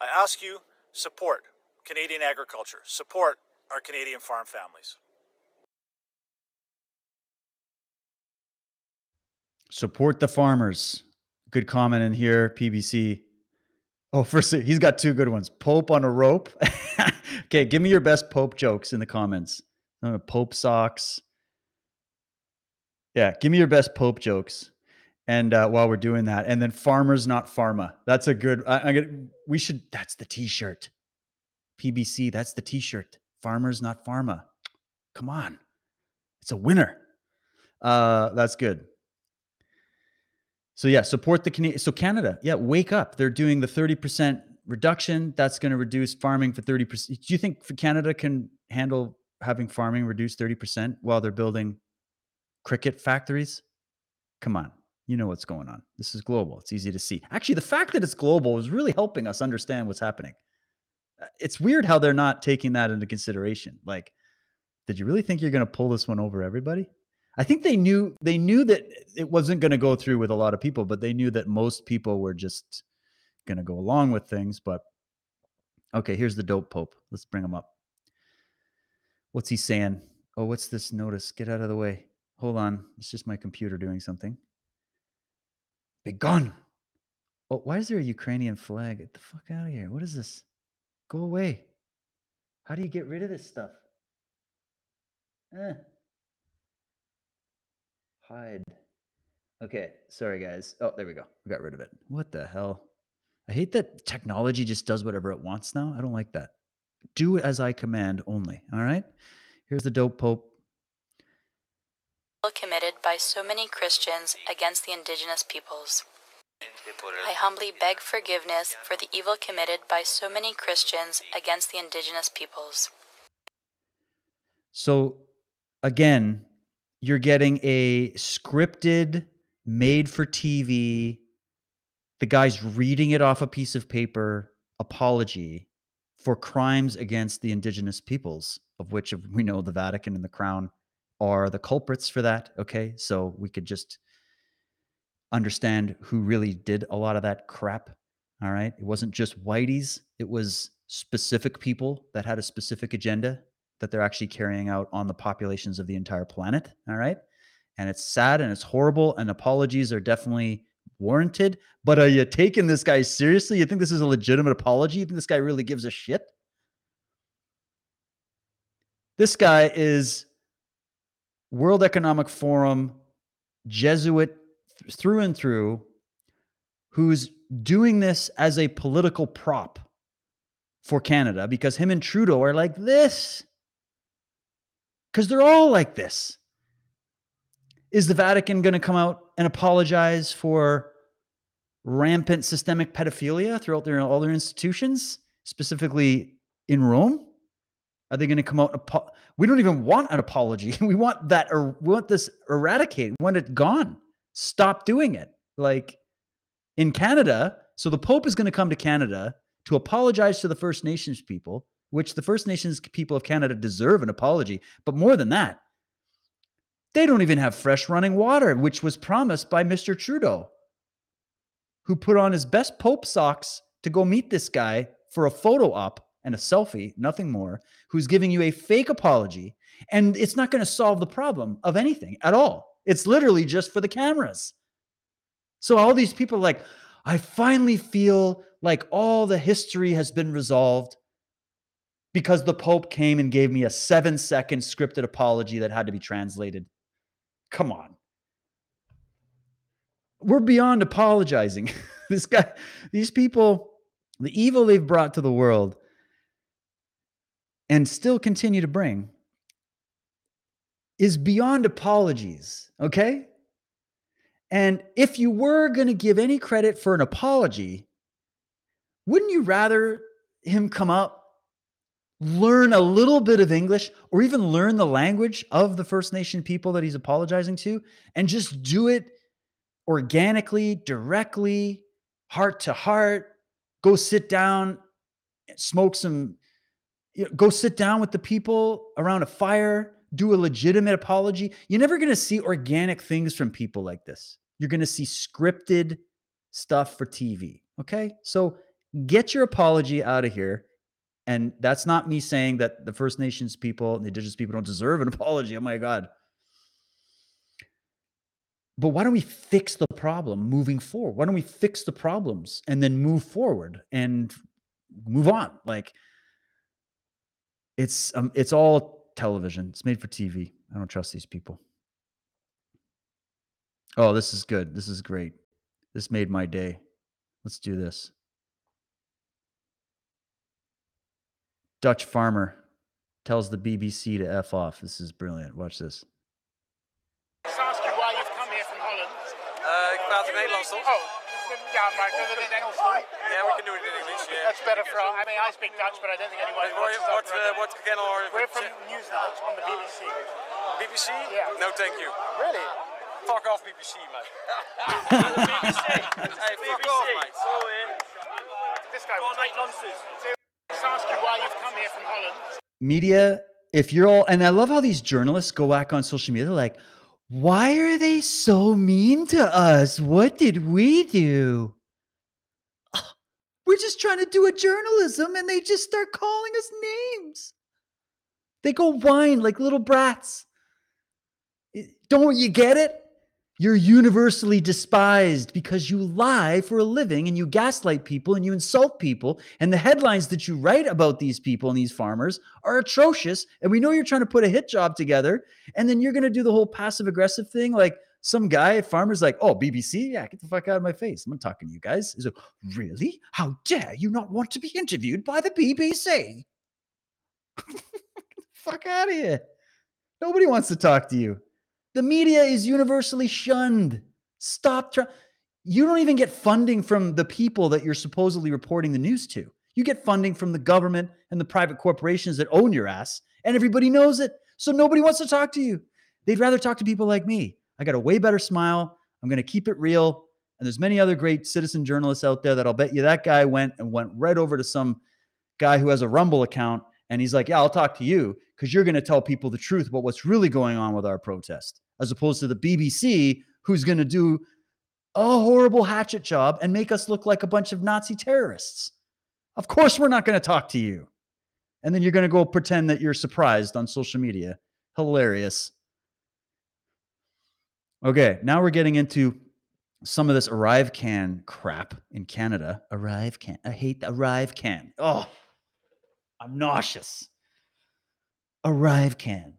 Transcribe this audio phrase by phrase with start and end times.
[0.00, 0.58] I ask you,
[0.92, 1.44] support
[1.84, 3.38] Canadian agriculture, support
[3.70, 4.96] our Canadian farm families.
[9.70, 11.02] Support the farmers.
[11.50, 13.22] Good comment in here, PBC.
[14.12, 15.48] Oh, first he's got two good ones.
[15.48, 16.48] Pope on a rope.
[17.46, 19.62] okay, give me your best Pope jokes in the comments.
[20.02, 21.20] Uh, Pope socks.
[23.14, 24.70] Yeah, give me your best Pope jokes.
[25.26, 27.94] And uh, while we're doing that, and then farmers not pharma.
[28.06, 28.62] That's a good.
[28.66, 29.08] I, I get.
[29.48, 29.82] We should.
[29.90, 30.90] That's the T-shirt.
[31.80, 32.30] PBC.
[32.30, 33.18] That's the T-shirt.
[33.44, 34.44] Farmers not pharma.
[35.14, 35.58] Come on,
[36.40, 36.96] it's a winner.
[37.82, 38.86] Uh, that's good.
[40.74, 41.78] So yeah, support the Canadian.
[41.78, 43.16] So Canada, yeah, wake up.
[43.16, 45.34] They're doing the thirty percent reduction.
[45.36, 47.20] That's going to reduce farming for thirty percent.
[47.20, 51.76] Do you think Canada can handle having farming reduce thirty percent while they're building
[52.64, 53.62] cricket factories?
[54.40, 54.72] Come on,
[55.06, 55.82] you know what's going on.
[55.98, 56.60] This is global.
[56.60, 57.22] It's easy to see.
[57.30, 60.32] Actually, the fact that it's global is really helping us understand what's happening.
[61.20, 63.78] Uh, it's weird how they're not taking that into consideration.
[63.84, 64.12] Like,
[64.86, 66.88] did you really think you're going to pull this one over everybody?
[67.36, 68.84] I think they knew they knew that
[69.16, 71.48] it wasn't going to go through with a lot of people, but they knew that
[71.48, 72.84] most people were just
[73.46, 74.60] going to go along with things.
[74.60, 74.82] But
[75.94, 76.94] okay, here's the dope pope.
[77.10, 77.70] Let's bring him up.
[79.32, 80.00] What's he saying?
[80.36, 81.32] Oh, what's this notice?
[81.32, 82.06] Get out of the way.
[82.38, 82.84] Hold on.
[82.98, 84.36] It's just my computer doing something.
[86.04, 86.52] Begone.
[87.50, 88.98] Oh, why is there a Ukrainian flag?
[88.98, 89.90] Get the fuck out of here.
[89.90, 90.42] What is this?
[91.08, 91.64] Go away.
[92.64, 93.70] How do you get rid of this stuff?
[95.56, 95.74] Eh.
[98.28, 98.64] Hide.
[99.62, 100.76] Okay, sorry guys.
[100.80, 101.24] Oh, there we go.
[101.44, 101.90] We got rid of it.
[102.08, 102.82] What the hell?
[103.48, 105.94] I hate that technology just does whatever it wants now.
[105.96, 106.50] I don't like that.
[107.14, 108.62] Do as I command only.
[108.72, 109.04] All right?
[109.68, 110.50] Here's the dope pope.
[112.54, 116.04] Committed by so many Christians against the indigenous peoples.
[116.60, 122.28] I humbly beg forgiveness for the evil committed by so many Christians against the indigenous
[122.28, 122.90] peoples.
[124.72, 125.16] So,
[125.82, 126.44] again,
[127.00, 129.26] you're getting a scripted,
[129.66, 131.18] made for TV,
[132.20, 135.68] the guy's reading it off a piece of paper apology
[136.18, 138.58] for crimes against the indigenous peoples.
[138.80, 140.70] of which we know the Vatican and the Crown
[141.20, 142.50] are the culprits for that.
[142.58, 142.94] Okay.
[142.96, 143.98] So we could just
[145.34, 147.90] understand who really did a lot of that crap.
[148.42, 148.72] All right.
[148.76, 153.40] It wasn't just whiteys, it was specific people that had a specific agenda
[153.80, 156.70] that they're actually carrying out on the populations of the entire planet.
[156.88, 157.18] All right.
[157.78, 160.64] And it's sad and it's horrible, and apologies are definitely
[161.00, 161.58] warranted.
[161.82, 163.58] But are you taking this guy seriously?
[163.58, 165.00] You think this is a legitimate apology?
[165.00, 166.22] You think this guy really gives a shit?
[169.18, 170.26] This guy is
[171.50, 172.92] World Economic Forum
[173.66, 174.36] Jesuit
[174.90, 175.82] through and through,
[176.90, 177.30] who's
[177.62, 179.78] doing this as a political prop
[180.82, 183.44] for Canada because him and Trudeau are like this.
[185.12, 186.38] Because they're all like this.
[187.90, 190.90] Is the Vatican going to come out and apologize for
[191.84, 196.34] rampant systemic pedophilia throughout their all their institutions, specifically
[196.68, 197.24] in Rome?
[198.10, 199.12] Are they going to come out?
[199.36, 200.74] We don't even want an apology.
[200.80, 203.14] We want that, or we want this eradicated.
[203.18, 203.96] We want it gone.
[204.34, 205.30] Stop doing it.
[205.56, 205.96] Like
[206.76, 209.34] in Canada, so the Pope is going to come to Canada
[209.66, 214.02] to apologize to the First Nations people, which the First Nations people of Canada deserve
[214.02, 214.60] an apology.
[214.84, 215.60] But more than that,
[216.92, 219.98] they don't even have fresh running water, which was promised by Mr.
[219.98, 220.50] Trudeau,
[221.84, 225.72] who put on his best Pope socks to go meet this guy for a photo
[225.72, 229.54] op and a selfie, nothing more, who's giving you a fake apology.
[229.90, 232.73] And it's not going to solve the problem of anything at all.
[232.86, 234.52] It's literally just for the cameras.
[235.60, 236.60] So all these people like,
[237.04, 240.96] I finally feel like all the history has been resolved
[242.12, 245.92] because the Pope came and gave me a seven second scripted apology that had to
[245.92, 246.66] be translated.
[247.50, 247.96] Come on.
[250.20, 251.70] We're beyond apologizing.
[252.10, 252.52] this guy,
[252.92, 253.70] these people,
[254.20, 255.76] the evil they've brought to the world
[257.68, 259.10] and still continue to bring
[260.98, 262.70] is beyond apologies.
[262.80, 263.26] Okay.
[264.50, 267.88] And if you were going to give any credit for an apology,
[269.06, 270.00] wouldn't you rather
[270.42, 271.22] him come up,
[272.20, 276.42] learn a little bit of English, or even learn the language of the First Nation
[276.42, 277.82] people that he's apologizing to,
[278.14, 279.06] and just do it
[279.88, 281.82] organically, directly,
[282.28, 283.32] heart to heart?
[283.82, 284.78] Go sit down,
[285.56, 286.36] smoke some,
[287.14, 291.52] you know, go sit down with the people around a fire, do a legitimate apology.
[291.68, 294.38] You're never going to see organic things from people like this.
[294.58, 295.98] You're going to see scripted
[296.50, 297.62] stuff for TV.
[297.80, 298.12] Okay.
[298.22, 298.56] So
[299.06, 300.66] get your apology out of here.
[301.26, 304.66] And that's not me saying that the First Nations people and the Indigenous people don't
[304.66, 305.56] deserve an apology.
[305.56, 306.08] Oh my God.
[308.76, 311.16] But why don't we fix the problem moving forward?
[311.16, 314.34] Why don't we fix the problems and then move forward and
[315.06, 315.50] move on?
[315.64, 315.92] Like
[317.76, 319.68] it's um, it's all television.
[319.70, 320.52] It's made for TV.
[320.74, 321.60] I don't trust these people.
[323.96, 324.74] Oh, this is good.
[324.74, 325.32] This is great.
[325.94, 326.78] This made my day.
[327.44, 328.10] Let's do this.
[331.80, 332.56] Dutch farmer
[333.24, 334.80] tells the BBC to F off.
[334.80, 335.56] This is brilliant.
[335.56, 336.04] Watch this.
[344.54, 344.84] In English.
[344.84, 344.84] Yeah.
[344.84, 345.02] That's better for.
[345.02, 346.70] I mean, I speak Dutch, but I don't think anyone.
[346.78, 350.06] What, watches what, that uh, what can or We're from Newsnight on the BBC.
[350.78, 351.10] BBC?
[351.34, 351.58] Yeah.
[351.58, 352.10] No, thank you.
[352.38, 352.66] Really?
[353.26, 354.30] Fuck off, BBC, mate.
[355.08, 355.80] BBC.
[356.38, 357.34] hey, fuck off, mate.
[358.92, 359.98] This guy will take nonsense.
[360.70, 362.36] Just ask you why you've come here from Holland.
[362.80, 363.40] media,
[363.72, 366.54] if you're all, and I love how these journalists go back on social media, they're
[366.54, 366.76] like,
[367.28, 369.98] why are they so mean to us?
[369.98, 371.74] What did we do?
[373.66, 377.54] We're just trying to do a journalism and they just start calling us names.
[378.62, 380.46] They go whine like little brats.
[382.08, 383.00] Don't you get it?
[383.58, 388.52] You're universally despised because you lie for a living and you gaslight people and you
[388.52, 389.38] insult people.
[389.60, 393.46] And the headlines that you write about these people and these farmers are atrocious.
[393.62, 395.44] And we know you're trying to put a hit job together.
[395.76, 397.72] And then you're going to do the whole passive aggressive thing.
[397.72, 400.12] Like some guy farmers, like, oh, BBC?
[400.12, 401.26] Yeah, get the fuck out of my face.
[401.26, 402.14] I'm not talking to you guys.
[402.14, 402.38] He's like,
[402.74, 403.20] really?
[403.32, 406.42] How dare you not want to be interviewed by the BBC?
[408.54, 409.42] fuck out of here.
[410.22, 411.38] Nobody wants to talk to you.
[411.92, 414.00] The media is universally shunned.
[414.38, 415.08] Stop trying.
[415.64, 419.50] You don't even get funding from the people that you're supposedly reporting the news to.
[419.74, 423.54] You get funding from the government and the private corporations that own your ass, and
[423.54, 424.32] everybody knows it.
[424.56, 425.82] So nobody wants to talk to you.
[426.24, 427.58] They'd rather talk to people like me.
[427.78, 428.98] I got a way better smile.
[429.22, 430.24] I'm going to keep it real.
[430.58, 433.44] And there's many other great citizen journalists out there that I'll bet you that guy
[433.44, 435.00] went and went right over to some
[435.58, 438.72] guy who has a Rumble account And he's like, Yeah, I'll talk to you because
[438.72, 441.80] you're going to tell people the truth about what's really going on with our protest,
[442.00, 444.38] as opposed to the BBC, who's going to do
[445.14, 448.92] a horrible hatchet job and make us look like a bunch of Nazi terrorists.
[449.56, 451.08] Of course, we're not going to talk to you.
[451.82, 454.58] And then you're going to go pretend that you're surprised on social media.
[454.96, 455.70] Hilarious.
[458.04, 459.34] Okay, now we're getting into
[460.04, 462.82] some of this ArriveCan crap in Canada.
[462.92, 463.56] ArriveCan.
[463.64, 464.90] I hate the ArriveCan.
[464.98, 465.26] Oh,
[466.38, 467.28] I'm nauseous.
[468.66, 469.54] ArriveCan.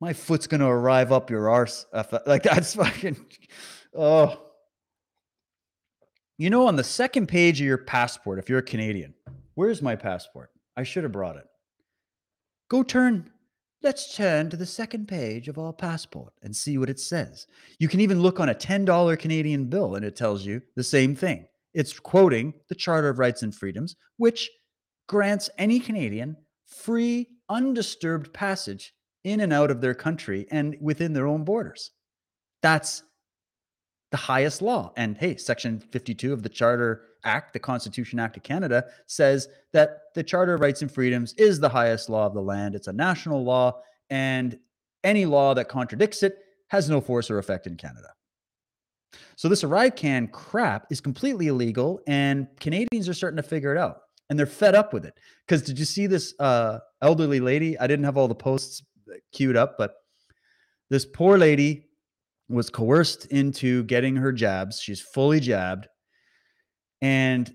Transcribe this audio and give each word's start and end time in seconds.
My 0.00 0.12
foot's 0.12 0.48
gonna 0.48 0.68
arrive 0.68 1.12
up 1.12 1.30
your 1.30 1.48
arse. 1.48 1.86
Like 2.26 2.42
that's 2.42 2.74
fucking. 2.74 3.24
Oh. 3.96 4.48
You 6.38 6.50
know, 6.50 6.66
on 6.66 6.74
the 6.74 6.82
second 6.82 7.28
page 7.28 7.60
of 7.60 7.66
your 7.66 7.78
passport, 7.78 8.40
if 8.40 8.48
you're 8.48 8.58
a 8.58 8.64
Canadian, 8.64 9.14
where's 9.54 9.80
my 9.80 9.94
passport? 9.94 10.50
I 10.76 10.82
should 10.82 11.04
have 11.04 11.12
brought 11.12 11.36
it. 11.36 11.46
Go 12.68 12.82
turn. 12.82 13.30
Let's 13.82 14.14
turn 14.14 14.48
to 14.50 14.56
the 14.56 14.64
second 14.64 15.08
page 15.08 15.48
of 15.48 15.58
our 15.58 15.72
passport 15.72 16.32
and 16.40 16.54
see 16.54 16.78
what 16.78 16.88
it 16.88 17.00
says. 17.00 17.48
You 17.80 17.88
can 17.88 18.00
even 18.00 18.22
look 18.22 18.38
on 18.38 18.48
a 18.48 18.54
$10 18.54 19.18
Canadian 19.18 19.64
bill 19.64 19.96
and 19.96 20.04
it 20.04 20.14
tells 20.14 20.46
you 20.46 20.62
the 20.76 20.84
same 20.84 21.16
thing. 21.16 21.46
It's 21.74 21.98
quoting 21.98 22.54
the 22.68 22.76
Charter 22.76 23.08
of 23.08 23.18
Rights 23.18 23.42
and 23.42 23.52
Freedoms, 23.52 23.96
which 24.18 24.48
grants 25.08 25.50
any 25.58 25.80
Canadian 25.80 26.36
free, 26.64 27.26
undisturbed 27.48 28.32
passage 28.32 28.94
in 29.24 29.40
and 29.40 29.52
out 29.52 29.72
of 29.72 29.80
their 29.80 29.94
country 29.94 30.46
and 30.52 30.76
within 30.80 31.12
their 31.12 31.26
own 31.26 31.42
borders. 31.42 31.90
That's 32.62 33.02
the 34.12 34.16
highest 34.16 34.62
law. 34.62 34.92
And 34.96 35.18
hey, 35.18 35.36
Section 35.36 35.80
52 35.80 36.32
of 36.32 36.44
the 36.44 36.48
Charter 36.48 37.02
Act, 37.24 37.52
the 37.52 37.58
Constitution 37.58 38.18
Act 38.18 38.36
of 38.36 38.42
Canada, 38.42 38.84
says 39.06 39.48
that 39.72 39.98
the 40.14 40.22
Charter 40.22 40.54
of 40.54 40.60
Rights 40.60 40.82
and 40.82 40.92
Freedoms 40.92 41.34
is 41.38 41.60
the 41.60 41.68
highest 41.68 42.08
law 42.08 42.26
of 42.26 42.34
the 42.34 42.40
land. 42.40 42.74
It's 42.74 42.88
a 42.88 42.92
national 42.92 43.44
law, 43.44 43.80
and 44.10 44.58
any 45.04 45.26
law 45.26 45.54
that 45.54 45.68
contradicts 45.68 46.22
it 46.22 46.38
has 46.68 46.88
no 46.88 47.00
force 47.00 47.30
or 47.30 47.38
effect 47.38 47.66
in 47.66 47.76
Canada. 47.76 48.08
So 49.36 49.48
this 49.48 49.64
can 49.96 50.28
crap 50.28 50.86
is 50.90 51.00
completely 51.00 51.48
illegal, 51.48 52.00
and 52.06 52.46
Canadians 52.60 53.08
are 53.08 53.14
starting 53.14 53.36
to 53.36 53.42
figure 53.42 53.74
it 53.74 53.78
out, 53.78 53.98
and 54.30 54.38
they're 54.38 54.46
fed 54.46 54.74
up 54.74 54.92
with 54.92 55.04
it. 55.04 55.14
Because 55.46 55.62
did 55.62 55.78
you 55.78 55.84
see 55.84 56.06
this 56.06 56.34
uh, 56.38 56.78
elderly 57.02 57.40
lady? 57.40 57.78
I 57.78 57.86
didn't 57.86 58.04
have 58.04 58.16
all 58.16 58.28
the 58.28 58.34
posts 58.34 58.82
queued 59.32 59.56
up, 59.56 59.76
but 59.78 59.94
this 60.90 61.04
poor 61.04 61.38
lady 61.38 61.86
was 62.48 62.70
coerced 62.70 63.26
into 63.26 63.84
getting 63.84 64.16
her 64.16 64.32
jabs. 64.32 64.80
She's 64.80 65.00
fully 65.00 65.40
jabbed. 65.40 65.88
And 67.02 67.54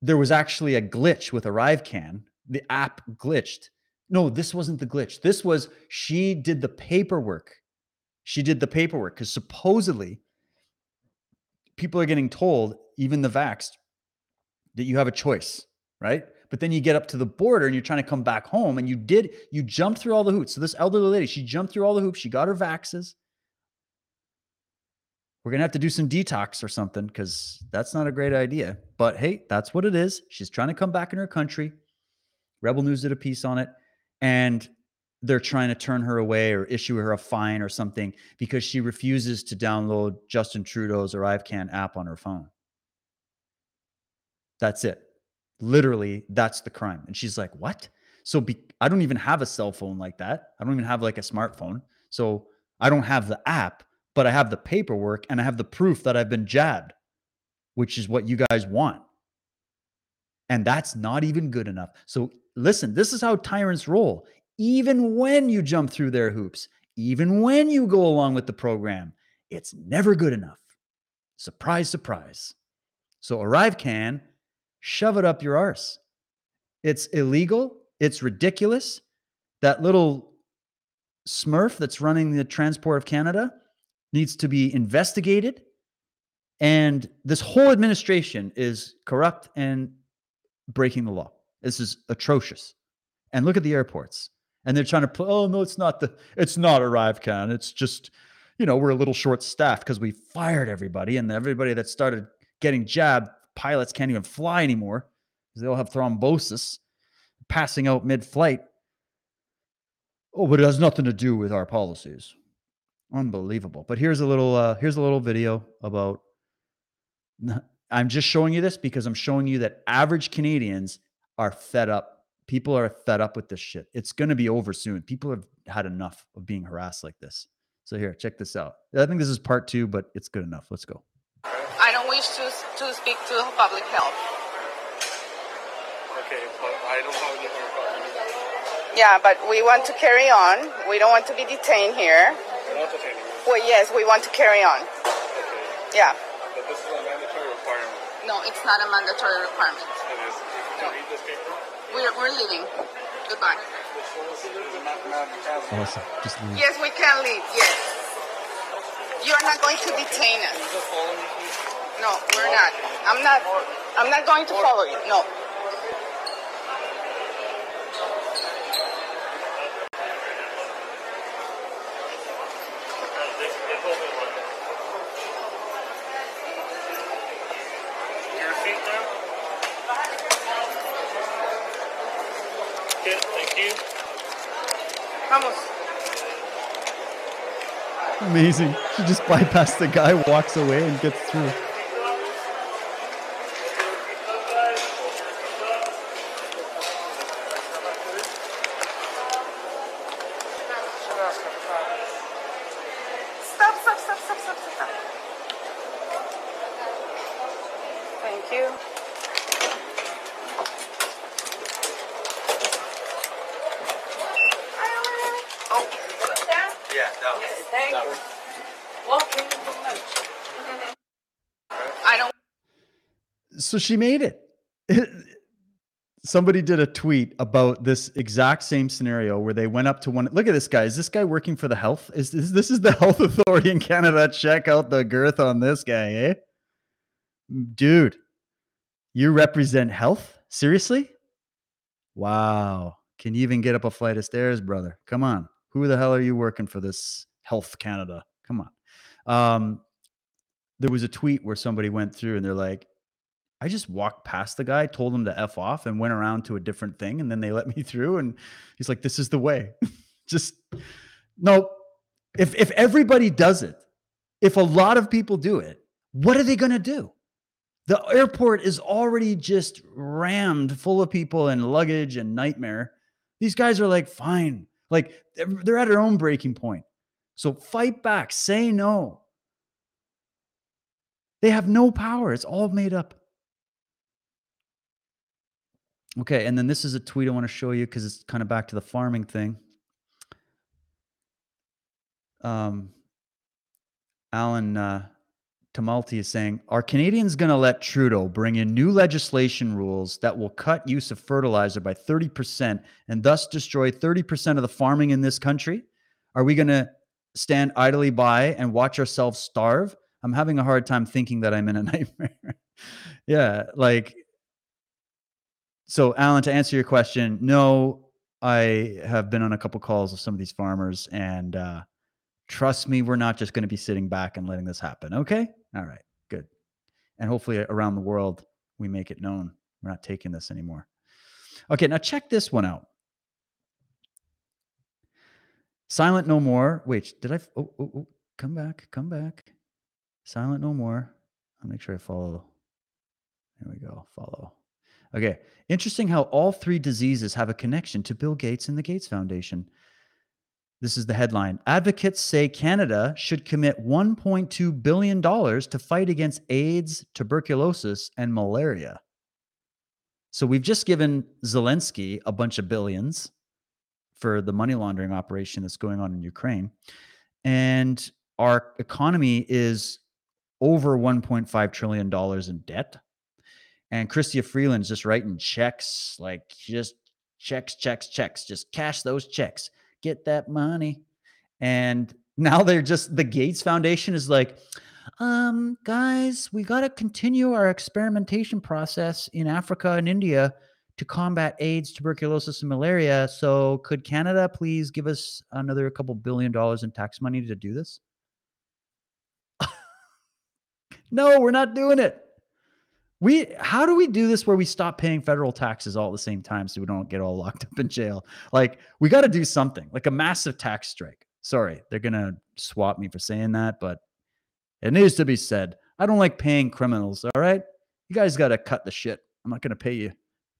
there 0.00 0.16
was 0.16 0.30
actually 0.30 0.76
a 0.76 0.82
glitch 0.82 1.32
with 1.32 1.44
ArriveCan. 1.44 2.22
The 2.48 2.62
app 2.70 3.02
glitched. 3.16 3.68
No, 4.08 4.30
this 4.30 4.54
wasn't 4.54 4.80
the 4.80 4.86
glitch. 4.86 5.20
This 5.20 5.44
was 5.44 5.68
she 5.88 6.34
did 6.34 6.60
the 6.60 6.68
paperwork. 6.68 7.52
She 8.24 8.42
did 8.42 8.60
the 8.60 8.66
paperwork 8.66 9.16
because 9.16 9.32
supposedly 9.32 10.20
people 11.76 12.00
are 12.00 12.06
getting 12.06 12.28
told, 12.28 12.76
even 12.96 13.22
the 13.22 13.28
vaxxed, 13.28 13.72
that 14.76 14.84
you 14.84 14.96
have 14.96 15.08
a 15.08 15.12
choice, 15.12 15.66
right? 16.00 16.24
But 16.50 16.60
then 16.60 16.70
you 16.70 16.80
get 16.80 16.96
up 16.96 17.08
to 17.08 17.16
the 17.16 17.26
border 17.26 17.66
and 17.66 17.74
you're 17.74 17.82
trying 17.82 18.02
to 18.02 18.08
come 18.08 18.22
back 18.22 18.46
home 18.46 18.78
and 18.78 18.88
you 18.88 18.96
did, 18.96 19.30
you 19.50 19.62
jumped 19.62 20.00
through 20.00 20.14
all 20.14 20.24
the 20.24 20.32
hoops. 20.32 20.54
So 20.54 20.60
this 20.60 20.76
elderly 20.78 21.08
lady, 21.08 21.26
she 21.26 21.42
jumped 21.42 21.72
through 21.72 21.84
all 21.84 21.94
the 21.94 22.00
hoops. 22.00 22.20
She 22.20 22.28
got 22.28 22.48
her 22.48 22.54
vaxes. 22.54 23.14
We're 25.44 25.52
to 25.52 25.58
have 25.58 25.72
to 25.72 25.78
do 25.78 25.90
some 25.90 26.08
detox 26.08 26.62
or 26.62 26.68
something 26.68 27.06
because 27.06 27.62
that's 27.72 27.94
not 27.94 28.06
a 28.06 28.12
great 28.12 28.32
idea. 28.32 28.78
But 28.96 29.16
hey, 29.16 29.42
that's 29.48 29.74
what 29.74 29.84
it 29.84 29.94
is. 29.94 30.22
She's 30.28 30.50
trying 30.50 30.68
to 30.68 30.74
come 30.74 30.92
back 30.92 31.12
in 31.12 31.18
her 31.18 31.26
country. 31.26 31.72
Rebel 32.60 32.82
News 32.82 33.02
did 33.02 33.10
a 33.10 33.16
piece 33.16 33.44
on 33.44 33.58
it. 33.58 33.68
And 34.20 34.68
they're 35.22 35.40
trying 35.40 35.68
to 35.68 35.74
turn 35.74 36.02
her 36.02 36.18
away 36.18 36.52
or 36.52 36.64
issue 36.64 36.96
her 36.96 37.12
a 37.12 37.18
fine 37.18 37.62
or 37.62 37.68
something 37.68 38.12
because 38.38 38.64
she 38.64 38.80
refuses 38.80 39.42
to 39.44 39.56
download 39.56 40.16
Justin 40.28 40.64
Trudeau's 40.64 41.14
or 41.14 41.20
ArriveCan 41.20 41.72
app 41.72 41.96
on 41.96 42.06
her 42.06 42.16
phone. 42.16 42.48
That's 44.60 44.84
it. 44.84 45.00
Literally, 45.60 46.24
that's 46.28 46.60
the 46.60 46.70
crime. 46.70 47.04
And 47.06 47.16
she's 47.16 47.38
like, 47.38 47.52
What? 47.56 47.88
So 48.24 48.40
be- 48.40 48.64
I 48.80 48.88
don't 48.88 49.02
even 49.02 49.16
have 49.16 49.42
a 49.42 49.46
cell 49.46 49.72
phone 49.72 49.98
like 49.98 50.18
that. 50.18 50.50
I 50.60 50.64
don't 50.64 50.72
even 50.74 50.84
have 50.84 51.02
like 51.02 51.18
a 51.18 51.22
smartphone. 51.22 51.82
So 52.10 52.46
I 52.80 52.90
don't 52.90 53.02
have 53.02 53.28
the 53.28 53.40
app, 53.46 53.84
but 54.14 54.26
I 54.26 54.30
have 54.30 54.50
the 54.50 54.56
paperwork 54.56 55.26
and 55.30 55.40
I 55.40 55.44
have 55.44 55.56
the 55.56 55.64
proof 55.64 56.02
that 56.04 56.16
I've 56.16 56.28
been 56.28 56.46
jabbed, 56.46 56.92
which 57.74 57.98
is 57.98 58.08
what 58.08 58.28
you 58.28 58.36
guys 58.36 58.66
want. 58.66 59.02
And 60.48 60.64
that's 60.64 60.94
not 60.94 61.24
even 61.24 61.50
good 61.50 61.68
enough. 61.68 61.90
So 62.06 62.30
listen, 62.56 62.94
this 62.94 63.12
is 63.12 63.20
how 63.20 63.36
tyrants 63.36 63.88
roll. 63.88 64.26
Even 64.58 65.16
when 65.16 65.48
you 65.48 65.62
jump 65.62 65.90
through 65.90 66.10
their 66.10 66.30
hoops, 66.30 66.68
even 66.96 67.40
when 67.40 67.70
you 67.70 67.86
go 67.86 68.04
along 68.04 68.34
with 68.34 68.46
the 68.46 68.52
program, 68.52 69.12
it's 69.50 69.74
never 69.74 70.14
good 70.14 70.32
enough. 70.32 70.58
Surprise, 71.36 71.88
surprise. 71.88 72.54
So 73.20 73.38
ArriveCan, 73.38 74.20
shove 74.80 75.16
it 75.16 75.24
up 75.24 75.42
your 75.42 75.56
arse. 75.56 75.98
It's 76.82 77.06
illegal. 77.06 77.78
It's 77.98 78.22
ridiculous. 78.22 79.00
That 79.62 79.82
little 79.82 80.32
smurf 81.26 81.78
that's 81.78 82.00
running 82.00 82.32
the 82.32 82.44
Transport 82.44 82.98
of 82.98 83.04
Canada 83.04 83.52
needs 84.12 84.36
to 84.36 84.48
be 84.48 84.74
investigated. 84.74 85.62
And 86.60 87.08
this 87.24 87.40
whole 87.40 87.70
administration 87.70 88.52
is 88.54 88.94
corrupt 89.04 89.48
and 89.56 89.92
breaking 90.68 91.04
the 91.04 91.12
law. 91.12 91.32
This 91.62 91.80
is 91.80 91.98
atrocious. 92.08 92.74
And 93.32 93.44
look 93.44 93.56
at 93.56 93.62
the 93.62 93.74
airports. 93.74 94.30
And 94.64 94.76
they're 94.76 94.84
trying 94.84 95.02
to 95.02 95.08
put, 95.08 95.28
oh 95.28 95.48
no, 95.48 95.60
it's 95.60 95.78
not 95.78 95.98
the 95.98 96.14
it's 96.36 96.56
not 96.56 96.82
ArriveCan. 96.82 97.50
It's 97.50 97.72
just, 97.72 98.10
you 98.58 98.66
know, 98.66 98.76
we're 98.76 98.90
a 98.90 98.94
little 98.94 99.14
short 99.14 99.42
staffed 99.42 99.82
because 99.82 99.98
we 99.98 100.12
fired 100.12 100.68
everybody 100.68 101.16
and 101.16 101.32
everybody 101.32 101.74
that 101.74 101.88
started 101.88 102.26
getting 102.60 102.86
jabbed, 102.86 103.28
pilots 103.56 103.92
can't 103.92 104.10
even 104.10 104.22
fly 104.22 104.62
anymore 104.62 105.08
because 105.48 105.62
they 105.62 105.68
all 105.68 105.74
have 105.74 105.90
thrombosis, 105.90 106.78
passing 107.48 107.88
out 107.88 108.06
mid-flight. 108.06 108.60
Oh, 110.34 110.46
but 110.46 110.60
it 110.60 110.64
has 110.64 110.78
nothing 110.78 111.04
to 111.06 111.12
do 111.12 111.36
with 111.36 111.52
our 111.52 111.66
policies. 111.66 112.34
Unbelievable. 113.12 113.84
But 113.86 113.98
here's 113.98 114.20
a 114.20 114.26
little 114.26 114.56
uh 114.56 114.74
here's 114.76 114.96
a 114.96 115.02
little 115.02 115.20
video 115.20 115.64
about 115.82 116.22
I'm 117.90 118.08
just 118.08 118.26
showing 118.26 118.54
you 118.54 118.60
this 118.60 118.76
because 118.76 119.06
I'm 119.06 119.14
showing 119.14 119.46
you 119.46 119.58
that 119.58 119.82
average 119.86 120.30
Canadians 120.30 120.98
are 121.38 121.50
fed 121.50 121.90
up. 121.90 122.24
People 122.46 122.76
are 122.76 122.88
fed 122.88 123.20
up 123.20 123.36
with 123.36 123.48
this 123.48 123.60
shit. 123.60 123.86
It's 123.92 124.12
going 124.12 124.30
to 124.30 124.34
be 124.34 124.48
over 124.48 124.72
soon. 124.72 125.02
People 125.02 125.30
have 125.30 125.44
had 125.66 125.86
enough 125.86 126.24
of 126.34 126.46
being 126.46 126.64
harassed 126.64 127.04
like 127.04 127.18
this. 127.20 127.46
So 127.84 127.98
here, 127.98 128.14
check 128.14 128.38
this 128.38 128.56
out. 128.56 128.74
I 128.96 129.06
think 129.06 129.18
this 129.18 129.28
is 129.28 129.38
part 129.38 129.68
2, 129.68 129.86
but 129.86 130.06
it's 130.14 130.28
good 130.28 130.44
enough. 130.44 130.66
Let's 130.70 130.84
go. 130.84 131.02
I 131.44 131.90
don't 131.92 132.08
wish 132.08 132.26
to, 132.36 132.44
to 132.78 132.94
speak 132.94 133.16
to 133.28 133.44
public 133.56 133.82
health. 133.84 134.14
Okay, 136.24 136.44
but 136.60 136.74
I 136.88 137.00
don't 137.02 137.14
have 137.14 137.36
any 137.38 137.48
problem. 137.74 138.96
Yeah, 138.96 139.18
but 139.22 139.38
we 139.50 139.62
want 139.62 139.84
to 139.86 139.92
carry 139.94 140.28
on. 140.30 140.70
We 140.88 140.98
don't 140.98 141.10
want 141.10 141.26
to 141.26 141.34
be 141.34 141.44
detained 141.44 141.96
here. 141.96 142.34
Not 142.74 142.88
the. 142.90 142.98
Well, 143.46 143.60
yes, 143.66 143.92
we 143.94 144.04
want 144.04 144.22
to 144.24 144.30
carry 144.30 144.64
on. 144.64 144.80
Okay. 144.80 145.98
Yeah. 145.98 146.16
But 146.56 146.64
this 146.68 146.78
is 146.80 146.88
a 146.88 147.02
mandatory 147.04 147.48
requirement. 147.52 147.96
No, 148.24 148.40
it's 148.48 148.64
not 148.64 148.80
a 148.80 148.88
mandatory 148.88 149.44
requirement. 149.44 149.82
It 149.82 150.18
is. 150.24 150.36
To 150.80 150.86
read 150.88 151.06
this 151.10 151.22
paper. 151.26 151.52
We're, 151.92 152.12
we're 152.16 152.32
leaving. 152.32 152.64
Goodbye. 153.28 153.60
Awesome. 155.72 156.02
Just 156.22 156.40
leave. 156.44 156.56
Yes, 156.56 156.78
we 156.80 156.90
can 156.96 157.22
leave. 157.24 157.44
Yes. 157.54 157.72
You 159.24 159.32
are 159.32 159.44
not 159.46 159.60
going 159.60 159.76
to 159.76 159.90
detain 159.94 160.40
us. 160.48 160.56
No, 162.00 162.10
we're 162.34 162.50
not. 162.50 162.72
I'm 163.06 163.22
not. 163.22 163.40
I'm 163.98 164.10
not 164.10 164.26
going 164.26 164.46
to 164.46 164.54
follow 164.54 164.84
you. 164.84 164.98
No. 165.06 165.24
amazing. 188.32 188.74
She 188.96 189.02
just 189.04 189.20
bypassed 189.24 189.78
the 189.78 189.88
guy, 189.88 190.14
walks 190.26 190.56
away, 190.56 190.88
and 190.88 190.98
gets 191.02 191.20
through. 191.30 191.50
Stop, 203.42 203.74
stop, 203.82 203.98
stop, 203.98 204.18
stop, 204.18 204.38
stop. 204.38 204.88
Thank 208.22 208.52
you. 208.52 208.91
Thank 217.72 217.92
you. 217.92 218.14
Walking. 219.08 219.44
I 222.06 222.18
don't 222.18 222.32
so 223.58 223.78
she 223.78 223.96
made 223.96 224.22
it. 224.22 224.40
Somebody 226.24 226.62
did 226.62 226.78
a 226.78 226.86
tweet 226.86 227.34
about 227.40 227.82
this 227.82 228.08
exact 228.14 228.62
same 228.62 228.88
scenario 228.88 229.40
where 229.40 229.54
they 229.54 229.66
went 229.66 229.88
up 229.88 230.00
to 230.02 230.10
one. 230.10 230.28
Look 230.32 230.46
at 230.46 230.52
this 230.52 230.68
guy. 230.68 230.84
Is 230.84 230.96
this 230.96 231.08
guy 231.08 231.24
working 231.24 231.56
for 231.56 231.66
the 231.66 231.74
health? 231.74 232.10
Is 232.14 232.30
this, 232.30 232.50
this 232.50 232.70
is 232.70 232.80
the 232.80 232.92
health 233.00 233.18
authority 233.18 233.70
in 233.70 233.80
Canada? 233.80 234.28
Check 234.28 234.68
out 234.68 234.88
the 234.88 235.02
girth 235.02 235.40
on 235.40 235.58
this 235.58 235.82
guy, 235.82 236.12
eh? 236.12 236.34
Dude, 237.74 238.16
you 239.14 239.32
represent 239.32 239.90
health? 239.90 240.38
Seriously? 240.48 241.10
Wow. 242.14 242.98
Can 243.18 243.34
you 243.34 243.42
even 243.42 243.60
get 243.60 243.74
up 243.74 243.84
a 243.84 243.90
flight 243.90 244.16
of 244.16 244.24
stairs, 244.24 244.60
brother? 244.60 244.98
Come 245.06 245.24
on. 245.24 245.48
Who 245.70 245.88
the 245.88 245.96
hell 245.96 246.14
are 246.14 246.20
you 246.20 246.36
working 246.36 246.68
for 246.68 246.80
this 246.80 247.26
Health 247.42 247.78
Canada? 247.78 248.24
Come 248.46 248.60
on. 248.60 248.70
Um, 249.26 249.80
there 250.80 250.90
was 250.90 251.02
a 251.02 251.08
tweet 251.08 251.44
where 251.44 251.56
somebody 251.56 251.88
went 251.88 252.14
through 252.14 252.36
and 252.36 252.44
they're 252.44 252.54
like, 252.54 252.86
I 253.62 253.68
just 253.68 253.88
walked 253.88 254.24
past 254.24 254.56
the 254.56 254.64
guy, 254.64 254.86
told 254.86 255.14
him 255.14 255.24
to 255.26 255.40
F 255.40 255.56
off, 255.56 255.86
and 255.86 256.00
went 256.00 256.12
around 256.12 256.46
to 256.46 256.56
a 256.56 256.60
different 256.60 256.98
thing. 256.98 257.20
And 257.20 257.30
then 257.30 257.40
they 257.40 257.52
let 257.52 257.68
me 257.68 257.82
through. 257.84 258.18
And 258.18 258.34
he's 258.76 258.88
like, 258.88 259.02
This 259.02 259.20
is 259.20 259.28
the 259.28 259.38
way. 259.38 259.70
just 260.26 260.54
no. 261.38 261.70
If 262.36 262.56
if 262.56 262.72
everybody 262.72 263.30
does 263.30 263.62
it, 263.62 263.76
if 264.40 264.56
a 264.56 264.62
lot 264.62 264.96
of 264.96 265.10
people 265.10 265.36
do 265.36 265.60
it, 265.60 265.78
what 266.10 266.36
are 266.36 266.42
they 266.42 266.56
gonna 266.56 266.80
do? 266.80 267.12
The 267.86 268.02
airport 268.12 268.62
is 268.62 268.80
already 268.80 269.36
just 269.36 269.82
rammed 269.94 270.78
full 270.78 271.00
of 271.00 271.10
people 271.10 271.48
and 271.48 271.70
luggage 271.70 272.16
and 272.16 272.34
nightmare. 272.34 272.92
These 273.38 273.54
guys 273.54 273.80
are 273.80 273.86
like, 273.86 274.08
fine. 274.08 274.66
Like 274.90 275.12
they're 275.36 275.46
they're 275.46 275.78
at 275.78 275.88
their 275.88 276.00
own 276.00 276.16
breaking 276.16 276.54
point. 276.54 276.84
So 277.34 277.54
fight 277.54 278.02
back, 278.02 278.32
say 278.32 278.70
no. 278.70 279.20
They 281.40 281.50
have 281.50 281.68
no 281.68 281.90
power. 281.90 282.32
It's 282.32 282.44
all 282.44 282.68
made 282.68 282.94
up. 282.94 283.14
Okay, 286.20 286.46
and 286.46 286.56
then 286.56 286.66
this 286.66 286.84
is 286.84 286.94
a 286.94 287.00
tweet 287.00 287.26
I 287.26 287.30
want 287.30 287.44
to 287.44 287.48
show 287.48 287.70
you 287.70 287.86
because 287.86 288.04
it's 288.04 288.22
kind 288.24 288.42
of 288.42 288.48
back 288.48 288.68
to 288.68 288.74
the 288.74 288.80
farming 288.80 289.24
thing. 289.24 289.56
Um, 292.44 292.90
Alan 294.32 294.76
uh, 294.76 295.06
Tamalti 295.74 296.18
is 296.18 296.28
saying, 296.28 296.60
"Are 296.68 296.82
Canadians 296.82 297.34
going 297.34 297.48
to 297.48 297.56
let 297.56 297.80
Trudeau 297.80 298.28
bring 298.28 298.56
in 298.56 298.74
new 298.74 298.90
legislation 298.90 299.74
rules 299.74 300.18
that 300.18 300.36
will 300.36 300.50
cut 300.50 300.86
use 300.86 301.10
of 301.10 301.18
fertilizer 301.18 301.80
by 301.80 301.94
thirty 301.94 302.28
percent 302.28 302.82
and 303.08 303.22
thus 303.22 303.46
destroy 303.46 303.90
thirty 303.90 304.22
percent 304.22 304.58
of 304.58 304.62
the 304.62 304.68
farming 304.68 305.10
in 305.10 305.22
this 305.22 305.38
country? 305.38 305.82
Are 306.34 306.44
we 306.44 306.54
going 306.54 306.68
to 306.68 306.90
stand 307.34 307.72
idly 307.76 308.10
by 308.10 308.54
and 308.54 308.72
watch 308.72 308.98
ourselves 308.98 309.38
starve?" 309.38 309.94
I'm 310.24 310.32
having 310.32 310.58
a 310.58 310.64
hard 310.64 310.86
time 310.86 311.04
thinking 311.04 311.40
that 311.40 311.52
I'm 311.52 311.68
in 311.68 311.76
a 311.76 311.82
nightmare. 311.92 312.56
yeah, 313.26 313.64
like 313.74 314.14
so 315.92 316.14
alan 316.16 316.42
to 316.42 316.50
answer 316.50 316.74
your 316.74 316.84
question 316.84 317.36
no 317.42 318.08
i 318.40 318.98
have 319.04 319.28
been 319.28 319.42
on 319.42 319.52
a 319.52 319.58
couple 319.58 319.78
calls 319.78 320.10
with 320.10 320.20
some 320.20 320.32
of 320.32 320.38
these 320.38 320.52
farmers 320.52 321.06
and 321.12 321.54
uh, 321.54 321.82
trust 322.48 322.88
me 322.88 323.02
we're 323.02 323.14
not 323.14 323.36
just 323.36 323.52
going 323.52 323.62
to 323.62 323.68
be 323.68 323.76
sitting 323.76 324.08
back 324.08 324.38
and 324.38 324.48
letting 324.48 324.64
this 324.64 324.80
happen 324.80 325.12
okay 325.12 325.46
all 325.76 325.84
right 325.84 326.00
good 326.30 326.46
and 327.18 327.28
hopefully 327.28 327.58
around 327.68 327.94
the 327.94 328.00
world 328.00 328.42
we 328.78 328.88
make 328.88 329.10
it 329.10 329.20
known 329.20 329.52
we're 329.82 329.90
not 329.90 330.02
taking 330.02 330.32
this 330.32 330.50
anymore 330.50 330.86
okay 331.70 331.86
now 331.86 331.98
check 331.98 332.30
this 332.30 332.50
one 332.50 332.64
out 332.64 332.86
silent 335.98 336.26
no 336.26 336.38
more 336.40 336.82
wait 336.86 337.06
did 337.20 337.32
i 337.32 337.38
oh, 337.56 337.70
oh, 337.78 337.90
oh 337.96 338.08
come 338.38 338.54
back 338.54 338.88
come 338.90 339.08
back 339.08 339.52
silent 340.24 340.60
no 340.60 340.72
more 340.72 341.14
i'll 341.62 341.70
make 341.70 341.82
sure 341.82 341.94
i 341.94 341.98
follow 341.98 342.44
there 343.60 343.72
we 343.72 343.78
go 343.78 344.06
follow 344.16 344.52
Okay. 345.14 345.38
Interesting 345.68 346.08
how 346.08 346.22
all 346.22 346.52
three 346.52 346.78
diseases 346.78 347.34
have 347.34 347.48
a 347.48 347.54
connection 347.54 348.02
to 348.04 348.14
Bill 348.14 348.34
Gates 348.34 348.68
and 348.68 348.76
the 348.76 348.82
Gates 348.82 349.06
Foundation. 349.06 349.68
This 350.80 350.96
is 350.96 351.06
the 351.06 351.14
headline. 351.14 351.60
Advocates 351.66 352.20
say 352.20 352.48
Canada 352.48 353.14
should 353.16 353.44
commit 353.44 353.84
$1.2 353.86 354.82
billion 354.82 355.22
to 355.22 355.78
fight 355.78 356.10
against 356.10 356.42
AIDS, 356.50 357.04
tuberculosis, 357.14 358.10
and 358.16 358.34
malaria. 358.34 359.00
So 360.32 360.46
we've 360.46 360.62
just 360.62 360.86
given 360.86 361.24
Zelensky 361.44 362.20
a 362.26 362.32
bunch 362.32 362.58
of 362.58 362.68
billions 362.68 363.30
for 364.22 364.40
the 364.40 364.52
money 364.52 364.74
laundering 364.74 365.12
operation 365.12 365.62
that's 365.62 365.76
going 365.76 366.00
on 366.00 366.14
in 366.14 366.22
Ukraine. 366.22 366.70
And 367.44 368.10
our 368.38 368.72
economy 368.78 369.44
is 369.48 369.98
over 370.62 370.96
$1.5 370.96 371.72
trillion 371.72 372.10
in 372.48 372.58
debt 372.60 372.96
and 373.92 374.08
Chrystia 374.08 374.42
Freeland's 374.42 374.88
just 374.88 375.04
writing 375.04 375.36
checks, 375.36 376.16
like 376.18 376.48
just 376.48 376.94
checks, 377.38 377.76
checks, 377.76 378.08
checks, 378.08 378.44
just 378.44 378.72
cash 378.72 379.02
those 379.02 379.28
checks, 379.28 379.70
get 380.02 380.24
that 380.24 380.48
money. 380.48 381.02
And 381.60 382.12
now 382.38 382.62
they're 382.62 382.82
just 382.82 383.14
the 383.14 383.22
Gates 383.22 383.62
Foundation 383.62 384.14
is 384.14 384.30
like, 384.30 384.56
um, 385.20 385.76
guys, 385.84 386.48
we 386.52 386.64
got 386.64 386.80
to 386.80 386.88
continue 386.88 387.52
our 387.52 387.68
experimentation 387.68 388.62
process 388.62 389.28
in 389.34 389.46
Africa 389.46 389.92
and 389.92 390.08
India 390.08 390.54
to 390.98 391.04
combat 391.04 391.56
AIDS, 391.58 391.92
tuberculosis, 391.92 392.62
and 392.62 392.68
malaria. 392.68 393.28
So, 393.28 393.78
could 393.78 394.04
Canada 394.04 394.48
please 394.48 394.90
give 394.90 395.06
us 395.06 395.42
another 395.52 395.88
couple 395.90 396.14
billion 396.14 396.52
dollars 396.52 396.82
in 396.82 396.90
tax 396.90 397.20
money 397.20 397.40
to 397.42 397.54
do 397.54 397.74
this? 397.74 398.00
no, 401.10 401.40
we're 401.40 401.50
not 401.50 401.74
doing 401.74 401.98
it. 401.98 402.18
We 403.20 403.46
how 403.58 403.86
do 403.86 403.94
we 403.94 404.08
do 404.08 404.26
this 404.26 404.46
where 404.46 404.56
we 404.56 404.64
stop 404.64 404.98
paying 404.98 405.22
federal 405.22 405.52
taxes 405.52 405.96
all 405.96 406.08
at 406.08 406.12
the 406.12 406.18
same 406.18 406.42
time 406.42 406.66
so 406.66 406.80
we 406.80 406.86
don't 406.86 407.08
get 407.08 407.20
all 407.20 407.36
locked 407.36 407.64
up 407.64 407.78
in 407.78 407.88
jail? 407.88 408.26
Like 408.52 408.78
we 409.00 409.08
got 409.08 409.20
to 409.22 409.28
do 409.28 409.44
something, 409.44 409.88
like 409.92 410.06
a 410.06 410.10
massive 410.10 410.58
tax 410.58 410.88
strike. 410.88 411.26
Sorry, 411.40 411.82
they're 411.90 412.00
gonna 412.00 412.32
swap 412.56 412.98
me 412.98 413.08
for 413.08 413.18
saying 413.18 413.52
that, 413.52 413.80
but 413.80 413.98
it 414.82 414.92
needs 414.92 415.14
to 415.14 415.24
be 415.24 415.36
said. 415.36 415.76
I 415.98 416.06
don't 416.06 416.18
like 416.18 416.36
paying 416.36 416.70
criminals. 416.70 417.24
All 417.24 417.40
right, 417.40 417.62
you 418.08 418.14
guys 418.14 418.36
got 418.36 418.48
to 418.48 418.58
cut 418.58 418.84
the 418.84 418.90
shit. 418.90 419.20
I'm 419.44 419.50
not 419.50 419.62
gonna 419.62 419.76
pay 419.76 419.92
you 419.92 420.12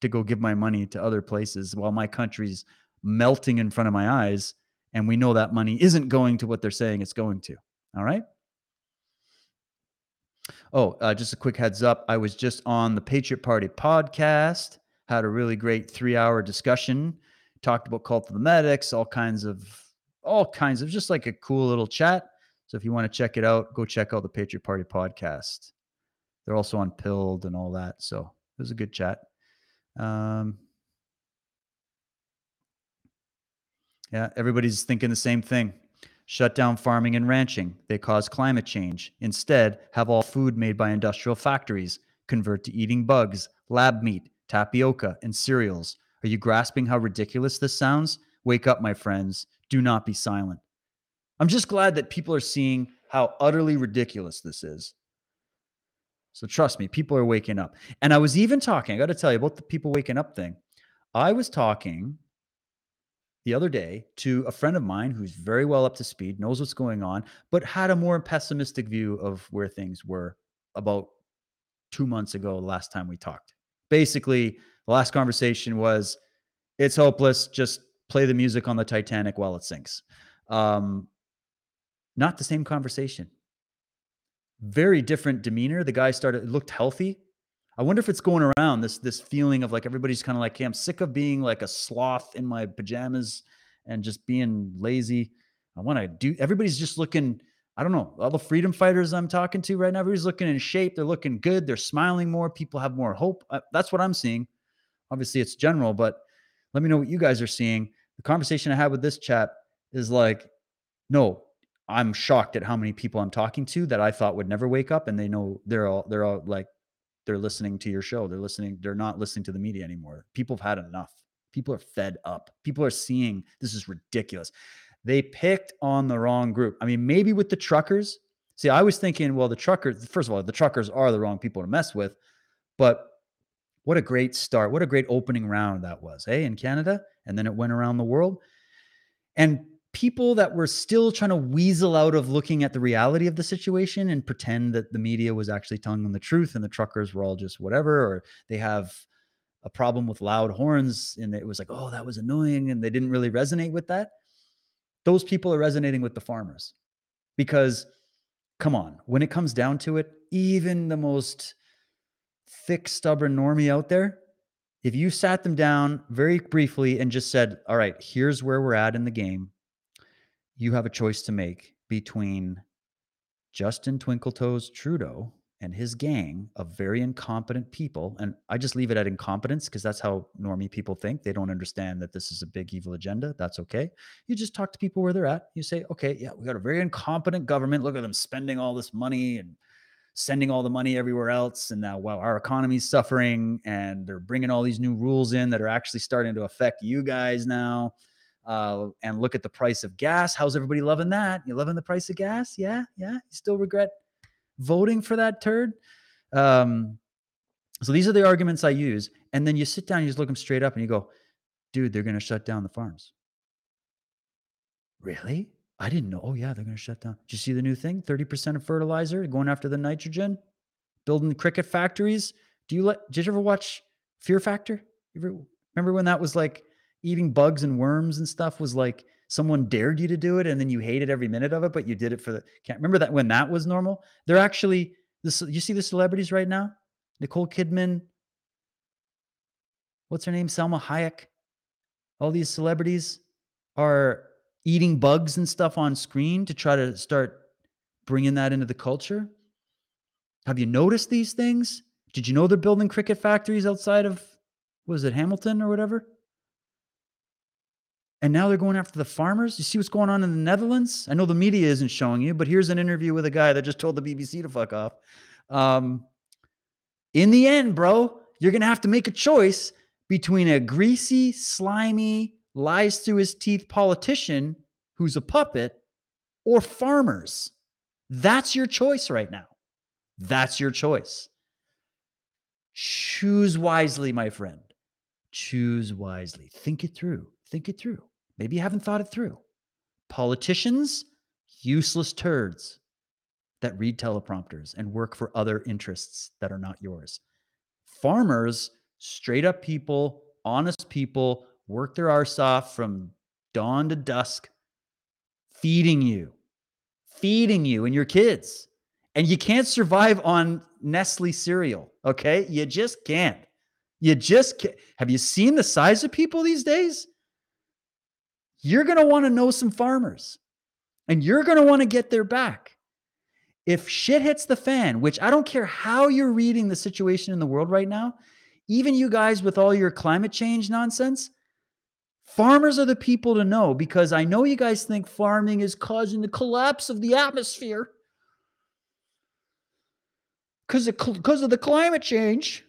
to 0.02 0.08
go 0.08 0.22
give 0.22 0.40
my 0.40 0.54
money 0.54 0.86
to 0.86 1.02
other 1.02 1.22
places 1.22 1.74
while 1.74 1.92
my 1.92 2.06
country's 2.06 2.64
melting 3.02 3.58
in 3.58 3.70
front 3.70 3.88
of 3.88 3.94
my 3.94 4.08
eyes, 4.08 4.54
and 4.92 5.08
we 5.08 5.16
know 5.16 5.32
that 5.32 5.54
money 5.54 5.80
isn't 5.80 6.08
going 6.08 6.38
to 6.38 6.46
what 6.46 6.60
they're 6.60 6.70
saying 6.70 7.00
it's 7.00 7.12
going 7.12 7.40
to. 7.40 7.56
All 7.96 8.04
right. 8.04 8.24
Oh, 10.72 10.96
uh, 11.00 11.14
just 11.14 11.32
a 11.32 11.36
quick 11.36 11.56
heads 11.56 11.82
up. 11.82 12.04
I 12.08 12.16
was 12.16 12.34
just 12.34 12.62
on 12.66 12.94
the 12.94 13.00
Patriot 13.00 13.42
Party 13.42 13.68
podcast, 13.68 14.78
had 15.08 15.24
a 15.24 15.28
really 15.28 15.56
great 15.56 15.90
three 15.90 16.16
hour 16.16 16.42
discussion, 16.42 17.16
talked 17.62 17.88
about 17.88 18.04
cult 18.04 18.28
of 18.28 18.34
the 18.34 18.40
medics, 18.40 18.92
all 18.92 19.04
kinds 19.04 19.44
of, 19.44 19.62
all 20.22 20.46
kinds 20.46 20.82
of 20.82 20.88
just 20.88 21.10
like 21.10 21.26
a 21.26 21.32
cool 21.32 21.66
little 21.66 21.86
chat. 21.86 22.30
So 22.66 22.76
if 22.76 22.84
you 22.84 22.92
want 22.92 23.10
to 23.10 23.16
check 23.16 23.36
it 23.36 23.44
out, 23.44 23.74
go 23.74 23.84
check 23.84 24.14
out 24.14 24.22
the 24.22 24.28
Patriot 24.28 24.62
Party 24.62 24.84
podcast. 24.84 25.72
They're 26.46 26.56
also 26.56 26.78
on 26.78 26.90
Pilled 26.90 27.44
and 27.44 27.54
all 27.54 27.70
that. 27.72 27.96
So 27.98 28.32
it 28.58 28.62
was 28.62 28.70
a 28.70 28.74
good 28.74 28.92
chat. 28.92 29.18
Um, 29.98 30.58
yeah, 34.12 34.30
everybody's 34.36 34.82
thinking 34.82 35.10
the 35.10 35.16
same 35.16 35.42
thing. 35.42 35.72
Shut 36.26 36.54
down 36.54 36.76
farming 36.76 37.16
and 37.16 37.28
ranching. 37.28 37.76
They 37.88 37.98
cause 37.98 38.28
climate 38.28 38.64
change. 38.64 39.12
Instead, 39.20 39.80
have 39.92 40.08
all 40.08 40.22
food 40.22 40.56
made 40.56 40.76
by 40.76 40.90
industrial 40.90 41.36
factories 41.36 41.98
convert 42.26 42.64
to 42.64 42.72
eating 42.72 43.04
bugs, 43.04 43.48
lab 43.68 44.02
meat, 44.02 44.30
tapioca, 44.48 45.18
and 45.22 45.34
cereals. 45.34 45.96
Are 46.24 46.28
you 46.28 46.38
grasping 46.38 46.86
how 46.86 46.98
ridiculous 46.98 47.58
this 47.58 47.76
sounds? 47.76 48.18
Wake 48.44 48.66
up, 48.66 48.80
my 48.80 48.94
friends. 48.94 49.46
Do 49.68 49.82
not 49.82 50.06
be 50.06 50.12
silent. 50.12 50.60
I'm 51.40 51.48
just 51.48 51.68
glad 51.68 51.94
that 51.96 52.10
people 52.10 52.34
are 52.34 52.40
seeing 52.40 52.88
how 53.08 53.34
utterly 53.40 53.76
ridiculous 53.76 54.40
this 54.40 54.64
is. 54.64 54.94
So 56.32 56.46
trust 56.46 56.78
me, 56.78 56.88
people 56.88 57.16
are 57.16 57.24
waking 57.24 57.58
up. 57.58 57.74
And 58.00 58.12
I 58.12 58.18
was 58.18 58.38
even 58.38 58.60
talking, 58.60 58.94
I 58.94 58.98
got 58.98 59.06
to 59.06 59.14
tell 59.14 59.32
you 59.32 59.36
about 59.36 59.56
the 59.56 59.62
people 59.62 59.92
waking 59.92 60.18
up 60.18 60.34
thing. 60.34 60.56
I 61.14 61.32
was 61.32 61.50
talking 61.50 62.16
the 63.44 63.54
other 63.54 63.68
day 63.68 64.06
to 64.16 64.44
a 64.46 64.52
friend 64.52 64.76
of 64.76 64.82
mine 64.82 65.10
who's 65.10 65.32
very 65.32 65.64
well 65.64 65.84
up 65.84 65.96
to 65.96 66.04
speed, 66.04 66.40
knows 66.40 66.60
what's 66.60 66.74
going 66.74 67.02
on, 67.02 67.24
but 67.50 67.64
had 67.64 67.90
a 67.90 67.96
more 67.96 68.20
pessimistic 68.20 68.88
view 68.88 69.14
of 69.14 69.46
where 69.50 69.68
things 69.68 70.04
were 70.04 70.36
about 70.74 71.08
two 71.90 72.06
months 72.06 72.34
ago, 72.34 72.56
the 72.56 72.66
last 72.66 72.92
time 72.92 73.08
we 73.08 73.16
talked. 73.16 73.54
Basically, 73.90 74.56
the 74.86 74.92
last 74.92 75.12
conversation 75.12 75.76
was 75.76 76.16
it's 76.78 76.96
hopeless. 76.96 77.48
Just 77.48 77.80
play 78.08 78.24
the 78.24 78.34
music 78.34 78.68
on 78.68 78.76
the 78.76 78.84
Titanic 78.84 79.38
while 79.38 79.56
it 79.56 79.64
sinks. 79.64 80.02
Um, 80.48 81.08
not 82.16 82.38
the 82.38 82.44
same 82.44 82.64
conversation. 82.64 83.30
Very 84.62 85.02
different 85.02 85.42
demeanor. 85.42 85.84
The 85.84 85.92
guy 85.92 86.12
started 86.12 86.50
looked 86.50 86.70
healthy. 86.70 87.18
I 87.76 87.82
wonder 87.82 88.00
if 88.00 88.08
it's 88.08 88.20
going 88.20 88.52
around 88.56 88.80
this 88.80 88.98
this 88.98 89.20
feeling 89.20 89.62
of 89.62 89.72
like 89.72 89.86
everybody's 89.86 90.22
kind 90.22 90.36
of 90.36 90.40
like, 90.40 90.56
hey, 90.56 90.64
I'm 90.64 90.74
sick 90.74 91.00
of 91.00 91.12
being 91.12 91.42
like 91.42 91.62
a 91.62 91.68
sloth 91.68 92.36
in 92.36 92.46
my 92.46 92.66
pajamas 92.66 93.42
and 93.86 94.04
just 94.04 94.24
being 94.26 94.72
lazy. 94.78 95.32
I 95.76 95.80
want 95.80 95.98
to 95.98 96.06
do. 96.06 96.36
Everybody's 96.38 96.78
just 96.78 96.98
looking. 96.98 97.40
I 97.76 97.82
don't 97.82 97.92
know. 97.92 98.14
All 98.18 98.30
the 98.30 98.38
freedom 98.38 98.72
fighters 98.72 99.14
I'm 99.14 99.28
talking 99.28 99.62
to 99.62 99.76
right 99.78 99.92
now, 99.92 100.00
everybody's 100.00 100.26
looking 100.26 100.46
in 100.46 100.58
shape. 100.58 100.94
They're 100.94 101.04
looking 101.04 101.40
good. 101.40 101.66
They're 101.66 101.76
smiling 101.76 102.30
more. 102.30 102.50
People 102.50 102.78
have 102.78 102.94
more 102.94 103.14
hope. 103.14 103.44
Uh, 103.48 103.60
that's 103.72 103.90
what 103.90 104.00
I'm 104.00 104.12
seeing. 104.12 104.46
Obviously, 105.10 105.40
it's 105.40 105.56
general, 105.56 105.94
but 105.94 106.18
let 106.74 106.82
me 106.82 106.88
know 106.88 106.98
what 106.98 107.08
you 107.08 107.18
guys 107.18 107.40
are 107.40 107.46
seeing. 107.46 107.90
The 108.16 108.22
conversation 108.22 108.72
I 108.72 108.76
had 108.76 108.90
with 108.90 109.00
this 109.00 109.18
chap 109.18 109.52
is 109.92 110.10
like, 110.10 110.46
no, 111.08 111.44
I'm 111.88 112.12
shocked 112.12 112.56
at 112.56 112.62
how 112.62 112.76
many 112.76 112.92
people 112.92 113.20
I'm 113.20 113.30
talking 113.30 113.64
to 113.66 113.86
that 113.86 114.00
I 114.00 114.10
thought 114.10 114.36
would 114.36 114.48
never 114.48 114.68
wake 114.68 114.90
up, 114.90 115.08
and 115.08 115.18
they 115.18 115.28
know 115.28 115.60
they're 115.66 115.86
all 115.86 116.06
they're 116.08 116.24
all 116.24 116.42
like 116.46 116.66
they're 117.26 117.38
listening 117.38 117.78
to 117.80 117.90
your 117.90 118.02
show. 118.02 118.26
They're 118.26 118.38
listening. 118.38 118.78
They're 118.80 118.94
not 118.94 119.18
listening 119.18 119.44
to 119.44 119.52
the 119.52 119.58
media 119.58 119.84
anymore. 119.84 120.24
People 120.34 120.56
have 120.56 120.78
had 120.78 120.78
enough. 120.78 121.12
People 121.52 121.74
are 121.74 121.78
fed 121.78 122.16
up. 122.24 122.50
People 122.62 122.84
are 122.84 122.90
seeing 122.90 123.44
this 123.60 123.74
is 123.74 123.88
ridiculous. 123.88 124.52
They 125.04 125.22
picked 125.22 125.72
on 125.82 126.08
the 126.08 126.18
wrong 126.18 126.52
group. 126.52 126.76
I 126.80 126.86
mean, 126.86 127.04
maybe 127.04 127.32
with 127.32 127.48
the 127.48 127.56
truckers. 127.56 128.18
See, 128.56 128.68
I 128.68 128.82
was 128.82 128.98
thinking, 128.98 129.34
well, 129.34 129.48
the 129.48 129.56
truckers, 129.56 130.06
first 130.06 130.28
of 130.28 130.34
all, 130.34 130.42
the 130.42 130.52
truckers 130.52 130.88
are 130.88 131.10
the 131.10 131.18
wrong 131.18 131.38
people 131.38 131.62
to 131.62 131.68
mess 131.68 131.94
with. 131.94 132.14
But 132.78 133.08
what 133.84 133.96
a 133.96 134.02
great 134.02 134.36
start. 134.36 134.70
What 134.70 134.82
a 134.82 134.86
great 134.86 135.06
opening 135.08 135.46
round 135.46 135.82
that 135.84 136.02
was, 136.02 136.24
hey, 136.24 136.44
in 136.44 136.54
Canada. 136.54 137.00
And 137.26 137.36
then 137.36 137.46
it 137.46 137.54
went 137.54 137.72
around 137.72 137.96
the 137.96 138.04
world. 138.04 138.38
And 139.36 139.64
people 139.92 140.34
that 140.34 140.54
were 140.54 140.66
still 140.66 141.12
trying 141.12 141.28
to 141.28 141.36
weasel 141.36 141.94
out 141.96 142.14
of 142.14 142.30
looking 142.30 142.64
at 142.64 142.72
the 142.72 142.80
reality 142.80 143.26
of 143.26 143.36
the 143.36 143.42
situation 143.42 144.08
and 144.08 144.26
pretend 144.26 144.72
that 144.74 144.92
the 144.92 144.98
media 144.98 145.34
was 145.34 145.48
actually 145.48 145.78
telling 145.78 146.02
them 146.02 146.12
the 146.12 146.18
truth 146.18 146.54
and 146.54 146.64
the 146.64 146.68
truckers 146.68 147.12
were 147.12 147.22
all 147.22 147.36
just 147.36 147.60
whatever, 147.60 148.00
or 148.04 148.24
they 148.48 148.56
have 148.56 148.94
a 149.64 149.70
problem 149.70 150.06
with 150.06 150.20
loud 150.20 150.50
horns 150.50 151.16
and 151.20 151.34
it 151.34 151.46
was 151.46 151.58
like, 151.58 151.70
oh, 151.70 151.90
that 151.90 152.04
was 152.04 152.16
annoying. 152.16 152.70
And 152.70 152.82
they 152.82 152.90
didn't 152.90 153.10
really 153.10 153.30
resonate 153.30 153.70
with 153.70 153.86
that. 153.88 154.10
Those 155.04 155.24
people 155.24 155.52
are 155.52 155.58
resonating 155.58 156.00
with 156.00 156.14
the 156.14 156.20
farmers 156.20 156.74
because, 157.36 157.86
come 158.58 158.74
on, 158.74 158.98
when 159.06 159.22
it 159.22 159.30
comes 159.30 159.52
down 159.52 159.78
to 159.78 159.98
it, 159.98 160.10
even 160.30 160.88
the 160.88 160.96
most 160.96 161.54
thick, 162.66 162.88
stubborn 162.88 163.36
normie 163.36 163.70
out 163.70 163.88
there, 163.88 164.18
if 164.84 164.94
you 164.96 165.10
sat 165.10 165.44
them 165.44 165.54
down 165.54 166.02
very 166.10 166.38
briefly 166.38 166.98
and 166.98 167.12
just 167.12 167.30
said, 167.30 167.58
all 167.68 167.76
right, 167.76 167.94
here's 168.00 168.42
where 168.42 168.60
we're 168.60 168.74
at 168.74 168.96
in 168.96 169.04
the 169.04 169.10
game 169.10 169.51
you 170.62 170.72
have 170.72 170.86
a 170.86 170.90
choice 170.90 171.22
to 171.22 171.32
make 171.32 171.74
between 171.88 172.62
Justin 173.52 173.98
Twinkletoes 173.98 174.72
Trudeau 174.72 175.32
and 175.60 175.74
his 175.74 175.94
gang 175.94 176.48
of 176.56 176.76
very 176.76 177.00
incompetent 177.00 177.70
people. 177.70 178.16
And 178.18 178.34
I 178.48 178.58
just 178.58 178.74
leave 178.74 178.90
it 178.90 178.96
at 178.96 179.06
incompetence 179.06 179.66
because 179.66 179.82
that's 179.82 180.00
how 180.00 180.26
normie 180.40 180.70
people 180.70 180.94
think. 180.94 181.22
They 181.22 181.32
don't 181.32 181.50
understand 181.50 182.00
that 182.02 182.12
this 182.12 182.32
is 182.32 182.42
a 182.42 182.46
big 182.46 182.72
evil 182.74 182.94
agenda. 182.94 183.34
That's 183.38 183.58
okay. 183.58 183.90
You 184.26 184.34
just 184.34 184.54
talk 184.54 184.72
to 184.72 184.78
people 184.78 185.02
where 185.02 185.12
they're 185.12 185.26
at. 185.26 185.48
You 185.54 185.62
say, 185.62 185.84
okay, 185.90 186.16
yeah, 186.18 186.30
we 186.36 186.46
got 186.46 186.56
a 186.56 186.60
very 186.60 186.80
incompetent 186.80 187.46
government. 187.46 187.84
Look 187.84 187.96
at 187.96 188.02
them 188.02 188.12
spending 188.12 188.58
all 188.58 188.74
this 188.74 188.94
money 188.94 189.38
and 189.38 189.54
sending 190.14 190.50
all 190.50 190.62
the 190.62 190.70
money 190.70 190.96
everywhere 190.96 191.30
else. 191.30 191.70
And 191.70 191.80
now, 191.80 191.98
while 191.98 192.18
our 192.18 192.36
economy's 192.36 192.88
suffering 192.88 193.60
and 193.64 194.06
they're 194.06 194.20
bringing 194.20 194.50
all 194.50 194.62
these 194.62 194.80
new 194.80 194.94
rules 194.94 195.32
in 195.32 195.50
that 195.50 195.60
are 195.60 195.68
actually 195.68 196.00
starting 196.00 196.34
to 196.34 196.42
affect 196.42 196.82
you 196.82 197.02
guys 197.02 197.46
now 197.46 197.94
uh, 198.46 198.88
and 199.02 199.20
look 199.20 199.34
at 199.34 199.42
the 199.42 199.48
price 199.48 199.84
of 199.84 199.96
gas. 199.96 200.34
How's 200.34 200.56
everybody 200.56 200.80
loving 200.80 201.08
that? 201.10 201.42
You 201.46 201.54
loving 201.54 201.74
the 201.74 201.82
price 201.82 202.10
of 202.10 202.16
gas? 202.16 202.58
Yeah, 202.58 202.84
yeah. 202.96 203.12
You 203.14 203.20
still 203.30 203.56
regret 203.56 203.90
voting 204.58 205.02
for 205.02 205.16
that 205.16 205.40
turd? 205.40 205.72
Um, 206.32 206.98
so 207.82 207.92
these 207.92 208.06
are 208.06 208.12
the 208.12 208.26
arguments 208.26 208.64
I 208.64 208.70
use, 208.70 209.10
and 209.32 209.46
then 209.46 209.56
you 209.56 209.64
sit 209.64 209.86
down, 209.86 210.02
you 210.02 210.08
just 210.08 210.18
look 210.18 210.28
them 210.28 210.36
straight 210.36 210.62
up, 210.62 210.74
and 210.74 210.82
you 210.82 210.88
go, 210.88 211.08
"Dude, 211.72 211.92
they're 211.92 212.02
going 212.02 212.14
to 212.14 212.20
shut 212.20 212.44
down 212.44 212.62
the 212.62 212.68
farms." 212.68 213.12
Really? 215.00 215.50
I 215.78 215.88
didn't 215.88 216.10
know. 216.10 216.20
Oh 216.22 216.34
yeah, 216.34 216.54
they're 216.54 216.64
going 216.64 216.76
to 216.76 216.82
shut 216.82 217.00
down. 217.00 217.16
Did 217.26 217.32
you 217.32 217.38
see 217.38 217.52
the 217.52 217.62
new 217.62 217.74
thing? 217.74 218.02
Thirty 218.02 218.24
percent 218.24 218.56
of 218.56 218.64
fertilizer 218.64 219.26
going 219.26 219.48
after 219.48 219.68
the 219.68 219.76
nitrogen, 219.76 220.38
building 221.04 221.34
cricket 221.34 221.66
factories. 221.66 222.34
Do 222.68 222.76
you 222.76 222.84
let? 222.84 223.10
Did 223.10 223.26
you 223.26 223.32
ever 223.32 223.40
watch 223.40 223.82
Fear 224.20 224.38
Factor? 224.38 224.84
You 225.14 225.20
ever 225.20 225.36
remember 225.74 225.92
when 225.92 226.04
that 226.04 226.20
was 226.20 226.36
like? 226.36 226.64
Eating 227.02 227.32
bugs 227.32 227.62
and 227.62 227.78
worms 227.78 228.18
and 228.18 228.28
stuff 228.28 228.60
was 228.60 228.74
like 228.74 229.04
someone 229.28 229.66
dared 229.68 229.98
you 229.98 230.06
to 230.08 230.16
do 230.16 230.38
it 230.38 230.46
and 230.46 230.60
then 230.60 230.68
you 230.68 230.78
hated 230.78 231.10
every 231.10 231.26
minute 231.26 231.52
of 231.52 231.64
it, 231.64 231.72
but 231.72 231.86
you 231.86 231.94
did 231.94 232.12
it 232.12 232.20
for 232.20 232.32
the 232.32 232.42
can't 232.64 232.78
remember 232.78 232.98
that 232.98 233.12
when 233.12 233.28
that 233.28 233.50
was 233.50 233.66
normal. 233.66 234.02
They're 234.26 234.38
actually 234.38 234.92
this 235.24 235.42
you 235.42 235.60
see 235.60 235.72
the 235.72 235.82
celebrities 235.82 236.32
right 236.32 236.48
now? 236.48 236.72
Nicole 237.20 237.46
Kidman, 237.46 238.02
what's 240.08 240.24
her 240.24 240.32
name? 240.32 240.48
Salma 240.48 240.80
Hayek. 240.80 241.26
All 242.20 242.30
these 242.30 242.50
celebrities 242.50 243.20
are 243.76 244.24
eating 244.64 244.98
bugs 244.98 245.38
and 245.38 245.48
stuff 245.48 245.78
on 245.78 245.94
screen 245.94 246.44
to 246.46 246.54
try 246.54 246.76
to 246.76 246.96
start 246.96 247.40
bringing 248.06 248.34
that 248.34 248.52
into 248.52 248.66
the 248.66 248.74
culture. 248.74 249.28
Have 250.46 250.58
you 250.58 250.66
noticed 250.66 251.10
these 251.10 251.32
things? 251.32 251.82
Did 252.12 252.28
you 252.28 252.34
know 252.34 252.46
they're 252.46 252.56
building 252.56 252.88
cricket 252.88 253.18
factories 253.18 253.66
outside 253.66 254.04
of 254.04 254.22
was 254.86 255.04
it 255.04 255.14
Hamilton 255.14 255.62
or 255.62 255.68
whatever? 255.68 256.06
And 258.22 258.32
now 258.32 258.48
they're 258.48 258.56
going 258.56 258.76
after 258.76 258.98
the 258.98 259.04
farmers. 259.04 259.58
You 259.58 259.64
see 259.64 259.78
what's 259.78 259.88
going 259.88 260.08
on 260.08 260.22
in 260.22 260.30
the 260.30 260.36
Netherlands? 260.36 261.08
I 261.10 261.14
know 261.14 261.26
the 261.26 261.34
media 261.34 261.66
isn't 261.66 261.88
showing 261.88 262.22
you, 262.22 262.34
but 262.34 262.46
here's 262.46 262.70
an 262.70 262.78
interview 262.78 263.12
with 263.12 263.26
a 263.26 263.30
guy 263.30 263.52
that 263.52 263.62
just 263.62 263.80
told 263.80 263.96
the 263.96 264.02
BBC 264.02 264.42
to 264.42 264.48
fuck 264.48 264.72
off. 264.72 264.92
Um, 265.50 266.04
in 267.14 267.32
the 267.32 267.48
end, 267.48 267.74
bro, 267.74 268.20
you're 268.38 268.52
going 268.52 268.60
to 268.60 268.66
have 268.66 268.80
to 268.82 268.88
make 268.88 269.08
a 269.08 269.12
choice 269.12 269.72
between 270.08 270.48
a 270.48 270.60
greasy, 270.60 271.32
slimy, 271.32 272.36
lies 272.54 273.00
through 273.00 273.16
his 273.16 273.34
teeth 273.34 273.68
politician 273.68 274.54
who's 274.94 275.16
a 275.16 275.20
puppet 275.20 275.82
or 276.44 276.60
farmers. 276.60 277.50
That's 278.08 278.54
your 278.54 278.66
choice 278.66 279.10
right 279.10 279.30
now. 279.30 279.46
That's 280.18 280.60
your 280.60 280.70
choice. 280.70 281.28
Choose 282.74 283.58
wisely, 283.58 284.12
my 284.12 284.30
friend. 284.30 284.60
Choose 285.32 285.92
wisely. 285.92 286.50
Think 286.52 286.84
it 286.84 286.94
through. 286.94 287.26
Think 287.50 287.68
it 287.68 287.80
through. 287.80 288.02
Maybe 288.42 288.56
you 288.56 288.62
haven't 288.62 288.82
thought 288.82 289.00
it 289.00 289.08
through. 289.08 289.38
Politicians, 290.08 291.04
useless 291.60 292.12
turds 292.12 292.80
that 293.60 293.78
read 293.78 294.00
teleprompters 294.00 294.74
and 294.76 294.92
work 294.92 295.14
for 295.14 295.30
other 295.36 295.62
interests 295.64 296.32
that 296.40 296.50
are 296.50 296.58
not 296.58 296.76
yours. 296.80 297.20
Farmers, 298.02 298.72
straight 298.98 299.44
up 299.44 299.62
people, 299.62 300.24
honest 300.44 300.88
people, 300.88 301.46
work 301.68 301.94
their 301.94 302.10
arse 302.10 302.40
off 302.40 302.74
from 302.74 303.12
dawn 303.54 303.88
to 303.90 303.94
dusk, 303.94 304.50
feeding 305.60 306.02
you, 306.02 306.32
feeding 307.20 307.64
you 307.64 307.84
and 307.84 307.94
your 307.94 308.04
kids. 308.04 308.66
And 309.14 309.24
you 309.24 309.38
can't 309.38 309.68
survive 309.68 310.20
on 310.24 310.62
Nestle 310.80 311.30
cereal. 311.30 311.92
Okay. 312.04 312.44
You 312.48 312.66
just 312.66 313.04
can't. 313.04 313.38
You 314.00 314.16
just 314.16 314.58
can't. 314.58 314.74
Have 314.96 315.10
you 315.10 315.18
seen 315.18 315.54
the 315.54 315.62
size 315.62 316.02
of 316.02 316.10
people 316.10 316.42
these 316.42 316.64
days? 316.64 317.06
You're 318.62 318.84
going 318.84 318.98
to 318.98 319.06
want 319.06 319.26
to 319.26 319.30
know 319.30 319.50
some 319.50 319.70
farmers 319.70 320.38
and 321.08 321.22
you're 321.22 321.42
going 321.42 321.58
to 321.58 321.64
want 321.64 321.82
to 321.82 321.86
get 321.86 322.10
their 322.10 322.24
back. 322.24 322.76
If 323.66 323.88
shit 323.88 324.22
hits 324.22 324.46
the 324.46 324.56
fan, 324.56 325.00
which 325.00 325.20
I 325.20 325.30
don't 325.30 325.46
care 325.46 325.66
how 325.66 326.08
you're 326.08 326.32
reading 326.32 326.68
the 326.68 326.76
situation 326.76 327.32
in 327.32 327.38
the 327.38 327.46
world 327.46 327.70
right 327.70 327.88
now, 327.88 328.14
even 328.68 328.94
you 328.94 329.10
guys 329.10 329.42
with 329.42 329.58
all 329.58 329.74
your 329.74 329.90
climate 329.90 330.32
change 330.32 330.70
nonsense, 330.70 331.30
farmers 332.24 332.78
are 332.78 332.84
the 332.84 332.96
people 332.96 333.34
to 333.34 333.44
know 333.44 333.74
because 333.74 334.12
I 334.12 334.24
know 334.24 334.44
you 334.44 334.56
guys 334.56 334.84
think 334.84 335.06
farming 335.06 335.60
is 335.60 335.74
causing 335.74 336.20
the 336.20 336.28
collapse 336.28 336.88
of 336.88 337.00
the 337.00 337.14
atmosphere 337.14 337.90
because 340.66 340.88
of, 340.88 340.96
of 341.44 341.50
the 341.50 341.58
climate 341.58 342.02
change. 342.02 342.64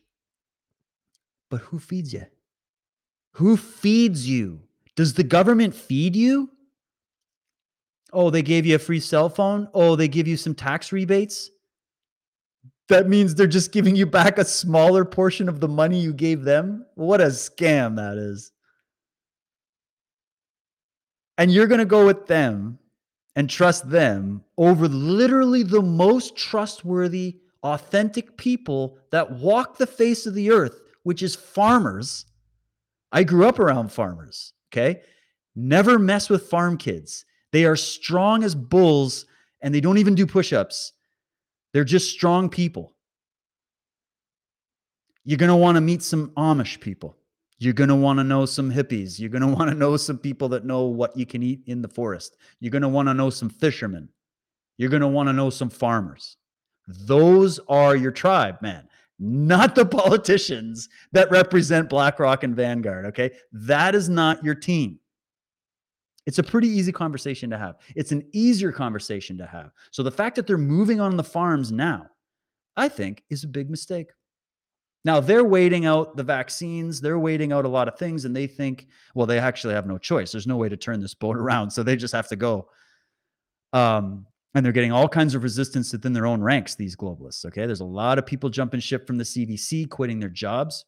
But 1.49 1.61
who 1.61 1.79
feeds 1.79 2.13
you? 2.13 2.25
Who 3.33 3.57
feeds 3.57 4.27
you? 4.27 4.61
Does 4.95 5.13
the 5.13 5.23
government 5.23 5.73
feed 5.75 6.15
you? 6.15 6.49
Oh, 8.11 8.29
they 8.29 8.43
gave 8.43 8.65
you 8.65 8.75
a 8.75 8.79
free 8.79 8.99
cell 8.99 9.27
phone. 9.27 9.67
Oh, 9.73 9.95
they 9.95 10.07
give 10.07 10.27
you 10.27 10.37
some 10.37 10.53
tax 10.53 10.91
rebates. 10.91 11.49
That 12.89 13.07
means 13.07 13.33
they're 13.33 13.47
just 13.47 13.71
giving 13.71 13.95
you 13.95 14.05
back 14.05 14.37
a 14.37 14.45
smaller 14.45 15.03
portion 15.03 15.49
of 15.49 15.59
the 15.59 15.67
money 15.67 15.99
you 15.99 16.13
gave 16.13 16.43
them. 16.43 16.85
What 16.95 17.21
a 17.21 17.27
scam 17.27 17.95
that 17.95 18.17
is. 18.17 18.51
And 21.37 21.51
you're 21.51 21.67
going 21.67 21.79
to 21.79 21.85
go 21.85 22.05
with 22.05 22.27
them 22.27 22.77
and 23.35 23.49
trust 23.49 23.89
them 23.89 24.43
over 24.57 24.87
literally 24.87 25.63
the 25.63 25.81
most 25.81 26.35
trustworthy, 26.35 27.37
authentic 27.63 28.37
people 28.37 28.99
that 29.09 29.31
walk 29.31 29.77
the 29.77 29.87
face 29.87 30.27
of 30.27 30.35
the 30.35 30.51
earth, 30.51 30.81
which 31.01 31.23
is 31.23 31.35
farmers. 31.35 32.25
I 33.11 33.23
grew 33.23 33.47
up 33.47 33.57
around 33.57 33.91
farmers. 33.91 34.52
Okay. 34.73 35.01
Never 35.55 35.99
mess 35.99 36.29
with 36.29 36.49
farm 36.49 36.77
kids. 36.77 37.25
They 37.51 37.65
are 37.65 37.75
strong 37.75 38.43
as 38.43 38.55
bulls 38.55 39.27
and 39.61 39.73
they 39.73 39.81
don't 39.81 39.99
even 39.99 40.15
do 40.15 40.25
push 40.25 40.51
ups. 40.51 40.93
They're 41.73 41.83
just 41.83 42.11
strong 42.11 42.49
people. 42.49 42.93
You're 45.25 45.37
going 45.37 45.49
to 45.49 45.55
want 45.55 45.75
to 45.75 45.81
meet 45.81 46.01
some 46.01 46.31
Amish 46.31 46.81
people. 46.81 47.17
You're 47.59 47.73
going 47.73 47.89
to 47.89 47.95
want 47.95 48.19
to 48.19 48.23
know 48.23 48.45
some 48.45 48.71
hippies. 48.71 49.19
You're 49.19 49.29
going 49.29 49.41
to 49.47 49.47
want 49.47 49.69
to 49.69 49.77
know 49.77 49.95
some 49.95 50.17
people 50.17 50.49
that 50.49 50.65
know 50.65 50.85
what 50.85 51.15
you 51.15 51.25
can 51.25 51.43
eat 51.43 51.61
in 51.67 51.81
the 51.81 51.87
forest. 51.87 52.37
You're 52.59 52.71
going 52.71 52.81
to 52.81 52.89
want 52.89 53.07
to 53.07 53.13
know 53.13 53.29
some 53.29 53.49
fishermen. 53.49 54.09
You're 54.77 54.89
going 54.89 55.01
to 55.01 55.07
want 55.07 55.29
to 55.29 55.33
know 55.33 55.51
some 55.51 55.69
farmers. 55.69 56.37
Those 56.87 57.59
are 57.69 57.95
your 57.95 58.11
tribe, 58.11 58.61
man, 58.61 58.89
not 59.23 59.73
the 59.73 59.85
politicians 60.03 60.89
that 61.13 61.31
represent 61.31 61.89
BlackRock 61.89 62.43
and 62.43 62.55
Vanguard. 62.55 63.05
Okay. 63.07 63.31
That 63.51 63.95
is 63.95 64.09
not 64.09 64.43
your 64.43 64.55
team. 64.55 64.99
It's 66.25 66.39
a 66.39 66.43
pretty 66.43 66.69
easy 66.69 66.91
conversation 66.91 67.49
to 67.49 67.57
have. 67.57 67.75
It's 67.95 68.11
an 68.11 68.23
easier 68.31 68.71
conversation 68.71 69.37
to 69.37 69.45
have. 69.45 69.71
So 69.91 70.03
the 70.03 70.11
fact 70.11 70.35
that 70.35 70.47
they're 70.47 70.57
moving 70.57 71.01
on 71.01 71.17
the 71.17 71.23
farms 71.23 71.71
now, 71.71 72.07
I 72.77 72.87
think, 72.87 73.23
is 73.29 73.43
a 73.43 73.47
big 73.47 73.69
mistake. 73.69 74.07
Now 75.05 75.19
they're 75.19 75.43
waiting 75.43 75.85
out 75.85 76.15
the 76.15 76.23
vaccines, 76.23 77.01
they're 77.01 77.19
waiting 77.19 77.51
out 77.51 77.65
a 77.65 77.69
lot 77.69 77.89
of 77.89 77.97
things, 77.97 78.23
and 78.23 78.33
they 78.33 78.47
think, 78.47 78.87
well, 79.15 79.27
they 79.27 79.37
actually 79.37 79.73
have 79.73 79.85
no 79.85 79.97
choice. 79.97 80.31
There's 80.31 80.47
no 80.47 80.55
way 80.55 80.69
to 80.69 80.77
turn 80.77 81.01
this 81.01 81.13
boat 81.13 81.35
around. 81.37 81.71
So 81.71 81.83
they 81.83 81.97
just 81.97 82.13
have 82.13 82.29
to 82.29 82.35
go. 82.35 82.69
Um, 83.73 84.27
and 84.55 84.65
they're 84.65 84.71
getting 84.71 84.91
all 84.91 85.07
kinds 85.07 85.35
of 85.35 85.43
resistance 85.43 85.91
within 85.91 86.13
their 86.13 86.25
own 86.25 86.41
ranks, 86.41 86.75
these 86.75 86.95
globalists. 86.95 87.45
Okay. 87.45 87.65
There's 87.65 87.80
a 87.80 87.85
lot 87.85 88.17
of 88.17 88.25
people 88.25 88.49
jumping 88.49 88.80
ship 88.80 89.07
from 89.07 89.17
the 89.17 89.23
CDC, 89.23 89.89
quitting 89.89 90.19
their 90.19 90.30
jobs. 90.30 90.85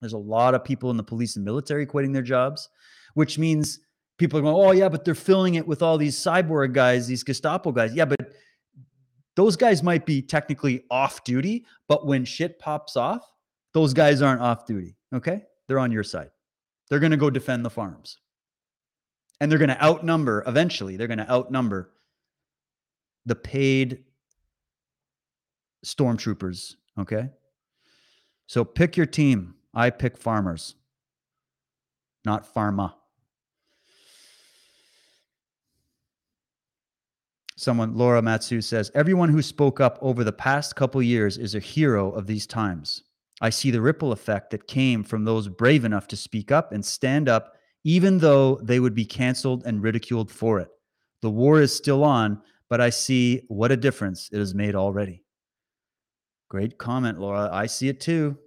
There's 0.00 0.12
a 0.12 0.18
lot 0.18 0.54
of 0.54 0.64
people 0.64 0.90
in 0.90 0.96
the 0.96 1.02
police 1.02 1.36
and 1.36 1.44
military 1.44 1.86
quitting 1.86 2.12
their 2.12 2.22
jobs, 2.22 2.68
which 3.14 3.38
means 3.38 3.80
people 4.18 4.38
are 4.38 4.42
going, 4.42 4.54
oh, 4.54 4.70
yeah, 4.70 4.88
but 4.88 5.04
they're 5.04 5.14
filling 5.14 5.56
it 5.56 5.66
with 5.66 5.82
all 5.82 5.98
these 5.98 6.16
cyborg 6.16 6.72
guys, 6.72 7.06
these 7.06 7.22
Gestapo 7.22 7.72
guys. 7.72 7.94
Yeah, 7.94 8.06
but 8.06 8.32
those 9.36 9.56
guys 9.56 9.82
might 9.82 10.06
be 10.06 10.22
technically 10.22 10.84
off 10.90 11.24
duty, 11.24 11.66
but 11.88 12.06
when 12.06 12.24
shit 12.24 12.58
pops 12.58 12.96
off, 12.96 13.22
those 13.74 13.92
guys 13.92 14.22
aren't 14.22 14.40
off 14.40 14.66
duty. 14.66 14.96
Okay. 15.14 15.42
They're 15.68 15.78
on 15.78 15.92
your 15.92 16.02
side. 16.02 16.30
They're 16.88 16.98
going 16.98 17.12
to 17.12 17.16
go 17.16 17.30
defend 17.30 17.64
the 17.64 17.70
farms. 17.70 18.18
And 19.40 19.50
they're 19.50 19.58
going 19.58 19.70
to 19.70 19.82
outnumber, 19.82 20.44
eventually, 20.46 20.96
they're 20.96 21.06
going 21.06 21.18
to 21.18 21.30
outnumber 21.30 21.92
the 23.26 23.34
paid 23.34 24.04
stormtroopers. 25.84 26.76
Okay. 26.98 27.30
So 28.46 28.64
pick 28.64 28.96
your 28.96 29.06
team. 29.06 29.54
I 29.72 29.90
pick 29.90 30.16
farmers, 30.18 30.74
not 32.24 32.52
pharma. 32.52 32.94
Someone, 37.56 37.94
Laura 37.94 38.22
Matsu 38.22 38.60
says, 38.62 38.90
everyone 38.94 39.28
who 39.28 39.42
spoke 39.42 39.80
up 39.80 39.98
over 40.00 40.24
the 40.24 40.32
past 40.32 40.74
couple 40.74 41.02
years 41.02 41.38
is 41.38 41.54
a 41.54 41.60
hero 41.60 42.10
of 42.10 42.26
these 42.26 42.46
times. 42.46 43.02
I 43.42 43.50
see 43.50 43.70
the 43.70 43.80
ripple 43.80 44.12
effect 44.12 44.50
that 44.50 44.66
came 44.66 45.04
from 45.04 45.24
those 45.24 45.46
brave 45.46 45.84
enough 45.84 46.08
to 46.08 46.16
speak 46.16 46.50
up 46.50 46.72
and 46.72 46.84
stand 46.84 47.28
up, 47.28 47.54
even 47.84 48.18
though 48.18 48.56
they 48.56 48.80
would 48.80 48.94
be 48.94 49.04
canceled 49.04 49.62
and 49.66 49.82
ridiculed 49.82 50.30
for 50.30 50.58
it. 50.58 50.70
The 51.22 51.30
war 51.30 51.60
is 51.60 51.72
still 51.72 52.02
on, 52.02 52.42
but 52.70 52.80
I 52.80 52.88
see 52.88 53.42
what 53.48 53.72
a 53.72 53.76
difference 53.76 54.30
it 54.32 54.38
has 54.38 54.54
made 54.54 54.74
already. 54.74 55.22
Great 56.48 56.78
comment, 56.78 57.18
Laura. 57.20 57.50
I 57.52 57.66
see 57.66 57.88
it 57.88 58.00
too. 58.00 58.38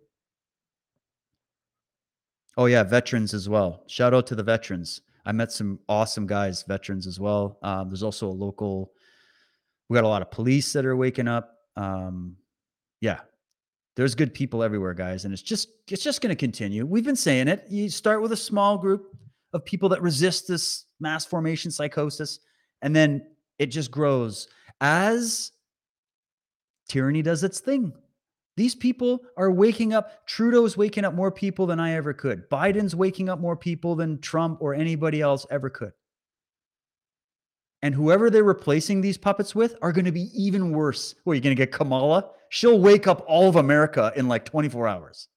Oh, 2.58 2.66
yeah, 2.66 2.84
veterans 2.84 3.34
as 3.34 3.48
well. 3.48 3.84
Shout 3.88 4.14
out 4.14 4.26
to 4.28 4.36
the 4.36 4.44
veterans. 4.44 5.02
I 5.26 5.32
met 5.32 5.52
some 5.52 5.80
awesome 5.88 6.26
guys, 6.26 6.64
veterans 6.64 7.06
as 7.06 7.20
well. 7.20 7.60
Um, 7.62 7.90
there's 7.90 8.04
also 8.04 8.28
a 8.28 8.32
local 8.32 8.94
we 9.90 9.96
got 9.96 10.06
a 10.06 10.08
lot 10.08 10.22
of 10.22 10.32
police 10.32 10.74
that 10.74 10.86
are 10.86 10.96
waking 10.96 11.28
up. 11.28 11.58
Um, 11.76 12.36
yeah, 13.02 13.20
there's 13.96 14.16
good 14.16 14.34
people 14.34 14.64
everywhere, 14.64 14.94
guys, 14.94 15.26
and 15.26 15.34
it's 15.34 15.44
just 15.44 15.70
it's 15.88 16.04
just 16.04 16.22
going 16.22 16.30
to 16.30 16.36
continue. 16.36 16.86
We've 16.86 17.04
been 17.04 17.16
saying 17.16 17.48
it. 17.48 17.66
You 17.70 17.90
start 17.90 18.22
with 18.22 18.32
a 18.32 18.38
small 18.38 18.78
group 18.78 19.16
of 19.54 19.64
people 19.66 19.90
that 19.90 20.02
resist 20.02 20.48
this 20.48 20.86
mass 21.00 21.26
formation 21.26 21.70
psychosis, 21.70 22.40
and 22.82 22.96
then 22.96 23.26
it 23.60 23.68
just 23.68 23.92
grows 23.92 24.48
as 24.82 25.52
tyranny 26.90 27.22
does 27.22 27.44
its 27.44 27.60
thing. 27.60 27.94
These 28.56 28.76
people 28.76 29.22
are 29.36 29.50
waking 29.50 29.94
up. 29.94 30.28
Trudeau's 30.28 30.78
waking 30.78 31.06
up 31.06 31.14
more 31.14 31.32
people 31.32 31.66
than 31.66 31.80
I 31.80 31.94
ever 31.94 32.14
could. 32.14 32.50
Biden's 32.50 32.96
waking 32.96 33.30
up 33.30 33.40
more 33.40 33.58
people 33.58 33.96
than 33.96 34.20
Trump 34.20 34.62
or 34.62 34.76
anybody 34.76 35.22
else 35.22 35.46
ever 35.50 35.70
could. 35.70 35.94
And 37.82 37.96
whoever 37.96 38.30
they're 38.30 38.44
replacing 38.44 39.02
these 39.02 39.18
puppets 39.18 39.56
with 39.56 39.76
are 39.82 39.92
going 39.92 40.06
to 40.06 40.12
be 40.12 40.30
even 40.34 40.72
worse. 40.72 41.16
Well, 41.26 41.34
you're 41.34 41.42
going 41.42 41.56
to 41.56 41.62
get 41.62 41.72
Kamala. 41.72 42.30
She'll 42.50 42.80
wake 42.80 43.08
up 43.08 43.26
all 43.28 43.50
of 43.50 43.56
America 43.56 44.14
in 44.16 44.28
like 44.28 44.46
24 44.46 44.88
hours. 44.88 45.28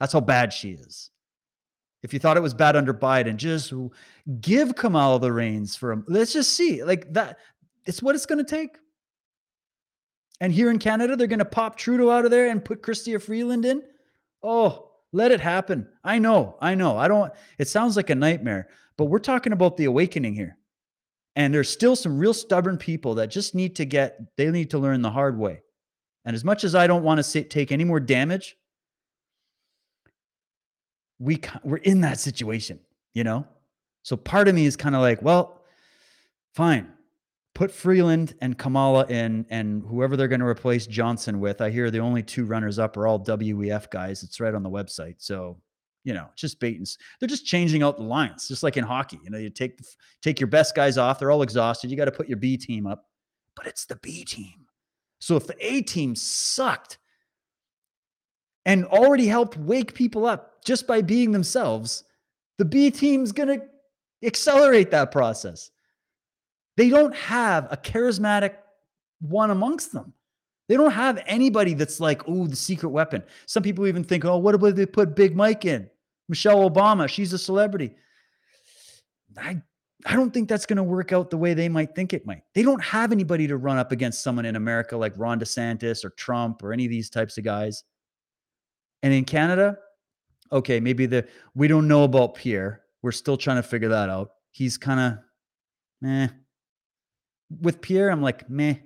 That's 0.00 0.12
how 0.12 0.20
bad 0.20 0.52
she 0.52 0.72
is. 0.72 1.11
If 2.02 2.12
you 2.12 2.18
thought 2.18 2.36
it 2.36 2.42
was 2.42 2.54
bad 2.54 2.76
under 2.76 2.92
Biden, 2.92 3.36
just 3.36 3.72
give 4.40 4.74
Kamala 4.74 5.20
the 5.20 5.32
reins 5.32 5.76
for 5.76 5.92
him. 5.92 6.04
Let's 6.08 6.32
just 6.32 6.56
see. 6.56 6.82
Like 6.82 7.12
that, 7.12 7.38
it's 7.84 8.02
what 8.02 8.14
it's 8.14 8.26
going 8.26 8.44
to 8.44 8.50
take. 8.50 8.76
And 10.40 10.52
here 10.52 10.70
in 10.70 10.80
Canada, 10.80 11.14
they're 11.14 11.28
going 11.28 11.38
to 11.38 11.44
pop 11.44 11.76
Trudeau 11.76 12.10
out 12.10 12.24
of 12.24 12.32
there 12.32 12.48
and 12.48 12.64
put 12.64 12.82
Chrystia 12.82 13.22
Freeland 13.22 13.64
in. 13.64 13.82
Oh, 14.42 14.90
let 15.12 15.30
it 15.30 15.40
happen. 15.40 15.86
I 16.02 16.18
know. 16.18 16.56
I 16.60 16.74
know. 16.74 16.98
I 16.98 17.06
don't, 17.06 17.32
it 17.58 17.68
sounds 17.68 17.96
like 17.96 18.10
a 18.10 18.14
nightmare, 18.16 18.68
but 18.96 19.04
we're 19.04 19.20
talking 19.20 19.52
about 19.52 19.76
the 19.76 19.84
awakening 19.84 20.34
here. 20.34 20.56
And 21.36 21.54
there's 21.54 21.70
still 21.70 21.94
some 21.94 22.18
real 22.18 22.34
stubborn 22.34 22.76
people 22.76 23.14
that 23.14 23.30
just 23.30 23.54
need 23.54 23.76
to 23.76 23.84
get, 23.84 24.36
they 24.36 24.50
need 24.50 24.70
to 24.70 24.78
learn 24.78 25.02
the 25.02 25.10
hard 25.10 25.38
way. 25.38 25.62
And 26.24 26.34
as 26.34 26.44
much 26.44 26.64
as 26.64 26.74
I 26.74 26.86
don't 26.86 27.04
want 27.04 27.22
to 27.22 27.44
take 27.44 27.70
any 27.70 27.84
more 27.84 28.00
damage, 28.00 28.56
we, 31.22 31.40
we're 31.62 31.76
in 31.78 32.00
that 32.00 32.18
situation, 32.18 32.80
you 33.14 33.24
know? 33.24 33.46
So 34.02 34.16
part 34.16 34.48
of 34.48 34.54
me 34.54 34.66
is 34.66 34.76
kind 34.76 34.94
of 34.94 35.00
like, 35.00 35.22
well, 35.22 35.62
fine. 36.54 36.88
Put 37.54 37.70
Freeland 37.70 38.34
and 38.40 38.56
Kamala 38.58 39.06
in, 39.06 39.46
and 39.50 39.82
whoever 39.86 40.16
they're 40.16 40.26
going 40.26 40.40
to 40.40 40.46
replace 40.46 40.86
Johnson 40.86 41.38
with. 41.38 41.60
I 41.60 41.70
hear 41.70 41.90
the 41.90 41.98
only 41.98 42.22
two 42.22 42.46
runners 42.46 42.78
up 42.78 42.96
are 42.96 43.06
all 43.06 43.20
WEF 43.20 43.90
guys. 43.90 44.22
It's 44.22 44.40
right 44.40 44.54
on 44.54 44.62
the 44.62 44.70
website. 44.70 45.16
So 45.18 45.58
you 46.04 46.14
know, 46.14 46.26
just 46.34 46.58
bait 46.58 46.78
and 46.78 46.88
they're 47.20 47.28
just 47.28 47.46
changing 47.46 47.82
out 47.82 47.96
the 47.96 48.02
lines, 48.02 48.48
just 48.48 48.62
like 48.62 48.76
in 48.76 48.84
hockey. 48.84 49.20
You 49.22 49.30
know, 49.30 49.38
you 49.38 49.50
take 49.50 49.78
take 50.20 50.40
your 50.40 50.48
best 50.48 50.74
guys 50.74 50.98
off; 50.98 51.18
they're 51.18 51.30
all 51.30 51.42
exhausted. 51.42 51.90
You 51.90 51.96
got 51.96 52.06
to 52.06 52.12
put 52.12 52.28
your 52.28 52.38
B 52.38 52.56
team 52.56 52.86
up, 52.86 53.06
but 53.54 53.66
it's 53.66 53.84
the 53.84 53.96
B 53.96 54.24
team. 54.24 54.66
So 55.20 55.36
if 55.36 55.46
the 55.46 55.56
A 55.64 55.82
team 55.82 56.16
sucked 56.16 56.98
and 58.64 58.84
already 58.86 59.26
helped 59.26 59.56
wake 59.56 59.94
people 59.94 60.26
up 60.26 60.62
just 60.64 60.86
by 60.86 61.02
being 61.02 61.32
themselves, 61.32 62.04
the 62.58 62.64
B 62.64 62.90
team's 62.90 63.32
gonna 63.32 63.58
accelerate 64.22 64.90
that 64.90 65.10
process. 65.10 65.70
They 66.76 66.88
don't 66.88 67.14
have 67.14 67.68
a 67.70 67.76
charismatic 67.76 68.54
one 69.20 69.50
amongst 69.50 69.92
them. 69.92 70.12
They 70.68 70.76
don't 70.76 70.92
have 70.92 71.22
anybody 71.26 71.74
that's 71.74 72.00
like, 72.00 72.22
oh, 72.28 72.46
the 72.46 72.56
secret 72.56 72.90
weapon. 72.90 73.22
Some 73.46 73.62
people 73.62 73.86
even 73.86 74.04
think, 74.04 74.24
oh, 74.24 74.38
what 74.38 74.54
if 74.54 74.74
they 74.74 74.86
put 74.86 75.14
Big 75.14 75.36
Mike 75.36 75.64
in? 75.64 75.90
Michelle 76.28 76.70
Obama, 76.70 77.08
she's 77.08 77.32
a 77.32 77.38
celebrity. 77.38 77.94
I 79.36 79.60
I 80.04 80.14
don't 80.14 80.32
think 80.32 80.48
that's 80.48 80.66
going 80.66 80.78
to 80.78 80.82
work 80.82 81.12
out 81.12 81.30
the 81.30 81.36
way 81.36 81.54
they 81.54 81.68
might 81.68 81.94
think 81.94 82.12
it 82.12 82.26
might. 82.26 82.42
They 82.54 82.62
don't 82.62 82.82
have 82.82 83.12
anybody 83.12 83.46
to 83.46 83.56
run 83.56 83.78
up 83.78 83.92
against 83.92 84.22
someone 84.22 84.44
in 84.44 84.56
America 84.56 84.96
like 84.96 85.12
Ron 85.16 85.38
DeSantis 85.38 86.04
or 86.04 86.10
Trump 86.10 86.62
or 86.62 86.72
any 86.72 86.84
of 86.84 86.90
these 86.90 87.08
types 87.08 87.38
of 87.38 87.44
guys. 87.44 87.84
And 89.02 89.12
in 89.12 89.24
Canada, 89.24 89.78
okay, 90.50 90.80
maybe 90.80 91.06
the 91.06 91.26
we 91.54 91.68
don't 91.68 91.88
know 91.88 92.04
about 92.04 92.34
Pierre. 92.34 92.82
We're 93.02 93.12
still 93.12 93.36
trying 93.36 93.56
to 93.56 93.62
figure 93.62 93.88
that 93.88 94.08
out. 94.08 94.30
He's 94.50 94.78
kind 94.78 95.00
of 95.00 95.18
meh. 96.00 96.28
With 97.60 97.80
Pierre, 97.80 98.10
I'm 98.10 98.22
like, 98.22 98.48
meh. 98.48 98.76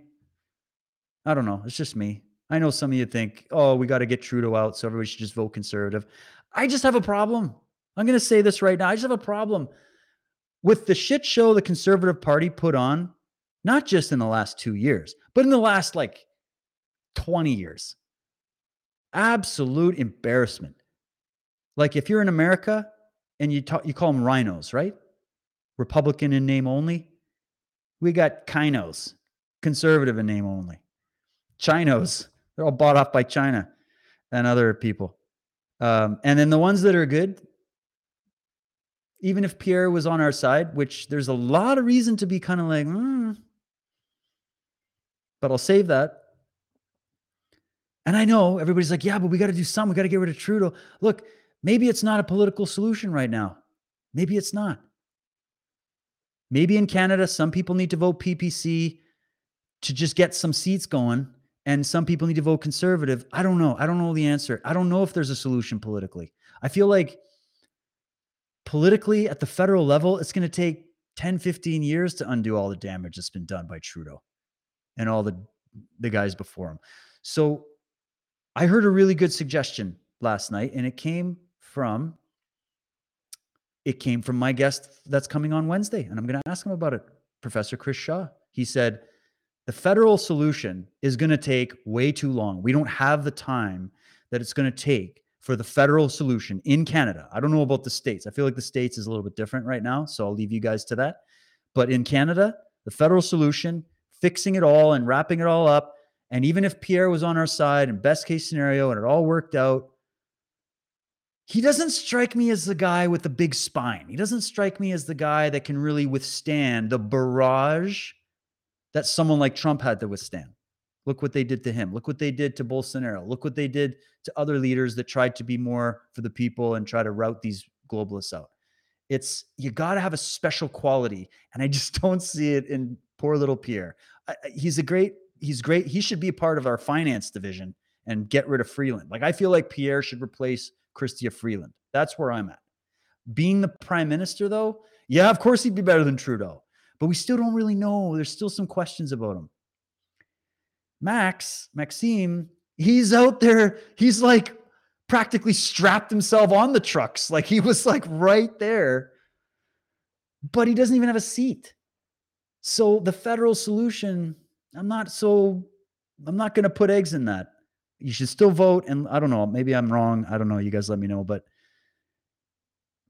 I 1.25 1.35
don't 1.35 1.45
know. 1.45 1.63
It's 1.67 1.77
just 1.77 1.97
me. 1.97 2.23
I 2.49 2.59
know 2.59 2.71
some 2.71 2.93
of 2.93 2.97
you 2.97 3.07
think, 3.07 3.47
oh, 3.51 3.75
we 3.75 3.87
got 3.87 3.99
to 3.99 4.07
get 4.07 4.23
Trudeau 4.23 4.55
out, 4.55 4.77
so 4.77 4.87
everybody 4.87 5.09
should 5.09 5.19
just 5.19 5.35
vote 5.35 5.51
conservative. 5.51 6.07
I 6.53 6.67
just 6.69 6.85
have 6.85 6.95
a 6.95 7.01
problem. 7.01 7.55
I'm 7.97 8.07
going 8.07 8.19
to 8.19 8.25
say 8.25 8.43
this 8.43 8.63
right 8.63 8.79
now. 8.79 8.89
I 8.89 8.95
just 8.95 9.03
have 9.03 9.11
a 9.11 9.19
problem 9.19 9.69
with 10.63 10.87
the 10.87 10.95
shit 10.95 11.25
show 11.25 11.55
the 11.55 11.63
Conservative 11.63 12.21
Party 12.21 12.51
put 12.51 12.75
on, 12.75 13.11
not 13.65 13.87
just 13.87 14.13
in 14.13 14.19
the 14.19 14.27
last 14.27 14.59
two 14.59 14.75
years, 14.75 15.15
but 15.35 15.45
in 15.45 15.51
the 15.51 15.59
last 15.59 15.97
like 15.97 16.27
20 17.17 17.53
years. 17.53 17.97
Absolute 19.17 19.99
embarrassment. 19.99 20.77
Like 21.77 21.97
if 21.97 22.09
you're 22.09 22.23
in 22.23 22.29
America 22.29 22.89
and 23.41 23.53
you 23.53 23.63
talk, 23.63 23.87
you 23.87 23.95
call 23.95 24.13
them 24.13 24.23
RINOs, 24.23 24.73
right? 24.73 24.95
Republican 25.79 26.33
in 26.33 26.47
name 26.47 26.67
only. 26.67 27.09
We 28.01 28.13
got 28.13 28.47
KINOs, 28.47 29.15
conservative 29.63 30.19
in 30.19 30.27
name 30.27 30.47
only. 30.47 30.79
Chinos, 31.59 32.29
they're 32.55 32.65
all 32.65 32.71
bought 32.71 32.97
off 32.97 33.13
by 33.13 33.23
China 33.23 33.69
and 34.31 34.47
other 34.47 34.75
people. 34.75 35.17
Um, 35.81 36.19
and 36.25 36.39
then 36.39 36.51
the 36.51 36.59
ones 36.59 36.83
that 36.83 36.95
are 36.95 37.07
good, 37.07 37.41
even 39.21 39.45
if 39.45 39.59
Pierre 39.59 39.91
was 39.91 40.07
on 40.07 40.21
our 40.21 40.33
side, 40.33 40.75
which 40.75 41.09
there's 41.09 41.29
a 41.29 41.35
lot 41.35 41.79
of 41.79 41.85
reason 41.85 42.17
to 42.19 42.27
be 42.27 42.39
kind 42.39 42.61
of 42.61 42.67
like, 42.67 42.87
mm, 42.87 43.37
but 45.41 45.51
I'll 45.51 45.59
save 45.59 45.87
that. 45.87 46.23
And 48.07 48.17
I 48.17 48.25
know 48.25 48.59
everybody's 48.59 48.91
like, 48.91 49.05
yeah, 49.05 49.19
but 49.19 49.27
we 49.27 49.37
got 49.37 49.49
to 49.49 49.53
do 49.53 49.65
something. 49.65 49.91
We 49.91 49.97
got 49.97 50.05
to 50.05 50.09
get 50.09 50.21
rid 50.21 50.31
of 50.31 50.39
Trudeau. 50.39 50.73
Look, 51.01 51.25
maybe 51.65 51.89
it's 51.89 52.05
not 52.05 52.21
a 52.21 52.25
political 52.25 52.65
solution 52.65 53.13
right 53.13 53.29
now. 53.29 53.59
Maybe 54.15 54.37
it's 54.37 54.55
not. 54.55 54.81
Maybe 56.51 56.77
in 56.77 56.87
Canada, 56.87 57.27
some 57.27 57.51
people 57.51 57.75
need 57.75 57.91
to 57.91 57.97
vote 57.97 58.21
PPC 58.21 59.01
to 59.83 59.93
just 59.93 60.15
get 60.15 60.35
some 60.35 60.53
seats 60.53 60.87
going, 60.87 61.27
and 61.67 61.85
some 61.85 62.07
people 62.07 62.29
need 62.29 62.37
to 62.37 62.43
vote 62.43 62.59
conservative. 62.59 63.27
I 63.33 63.43
don't 63.43 63.59
know. 63.59 63.77
I 63.79 63.87
don't 63.87 63.99
know 63.99 64.15
the 64.15 64.27
answer. 64.27 64.61
I 64.65 64.73
don't 64.73 64.89
know 64.89 65.03
if 65.03 65.13
there's 65.13 65.31
a 65.31 65.37
solution 65.37 65.81
politically. 65.81 66.33
I 66.63 66.69
feel 66.69 66.87
like 66.87 67.19
politically 68.65 69.29
at 69.29 69.41
the 69.41 69.47
federal 69.47 69.85
level, 69.85 70.19
it's 70.19 70.33
going 70.33 70.43
to 70.43 70.49
take 70.49 70.85
10, 71.17 71.39
15 71.39 71.83
years 71.83 72.15
to 72.15 72.31
undo 72.31 72.57
all 72.57 72.69
the 72.69 72.77
damage 72.77 73.17
that's 73.17 73.31
been 73.31 73.47
done 73.47 73.67
by 73.67 73.81
Trudeau 73.81 74.23
and 74.97 75.09
all 75.09 75.25
the, 75.25 75.37
the 75.99 76.11
guys 76.11 76.35
before 76.37 76.71
him. 76.71 76.79
So 77.23 77.67
I 78.57 78.65
heard 78.65 78.87
a 78.87 78.91
really 78.91 79.15
good 79.15 79.35
suggestion 79.35 79.97
last 80.23 80.51
night, 80.51 80.73
and 80.75 80.87
it 80.87 80.97
came 80.97 81.37
from 81.61 82.15
it 83.85 84.01
came 84.01 84.23
from 84.23 84.37
my 84.37 84.51
guest 84.51 84.89
that's 85.07 85.29
coming 85.29 85.53
on 85.53 85.69
Wednesday, 85.69 86.05
and 86.05 86.19
I'm 86.19 86.27
going 86.27 86.41
to 86.41 86.51
ask 86.51 86.65
him 86.65 86.73
about 86.73 86.95
it, 86.95 87.03
Professor 87.43 87.77
Chris 87.77 87.99
Shaw. 87.99 88.29
He 88.51 88.65
said 88.65 89.03
the 89.67 89.73
federal 89.73 90.17
solution 90.17 90.89
is 91.03 91.17
going 91.17 91.31
to 91.31 91.37
take 91.37 91.75
way 91.85 92.11
too 92.11 92.33
long. 92.33 92.63
We 92.63 92.73
don't 92.73 92.89
have 92.89 93.25
the 93.25 93.31
time 93.31 93.93
that 94.31 94.41
it's 94.41 94.55
going 94.55 94.73
to 94.73 94.77
take 94.77 95.23
for 95.41 95.55
the 95.55 95.63
federal 95.63 96.09
solution 96.09 96.63
in 96.65 96.87
Canada. 96.87 97.29
I 97.33 97.41
don't 97.41 97.53
know 97.53 97.61
about 97.61 97.85
the 97.85 97.91
states. 97.91 98.27
I 98.27 98.31
feel 98.31 98.47
like 98.47 98.57
the 98.57 98.63
states 98.63 98.97
is 98.97 99.07
a 99.07 99.11
little 99.11 99.23
bit 99.23 99.37
different 99.37 99.67
right 99.67 99.83
now, 99.83 100.07
so 100.07 100.25
I'll 100.25 100.35
leave 100.35 100.51
you 100.51 100.61
guys 100.61 100.87
to 100.87 100.97
that. 100.97 101.17
But 101.75 101.91
in 101.91 102.05
Canada, 102.05 102.57
the 102.87 102.91
federal 102.91 103.21
solution, 103.21 103.85
fixing 104.19 104.55
it 104.55 104.63
all 104.63 104.95
and 104.95 105.07
wrapping 105.07 105.41
it 105.41 105.47
all 105.47 105.69
up, 105.69 105.96
and 106.31 106.45
even 106.45 106.65
if 106.65 106.81
Pierre 106.81 107.11
was 107.11 107.23
on 107.23 107.37
our 107.37 107.47
side 107.47 107.89
and 107.89 108.03
best 108.03 108.27
case 108.27 108.49
scenario 108.49 108.91
and 108.91 108.99
it 108.99 109.05
all 109.05 109.25
worked 109.25 109.55
out, 109.55 109.91
he 111.47 111.61
doesn't 111.61 111.91
strike 111.91 112.35
me 112.35 112.51
as 112.51 112.65
the 112.65 112.75
guy 112.75 113.07
with 113.07 113.23
the 113.23 113.29
big 113.29 113.55
spine. 113.55 114.07
He 114.09 114.17
doesn't 114.17 114.41
strike 114.41 114.81
me 114.81 114.91
as 114.91 115.05
the 115.05 115.15
guy 115.15 115.49
that 115.51 115.65
can 115.65 115.79
really 115.79 116.05
withstand 116.05 116.91
the 116.91 116.99
barrage 116.99 118.13
that 118.95 119.07
someone 119.07 119.39
like 119.39 119.55
Trump 119.55 119.81
had 119.81 120.01
to 120.01 120.09
withstand. 120.09 120.51
Look 121.05 121.23
what 121.23 121.33
they 121.33 121.45
did 121.45 121.63
to 121.65 121.73
him. 121.73 121.95
Look 121.95 122.09
what 122.09 122.19
they 122.19 122.33
did 122.33 122.57
to 122.57 122.65
Bolsonaro. 122.65 123.27
Look 123.27 123.45
what 123.45 123.55
they 123.55 123.69
did 123.69 123.97
to 124.25 124.33
other 124.37 124.59
leaders 124.59 124.97
that 124.97 125.05
tried 125.05 125.37
to 125.37 125.45
be 125.45 125.57
more 125.57 126.03
for 126.13 126.21
the 126.21 126.31
people 126.31 126.75
and 126.75 126.85
try 126.85 127.05
to 127.05 127.13
rout 127.13 127.43
these 127.43 127.65
globalists 127.89 128.33
out. 128.33 128.51
It's 129.09 129.45
you 129.57 129.71
got 129.71 129.95
to 129.95 130.01
have 130.01 130.13
a 130.13 130.19
special 130.19 130.69
quality, 130.69 131.31
and 131.55 131.63
I 131.63 131.69
just 131.69 132.01
don't 132.01 132.21
see 132.21 132.55
it 132.55 132.67
in 132.67 132.97
poor 133.19 133.37
little 133.37 133.57
Pierre. 133.57 133.95
I, 134.27 134.35
he's 134.53 134.79
a 134.79 134.83
great, 134.83 135.15
he's 135.41 135.63
great. 135.63 135.87
He 135.87 136.01
should 136.01 136.21
be 136.21 136.33
part 136.33 136.59
of 136.59 136.67
our 136.67 136.79
finance 136.79 137.31
division 137.31 137.75
and 138.07 138.29
get 138.29 138.49
rid 138.49 138.61
of 138.61 138.71
Freeland. 138.71 139.11
Like 139.11 139.23
I 139.23 139.33
feel 139.33 139.51
like 139.51 139.71
Pierre 139.71 140.03
should 140.03 140.23
replace 140.23 140.71
Chrystia 140.97 141.33
Freeland. 141.33 141.73
That's 141.93 142.19
where 142.19 142.33
I'm 142.33 142.49
at. 142.51 142.59
Being 143.35 143.61
the 143.61 143.69
prime 143.69 144.09
minister, 144.09 144.49
though, 144.49 144.83
yeah, 145.09 145.31
of 145.31 145.39
course 145.39 145.63
he'd 145.63 145.75
be 145.75 145.83
better 145.83 146.05
than 146.05 146.17
Trudeau, 146.17 146.63
but 147.01 147.07
we 147.07 147.15
still 147.15 147.37
don't 147.37 147.55
really 147.55 147.75
know. 147.75 148.15
There's 148.15 148.31
still 148.31 148.49
some 148.49 148.67
questions 148.67 149.13
about 149.13 149.37
him. 149.37 149.51
Max, 151.01 151.69
Maxime, 151.75 152.49
he's 152.77 153.13
out 153.13 153.41
there. 153.41 153.79
He's 153.97 154.23
like 154.23 154.57
practically 155.09 155.53
strapped 155.53 156.11
himself 156.11 156.53
on 156.53 156.73
the 156.73 156.81
trucks. 156.81 157.31
Like 157.31 157.47
he 157.47 157.61
was 157.61 157.87
like 157.87 158.05
right 158.09 158.57
there, 158.59 159.13
but 160.53 160.69
he 160.69 160.75
doesn't 160.75 160.97
even 160.97 161.09
have 161.09 161.17
a 161.17 161.21
seat. 161.21 161.75
So 162.63 163.01
the 163.01 163.13
federal 163.13 163.55
solution, 163.55 164.35
I'm 164.77 164.89
not 164.89 165.11
so, 165.11 165.65
I'm 166.27 166.37
not 166.37 166.55
going 166.55 166.65
to 166.65 166.71
put 166.71 166.91
eggs 166.91 167.15
in 167.15 167.25
that. 167.27 167.49
You 167.99 168.13
should 168.13 168.29
still 168.29 168.51
vote. 168.51 168.85
And 168.89 169.09
I 169.09 169.19
don't 169.19 169.31
know, 169.31 169.47
maybe 169.47 169.75
I'm 169.75 169.93
wrong. 169.93 170.27
I 170.31 170.39
don't 170.39 170.49
know. 170.49 170.59
You 170.59 170.71
guys 170.71 170.89
let 170.91 170.99
me 170.99 171.07
know. 171.07 171.25
But 171.25 171.45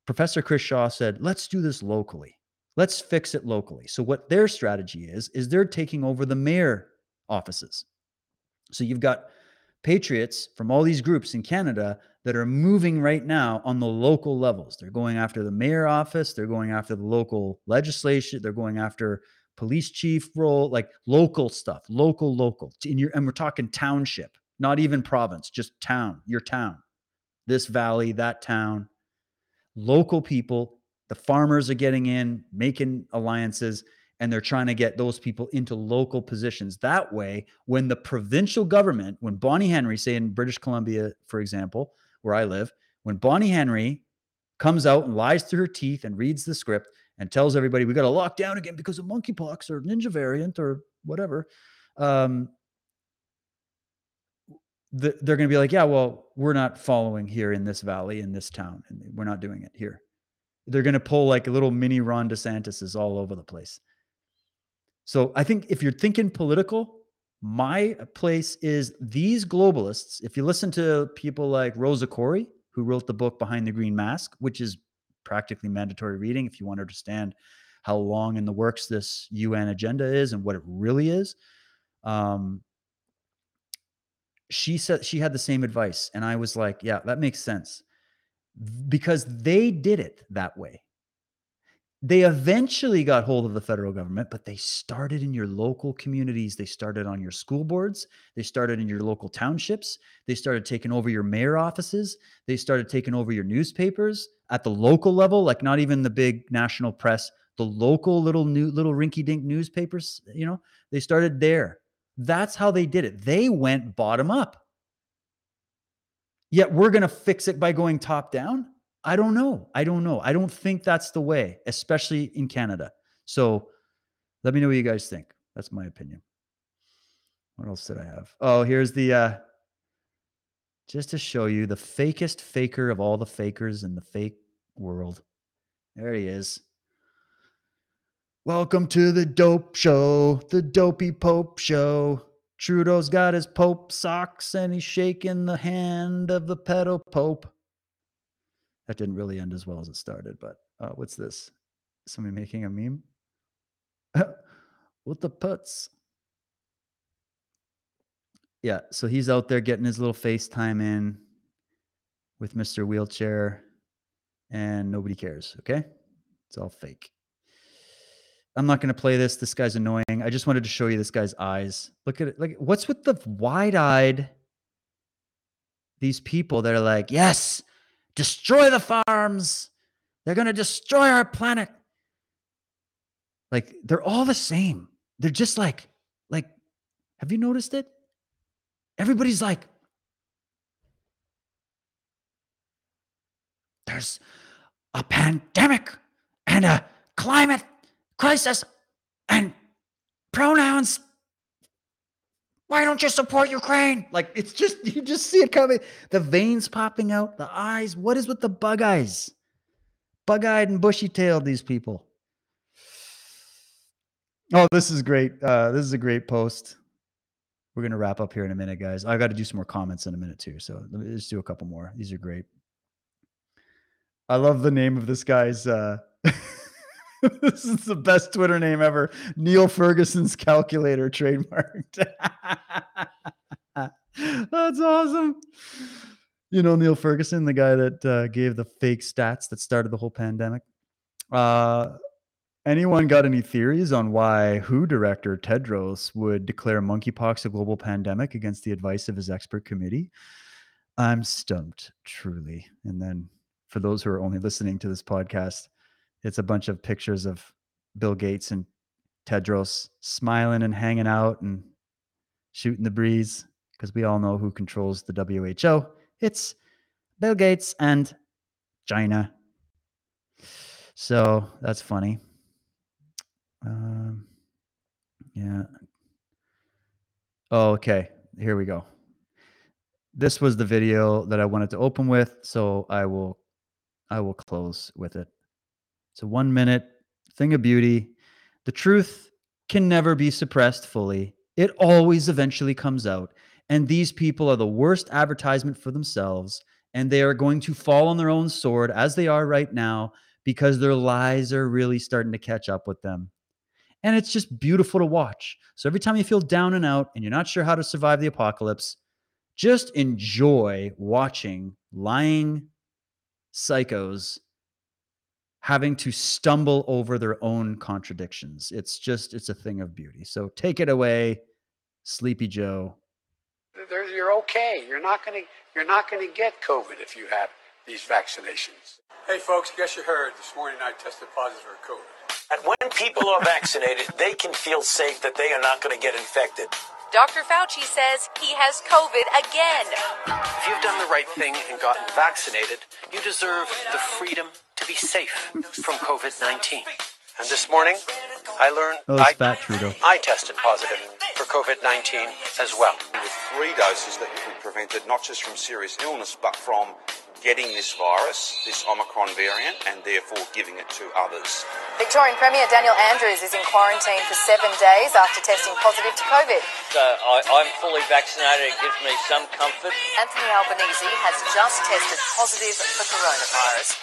Professor 0.06 0.42
Chris 0.42 0.62
Shaw 0.62 0.88
said, 0.88 1.18
let's 1.20 1.48
do 1.48 1.60
this 1.60 1.82
locally. 1.82 2.36
Let's 2.76 3.00
fix 3.00 3.34
it 3.34 3.44
locally. 3.46 3.86
So 3.88 4.02
what 4.02 4.28
their 4.28 4.46
strategy 4.48 5.04
is, 5.06 5.30
is 5.30 5.48
they're 5.48 5.64
taking 5.64 6.04
over 6.04 6.26
the 6.26 6.36
mayor 6.36 6.88
offices. 7.28 7.84
So 8.70 8.84
you've 8.84 9.00
got 9.00 9.24
patriots 9.82 10.48
from 10.56 10.70
all 10.70 10.82
these 10.82 11.00
groups 11.00 11.34
in 11.34 11.42
Canada 11.42 11.98
that 12.24 12.36
are 12.36 12.44
moving 12.44 13.00
right 13.00 13.24
now 13.24 13.62
on 13.64 13.78
the 13.78 13.86
local 13.86 14.38
levels. 14.38 14.76
They're 14.76 14.90
going 14.90 15.16
after 15.16 15.44
the 15.44 15.50
mayor 15.50 15.86
office, 15.86 16.32
they're 16.32 16.46
going 16.46 16.72
after 16.72 16.96
the 16.96 17.04
local 17.04 17.60
legislation, 17.66 18.42
they're 18.42 18.52
going 18.52 18.78
after 18.78 19.22
police 19.56 19.90
chief 19.90 20.28
role, 20.36 20.70
like 20.70 20.88
local 21.06 21.48
stuff, 21.48 21.82
local, 21.88 22.34
local. 22.34 22.72
In 22.84 22.98
your, 22.98 23.10
and 23.14 23.24
we're 23.26 23.32
talking 23.32 23.68
township, 23.68 24.36
not 24.58 24.78
even 24.78 25.02
province, 25.02 25.50
just 25.50 25.80
town, 25.80 26.20
your 26.26 26.40
town, 26.40 26.78
this 27.46 27.66
valley, 27.66 28.12
that 28.12 28.42
town. 28.42 28.88
Local 29.74 30.22
people, 30.22 30.78
the 31.08 31.14
farmers 31.14 31.70
are 31.70 31.74
getting 31.74 32.06
in, 32.06 32.44
making 32.52 33.06
alliances 33.12 33.84
and 34.20 34.32
they're 34.32 34.40
trying 34.40 34.66
to 34.66 34.74
get 34.74 34.96
those 34.96 35.18
people 35.18 35.48
into 35.52 35.74
local 35.74 36.22
positions. 36.22 36.78
That 36.78 37.12
way, 37.12 37.46
when 37.66 37.88
the 37.88 37.96
provincial 37.96 38.64
government, 38.64 39.18
when 39.20 39.36
Bonnie 39.36 39.68
Henry, 39.68 39.98
say 39.98 40.16
in 40.16 40.30
British 40.30 40.58
Columbia, 40.58 41.12
for 41.26 41.40
example, 41.40 41.92
where 42.22 42.34
I 42.34 42.44
live, 42.44 42.72
when 43.02 43.16
Bonnie 43.16 43.50
Henry 43.50 44.02
comes 44.58 44.86
out 44.86 45.04
and 45.04 45.14
lies 45.14 45.42
through 45.42 45.60
her 45.60 45.66
teeth 45.66 46.04
and 46.04 46.16
reads 46.16 46.44
the 46.44 46.54
script 46.54 46.88
and 47.18 47.30
tells 47.30 47.56
everybody 47.56 47.84
we 47.84 47.94
got 47.94 48.02
to 48.02 48.08
lock 48.08 48.36
down 48.36 48.58
again 48.58 48.76
because 48.76 48.98
of 48.98 49.06
monkeypox 49.06 49.70
or 49.70 49.80
ninja 49.82 50.10
variant 50.10 50.58
or 50.58 50.80
whatever, 51.04 51.46
um, 51.96 52.48
the, 54.92 55.16
they're 55.20 55.36
going 55.36 55.48
to 55.48 55.52
be 55.52 55.58
like, 55.58 55.72
yeah, 55.72 55.84
well, 55.84 56.26
we're 56.36 56.52
not 56.52 56.78
following 56.78 57.26
here 57.26 57.52
in 57.52 57.64
this 57.64 57.80
valley 57.80 58.20
in 58.20 58.32
this 58.32 58.50
town, 58.50 58.82
and 58.88 59.02
we're 59.14 59.24
not 59.24 59.40
doing 59.40 59.62
it 59.62 59.72
here. 59.74 60.00
They're 60.66 60.82
going 60.82 60.94
to 60.94 61.00
pull 61.00 61.26
like 61.26 61.46
little 61.46 61.70
mini 61.70 62.00
Ron 62.00 62.28
DeSantis 62.28 62.96
all 62.96 63.18
over 63.18 63.34
the 63.34 63.42
place. 63.42 63.80
So 65.04 65.32
I 65.36 65.44
think 65.44 65.66
if 65.68 65.82
you're 65.82 65.92
thinking 65.92 66.30
political, 66.30 66.96
my 67.42 67.96
place 68.14 68.56
is 68.62 68.94
these 69.00 69.44
globalists. 69.44 70.22
If 70.22 70.36
you 70.36 70.44
listen 70.44 70.70
to 70.72 71.08
people 71.14 71.48
like 71.48 71.74
Rosa 71.76 72.06
Koire, 72.06 72.46
who 72.72 72.82
wrote 72.82 73.06
the 73.06 73.14
book 73.14 73.38
Behind 73.38 73.66
the 73.66 73.72
Green 73.72 73.94
Mask, 73.94 74.34
which 74.40 74.60
is 74.60 74.78
practically 75.26 75.68
mandatory 75.68 76.16
reading 76.16 76.46
if 76.46 76.60
you 76.60 76.66
want 76.66 76.78
to 76.78 76.82
understand 76.82 77.34
how 77.82 77.96
long 77.96 78.36
in 78.36 78.44
the 78.44 78.52
works 78.52 78.86
this 78.86 79.28
UN 79.32 79.68
agenda 79.68 80.04
is 80.04 80.32
and 80.32 80.42
what 80.42 80.56
it 80.56 80.62
really 80.64 81.10
is. 81.10 81.36
Um, 82.04 82.62
she 84.48 84.78
said 84.78 85.04
she 85.04 85.18
had 85.18 85.32
the 85.32 85.38
same 85.38 85.64
advice. 85.64 86.10
And 86.14 86.24
I 86.24 86.36
was 86.36 86.56
like, 86.56 86.78
yeah, 86.82 87.00
that 87.04 87.18
makes 87.18 87.40
sense 87.40 87.82
because 88.88 89.24
they 89.42 89.70
did 89.70 90.00
it 90.00 90.22
that 90.30 90.56
way. 90.56 90.82
They 92.06 92.22
eventually 92.22 93.02
got 93.02 93.24
hold 93.24 93.46
of 93.46 93.54
the 93.54 93.60
federal 93.60 93.92
government, 93.92 94.30
but 94.30 94.44
they 94.44 94.54
started 94.54 95.24
in 95.24 95.34
your 95.34 95.48
local 95.48 95.92
communities. 95.94 96.54
They 96.54 96.64
started 96.64 97.04
on 97.04 97.20
your 97.20 97.32
school 97.32 97.64
boards. 97.64 98.06
They 98.36 98.44
started 98.44 98.78
in 98.78 98.88
your 98.88 99.00
local 99.00 99.28
townships. 99.28 99.98
They 100.28 100.36
started 100.36 100.64
taking 100.64 100.92
over 100.92 101.08
your 101.08 101.24
mayor 101.24 101.58
offices. 101.58 102.16
They 102.46 102.56
started 102.56 102.88
taking 102.88 103.12
over 103.12 103.32
your 103.32 103.42
newspapers 103.42 104.28
at 104.52 104.62
the 104.62 104.70
local 104.70 105.12
level, 105.12 105.42
like 105.42 105.64
not 105.64 105.80
even 105.80 106.00
the 106.02 106.08
big 106.08 106.44
national 106.52 106.92
press, 106.92 107.28
the 107.58 107.64
local 107.64 108.22
little 108.22 108.44
new 108.44 108.70
little 108.70 108.94
rinky 108.94 109.24
dink 109.24 109.42
newspapers, 109.42 110.20
you 110.32 110.46
know, 110.46 110.60
they 110.92 111.00
started 111.00 111.40
there. 111.40 111.80
That's 112.18 112.54
how 112.54 112.70
they 112.70 112.86
did 112.86 113.04
it. 113.04 113.24
They 113.24 113.48
went 113.48 113.96
bottom 113.96 114.30
up. 114.30 114.62
Yet 116.52 116.72
we're 116.72 116.90
going 116.90 117.02
to 117.02 117.08
fix 117.08 117.48
it 117.48 117.58
by 117.58 117.72
going 117.72 117.98
top 117.98 118.30
down. 118.30 118.66
I 119.06 119.14
don't 119.14 119.34
know. 119.34 119.68
I 119.72 119.84
don't 119.84 120.02
know. 120.02 120.20
I 120.20 120.32
don't 120.32 120.50
think 120.50 120.82
that's 120.82 121.12
the 121.12 121.20
way, 121.20 121.60
especially 121.66 122.24
in 122.34 122.48
Canada. 122.48 122.90
So 123.24 123.68
let 124.42 124.52
me 124.52 124.60
know 124.60 124.66
what 124.66 124.76
you 124.76 124.82
guys 124.82 125.08
think. 125.08 125.26
That's 125.54 125.70
my 125.70 125.86
opinion. 125.86 126.22
What 127.54 127.68
else 127.68 127.86
did 127.86 127.98
I 127.98 128.04
have? 128.04 128.34
Oh, 128.40 128.64
here's 128.64 128.92
the 128.92 129.14
uh 129.14 129.34
just 130.88 131.10
to 131.10 131.18
show 131.18 131.46
you 131.46 131.66
the 131.66 131.76
fakest 131.76 132.40
faker 132.40 132.90
of 132.90 132.98
all 132.98 133.16
the 133.16 133.26
fakers 133.26 133.84
in 133.84 133.94
the 133.94 134.00
fake 134.00 134.38
world. 134.76 135.22
There 135.94 136.12
he 136.12 136.26
is. 136.26 136.60
Welcome 138.44 138.88
to 138.88 139.12
the 139.12 139.26
dope 139.26 139.76
show, 139.76 140.40
the 140.50 140.62
dopey 140.62 141.12
pope 141.12 141.58
show. 141.58 142.26
Trudeau's 142.58 143.08
got 143.08 143.34
his 143.34 143.46
pope 143.46 143.92
socks 143.92 144.54
and 144.56 144.74
he's 144.74 144.84
shaking 144.84 145.44
the 145.44 145.56
hand 145.56 146.32
of 146.32 146.48
the 146.48 146.56
pedo 146.56 147.00
pope. 147.12 147.46
That 148.88 148.96
didn't 148.96 149.16
really 149.16 149.40
end 149.40 149.52
as 149.52 149.66
well 149.66 149.80
as 149.80 149.88
it 149.88 149.96
started, 149.96 150.38
but 150.40 150.58
uh, 150.80 150.90
what's 150.90 151.16
this? 151.16 151.50
Somebody 152.06 152.34
making 152.34 152.64
a 152.64 152.70
meme? 152.70 153.02
what 155.04 155.20
the 155.20 155.30
putz? 155.30 155.88
Yeah, 158.62 158.80
so 158.90 159.06
he's 159.06 159.28
out 159.28 159.48
there 159.48 159.60
getting 159.60 159.84
his 159.84 159.98
little 159.98 160.14
FaceTime 160.14 160.80
in 160.80 161.18
with 162.40 162.54
Mr. 162.54 162.86
Wheelchair, 162.86 163.62
and 164.50 164.90
nobody 164.90 165.14
cares. 165.14 165.56
Okay, 165.60 165.84
it's 166.48 166.58
all 166.58 166.68
fake. 166.68 167.10
I'm 168.56 168.66
not 168.66 168.80
going 168.80 168.88
to 168.88 169.00
play 169.00 169.16
this. 169.18 169.36
This 169.36 169.52
guy's 169.52 169.76
annoying. 169.76 170.22
I 170.22 170.30
just 170.30 170.46
wanted 170.46 170.62
to 170.62 170.70
show 170.70 170.86
you 170.86 170.96
this 170.96 171.10
guy's 171.10 171.34
eyes. 171.34 171.90
Look 172.06 172.20
at 172.20 172.28
it. 172.28 172.40
Like, 172.40 172.56
what's 172.58 172.88
with 172.88 173.04
the 173.04 173.20
wide-eyed 173.26 174.30
these 176.00 176.20
people 176.20 176.62
that 176.62 176.74
are 176.74 176.80
like, 176.80 177.10
yes, 177.10 177.62
destroy 178.16 178.70
the 178.70 178.80
farms. 178.80 179.70
They're 180.24 180.34
going 180.34 180.48
to 180.48 180.52
destroy 180.52 181.08
our 181.08 181.24
planet. 181.24 181.68
Like 183.52 183.72
they're 183.84 184.02
all 184.02 184.24
the 184.24 184.34
same. 184.34 184.88
They're 185.20 185.30
just 185.30 185.56
like, 185.56 185.88
like, 186.28 186.46
have 187.18 187.30
you 187.30 187.38
noticed 187.38 187.74
it? 187.74 187.86
Everybody's 188.98 189.40
like, 189.40 189.60
there's 193.86 194.18
a 194.94 195.04
pandemic 195.04 195.92
and 196.46 196.64
a 196.64 196.84
climate 197.16 197.62
crisis 198.18 198.64
and 199.28 199.52
pronouns. 200.32 201.00
Why 202.68 202.84
don't 202.84 203.02
you 203.02 203.08
support 203.08 203.48
Ukraine? 203.48 204.06
Like 204.10 204.30
it's 204.34 204.52
just 204.52 204.84
you 204.94 205.02
just 205.02 205.26
see 205.26 205.38
it 205.38 205.52
coming. 205.52 205.78
The 206.10 206.20
veins 206.20 206.68
popping 206.68 207.12
out, 207.12 207.38
the 207.38 207.48
eyes. 207.50 207.96
What 207.96 208.16
is 208.16 208.26
with 208.26 208.40
the 208.40 208.48
bug 208.48 208.82
eyes? 208.82 209.30
Bug-eyed 210.26 210.68
and 210.68 210.80
bushy-tailed, 210.80 211.44
these 211.44 211.62
people. 211.62 212.04
Oh, 214.52 214.66
this 214.72 214.90
is 214.90 215.02
great. 215.02 215.40
Uh, 215.40 215.70
this 215.70 215.84
is 215.84 215.92
a 215.92 215.98
great 215.98 216.26
post. 216.26 216.74
We're 217.76 217.84
gonna 217.84 217.96
wrap 217.96 218.20
up 218.20 218.32
here 218.32 218.44
in 218.44 218.50
a 218.50 218.54
minute, 218.54 218.80
guys. 218.80 219.04
I 219.04 219.18
got 219.18 219.28
to 219.28 219.36
do 219.36 219.44
some 219.44 219.58
more 219.58 219.64
comments 219.64 220.06
in 220.06 220.14
a 220.14 220.16
minute 220.16 220.40
too. 220.40 220.58
So 220.58 220.82
let 220.90 221.00
me 221.00 221.14
just 221.14 221.30
do 221.30 221.38
a 221.38 221.42
couple 221.44 221.68
more. 221.68 221.92
These 221.96 222.12
are 222.12 222.18
great. 222.18 222.44
I 224.28 224.36
love 224.36 224.62
the 224.62 224.70
name 224.72 224.96
of 224.96 225.06
this 225.06 225.22
guy's. 225.22 225.66
Uh, 225.66 225.98
this 227.42 227.64
is 227.64 227.84
the 227.84 227.96
best 227.96 228.32
Twitter 228.32 228.58
name 228.58 228.82
ever. 228.82 229.10
Neil 229.36 229.68
Ferguson's 229.68 230.36
calculator 230.36 231.10
trademarked. 231.10 232.04
That's 234.50 234.80
awesome. 234.80 235.40
You 236.50 236.62
know 236.62 236.76
Neil 236.76 236.94
Ferguson, 236.94 237.44
the 237.44 237.52
guy 237.52 237.74
that 237.74 238.04
uh, 238.04 238.28
gave 238.28 238.56
the 238.56 238.64
fake 238.64 239.00
stats 239.00 239.48
that 239.48 239.60
started 239.60 239.90
the 239.90 239.96
whole 239.96 240.10
pandemic. 240.10 240.62
Uh, 241.30 241.96
anyone 242.64 243.08
got 243.08 243.26
any 243.26 243.42
theories 243.42 243.92
on 243.92 244.12
why 244.12 244.60
WHO 244.60 244.86
director 244.86 245.36
Tedros 245.36 246.14
would 246.14 246.46
declare 246.46 246.80
monkeypox 246.80 247.44
a 247.44 247.48
global 247.48 247.76
pandemic 247.76 248.34
against 248.34 248.64
the 248.64 248.72
advice 248.72 249.08
of 249.08 249.16
his 249.16 249.28
expert 249.28 249.64
committee? 249.64 250.10
I'm 250.96 251.24
stumped, 251.24 251.92
truly. 252.04 252.66
And 252.84 253.02
then 253.02 253.28
for 253.68 253.80
those 253.80 254.02
who 254.02 254.10
are 254.10 254.20
only 254.20 254.38
listening 254.38 254.78
to 254.78 254.88
this 254.88 255.02
podcast, 255.02 255.68
it's 256.22 256.38
a 256.38 256.42
bunch 256.42 256.68
of 256.68 256.82
pictures 256.82 257.26
of 257.26 257.52
Bill 257.98 258.14
Gates 258.14 258.50
and 258.50 258.64
Tedros 259.26 259.88
smiling 260.00 260.62
and 260.62 260.74
hanging 260.74 261.06
out 261.06 261.40
and 261.42 261.62
shooting 262.52 262.84
the 262.84 262.90
breeze 262.90 263.46
because 263.72 263.94
we 263.94 264.04
all 264.04 264.18
know 264.18 264.38
who 264.38 264.50
controls 264.50 265.02
the 265.02 265.12
WHO. 265.12 265.86
It's 266.20 266.54
Bill 267.20 267.34
Gates 267.34 267.74
and 267.80 268.14
China. 268.86 269.32
So 270.94 271.50
that's 271.60 271.82
funny. 271.82 272.20
Um, 273.64 274.26
yeah. 275.34 275.62
Oh, 277.50 277.70
okay. 277.72 278.08
Here 278.38 278.56
we 278.56 278.64
go. 278.64 278.84
This 280.14 280.40
was 280.40 280.56
the 280.56 280.64
video 280.64 281.24
that 281.26 281.40
I 281.40 281.44
wanted 281.44 281.70
to 281.70 281.78
open 281.78 282.08
with, 282.08 282.36
so 282.42 282.86
I 282.88 283.04
will 283.04 283.38
I 284.08 284.20
will 284.20 284.34
close 284.34 284.90
with 284.96 285.16
it. 285.16 285.28
It's 286.16 286.22
a 286.22 286.26
one 286.26 286.54
minute 286.54 286.88
thing 287.34 287.52
of 287.52 287.60
beauty. 287.60 288.08
The 288.64 288.72
truth 288.72 289.30
can 289.68 289.86
never 289.86 290.14
be 290.14 290.30
suppressed 290.30 290.86
fully, 290.86 291.34
it 291.58 291.72
always 291.72 292.30
eventually 292.30 292.74
comes 292.74 293.06
out. 293.06 293.34
And 293.68 293.86
these 293.86 294.12
people 294.12 294.48
are 294.48 294.56
the 294.56 294.66
worst 294.66 295.10
advertisement 295.12 295.76
for 295.76 295.90
themselves. 295.90 296.64
And 296.94 297.10
they 297.10 297.20
are 297.20 297.34
going 297.34 297.60
to 297.60 297.74
fall 297.74 298.08
on 298.08 298.16
their 298.16 298.30
own 298.30 298.48
sword 298.48 298.90
as 298.90 299.14
they 299.14 299.28
are 299.28 299.46
right 299.46 299.70
now 299.70 300.14
because 300.42 300.78
their 300.78 300.94
lies 300.94 301.52
are 301.52 301.68
really 301.68 301.98
starting 301.98 302.32
to 302.32 302.38
catch 302.38 302.70
up 302.70 302.88
with 302.88 303.02
them. 303.02 303.30
And 304.02 304.16
it's 304.16 304.32
just 304.32 304.58
beautiful 304.58 305.00
to 305.00 305.04
watch. 305.04 305.58
So 305.74 305.86
every 305.86 306.00
time 306.00 306.16
you 306.16 306.24
feel 306.24 306.40
down 306.40 306.72
and 306.72 306.86
out 306.86 307.10
and 307.14 307.22
you're 307.22 307.30
not 307.30 307.46
sure 307.46 307.64
how 307.64 307.74
to 307.74 307.84
survive 307.84 308.20
the 308.20 308.28
apocalypse, 308.28 308.96
just 309.54 309.90
enjoy 309.90 310.92
watching 310.96 311.76
lying 311.92 312.68
psychos 313.52 314.38
having 315.66 315.96
to 315.96 316.12
stumble 316.12 316.84
over 316.86 317.18
their 317.18 317.42
own 317.42 317.74
contradictions. 317.74 318.70
It's 318.70 319.00
just, 319.00 319.34
it's 319.34 319.48
a 319.48 319.54
thing 319.54 319.80
of 319.80 319.96
beauty. 319.96 320.22
So 320.22 320.46
take 320.54 320.78
it 320.78 320.88
away, 320.88 321.40
Sleepy 322.04 322.46
Joe. 322.46 322.94
There, 323.90 324.08
you're 324.08 324.32
okay. 324.46 324.84
You're 324.88 325.02
not 325.02 325.26
going 325.26 325.42
to 325.42 325.46
you're 325.74 325.84
not 325.84 326.08
going 326.08 326.24
to 326.24 326.32
get 326.32 326.62
COVID 326.62 327.02
if 327.02 327.16
you 327.16 327.26
have 327.26 327.48
these 327.84 328.00
vaccinations. 328.00 329.02
Hey, 329.26 329.38
folks, 329.40 329.72
guess 329.76 329.96
you 329.96 330.04
heard 330.04 330.34
this 330.38 330.52
morning 330.54 330.78
I 330.80 330.92
tested 331.02 331.26
positive 331.34 331.66
for 331.66 331.74
COVID. 331.82 332.14
And 332.54 332.62
when 332.62 332.90
people 332.92 333.28
are 333.28 333.42
vaccinated, 333.42 334.06
they 334.18 334.34
can 334.34 334.54
feel 334.54 334.82
safe 334.82 335.20
that 335.22 335.34
they 335.34 335.50
are 335.50 335.60
not 335.60 335.82
going 335.82 335.94
to 335.94 336.00
get 336.00 336.14
infected. 336.14 336.66
Dr. 337.12 337.42
Fauci 337.42 337.82
says 337.82 338.30
he 338.40 338.54
has 338.54 338.82
COVID 338.86 339.26
again. 339.34 339.86
If 340.30 340.68
you've 340.70 340.82
done 340.82 340.98
the 341.02 341.10
right 341.10 341.28
thing 341.34 341.54
and 341.68 341.80
gotten 341.82 342.06
vaccinated, 342.14 342.78
you 343.12 343.20
deserve 343.20 343.66
the 343.90 343.98
freedom 343.98 344.46
to 344.86 344.92
be 344.92 344.94
safe 344.94 345.50
from 345.72 345.94
COVID 345.96 346.40
19. 346.40 346.82
And 347.38 347.48
this 347.48 347.68
morning, 347.68 347.96
I 348.60 348.70
learned 348.70 348.98
Oh, 349.08 349.18
I, 349.18 349.32
Fat 349.32 349.58
Trudeau. 349.58 349.92
I 350.04 350.18
tested 350.18 350.56
positive 350.56 350.98
for 351.34 351.44
COVID 351.44 351.82
19 351.82 352.28
as 352.60 352.72
well. 352.78 352.94
With 353.12 353.32
three 353.54 353.74
doses 353.74 354.16
that 354.18 354.28
you 354.32 354.40
can 354.44 354.54
prevent 354.62 354.94
it 354.94 355.06
not 355.08 355.24
just 355.24 355.42
from 355.42 355.56
serious 355.56 355.96
illness, 356.02 356.36
but 356.40 356.54
from 356.54 356.94
getting 357.46 357.70
this 357.78 357.94
virus, 357.94 358.58
this 358.66 358.82
Omicron 358.90 359.30
variant, 359.38 359.78
and 359.86 360.02
therefore 360.02 360.42
giving 360.50 360.82
it 360.82 360.90
to 360.90 361.06
others. 361.14 361.62
Victorian 361.94 362.34
Premier 362.42 362.66
Daniel 362.74 362.98
Andrews 363.14 363.38
is 363.38 363.54
in 363.54 363.62
quarantine 363.70 364.18
for 364.26 364.34
seven 364.34 364.66
days 364.82 365.14
after 365.14 365.38
testing 365.46 365.70
positive 365.78 366.10
to 366.18 366.26
COVID. 366.26 366.58
So 366.90 366.98
I, 366.98 367.46
I'm 367.46 367.70
fully 367.78 368.02
vaccinated. 368.10 368.74
It 368.74 368.78
gives 368.82 368.98
me 369.06 369.14
some 369.30 369.46
comfort. 369.54 369.94
Anthony 370.18 370.50
Albanese 370.58 371.06
has 371.22 371.38
just 371.54 371.86
tested 371.86 372.18
positive 372.34 372.74
for 372.74 373.06
coronavirus. 373.14 373.94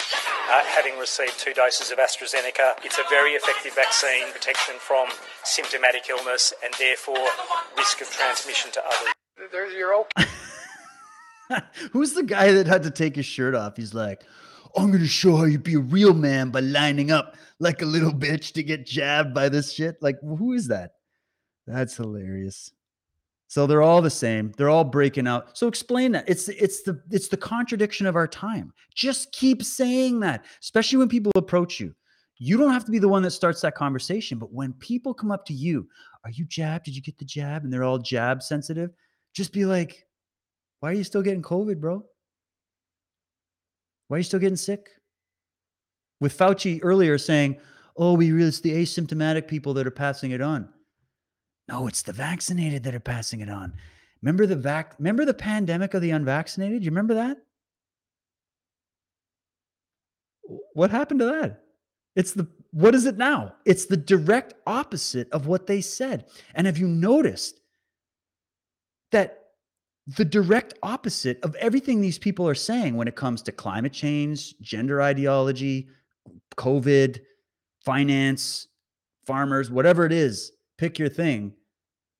Uh, 0.47 0.63
having 0.71 0.95
received 0.95 1.35
two 1.35 1.51
doses 1.51 1.91
of 1.91 1.99
AstraZeneca, 1.99 2.79
it's 2.87 2.95
a 2.95 3.03
very 3.11 3.35
effective 3.35 3.75
vaccine, 3.75 4.31
protection 4.31 4.79
from 4.79 5.11
symptomatic 5.43 6.07
illness 6.07 6.55
and 6.63 6.71
therefore 6.79 7.27
risk 7.75 7.99
of 7.99 8.07
transmission 8.07 8.71
to 8.71 8.79
others. 8.79 9.11
There, 9.51 9.67
you're 9.67 9.99
okay. 10.07 10.31
Who's 11.91 12.13
the 12.13 12.23
guy 12.23 12.51
that 12.51 12.67
had 12.67 12.83
to 12.83 12.91
take 12.91 13.15
his 13.15 13.25
shirt 13.25 13.55
off? 13.55 13.77
He's 13.77 13.93
like, 13.93 14.23
I'm 14.75 14.91
to 14.91 15.07
show 15.07 15.35
how 15.35 15.45
you 15.45 15.59
be 15.59 15.75
a 15.75 15.79
real 15.79 16.13
man 16.13 16.49
by 16.49 16.61
lining 16.61 17.11
up 17.11 17.35
like 17.59 17.81
a 17.81 17.85
little 17.85 18.11
bitch 18.11 18.53
to 18.53 18.63
get 18.63 18.85
jabbed 18.85 19.33
by 19.33 19.49
this 19.49 19.71
shit. 19.71 19.97
Like, 20.01 20.17
who 20.21 20.53
is 20.53 20.67
that? 20.67 20.91
That's 21.67 21.95
hilarious. 21.95 22.71
So 23.47 23.67
they're 23.67 23.83
all 23.83 24.01
the 24.01 24.09
same. 24.09 24.51
They're 24.57 24.69
all 24.69 24.83
breaking 24.83 25.27
out. 25.27 25.55
So 25.55 25.67
explain 25.67 26.11
that. 26.13 26.27
It's 26.27 26.49
it's 26.49 26.81
the 26.81 26.99
it's 27.11 27.27
the 27.27 27.37
contradiction 27.37 28.07
of 28.07 28.15
our 28.15 28.27
time. 28.27 28.73
Just 28.95 29.31
keep 29.31 29.63
saying 29.63 30.21
that, 30.21 30.45
especially 30.61 30.97
when 30.97 31.07
people 31.07 31.31
approach 31.35 31.79
you. 31.79 31.93
You 32.39 32.57
don't 32.57 32.73
have 32.73 32.85
to 32.85 32.91
be 32.91 32.97
the 32.97 33.07
one 33.07 33.21
that 33.21 33.31
starts 33.31 33.61
that 33.61 33.75
conversation, 33.75 34.39
but 34.39 34.51
when 34.51 34.73
people 34.73 35.13
come 35.13 35.31
up 35.31 35.45
to 35.45 35.53
you, 35.53 35.87
are 36.23 36.31
you 36.31 36.45
jabbed? 36.45 36.85
Did 36.85 36.95
you 36.95 37.01
get 37.03 37.17
the 37.19 37.25
jab? 37.25 37.63
And 37.63 37.71
they're 37.71 37.83
all 37.83 37.99
jab 37.99 38.41
sensitive. 38.41 38.89
Just 39.35 39.53
be 39.53 39.65
like, 39.65 40.03
why 40.83 40.89
are 40.89 40.95
you 40.95 41.05
still 41.05 41.21
getting 41.21 41.41
COVID, 41.41 41.79
bro? 41.79 42.03
Why 44.09 44.15
are 44.15 44.17
you 44.17 44.25
still 44.25 44.41
getting 44.41 44.57
sick? 44.57 44.89
With 46.19 46.37
Fauci 46.37 46.81
earlier 46.83 47.17
saying, 47.17 47.57
oh, 47.95 48.15
we 48.15 48.33
really, 48.33 48.49
it's 48.49 48.59
the 48.59 48.73
asymptomatic 48.73 49.47
people 49.47 49.73
that 49.75 49.87
are 49.87 49.91
passing 49.91 50.31
it 50.31 50.41
on. 50.41 50.67
No, 51.69 51.87
it's 51.87 52.01
the 52.01 52.11
vaccinated 52.11 52.83
that 52.83 52.93
are 52.93 52.99
passing 52.99 53.39
it 53.39 53.49
on. 53.49 53.71
Remember 54.21 54.45
the 54.45 54.57
vac 54.57 54.95
remember 54.99 55.23
the 55.23 55.33
pandemic 55.33 55.93
of 55.93 56.01
the 56.01 56.11
unvaccinated? 56.11 56.83
You 56.83 56.91
remember 56.91 57.13
that? 57.13 57.37
What 60.73 60.91
happened 60.91 61.21
to 61.21 61.27
that? 61.27 61.61
It's 62.17 62.33
the 62.33 62.45
what 62.71 62.93
is 62.93 63.05
it 63.05 63.15
now? 63.15 63.53
It's 63.65 63.85
the 63.85 63.95
direct 63.95 64.55
opposite 64.67 65.31
of 65.31 65.47
what 65.47 65.65
they 65.65 65.79
said. 65.79 66.25
And 66.53 66.67
have 66.67 66.77
you 66.77 66.89
noticed 66.89 67.61
that 69.13 69.42
the 70.07 70.25
direct 70.25 70.73
opposite 70.83 71.39
of 71.43 71.55
everything 71.55 72.01
these 72.01 72.19
people 72.19 72.47
are 72.47 72.55
saying 72.55 72.97
when 72.97 73.07
it 73.07 73.15
comes 73.15 73.41
to 73.43 73.51
climate 73.51 73.93
change, 73.93 74.57
gender 74.59 75.01
ideology, 75.01 75.87
COVID, 76.57 77.21
finance, 77.85 78.67
farmers, 79.25 79.71
whatever 79.71 80.05
it 80.05 80.11
is, 80.11 80.51
pick 80.77 80.99
your 80.99 81.09
thing. 81.09 81.53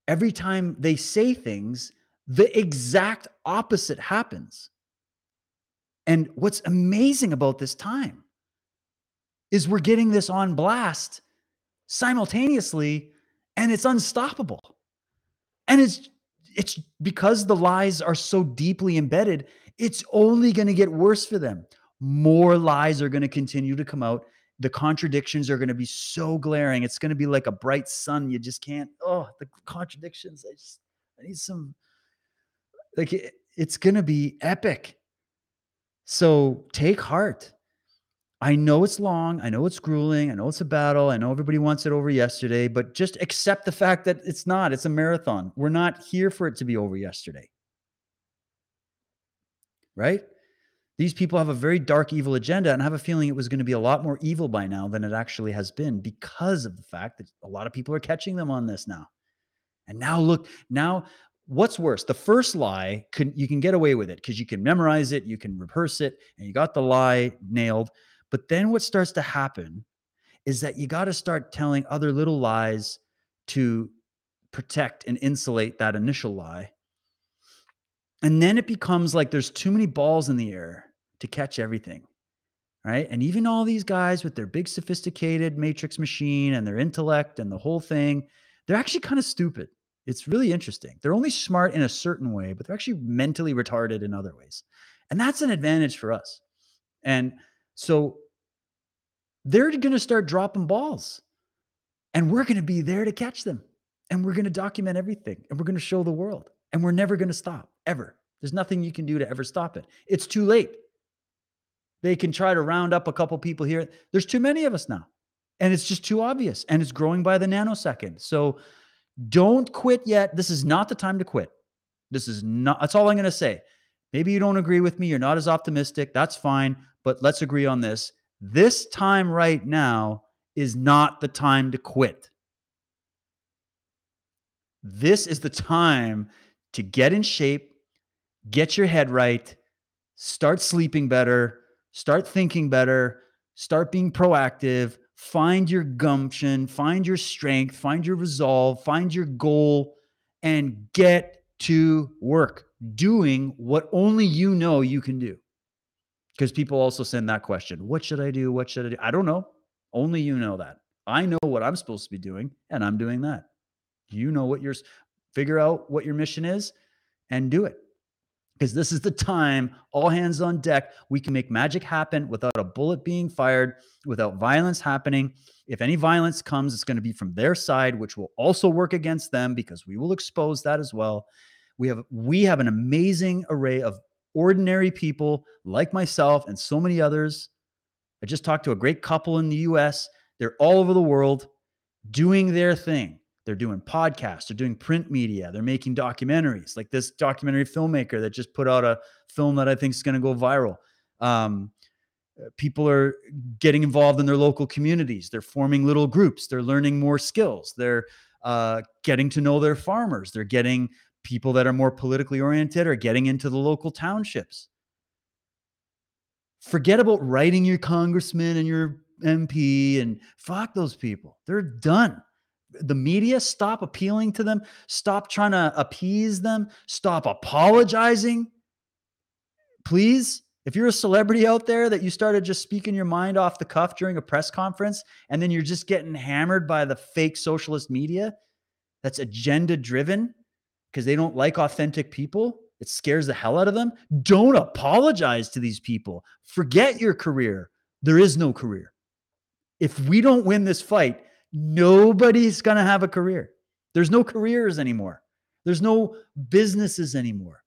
Every 0.07 0.31
time 0.31 0.75
they 0.79 0.95
say 0.95 1.33
things, 1.33 1.91
the 2.27 2.57
exact 2.57 3.27
opposite 3.45 3.99
happens. 3.99 4.69
And 6.07 6.29
what's 6.35 6.61
amazing 6.65 7.33
about 7.33 7.57
this 7.57 7.75
time 7.75 8.23
is 9.51 9.67
we're 9.67 9.79
getting 9.79 10.11
this 10.11 10.29
on 10.29 10.55
blast 10.55 11.21
simultaneously 11.87 13.09
and 13.55 13.71
it's 13.71 13.85
unstoppable. 13.85 14.75
And 15.67 15.79
it's 15.79 16.09
it's 16.55 16.79
because 17.01 17.45
the 17.45 17.55
lies 17.55 18.01
are 18.01 18.15
so 18.15 18.43
deeply 18.43 18.97
embedded 18.97 19.47
It's 19.77 20.03
only 20.11 20.51
going 20.51 20.67
to 20.67 20.73
get 20.73 20.91
worse 20.91 21.25
for 21.25 21.39
them. 21.39 21.65
More 21.99 22.57
lies 22.57 23.01
are 23.01 23.09
going 23.09 23.21
to 23.21 23.27
continue 23.27 23.75
to 23.75 23.85
come 23.85 24.03
out. 24.03 24.25
The 24.59 24.69
contradictions 24.69 25.49
are 25.49 25.57
going 25.57 25.69
to 25.69 25.73
be 25.73 25.85
so 25.85 26.37
glaring. 26.37 26.83
It's 26.83 26.99
going 26.99 27.09
to 27.09 27.15
be 27.15 27.25
like 27.25 27.47
a 27.47 27.51
bright 27.51 27.87
sun. 27.87 28.29
You 28.29 28.39
just 28.39 28.61
can't. 28.61 28.89
Oh, 29.01 29.27
the 29.39 29.47
contradictions. 29.65 30.45
I 30.49 30.53
just, 30.53 30.79
I 31.19 31.23
need 31.23 31.37
some. 31.37 31.73
Like, 32.95 33.13
it, 33.13 33.33
it's 33.57 33.77
going 33.77 33.95
to 33.95 34.03
be 34.03 34.37
epic. 34.41 34.97
So 36.05 36.65
take 36.71 37.01
heart. 37.01 37.52
I 38.43 38.57
know 38.57 38.83
it's 38.83 38.99
long. 38.99 39.39
I 39.39 39.49
know 39.49 39.65
it's 39.65 39.79
grueling. 39.79 40.29
I 40.29 40.33
know 40.33 40.49
it's 40.49 40.59
a 40.59 40.65
battle. 40.65 41.09
I 41.09 41.15
know 41.15 41.31
everybody 41.31 41.59
wants 41.59 41.85
it 41.85 41.93
over 41.93 42.09
yesterday, 42.09 42.67
but 42.67 42.93
just 42.93 43.15
accept 43.21 43.63
the 43.63 43.71
fact 43.71 44.03
that 44.03 44.19
it's 44.25 44.45
not. 44.45 44.73
It's 44.73 44.83
a 44.83 44.89
marathon. 44.89 45.53
We're 45.55 45.69
not 45.69 46.03
here 46.03 46.29
for 46.29 46.47
it 46.47 46.57
to 46.57 46.65
be 46.65 46.75
over 46.75 46.97
yesterday. 46.97 47.49
Right? 49.95 50.19
These 50.97 51.13
people 51.13 51.39
have 51.39 51.47
a 51.47 51.53
very 51.53 51.79
dark, 51.79 52.11
evil 52.11 52.35
agenda, 52.35 52.73
and 52.73 52.81
I 52.81 52.83
have 52.83 52.91
a 52.91 52.99
feeling 52.99 53.29
it 53.29 53.35
was 53.35 53.47
going 53.47 53.59
to 53.59 53.63
be 53.63 53.71
a 53.71 53.79
lot 53.79 54.03
more 54.03 54.19
evil 54.21 54.49
by 54.49 54.67
now 54.67 54.89
than 54.89 55.05
it 55.05 55.13
actually 55.13 55.53
has 55.53 55.71
been 55.71 56.01
because 56.01 56.65
of 56.65 56.75
the 56.75 56.83
fact 56.83 57.19
that 57.19 57.31
a 57.45 57.47
lot 57.47 57.65
of 57.65 57.71
people 57.71 57.95
are 57.95 57.99
catching 58.01 58.35
them 58.35 58.51
on 58.51 58.67
this 58.67 58.89
now. 58.89 59.07
And 59.87 59.97
now 59.97 60.19
look, 60.19 60.47
now 60.69 61.05
what's 61.47 61.77
worse 61.77 62.05
the 62.05 62.13
first 62.13 62.55
lie 62.55 63.03
can 63.11 63.33
you 63.35 63.49
can 63.49 63.59
get 63.59 63.73
away 63.73 63.95
with 63.95 64.09
it 64.09 64.15
because 64.15 64.39
you 64.39 64.45
can 64.45 64.63
memorize 64.63 65.11
it 65.11 65.25
you 65.25 65.37
can 65.37 65.59
rehearse 65.59 65.99
it 65.99 66.15
and 66.37 66.47
you 66.47 66.53
got 66.53 66.73
the 66.73 66.81
lie 66.81 67.29
nailed 67.49 67.89
but 68.33 68.47
then 68.47 68.71
what 68.71 68.81
starts 68.81 69.11
to 69.11 69.21
happen 69.21 69.85
is 70.47 70.61
that 70.61 70.75
you 70.75 70.87
got 70.87 71.05
to 71.05 71.13
start 71.13 71.51
telling 71.51 71.85
other 71.87 72.11
little 72.11 72.39
lies 72.39 72.97
to 73.49 73.91
protect 74.51 75.03
and 75.05 75.19
insulate 75.21 75.77
that 75.77 75.95
initial 75.95 76.33
lie. 76.33 76.71
And 78.23 78.41
then 78.41 78.57
it 78.57 78.65
becomes 78.65 79.13
like 79.13 79.29
there's 79.29 79.51
too 79.51 79.69
many 79.69 79.85
balls 79.85 80.29
in 80.29 80.37
the 80.37 80.51
air 80.51 80.85
to 81.19 81.27
catch 81.27 81.59
everything. 81.59 82.05
Right. 82.83 83.07
And 83.11 83.21
even 83.21 83.45
all 83.45 83.65
these 83.65 83.83
guys 83.83 84.23
with 84.23 84.33
their 84.33 84.47
big 84.47 84.67
sophisticated 84.67 85.59
matrix 85.59 85.99
machine 85.99 86.55
and 86.55 86.65
their 86.65 86.79
intellect 86.79 87.37
and 87.37 87.51
the 87.51 87.59
whole 87.59 87.79
thing, 87.79 88.25
they're 88.65 88.77
actually 88.77 89.01
kind 89.01 89.19
of 89.19 89.25
stupid. 89.25 89.69
It's 90.07 90.27
really 90.27 90.51
interesting. 90.51 90.97
They're 91.03 91.13
only 91.13 91.29
smart 91.29 91.75
in 91.75 91.83
a 91.83 91.89
certain 91.89 92.33
way, 92.33 92.53
but 92.53 92.65
they're 92.65 92.73
actually 92.73 92.97
mentally 92.99 93.53
retarded 93.53 94.01
in 94.01 94.11
other 94.11 94.35
ways. 94.35 94.63
And 95.11 95.19
that's 95.19 95.43
an 95.43 95.51
advantage 95.51 95.97
for 95.97 96.11
us. 96.11 96.41
And 97.03 97.33
so 97.75 98.17
they're 99.45 99.71
going 99.71 99.91
to 99.91 99.99
start 99.99 100.27
dropping 100.27 100.67
balls 100.67 101.21
and 102.13 102.31
we're 102.31 102.43
going 102.43 102.57
to 102.57 102.63
be 102.63 102.81
there 102.81 103.05
to 103.05 103.11
catch 103.11 103.43
them 103.43 103.61
and 104.09 104.25
we're 104.25 104.33
going 104.33 104.45
to 104.45 104.51
document 104.51 104.97
everything 104.97 105.43
and 105.49 105.59
we're 105.59 105.65
going 105.65 105.75
to 105.75 105.81
show 105.81 106.03
the 106.03 106.11
world 106.11 106.49
and 106.71 106.83
we're 106.83 106.91
never 106.91 107.15
going 107.15 107.27
to 107.27 107.33
stop 107.33 107.69
ever. 107.85 108.15
There's 108.41 108.53
nothing 108.53 108.83
you 108.83 108.91
can 108.91 109.05
do 109.05 109.19
to 109.19 109.29
ever 109.29 109.43
stop 109.43 109.77
it. 109.77 109.85
It's 110.07 110.27
too 110.27 110.45
late. 110.45 110.71
They 112.01 112.15
can 112.15 112.31
try 112.31 112.53
to 112.53 112.61
round 112.61 112.93
up 112.93 113.07
a 113.07 113.13
couple 113.13 113.37
people 113.37 113.65
here. 113.65 113.89
There's 114.11 114.25
too 114.25 114.39
many 114.39 114.65
of 114.65 114.73
us 114.73 114.89
now. 114.89 115.07
And 115.59 115.73
it's 115.73 115.87
just 115.87 116.03
too 116.03 116.21
obvious 116.21 116.65
and 116.67 116.81
it's 116.81 116.91
growing 116.91 117.23
by 117.23 117.37
the 117.37 117.45
nanosecond. 117.45 118.19
So 118.19 118.57
don't 119.29 119.71
quit 119.71 120.01
yet. 120.05 120.35
This 120.35 120.49
is 120.49 120.65
not 120.65 120.89
the 120.89 120.95
time 120.95 121.19
to 121.19 121.25
quit. 121.25 121.49
This 122.11 122.27
is 122.27 122.43
not, 122.43 122.81
that's 122.81 122.95
all 122.95 123.09
I'm 123.09 123.15
going 123.15 123.23
to 123.25 123.31
say. 123.31 123.61
Maybe 124.11 124.31
you 124.31 124.39
don't 124.39 124.57
agree 124.57 124.81
with 124.81 124.99
me. 124.99 125.07
You're 125.07 125.19
not 125.19 125.37
as 125.37 125.47
optimistic. 125.47 126.13
That's 126.13 126.35
fine. 126.35 126.75
But 127.03 127.23
let's 127.23 127.41
agree 127.41 127.65
on 127.65 127.81
this 127.81 128.11
this 128.45 128.87
time 128.87 129.31
right 129.31 129.65
now 129.65 130.23
is 130.53 130.75
not 130.75 131.21
the 131.21 131.29
time 131.29 131.71
to 131.71 131.77
quit. 131.77 132.29
This 134.83 135.27
is 135.27 135.39
the 135.39 135.49
time 135.49 136.29
to 136.73 136.83
get 136.83 137.13
in 137.13 137.21
shape, 137.21 137.73
get 138.49 138.77
your 138.77 138.85
head 138.85 139.09
right, 139.09 139.55
start 140.17 140.59
sleeping 140.59 141.07
better, 141.07 141.61
start 141.93 142.27
thinking 142.27 142.69
better, 142.69 143.21
start 143.55 143.93
being 143.93 144.11
proactive, 144.11 144.97
find 145.15 145.71
your 145.71 145.85
gumption, 145.85 146.67
find 146.67 147.07
your 147.07 147.15
strength, 147.15 147.77
find 147.77 148.05
your 148.05 148.17
resolve, 148.17 148.83
find 148.83 149.15
your 149.15 149.25
goal, 149.25 149.95
and 150.41 150.87
get 150.91 151.43
to 151.59 152.11
work 152.19 152.65
doing 152.95 153.53
what 153.55 153.87
only 153.93 154.25
you 154.25 154.53
know 154.53 154.81
you 154.81 154.99
can 154.99 155.17
do 155.17 155.37
because 156.35 156.51
people 156.51 156.79
also 156.79 157.03
send 157.03 157.29
that 157.29 157.43
question 157.43 157.87
what 157.87 158.03
should 158.03 158.19
i 158.19 158.31
do? 158.31 158.51
What 158.51 158.69
should 158.69 158.85
i 158.85 158.89
do? 158.89 158.95
I 158.99 159.11
don't 159.11 159.25
know. 159.25 159.47
Only 159.93 160.21
you 160.21 160.37
know 160.37 160.57
that. 160.57 160.77
I 161.05 161.25
know 161.25 161.39
what 161.41 161.63
i'm 161.63 161.75
supposed 161.75 162.05
to 162.05 162.11
be 162.11 162.17
doing 162.17 162.51
and 162.69 162.83
i'm 162.83 162.97
doing 162.97 163.21
that. 163.21 163.45
You 164.09 164.31
know 164.31 164.45
what 164.45 164.61
your 164.61 164.73
figure 165.33 165.59
out 165.59 165.89
what 165.89 166.05
your 166.05 166.15
mission 166.15 166.45
is 166.45 166.73
and 167.29 167.49
do 167.49 167.65
it. 167.65 167.77
Because 168.53 168.73
this 168.73 168.91
is 168.91 169.01
the 169.01 169.11
time 169.11 169.75
all 169.91 170.09
hands 170.09 170.39
on 170.39 170.61
deck 170.61 170.93
we 171.09 171.19
can 171.19 171.33
make 171.33 171.49
magic 171.49 171.83
happen 171.83 172.27
without 172.27 172.57
a 172.57 172.63
bullet 172.63 173.03
being 173.03 173.29
fired 173.29 173.75
without 174.05 174.35
violence 174.35 174.79
happening. 174.79 175.33
If 175.67 175.81
any 175.81 175.95
violence 175.95 176.41
comes 176.41 176.73
it's 176.73 176.83
going 176.83 176.97
to 176.97 177.01
be 177.01 177.13
from 177.13 177.33
their 177.33 177.55
side 177.55 177.99
which 177.99 178.15
will 178.15 178.31
also 178.37 178.69
work 178.69 178.93
against 178.93 179.31
them 179.31 179.55
because 179.55 179.85
we 179.87 179.97
will 179.97 180.13
expose 180.13 180.61
that 180.63 180.79
as 180.79 180.93
well. 180.93 181.25
We 181.77 181.87
have 181.87 182.03
we 182.11 182.43
have 182.43 182.59
an 182.59 182.67
amazing 182.67 183.45
array 183.49 183.81
of 183.81 183.99
ordinary 184.33 184.91
people 184.91 185.45
like 185.65 185.93
myself 185.93 186.47
and 186.47 186.57
so 186.57 186.79
many 186.79 187.01
others. 187.01 187.49
I 188.21 188.25
just 188.25 188.43
talked 188.43 188.65
to 188.65 188.71
a 188.71 188.75
great 188.75 189.01
couple 189.01 189.39
in 189.39 189.49
the 189.49 189.57
US. 189.57 190.07
They're 190.39 190.55
all 190.59 190.79
over 190.79 190.93
the 190.93 191.01
world 191.01 191.47
doing 192.11 192.53
their 192.53 192.75
thing. 192.75 193.19
They're 193.45 193.55
doing 193.55 193.81
podcasts, 193.81 194.47
they're 194.47 194.55
doing 194.55 194.75
print 194.75 195.11
media, 195.11 195.51
they're 195.51 195.61
making 195.61 195.95
documentaries, 195.95 196.77
like 196.77 196.89
this 196.91 197.11
documentary 197.11 197.65
filmmaker 197.65 198.21
that 198.21 198.29
just 198.29 198.53
put 198.53 198.69
out 198.69 198.85
a 198.85 198.99
film 199.29 199.55
that 199.55 199.67
I 199.67 199.75
think 199.75 199.93
is 199.93 200.01
going 200.03 200.15
to 200.15 200.21
go 200.21 200.33
viral. 200.33 200.77
Um, 201.19 201.71
uh, 202.39 202.49
people 202.57 202.87
are 202.87 203.15
getting 203.59 203.83
involved 203.83 204.19
in 204.19 204.25
their 204.25 204.37
local 204.37 204.65
communities. 204.65 205.29
They're 205.29 205.41
forming 205.41 205.85
little 205.85 206.07
groups. 206.07 206.47
They're 206.47 206.63
learning 206.63 206.99
more 206.99 207.19
skills. 207.19 207.73
They're 207.77 208.05
uh, 208.43 208.81
getting 209.03 209.29
to 209.31 209.41
know 209.41 209.59
their 209.59 209.75
farmers. 209.75 210.31
They're 210.31 210.43
getting 210.43 210.89
people 211.23 211.53
that 211.53 211.67
are 211.67 211.73
more 211.73 211.91
politically 211.91 212.39
oriented 212.39 212.87
are 212.87 212.95
getting 212.95 213.25
into 213.27 213.49
the 213.49 213.57
local 213.57 213.91
townships. 213.91 214.67
Forget 216.59 216.99
about 216.99 217.25
writing 217.27 217.65
your 217.65 217.77
congressman 217.77 218.57
and 218.57 218.67
your 218.67 219.01
MP 219.23 220.01
and 220.01 220.19
fuck 220.37 220.73
those 220.73 220.95
people. 220.95 221.39
They're 221.45 221.61
done. 221.61 222.21
The 222.71 222.95
media, 222.95 223.39
stop 223.39 223.81
appealing 223.81 224.33
to 224.33 224.43
them. 224.43 224.61
Stop 224.87 225.29
trying 225.29 225.51
to 225.51 225.73
appease 225.75 226.41
them. 226.41 226.69
Stop 226.87 227.25
apologizing. 227.25 228.47
Please, 229.85 230.43
if 230.65 230.75
you're 230.75 230.87
a 230.87 230.91
celebrity 230.91 231.45
out 231.45 231.67
there 231.67 231.89
that 231.89 232.01
you 232.01 232.09
started 232.09 232.45
just 232.45 232.61
speaking 232.61 232.95
your 232.95 233.05
mind 233.05 233.37
off 233.37 233.59
the 233.59 233.65
cuff 233.65 233.95
during 233.95 234.17
a 234.17 234.21
press 234.21 234.49
conference 234.49 235.03
and 235.29 235.41
then 235.41 235.51
you're 235.51 235.61
just 235.61 235.87
getting 235.87 236.15
hammered 236.15 236.67
by 236.67 236.85
the 236.85 236.95
fake 236.95 237.35
socialist 237.37 237.89
media 237.89 238.33
that's 239.03 239.19
agenda 239.19 239.75
driven, 239.75 240.33
because 240.93 241.05
they 241.05 241.15
don't 241.15 241.35
like 241.35 241.57
authentic 241.57 242.11
people. 242.11 242.59
It 242.79 242.87
scares 242.87 243.25
the 243.25 243.33
hell 243.33 243.57
out 243.57 243.67
of 243.67 243.73
them. 243.73 243.93
Don't 244.21 244.55
apologize 244.55 245.49
to 245.49 245.59
these 245.59 245.79
people. 245.79 246.23
Forget 246.43 247.01
your 247.01 247.15
career. 247.15 247.71
There 248.03 248.19
is 248.19 248.37
no 248.37 248.53
career. 248.53 248.93
If 249.79 249.99
we 250.01 250.21
don't 250.21 250.45
win 250.45 250.65
this 250.65 250.81
fight, 250.81 251.21
nobody's 251.51 252.61
going 252.61 252.77
to 252.77 252.83
have 252.83 253.01
a 253.01 253.07
career. 253.07 253.49
There's 253.93 254.11
no 254.11 254.23
careers 254.23 254.77
anymore. 254.77 255.23
There's 255.65 255.81
no 255.81 256.15
businesses 256.49 257.15
anymore. 257.15 257.63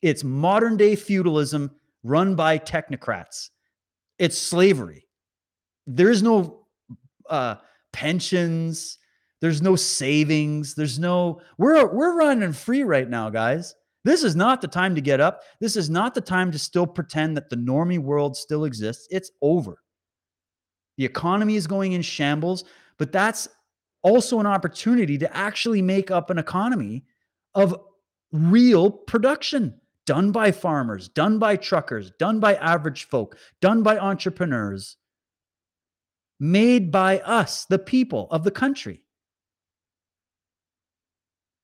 It's 0.00 0.24
modern 0.24 0.76
day 0.76 0.96
feudalism 0.96 1.70
run 2.02 2.34
by 2.34 2.58
technocrats. 2.58 3.50
It's 4.18 4.36
slavery. 4.36 5.06
There 5.86 6.10
is 6.10 6.22
no 6.22 6.66
uh, 7.30 7.56
pensions. 7.92 8.98
There's 9.42 9.60
no 9.60 9.74
savings. 9.74 10.74
There's 10.74 11.00
no 11.00 11.40
we're 11.58 11.92
we're 11.92 12.16
running 12.16 12.52
free 12.52 12.84
right 12.84 13.10
now, 13.10 13.28
guys. 13.28 13.74
This 14.04 14.22
is 14.22 14.36
not 14.36 14.60
the 14.60 14.68
time 14.68 14.94
to 14.94 15.00
get 15.00 15.20
up. 15.20 15.42
This 15.60 15.76
is 15.76 15.90
not 15.90 16.14
the 16.14 16.20
time 16.20 16.52
to 16.52 16.58
still 16.58 16.86
pretend 16.86 17.36
that 17.36 17.50
the 17.50 17.56
normie 17.56 17.98
world 17.98 18.36
still 18.36 18.64
exists. 18.64 19.08
It's 19.10 19.32
over. 19.42 19.78
The 20.96 21.04
economy 21.04 21.56
is 21.56 21.66
going 21.66 21.92
in 21.92 22.02
shambles, 22.02 22.64
but 22.98 23.10
that's 23.10 23.48
also 24.02 24.38
an 24.38 24.46
opportunity 24.46 25.18
to 25.18 25.36
actually 25.36 25.82
make 25.82 26.10
up 26.10 26.30
an 26.30 26.38
economy 26.38 27.04
of 27.54 27.74
real 28.30 28.90
production 28.90 29.74
done 30.06 30.30
by 30.30 30.52
farmers, 30.52 31.08
done 31.08 31.38
by 31.38 31.56
truckers, 31.56 32.12
done 32.18 32.38
by 32.38 32.54
average 32.54 33.08
folk, 33.08 33.36
done 33.60 33.82
by 33.82 33.98
entrepreneurs, 33.98 34.96
made 36.38 36.92
by 36.92 37.18
us, 37.20 37.64
the 37.66 37.78
people 37.78 38.28
of 38.30 38.44
the 38.44 38.50
country 38.50 39.01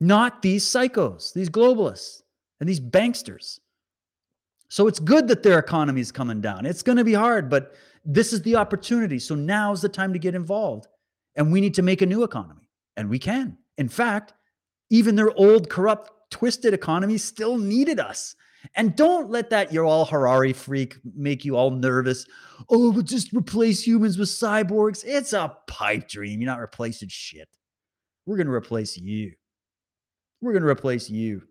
not 0.01 0.43
these 0.43 0.65
psychos, 0.65 1.33
these 1.33 1.51
globalists, 1.51 2.23
and 2.61 2.69
these 2.69 2.81
banksters. 2.81 3.59
So 4.69 4.87
it's 4.87 5.01
good 5.01 5.29
that 5.29 5.43
their 5.43 5.59
economy 5.59 6.01
is 6.01 6.13
coming 6.13 6.41
down. 6.41 6.67
It's 6.67 6.83
going 6.83 6.99
to 6.99 7.05
be 7.05 7.15
hard, 7.15 7.49
but 7.49 7.75
this 8.05 8.33
is 8.33 8.43
the 8.43 8.57
opportunity. 8.57 9.19
So 9.19 9.35
now 9.35 9.73
is 9.73 9.81
the 9.81 9.89
time 9.89 10.13
to 10.13 10.19
get 10.19 10.35
involved. 10.35 10.87
And 11.37 11.53
we 11.53 11.61
need 11.61 11.75
to 11.75 11.83
make 11.83 12.03
a 12.03 12.07
new 12.07 12.23
economy. 12.23 12.69
And 12.97 13.09
we 13.09 13.19
can. 13.19 13.57
In 13.79 13.89
fact, 13.89 14.35
even 14.91 15.17
their 15.17 15.33
old, 15.39 15.71
corrupt, 15.71 16.11
twisted 16.31 16.75
economy 16.75 17.17
still 17.17 17.57
needed 17.59 18.01
us. 18.01 18.35
And 18.75 18.97
don't 18.97 19.31
let 19.31 19.51
that 19.51 19.73
you're 19.73 19.85
all 19.85 20.05
Harari 20.05 20.53
freak 20.53 20.97
make 21.15 21.45
you 21.45 21.57
all 21.57 21.71
nervous. 21.71 22.27
Oh, 22.69 22.93
but 22.93 23.05
just 23.05 23.33
replace 23.33 23.87
humans 23.87 24.19
with 24.19 24.29
cyborgs. 24.29 25.05
It's 25.07 25.33
a 25.33 25.57
pipe 25.69 26.09
dream. 26.09 26.41
You're 26.41 26.51
not 26.51 26.61
replacing 26.61 27.09
shit. 27.09 27.49
We're 28.27 28.37
going 28.37 28.49
to 28.49 28.53
replace 28.53 28.97
you. 28.97 29.33
We're 30.41 30.53
going 30.53 30.63
to 30.63 30.69
replace 30.69 31.11
you. 31.11 31.43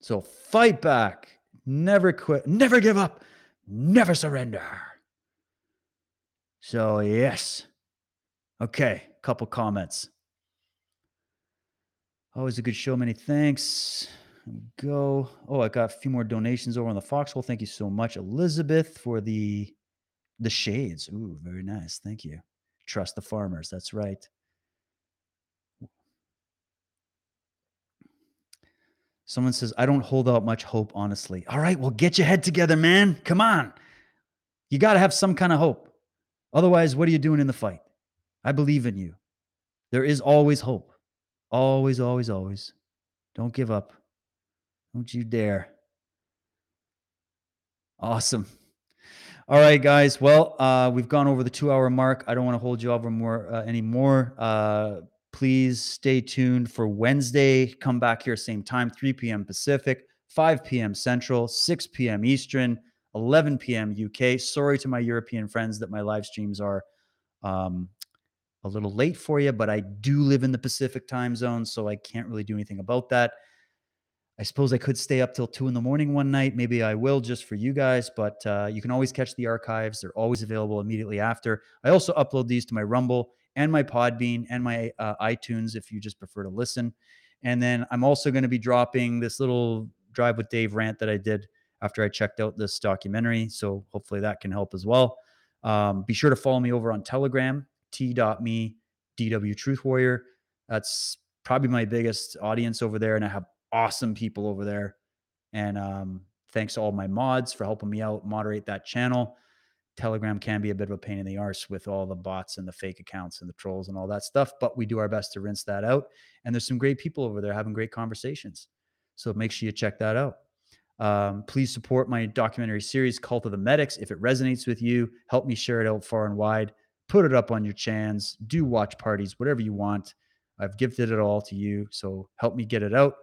So 0.00 0.20
fight 0.20 0.80
back. 0.80 1.38
Never 1.64 2.12
quit. 2.12 2.46
Never 2.46 2.80
give 2.80 2.96
up. 2.96 3.22
Never 3.68 4.14
surrender. 4.14 4.62
So, 6.60 7.00
yes. 7.00 7.66
Okay, 8.60 9.02
couple 9.22 9.46
comments. 9.46 10.08
Always 12.34 12.58
a 12.58 12.62
good 12.62 12.76
show. 12.76 12.96
Many 12.96 13.12
thanks. 13.12 14.08
Go. 14.80 15.28
Oh, 15.48 15.60
I 15.60 15.68
got 15.68 15.92
a 15.92 15.96
few 15.96 16.10
more 16.10 16.24
donations 16.24 16.76
over 16.76 16.88
on 16.88 16.94
the 16.94 17.00
Foxhole. 17.00 17.42
Thank 17.42 17.60
you 17.60 17.66
so 17.66 17.88
much, 17.88 18.16
Elizabeth, 18.16 18.98
for 18.98 19.20
the 19.20 19.72
the 20.40 20.50
shades. 20.50 21.08
Ooh, 21.12 21.38
very 21.42 21.62
nice. 21.62 22.00
Thank 22.02 22.24
you. 22.24 22.40
Trust 22.86 23.14
the 23.14 23.22
farmers. 23.22 23.68
That's 23.70 23.92
right. 23.92 24.28
Someone 29.32 29.54
says, 29.54 29.72
I 29.78 29.86
don't 29.86 30.02
hold 30.02 30.28
out 30.28 30.44
much 30.44 30.62
hope, 30.62 30.92
honestly. 30.94 31.42
All 31.48 31.58
right, 31.58 31.80
well, 31.80 31.88
get 31.90 32.18
your 32.18 32.26
head 32.26 32.42
together, 32.42 32.76
man. 32.76 33.18
Come 33.24 33.40
on. 33.40 33.72
You 34.68 34.78
got 34.78 34.92
to 34.92 34.98
have 34.98 35.14
some 35.14 35.34
kind 35.34 35.54
of 35.54 35.58
hope. 35.58 35.88
Otherwise, 36.52 36.94
what 36.94 37.08
are 37.08 37.12
you 37.12 37.18
doing 37.18 37.40
in 37.40 37.46
the 37.46 37.54
fight? 37.54 37.80
I 38.44 38.52
believe 38.52 38.84
in 38.84 38.98
you. 38.98 39.14
There 39.90 40.04
is 40.04 40.20
always 40.20 40.60
hope. 40.60 40.92
Always, 41.50 41.98
always, 41.98 42.28
always. 42.28 42.74
Don't 43.34 43.54
give 43.54 43.70
up. 43.70 43.94
Don't 44.92 45.14
you 45.14 45.24
dare. 45.24 45.70
Awesome. 47.98 48.44
All 49.48 49.58
right, 49.58 49.80
guys. 49.80 50.20
Well, 50.20 50.56
uh, 50.58 50.90
we've 50.92 51.08
gone 51.08 51.26
over 51.26 51.42
the 51.42 51.48
two-hour 51.48 51.88
mark. 51.88 52.24
I 52.26 52.34
don't 52.34 52.44
want 52.44 52.56
to 52.56 52.58
hold 52.58 52.82
you 52.82 52.92
over 52.92 53.10
more 53.10 53.50
uh, 53.50 53.62
anymore. 53.62 54.34
Uh, 54.36 54.96
please 55.32 55.82
stay 55.82 56.20
tuned 56.20 56.70
for 56.70 56.86
Wednesday. 56.86 57.66
Come 57.66 57.98
back 57.98 58.22
here 58.22 58.36
same 58.36 58.62
time, 58.62 58.90
3 58.90 59.12
p.m. 59.12 59.44
Pacific, 59.44 60.04
5 60.28 60.64
p.m. 60.64 60.94
Central, 60.94 61.48
6 61.48 61.86
p.m. 61.88 62.24
Eastern, 62.24 62.78
11 63.14 63.58
p.m. 63.58 63.94
UK. 63.94 64.38
Sorry 64.38 64.78
to 64.78 64.88
my 64.88 64.98
European 64.98 65.48
friends 65.48 65.78
that 65.78 65.90
my 65.90 66.00
live 66.00 66.24
streams 66.24 66.60
are 66.60 66.82
um, 67.42 67.88
a 68.64 68.68
little 68.68 68.94
late 68.94 69.16
for 69.16 69.40
you, 69.40 69.52
but 69.52 69.68
I 69.68 69.80
do 69.80 70.20
live 70.20 70.44
in 70.44 70.52
the 70.52 70.58
Pacific 70.58 71.08
time 71.08 71.34
zone, 71.34 71.66
so 71.66 71.88
I 71.88 71.96
can't 71.96 72.28
really 72.28 72.44
do 72.44 72.54
anything 72.54 72.78
about 72.78 73.08
that. 73.08 73.32
I 74.38 74.44
suppose 74.44 74.72
I 74.72 74.78
could 74.78 74.96
stay 74.96 75.20
up 75.20 75.34
till 75.34 75.46
two 75.46 75.68
in 75.68 75.74
the 75.74 75.80
morning 75.80 76.14
one 76.14 76.30
night. 76.30 76.56
Maybe 76.56 76.82
I 76.82 76.94
will 76.94 77.20
just 77.20 77.44
for 77.44 77.54
you 77.54 77.72
guys, 77.72 78.10
but 78.16 78.44
uh, 78.46 78.68
you 78.72 78.80
can 78.80 78.90
always 78.90 79.12
catch 79.12 79.34
the 79.34 79.46
archives. 79.46 80.00
They're 80.00 80.12
always 80.12 80.42
available 80.42 80.80
immediately 80.80 81.20
after. 81.20 81.62
I 81.84 81.90
also 81.90 82.14
upload 82.14 82.48
these 82.48 82.64
to 82.66 82.74
my 82.74 82.82
Rumble 82.82 83.30
and 83.56 83.70
my 83.70 83.82
Podbean 83.82 84.46
and 84.50 84.62
my 84.62 84.90
uh, 84.98 85.14
iTunes 85.20 85.76
if 85.76 85.90
you 85.90 86.00
just 86.00 86.18
prefer 86.18 86.42
to 86.42 86.48
listen. 86.48 86.92
And 87.42 87.62
then 87.62 87.86
I'm 87.90 88.04
also 88.04 88.30
going 88.30 88.42
to 88.42 88.48
be 88.48 88.58
dropping 88.58 89.20
this 89.20 89.40
little 89.40 89.88
Drive 90.12 90.36
with 90.36 90.48
Dave 90.48 90.74
rant 90.74 90.98
that 90.98 91.08
I 91.08 91.16
did 91.16 91.46
after 91.80 92.04
I 92.04 92.08
checked 92.08 92.40
out 92.40 92.56
this 92.56 92.78
documentary. 92.78 93.48
So 93.48 93.84
hopefully 93.92 94.20
that 94.20 94.40
can 94.40 94.52
help 94.52 94.74
as 94.74 94.86
well. 94.86 95.18
Um, 95.64 96.04
be 96.06 96.14
sure 96.14 96.30
to 96.30 96.36
follow 96.36 96.60
me 96.60 96.72
over 96.72 96.92
on 96.92 97.02
Telegram, 97.02 97.66
t.me, 97.92 98.76
DW 99.18 99.56
Truth 99.56 99.84
Warrior. 99.84 100.24
That's 100.68 101.18
probably 101.44 101.68
my 101.68 101.84
biggest 101.84 102.36
audience 102.40 102.82
over 102.82 102.98
there. 102.98 103.16
And 103.16 103.24
I 103.24 103.28
have 103.28 103.44
awesome 103.72 104.14
people 104.14 104.46
over 104.46 104.64
there. 104.64 104.96
And 105.52 105.76
um, 105.76 106.22
thanks 106.52 106.74
to 106.74 106.80
all 106.80 106.92
my 106.92 107.06
mods 107.06 107.52
for 107.52 107.64
helping 107.64 107.90
me 107.90 108.00
out 108.00 108.26
moderate 108.26 108.66
that 108.66 108.84
channel. 108.84 109.36
Telegram 109.96 110.38
can 110.38 110.60
be 110.60 110.70
a 110.70 110.74
bit 110.74 110.88
of 110.88 110.92
a 110.92 110.98
pain 110.98 111.18
in 111.18 111.26
the 111.26 111.36
arse 111.36 111.68
with 111.68 111.86
all 111.86 112.06
the 112.06 112.14
bots 112.14 112.58
and 112.58 112.66
the 112.66 112.72
fake 112.72 113.00
accounts 113.00 113.40
and 113.40 113.48
the 113.48 113.54
trolls 113.54 113.88
and 113.88 113.96
all 113.96 114.06
that 114.06 114.22
stuff, 114.22 114.52
but 114.60 114.76
we 114.76 114.86
do 114.86 114.98
our 114.98 115.08
best 115.08 115.32
to 115.32 115.40
rinse 115.40 115.64
that 115.64 115.84
out. 115.84 116.06
And 116.44 116.54
there's 116.54 116.66
some 116.66 116.78
great 116.78 116.98
people 116.98 117.24
over 117.24 117.40
there 117.40 117.52
having 117.52 117.72
great 117.72 117.90
conversations. 117.90 118.68
So 119.16 119.32
make 119.34 119.52
sure 119.52 119.66
you 119.66 119.72
check 119.72 119.98
that 119.98 120.16
out. 120.16 120.36
Um, 120.98 121.44
please 121.46 121.72
support 121.72 122.08
my 122.08 122.26
documentary 122.26 122.80
series, 122.80 123.18
Cult 123.18 123.44
of 123.44 123.52
the 123.52 123.58
Medics. 123.58 123.96
If 123.96 124.10
it 124.10 124.20
resonates 124.20 124.66
with 124.66 124.80
you, 124.80 125.10
help 125.28 125.46
me 125.46 125.54
share 125.54 125.80
it 125.80 125.86
out 125.86 126.04
far 126.04 126.26
and 126.26 126.36
wide. 126.36 126.72
Put 127.08 127.24
it 127.24 127.34
up 127.34 127.50
on 127.50 127.64
your 127.64 127.74
chans. 127.74 128.36
Do 128.46 128.64
watch 128.64 128.96
parties, 128.98 129.38
whatever 129.38 129.60
you 129.60 129.72
want. 129.72 130.14
I've 130.58 130.78
gifted 130.78 131.10
it 131.10 131.18
all 131.18 131.42
to 131.42 131.56
you. 131.56 131.86
So 131.90 132.28
help 132.36 132.54
me 132.54 132.64
get 132.64 132.82
it 132.82 132.94
out. 132.94 133.14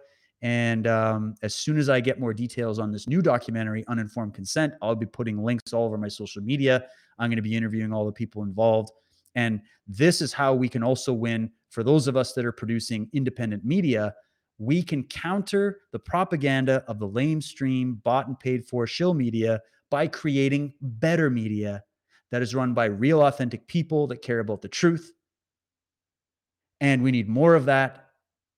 And 0.42 0.86
um, 0.86 1.34
as 1.42 1.54
soon 1.54 1.78
as 1.78 1.88
I 1.88 2.00
get 2.00 2.18
more 2.18 2.32
details 2.32 2.78
on 2.78 2.90
this 2.90 3.06
new 3.06 3.20
documentary, 3.20 3.84
Uninformed 3.88 4.34
Consent, 4.34 4.72
I'll 4.80 4.94
be 4.94 5.06
putting 5.06 5.42
links 5.42 5.72
all 5.72 5.84
over 5.84 5.98
my 5.98 6.08
social 6.08 6.42
media. 6.42 6.84
I'm 7.18 7.28
going 7.28 7.36
to 7.36 7.42
be 7.42 7.54
interviewing 7.54 7.92
all 7.92 8.06
the 8.06 8.12
people 8.12 8.42
involved. 8.42 8.90
And 9.34 9.60
this 9.86 10.22
is 10.22 10.32
how 10.32 10.54
we 10.54 10.68
can 10.68 10.82
also 10.82 11.12
win 11.12 11.50
for 11.68 11.84
those 11.84 12.08
of 12.08 12.16
us 12.16 12.32
that 12.32 12.44
are 12.44 12.52
producing 12.52 13.08
independent 13.12 13.64
media. 13.64 14.14
We 14.58 14.82
can 14.82 15.04
counter 15.04 15.80
the 15.92 15.98
propaganda 15.98 16.84
of 16.88 16.98
the 16.98 17.08
lamestream, 17.08 18.02
bought 18.02 18.26
and 18.26 18.38
paid 18.38 18.64
for 18.64 18.86
shill 18.86 19.14
media 19.14 19.60
by 19.90 20.06
creating 20.06 20.72
better 20.80 21.30
media 21.30 21.82
that 22.30 22.42
is 22.42 22.54
run 22.54 22.74
by 22.74 22.86
real, 22.86 23.22
authentic 23.22 23.66
people 23.66 24.06
that 24.06 24.22
care 24.22 24.40
about 24.40 24.62
the 24.62 24.68
truth. 24.68 25.12
And 26.80 27.02
we 27.02 27.10
need 27.10 27.28
more 27.28 27.54
of 27.54 27.66
that 27.66 28.09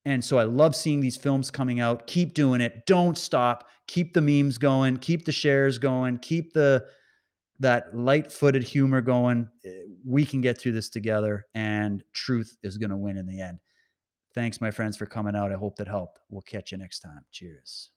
and 0.05 0.25
so 0.25 0.39
I 0.39 0.45
love 0.45 0.75
seeing 0.75 1.01
these 1.01 1.17
films 1.17 1.51
coming 1.51 1.81
out. 1.81 2.07
Keep 2.07 2.35
doing 2.35 2.61
it. 2.61 2.87
Don't 2.87 3.17
stop. 3.17 3.69
Keep 3.87 4.15
the 4.15 4.21
memes 4.21 4.59
going. 4.59 4.97
Keep 4.97 5.25
the 5.25 5.33
shares 5.33 5.79
going. 5.79 6.19
Keep 6.19 6.53
the 6.53 6.85
that 7.61 7.97
light-footed 7.97 8.65
humor 8.65 9.01
going. 9.01 9.49
Eh, 9.65 9.71
we 10.05 10.25
can 10.27 10.41
get 10.41 10.59
through 10.59 10.73
this 10.73 10.89
together 10.89 11.47
and 11.55 12.03
truth 12.13 12.57
is 12.65 12.77
going 12.77 12.91
to 12.91 12.97
win 12.97 13.17
in 13.17 13.27
the 13.27 13.41
end. 13.41 13.59
Thanks 14.35 14.61
my 14.61 14.71
friends 14.71 14.97
for 14.97 15.07
coming 15.07 15.37
out. 15.37 15.53
I 15.53 15.57
hope 15.57 15.77
that 15.77 15.87
helped. 15.87 16.19
We'll 16.29 16.43
catch 16.43 16.73
you 16.73 16.79
next 16.79 17.01
time. 17.01 17.25
Cheers. 17.31 17.91